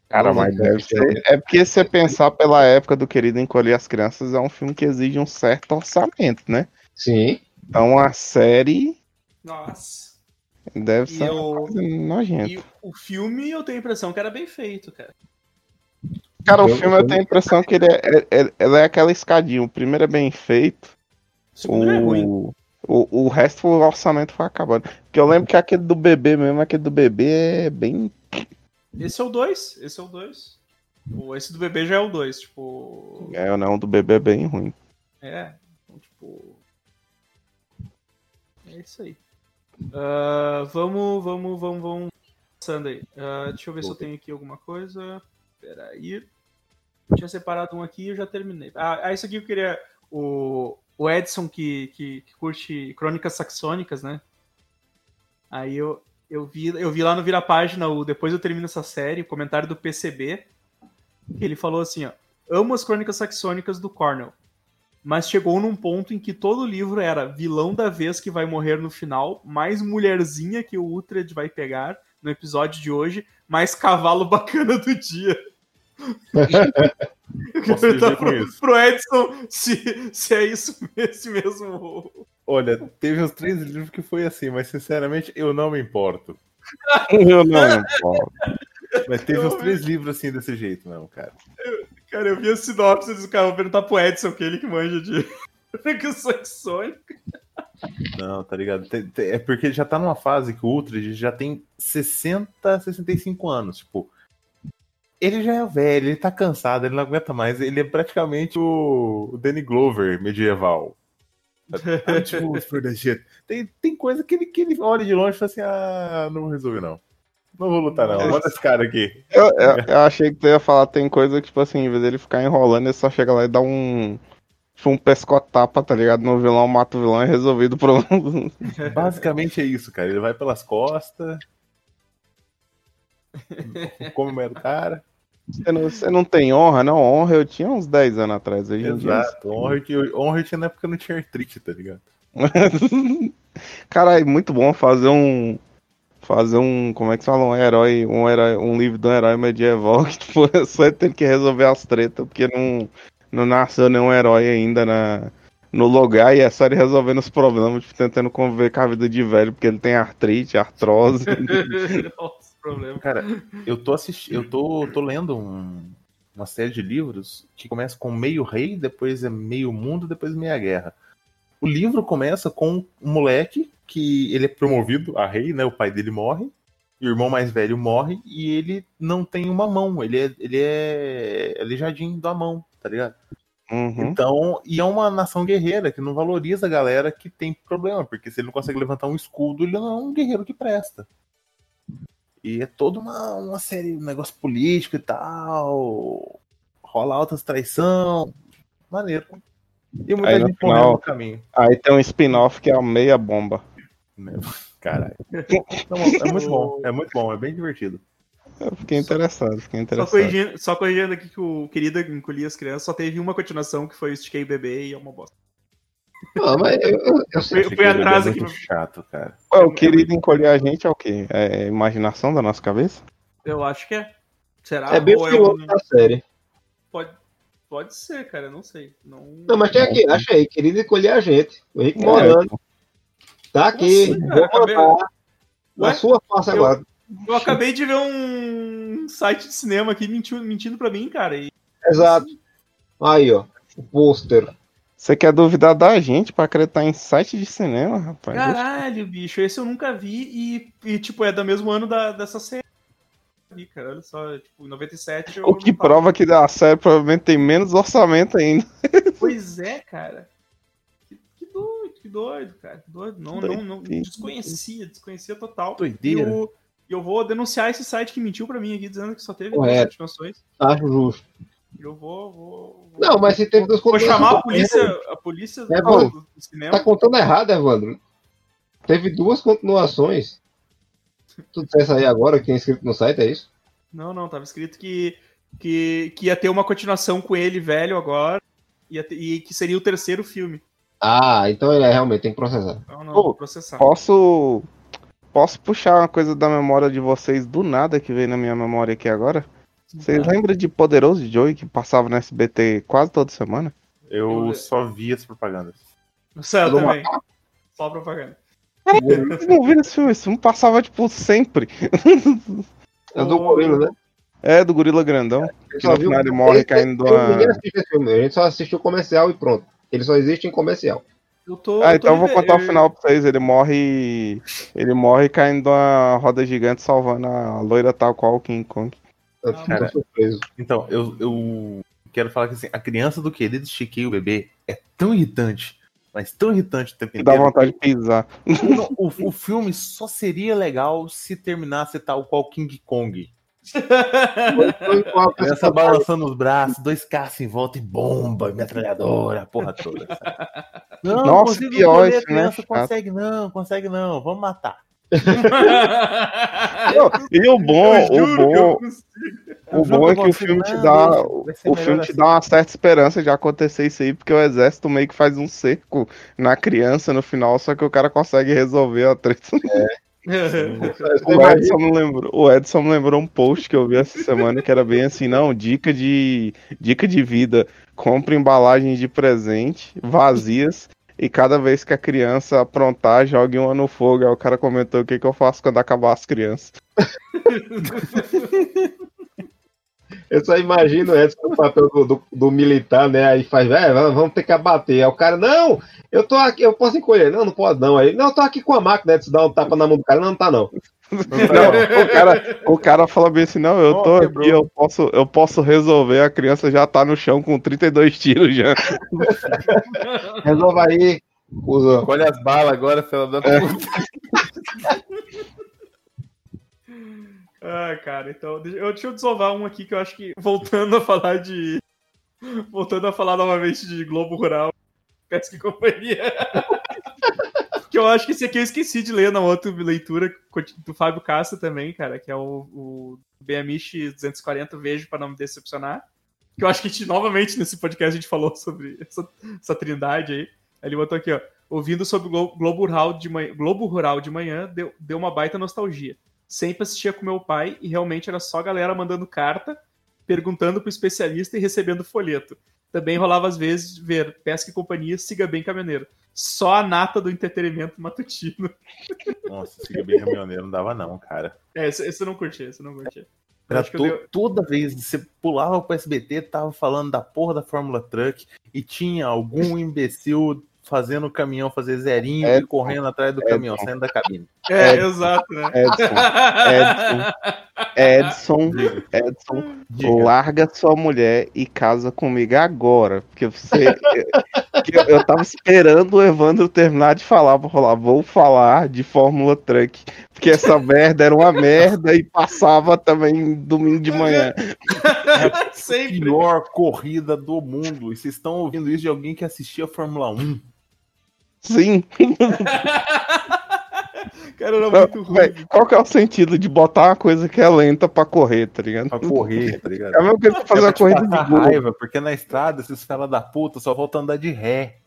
[0.08, 1.22] Cara, mas deve ser.
[1.26, 4.74] É porque se você pensar pela época do Querido Encolher as Crianças, é um filme
[4.74, 6.66] que exige um certo orçamento, né?
[6.94, 7.38] Sim.
[7.68, 8.98] Então a série
[9.44, 10.10] Nossa.
[10.74, 11.68] deve E ser eu-
[12.00, 12.50] nojenta.
[12.50, 15.14] E o filme eu tenho a impressão que era bem feito, cara.
[16.44, 18.76] Cara, o eu- filme eu eu- tenho a impressão que ele é, é, é- ele
[18.76, 19.62] é aquela escadinha.
[19.62, 20.96] O primeiro é bem feito,
[21.54, 22.24] O segundo já é ruim.
[22.24, 22.54] o,
[22.86, 24.82] o, o resto o orçamento foi acabando.
[25.04, 28.10] Porque eu lembro que aquele do bebê mesmo, aquele do bebê é bem.
[28.98, 29.78] Esse é o 2.
[29.82, 30.58] Esse é o 2.
[31.36, 32.40] Esse do bebê já é o 2.
[32.40, 33.30] Tipo.
[33.32, 34.72] É, não, o do bebê é bem ruim.
[35.20, 35.52] É.
[35.84, 36.56] Então, tipo.
[38.66, 39.16] É isso aí.
[39.92, 42.10] Ah, vamos, vamos, vamos, vamos.
[42.58, 43.02] Passando aí.
[43.16, 45.22] Ah, deixa eu ver se eu tenho aqui alguma coisa.
[45.60, 46.26] Peraí.
[47.08, 48.72] Eu tinha separado um aqui e eu já terminei.
[48.74, 49.78] Ah, ah, isso aqui eu queria.
[50.10, 54.20] O, o Edson, que, que, que curte crônicas saxônicas, né?
[55.50, 58.82] Aí eu, eu, vi, eu vi lá no Vira Página, o Depois eu termino essa
[58.82, 60.46] série, o comentário do PCB,
[61.36, 62.12] que ele falou assim: ó,
[62.50, 64.32] amo as crônicas saxônicas do Cornell
[65.02, 68.78] mas chegou num ponto em que todo livro era vilão da vez que vai morrer
[68.78, 74.26] no final, mais mulherzinha que o Uhtred vai pegar no episódio de hoje, mais cavalo
[74.26, 75.36] bacana do dia.
[77.54, 82.26] Eu perguntar com pro, pro Edson se, se é isso esse mesmo.
[82.46, 86.36] Olha, teve uns três livros que foi assim, mas sinceramente eu não me importo.
[87.10, 88.32] Eu não importo.
[89.08, 89.60] Mas teve Eu uns vi.
[89.60, 91.32] três livros assim desse jeito mesmo, cara.
[92.10, 94.66] Cara, eu vi a sinopse do cara, vou perguntar pro Edson, que é ele que
[94.66, 95.24] manja de
[95.82, 97.16] percussões sônicas.
[98.18, 98.86] Não, tá ligado?
[99.16, 103.78] É porque já tá numa fase que o Ultridge já tem 60, 65 anos.
[103.78, 104.10] Tipo,
[105.20, 107.60] ele já é velho, ele tá cansado, ele não aguenta mais.
[107.60, 110.96] Ele é praticamente o, o Danny Glover medieval.
[112.24, 112.52] Tipo.
[113.46, 116.42] Tem, tem coisa que ele, que ele olha de longe e fala assim: ah, não
[116.42, 117.00] vou resolver não.
[117.58, 118.18] Não vou lutar não.
[118.30, 119.24] Manda esse cara aqui.
[119.30, 122.02] Eu, eu- eu achei que tu ia falar, tem coisa que, tipo assim, em vez
[122.02, 124.18] dele ficar enrolando, ele só chega lá e dá um.
[124.74, 126.22] Tipo, um pescotapa, tá ligado?
[126.22, 128.50] No vilão, mata o vilão e resolvido o problema.
[128.94, 130.08] Basicamente é isso, cara.
[130.08, 131.38] Ele vai pelas costas.
[134.14, 135.04] Come o do cara.
[135.50, 136.96] Você não, você não tem honra, não?
[136.96, 138.70] Honra eu tinha uns 10 anos atrás.
[138.70, 139.12] Hoje em dia.
[139.12, 139.50] Exato.
[139.50, 142.00] Honra eu tinha- honra eu tinha na época que eu não tinha artrite, tá ligado?
[143.88, 145.58] Caralho, muito bom fazer um.
[146.20, 146.92] Fazer um.
[146.92, 147.44] Como é que se fala?
[147.44, 148.06] Um herói.
[148.06, 151.24] Um, herói, um livro de um herói medieval que tipo, é só ele tem que
[151.26, 152.88] resolver as tretas, porque não,
[153.32, 155.32] não nasceu nenhum herói ainda na,
[155.72, 159.08] no lugar e é só ele resolvendo os problemas, tipo, tentando conviver com a vida
[159.08, 161.24] de velho, porque ele tem artrite, artrose.
[162.60, 162.98] Problema.
[162.98, 163.24] Cara,
[163.66, 164.34] eu tô assistindo.
[164.34, 165.90] Eu tô, tô lendo um-
[166.34, 170.58] uma série de livros que começa com meio rei, depois é meio mundo, depois meia
[170.58, 170.94] guerra.
[171.60, 175.64] O livro começa com um moleque que ele é promovido a rei, né?
[175.64, 176.50] O pai dele morre,
[177.00, 180.58] e o irmão mais velho morre, e ele não tem uma mão, ele é, ele
[180.60, 183.14] é aleijadinho da mão, tá ligado?
[183.70, 184.10] Uhum.
[184.10, 188.30] Então, e é uma nação guerreira que não valoriza a galera que tem problema, porque
[188.30, 191.06] se ele não consegue levantar um escudo, ele não é um guerreiro que presta.
[192.42, 196.40] E é toda uma, uma série, um negócio político e tal.
[196.82, 198.32] Rola altas traição.
[198.90, 199.26] Maneiro.
[200.06, 201.42] E muita Aí no gente final- no caminho.
[201.54, 203.62] Aí tem um spin-off que é a meia bomba.
[204.80, 205.14] Caralho.
[205.32, 208.00] É muito bom, é muito bom, é bem divertido.
[208.58, 210.10] Eu fiquei interessado, fiquei Só interessado.
[210.10, 213.94] corrigindo, só corrigindo aqui que o querido encolhia as crianças, só teve uma continuação que
[213.96, 215.34] foi o Estiquei Bebê e é uma bosta.
[216.36, 217.64] Não, mas eu, eu, eu sei.
[217.64, 218.40] Fui, fui atrás é aqui.
[218.40, 219.36] muito chato, cara.
[219.54, 221.26] Ué, o querido encolher a gente é o quê?
[221.30, 223.02] É imaginação da nossa cabeça?
[223.44, 224.14] Eu acho que é.
[224.62, 224.94] Será?
[224.94, 226.22] É bem o piloto um- da série.
[226.92, 227.10] Pode,
[227.68, 228.94] pode ser, cara, eu não sei.
[229.04, 229.24] Não...
[229.48, 231.62] Não, mas tem aqui, acha aí, querido escolher a gente.
[231.74, 232.60] O Henrique Morano.
[233.52, 234.16] Tá aqui.
[234.18, 235.06] Cara, vou acabei- mandar
[235.76, 236.82] na sua face Eu- agora.
[237.26, 241.36] Eu acabei de ver um site de cinema aqui mentindo, mentindo pra mim, cara.
[241.36, 241.50] E...
[241.86, 242.26] Exato.
[243.02, 243.44] Aí, ó.
[243.76, 244.48] O pôster.
[245.00, 248.36] Você quer duvidar da gente pra acreditar em site de cinema, rapaz?
[248.36, 252.38] Caralho, bicho, esse eu nunca vi e, e, tipo, é do mesmo ano da, dessa
[252.38, 252.62] série.
[253.74, 257.38] Cara, olha só, tipo, em 97 eu O que prova que a série provavelmente tem
[257.38, 258.66] menos orçamento ainda.
[259.18, 260.28] Pois é, cara.
[261.08, 262.76] Que, que doido, que doido, cara.
[262.84, 263.18] Que doido.
[263.18, 265.76] Não, não, não, desconhecia, desconhecia total.
[265.76, 266.28] E Doideira.
[266.28, 266.52] eu,
[266.90, 269.48] e eu vou denunciar esse site que mentiu pra mim aqui, dizendo que só teve
[269.48, 269.92] duas Correto.
[269.92, 270.44] continuações.
[270.58, 271.24] Acho justo.
[271.78, 275.62] Eu vou, vou, vou- Não, mas se teve duas Vou chamar a polícia, a polícia
[275.70, 276.72] É, do, do cinema.
[276.72, 277.98] Tá contando errado, Evandro.
[278.86, 280.40] Teve duas continuações.
[281.52, 283.50] Tu dissesse aí agora que tem escrito no site, é isso?
[283.92, 285.16] Não, não, tava escrito que,
[285.58, 288.42] que, que ia ter uma continuação com ele velho agora
[288.90, 290.60] ia ter- e que seria o terceiro filme.
[291.00, 292.78] Ah, então ele é, realmente tem que processar.
[292.86, 293.78] Não, não, Pô, vou processar.
[293.78, 294.62] Posso.
[295.32, 298.92] Posso puxar uma coisa da memória de vocês do nada que veio na minha memória
[298.94, 299.44] aqui agora?
[299.94, 303.74] Vocês lembram de Poderoso Joey que passava no SBT quase toda semana?
[304.08, 305.74] Eu Eu- só vi as propagandas.
[306.42, 307.02] Certo, Todo também.
[307.72, 308.36] Só propaganda.
[308.86, 310.10] Vocês não viram esse filme?
[310.12, 311.68] Esse filme passava, tipo, sempre.
[313.14, 313.88] É do Gorila, né?
[314.42, 315.42] É, do Gorila Grandão.
[315.42, 318.34] Ele Que no final ele morre caindo esse- uma- Ninguém assiste esse filme, a gente
[318.34, 319.64] só assiste o comercial e pronto.
[319.90, 321.02] Ele só existe em comercial.
[321.46, 323.24] Eu tô, Ah, eu tô então eu vou contar o eu- final pra vocês.
[323.24, 324.40] Ele morre.
[324.76, 328.96] Ele morre caindo uma roda gigante salvando a loira tal qual o King Kong.
[329.42, 329.88] Eu cara.
[329.88, 330.40] surpreso.
[330.58, 331.80] Então, eu, eu
[332.12, 335.78] quero falar que assim, a criança do querido Chiquei o bebê é tão irritante,
[336.12, 337.44] mas tão irritante o tempo Que dá inteiro.
[337.50, 338.26] vontade de pisar.
[338.46, 343.30] Não, o, o filme só seria legal se terminasse tal qual King Kong.
[345.36, 350.06] Criança balançando os braços, dois caças em volta e bomba, metralhadora, porra toda.
[351.04, 352.66] Não, Nossa, consigo pior a criança né?
[352.66, 354.78] consegue não, consegue não, vamos matar.
[356.94, 358.78] Não, e o bom, o bom,
[359.72, 361.22] o bom é que o filme te dá.
[361.64, 365.08] O filme te dá uma certa esperança de acontecer isso aí, porque o exército meio
[365.08, 366.08] que faz um cerco
[366.38, 369.48] na criança no final, só que o cara consegue resolver a treta.
[370.26, 374.60] O Edson, me lembrou, o Edson me lembrou um post que eu vi essa semana
[374.60, 377.66] que era bem assim, não, dica de dica de vida,
[377.96, 380.90] compre embalagens de presente vazias
[381.20, 384.24] e cada vez que a criança aprontar, jogue uma no fogo.
[384.24, 386.72] Aí o cara comentou o que, que eu faço quando acabar as crianças.
[390.28, 393.24] Eu só imagino Edson no papel do, do, do militar, né?
[393.24, 395.02] Aí faz, é, vamos ter que abater.
[395.02, 397.32] Aí o cara, não, eu tô aqui, eu posso encolher.
[397.32, 397.98] Não, não pode não.
[397.98, 400.04] Aí, não, eu tô aqui com a máquina, Edson dá um tapa na mão do
[400.04, 400.20] cara.
[400.20, 400.70] Não, não tá não.
[401.10, 401.18] Não,
[402.04, 405.26] o cara, o cara fala bem assim, não, eu tô Oh, aqui, eu posso, eu
[405.26, 408.74] posso resolver, a criança já tá no chão com 32 tiros já.
[410.44, 411.20] Resolva aí,
[411.64, 412.04] cuzão.
[412.06, 413.50] Olha as balas agora, filha da puta.
[417.62, 418.60] Ah, cara, então.
[418.62, 420.32] Deixa eu, deixa eu desovar um aqui que eu acho que.
[420.38, 421.78] Voltando a falar de.
[422.70, 424.72] Voltando a falar novamente de Globo Rural.
[425.28, 426.32] Pesca e companhia.
[427.90, 430.32] Que eu acho que esse aqui eu esqueci de ler na outra leitura
[430.86, 435.36] do Fábio Castro também, cara, que é o, o BMX 240 Vejo para não me
[435.36, 436.02] decepcionar.
[436.56, 439.26] Que eu acho que a gente, novamente nesse podcast a gente falou sobre essa,
[439.60, 440.48] essa trindade aí.
[440.82, 441.40] Ele botou aqui, ó.
[441.68, 445.32] Ouvindo sobre o Glo- Globo Rural de manhã, Globo Rural de manhã deu, deu uma
[445.32, 446.16] baita nostalgia.
[446.48, 449.78] Sempre assistia com meu pai e realmente era só galera mandando carta,
[450.26, 452.56] perguntando pro especialista e recebendo folheto.
[452.92, 456.06] Também rolava às vezes ver Pesca e Companhia, Siga Bem Caminhoneiro.
[456.32, 458.70] Só a nata do entretenimento matutino.
[459.48, 461.56] Nossa, siga bem caminhoneiro, não dava não, cara.
[461.74, 463.26] É, esse, esse eu não curti, esse eu não curti.
[463.68, 468.00] Era to- Toda vez que você pulava pro SBT, tava falando da porra da Fórmula
[468.00, 473.42] Truck e tinha algum imbecil fazendo o caminhão fazer zerinho É, e correndo atrás do
[473.42, 474.48] é, caminhão, saindo da cabine.
[474.68, 475.04] É, É.
[475.04, 475.70] exato, né?
[475.74, 476.14] Edson,
[476.70, 477.32] Edson,
[477.96, 480.24] Diga, Edson, diga.
[480.24, 483.22] larga sua mulher e casa comigo agora.
[483.22, 483.94] Porque você.
[484.84, 489.02] que eu, eu tava esperando o Evandro terminar de falar pra falar, vou falar de
[489.02, 490.04] Fórmula Truck.
[490.32, 494.52] Porque essa merda era uma merda e passava também domingo de manhã.
[495.72, 496.20] Sempre.
[496.20, 498.12] Pior corrida do mundo.
[498.12, 500.60] E vocês estão ouvindo isso de alguém que assistia a Fórmula 1.
[501.60, 502.04] Sim.
[504.60, 505.38] Cara, era muito ruim.
[505.38, 508.66] Véi, qual que é o sentido de botar uma coisa que é lenta pra correr,
[508.66, 509.08] tá ligado?
[509.08, 510.14] Pra correr, tá ligado?
[510.14, 511.60] É a mesma coisa que fazer uma te corrida de gol.
[511.60, 514.98] raiva, porque na estrada, esses fela da puta só voltam a andar de ré.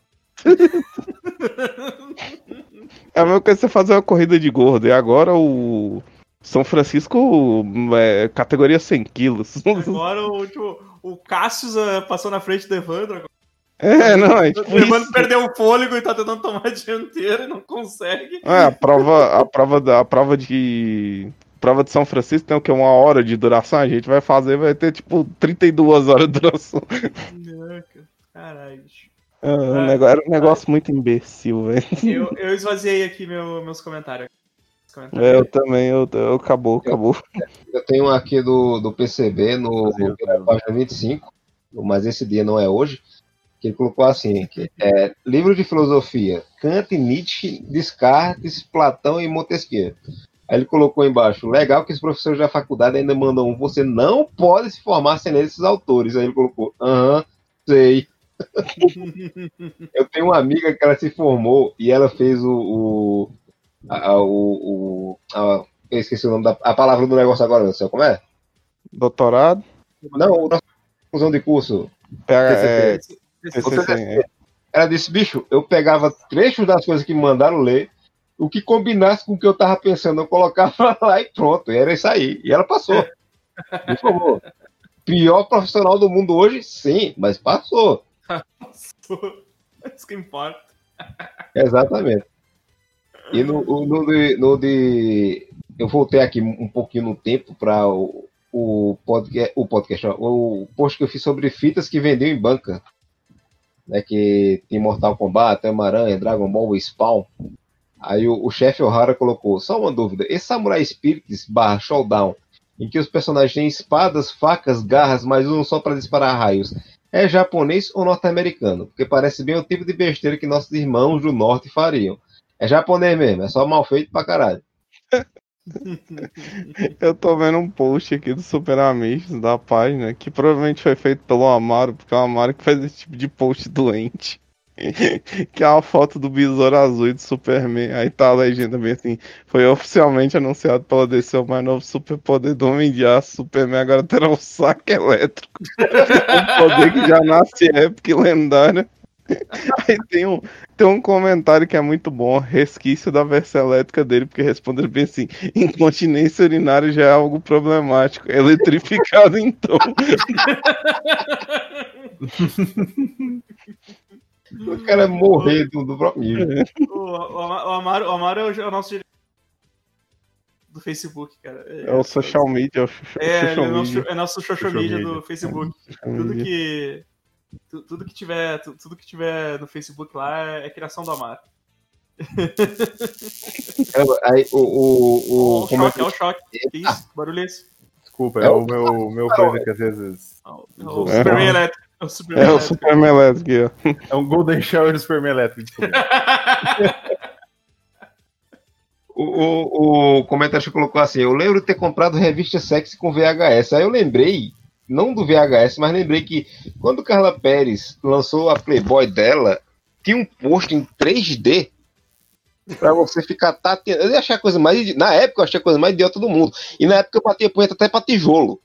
[3.14, 4.88] É a mesma coisa que você fazer uma corrida de gordo.
[4.88, 6.02] E agora o
[6.42, 7.64] São Francisco
[7.96, 9.62] é categoria 100 quilos.
[9.64, 13.22] Agora o, tipo, o Cassius ah, passou na frente do Evandro.
[13.84, 15.12] É, não, é tipo O isso.
[15.12, 18.40] perdeu o fôlego e tá tentando tomar a dianteira e não consegue.
[18.44, 21.28] É, a prova, a prova da a prova de
[21.60, 24.56] prova de São Francisco tem o que uma hora de duração, a gente vai fazer
[24.56, 26.82] vai ter tipo 32 horas de duração.
[28.32, 29.08] Caralho, bicho.
[29.42, 31.84] É, um nego- era um negócio muito imbecil, velho.
[32.02, 34.28] Eu, eu esvaziei aqui meu- meus comentários.
[34.88, 35.28] Os comentários.
[35.28, 37.16] É, eu também, eu, eu acabou, acabou.
[37.72, 39.90] Eu tenho um aqui do, do PCB no
[40.26, 41.32] na página 25,
[41.72, 43.00] mas esse dia não é hoje,
[43.64, 49.94] que ele colocou assim, que é livro de filosofia, Kant, Nietzsche, Descartes, Platão e Montesquieu.
[50.46, 54.26] Aí ele colocou embaixo, legal que os professores da faculdade ainda mandam um, você não
[54.26, 56.14] pode se formar sem ler esses autores.
[56.14, 57.24] Aí ele colocou, aham,
[57.66, 58.06] sei.
[59.94, 62.50] Eu tenho uma amiga que ela se formou e ela fez o.
[62.52, 63.30] o,
[63.88, 64.28] a, o,
[65.12, 68.02] o- a- eu esqueci o nome da a palavra do negócio agora, não sei como
[68.02, 68.20] é?
[68.92, 69.62] Doutorado,
[70.12, 70.62] Não, o nosso
[71.10, 71.88] conclusão de curso.
[72.26, 73.18] é, Esse-
[73.50, 74.24] TCC, é.
[74.72, 77.90] Ela disse, bicho, eu pegava trechos das coisas que me mandaram ler,
[78.36, 81.76] o que combinasse com o que eu tava pensando, eu colocava lá e pronto, e
[81.76, 82.40] era isso aí.
[82.42, 83.06] E ela passou.
[83.88, 84.42] Me formou.
[85.04, 88.02] Pior profissional do mundo hoje, sim, mas passou.
[89.94, 90.58] Isso que importa.
[91.54, 92.24] Exatamente.
[93.32, 95.46] E no, o- no, de, no de-
[95.78, 100.98] Eu voltei aqui um pouquinho no tempo para o, o podcast, o podcast, o post
[100.98, 102.82] que eu fiz sobre fitas que vendiam em banca.
[103.86, 107.24] Né, que tem Mortal Kombat, Homem-Aranha, Dragon Ball, Spawn.
[108.00, 112.34] Aí o, o chefe O'Hara colocou, só uma dúvida, esse Samurai Spirits barra Showdown,
[112.78, 116.74] em que os personagens têm espadas, facas, garras, mas usam só para disparar raios,
[117.12, 118.86] é japonês ou norte-americano?
[118.86, 122.18] Porque parece bem o tipo de besteira que nossos irmãos do norte fariam.
[122.58, 124.62] É japonês mesmo, é só mal feito pra caralho.
[127.00, 131.24] Eu tô vendo um post aqui do Super Amigos da página que provavelmente foi feito
[131.24, 134.40] pelo Amaro, porque é o Amaro que faz esse tipo de post doente.
[135.52, 137.92] que é uma foto do besouro azul e do Superman.
[137.92, 142.54] Aí tá a legenda bem assim: foi oficialmente anunciado pela DC o mais novo superpoder
[142.54, 143.36] do Homem de Aço.
[143.36, 145.62] Superman agora terá um saque elétrico.
[145.78, 148.88] um poder que já nasce épico e lendário.
[149.88, 150.40] Aí tem um,
[150.76, 155.04] tem um comentário que é muito bom, resquício da versão elétrica dele, porque responde bem
[155.04, 158.30] assim: incontinência urinária já é algo problemático.
[158.30, 159.78] Eletrificado então.
[164.68, 166.22] O cara morrer do, do próprio.
[166.88, 168.94] O, o, o Amaro, o Amaro é o, é o nosso
[170.68, 171.60] do Facebook, cara.
[171.86, 174.10] É o social media, é o social É, ele é nosso, media.
[174.10, 175.12] é nosso social, Social media, media.
[175.14, 175.72] do Facebook.
[176.02, 176.44] Tudo media.
[176.44, 177.04] que.
[177.70, 181.10] Tu- Tudo que tiver, tu- tudo que tiver no Facebook lá é, é criação do
[181.10, 181.40] Amar.
[184.24, 184.58] Aí o.
[184.58, 186.40] o, o o como é choque, que- é o choque.
[186.70, 187.08] Que isso?
[187.10, 187.66] Que barulho é esse?
[188.02, 190.40] Desculpa, é o meu, meu coisa que às vezes.
[190.46, 191.16] É o- é o É.
[191.18, 191.84] Superman elétrico.
[192.00, 192.68] É o Superman É o elétrico.
[193.38, 193.70] Superman.
[194.10, 195.64] É um Golden Shower do Superman elétrico.
[195.64, 195.90] Desculpa.
[199.16, 203.72] O, o, o comentarista colocou assim: Eu lembro de ter comprado revista sexy com VHS.
[203.72, 204.50] Aí eu lembrei,
[204.88, 206.46] não do VHS, mas lembrei que
[206.80, 209.58] quando Carla Pérez lançou a Playboy dela,
[210.02, 211.70] tinha um post em 3D
[212.78, 214.04] pra você ficar tateando.
[214.04, 214.94] Eu achar a coisa mais.
[214.96, 216.52] Na época eu achei a coisa mais idiota do mundo.
[216.78, 218.60] E na época eu batia punheta até pra tijolo.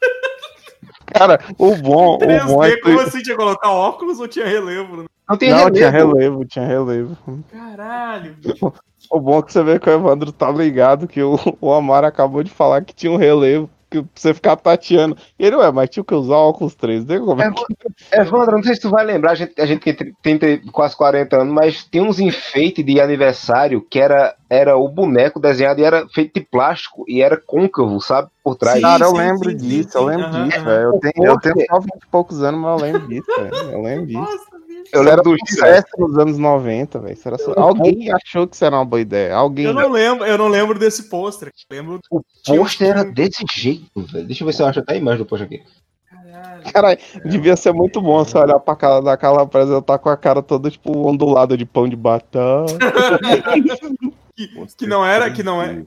[1.06, 2.80] Cara, o bom, o bom é 3D, que.
[2.82, 3.22] como assim?
[3.22, 4.98] Tinha que colocar óculos ou tinha relevo?
[4.98, 5.04] né?
[5.28, 5.74] Não tem Não, relevo.
[5.76, 7.44] tinha relevo, tinha relevo.
[7.50, 8.72] Caralho, bicho.
[9.10, 12.06] O bom é que você vê que o Evandro tá ligado que o, o Amaro
[12.06, 15.16] acabou de falar que tinha um relevo que pra você ficar tateando.
[15.38, 17.18] E ele, ué, mas tinha que usar óculos 3D?
[17.24, 17.64] Como é que...
[18.12, 20.96] Evandro, não sei se tu vai lembrar, a gente, a gente que tem, tem quase
[20.96, 25.84] 40 anos, mas tem uns enfeites de aniversário que era, era o boneco desenhado e
[25.84, 28.28] era feito de plástico e era côncavo, sabe?
[28.42, 28.76] Por trás.
[28.76, 30.08] Sim, Cara, eu sim, lembro sim, disso, sim, eu sim.
[30.08, 30.82] lembro disso, velho.
[30.82, 33.72] Eu tenho, eu tenho só 20 e poucos anos, mas eu lembro disso, velho.
[33.72, 34.20] Eu lembro disso.
[34.20, 34.49] Nossa.
[34.92, 37.16] Eu lembro do sucesso nos anos 90, velho.
[37.56, 39.34] Alguém achou que isso era uma boa ideia.
[39.34, 39.66] Alguém.
[39.66, 41.52] Eu não lembro, eu não lembro desse pôster.
[41.70, 42.00] Lembro.
[42.10, 44.26] O pôster era desse jeito, velho.
[44.26, 45.62] Deixa eu ver se eu acho até a imagem do pôster aqui.
[46.10, 46.72] Caralho.
[46.72, 50.08] Cara, devia ser muito bom você olhar pra cara da Carla e ela tá com
[50.08, 52.66] a cara toda, tipo, ondulada de pão de batata.
[54.36, 55.84] Que, que não era, que não é,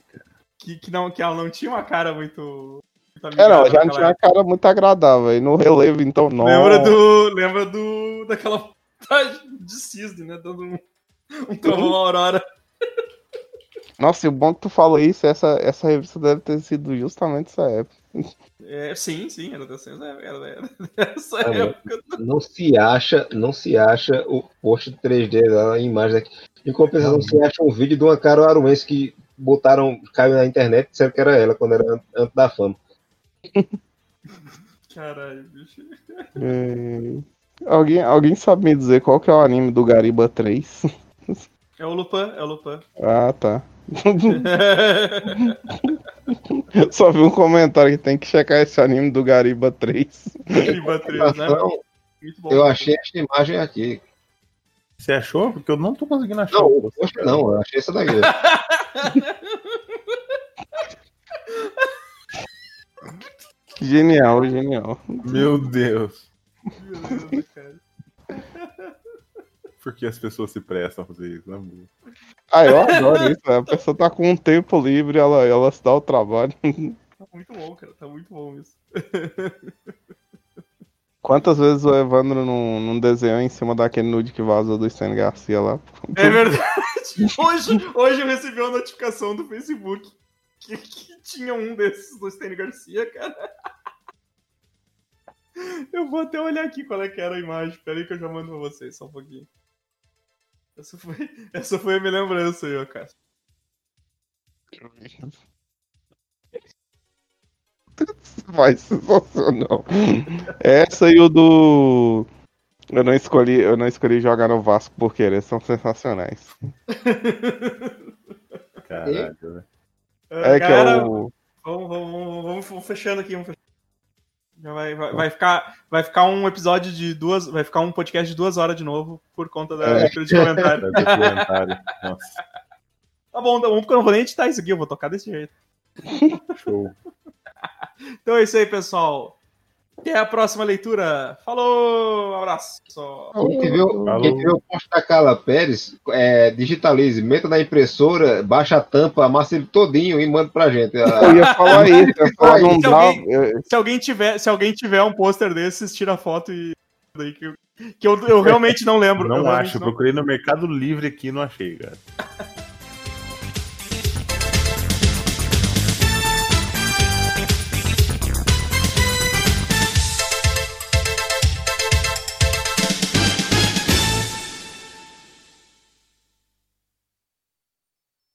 [0.59, 2.83] que, que não, que ela não tinha uma cara muito.
[3.23, 5.33] muito É, não, já não tinha uma cara muito agradável.
[5.33, 6.45] E no relevo, então, não.
[6.45, 7.33] Lembra do.
[7.33, 8.25] Lembra do.
[8.27, 8.69] daquela
[9.59, 10.37] de cisne, né?
[10.43, 10.77] Dando um,
[11.49, 12.43] um trovão aurora.
[13.99, 17.47] Nossa, e o bom que tu falou isso, essa, essa revista deve ter sido justamente
[17.47, 17.95] essa época.
[18.63, 21.99] É, sim, sim, era dessa, era, era dessa Ah, época.
[22.19, 26.29] Não se acha, não se acha o pôster 3D da imagem daqui.
[26.65, 30.91] Em compensação, você acha um vídeo de uma caruaruense que botaram, caiu na internet e
[30.91, 32.75] disseram que era ela quando era an- antes da fama.
[34.93, 35.81] Caralho, bicho.
[36.35, 37.17] É,
[37.65, 40.83] Alguém, alguém sabe me dizer qual que é o anime do Gariba 3?
[41.79, 42.79] É o Lupin, é o Lupin.
[43.01, 43.61] Ah, tá.
[46.91, 50.37] Só vi um comentário que tem que checar esse anime do Gariba 3.
[50.45, 51.47] Gariba 3, né?
[52.21, 52.53] Muito bom.
[52.53, 54.01] eu achei essa imagem aqui.
[54.97, 55.51] Você achou?
[55.51, 56.59] Porque eu não tô conseguindo achar.
[56.59, 58.13] Não, pôster não, eu achei essa daqui.
[63.81, 64.99] Genial, genial.
[65.07, 66.31] Meu Deus.
[66.63, 67.79] Beleza, cara.
[69.81, 71.49] Por que as pessoas se prestam a fazer isso?
[71.49, 71.87] Não, meu.
[72.51, 73.41] Ah, eu adoro isso.
[73.45, 73.57] né?
[73.57, 76.53] A pessoa tá com um tempo livre, ela, ela se dá o trabalho.
[77.19, 77.93] Tá muito bom, cara.
[77.93, 78.77] Tá muito bom isso.
[81.21, 85.13] Quantas vezes o Evandro não, não desenhou em cima daquele nude que vazou do Stan
[85.15, 85.79] Garcia lá?
[86.15, 86.61] É verdade.
[87.37, 90.11] Hoje, hoje eu recebi uma notificação do Facebook
[90.59, 93.35] que, que tinha um desses do Stênio Garcia, cara.
[95.93, 97.79] Eu vou até olhar aqui qual é que era a imagem.
[97.83, 99.47] Pera aí que eu já mando pra vocês, só um pouquinho.
[100.77, 101.15] Essa foi,
[101.53, 103.07] essa foi a minha lembrança aí, ó, cara.
[108.47, 109.85] Vai, sensacional.
[110.59, 112.25] Essa e o do.
[112.91, 116.55] Eu não escolhi, eu não escolhi jogar no Vasco por querer, são sensacionais.
[118.87, 119.65] Caralho, velho.
[120.29, 121.31] É que Galera, é o.
[121.63, 123.62] Vamos, vamos, vamos, vamos, vamos fechando aqui, vamos fechando.
[124.63, 127.47] Já vai, vai, vai, ficar, vai ficar um episódio de duas.
[127.47, 129.93] Vai ficar um podcast de duas horas de novo por conta da É.
[130.03, 130.91] leitura de comentário.
[133.31, 135.09] Tá bom, tá bom, porque eu não vou nem editar isso aqui, eu vou tocar
[135.09, 135.53] desse jeito.
[136.57, 136.89] show.
[138.21, 139.37] Então é isso aí, pessoal.
[139.97, 141.37] Até a próxima leitura.
[141.45, 142.35] Falou!
[142.35, 142.81] Abraço.
[142.89, 143.31] Só.
[143.47, 144.21] Quem tiver, o- Falou.
[144.21, 149.23] quem tiver o post da Carla Pérez, é, digitalize, meta na impressora, baixa a tampa,
[149.25, 150.95] amassa ele todinho e manda pra gente.
[150.97, 152.95] Eu A- ia falar isso, eu ia falar, não Se dá.
[152.97, 156.73] alguém- eu- Se alguém tiver, se alguém tiver um pôster desses, tira a foto e.
[157.15, 157.53] Que eu,
[157.99, 159.25] que eu, eu realmente não lembro.
[159.25, 159.79] eu Não realmente acho.
[159.79, 161.93] não- Procurei no Mercado Livre aqui e não achei, cara.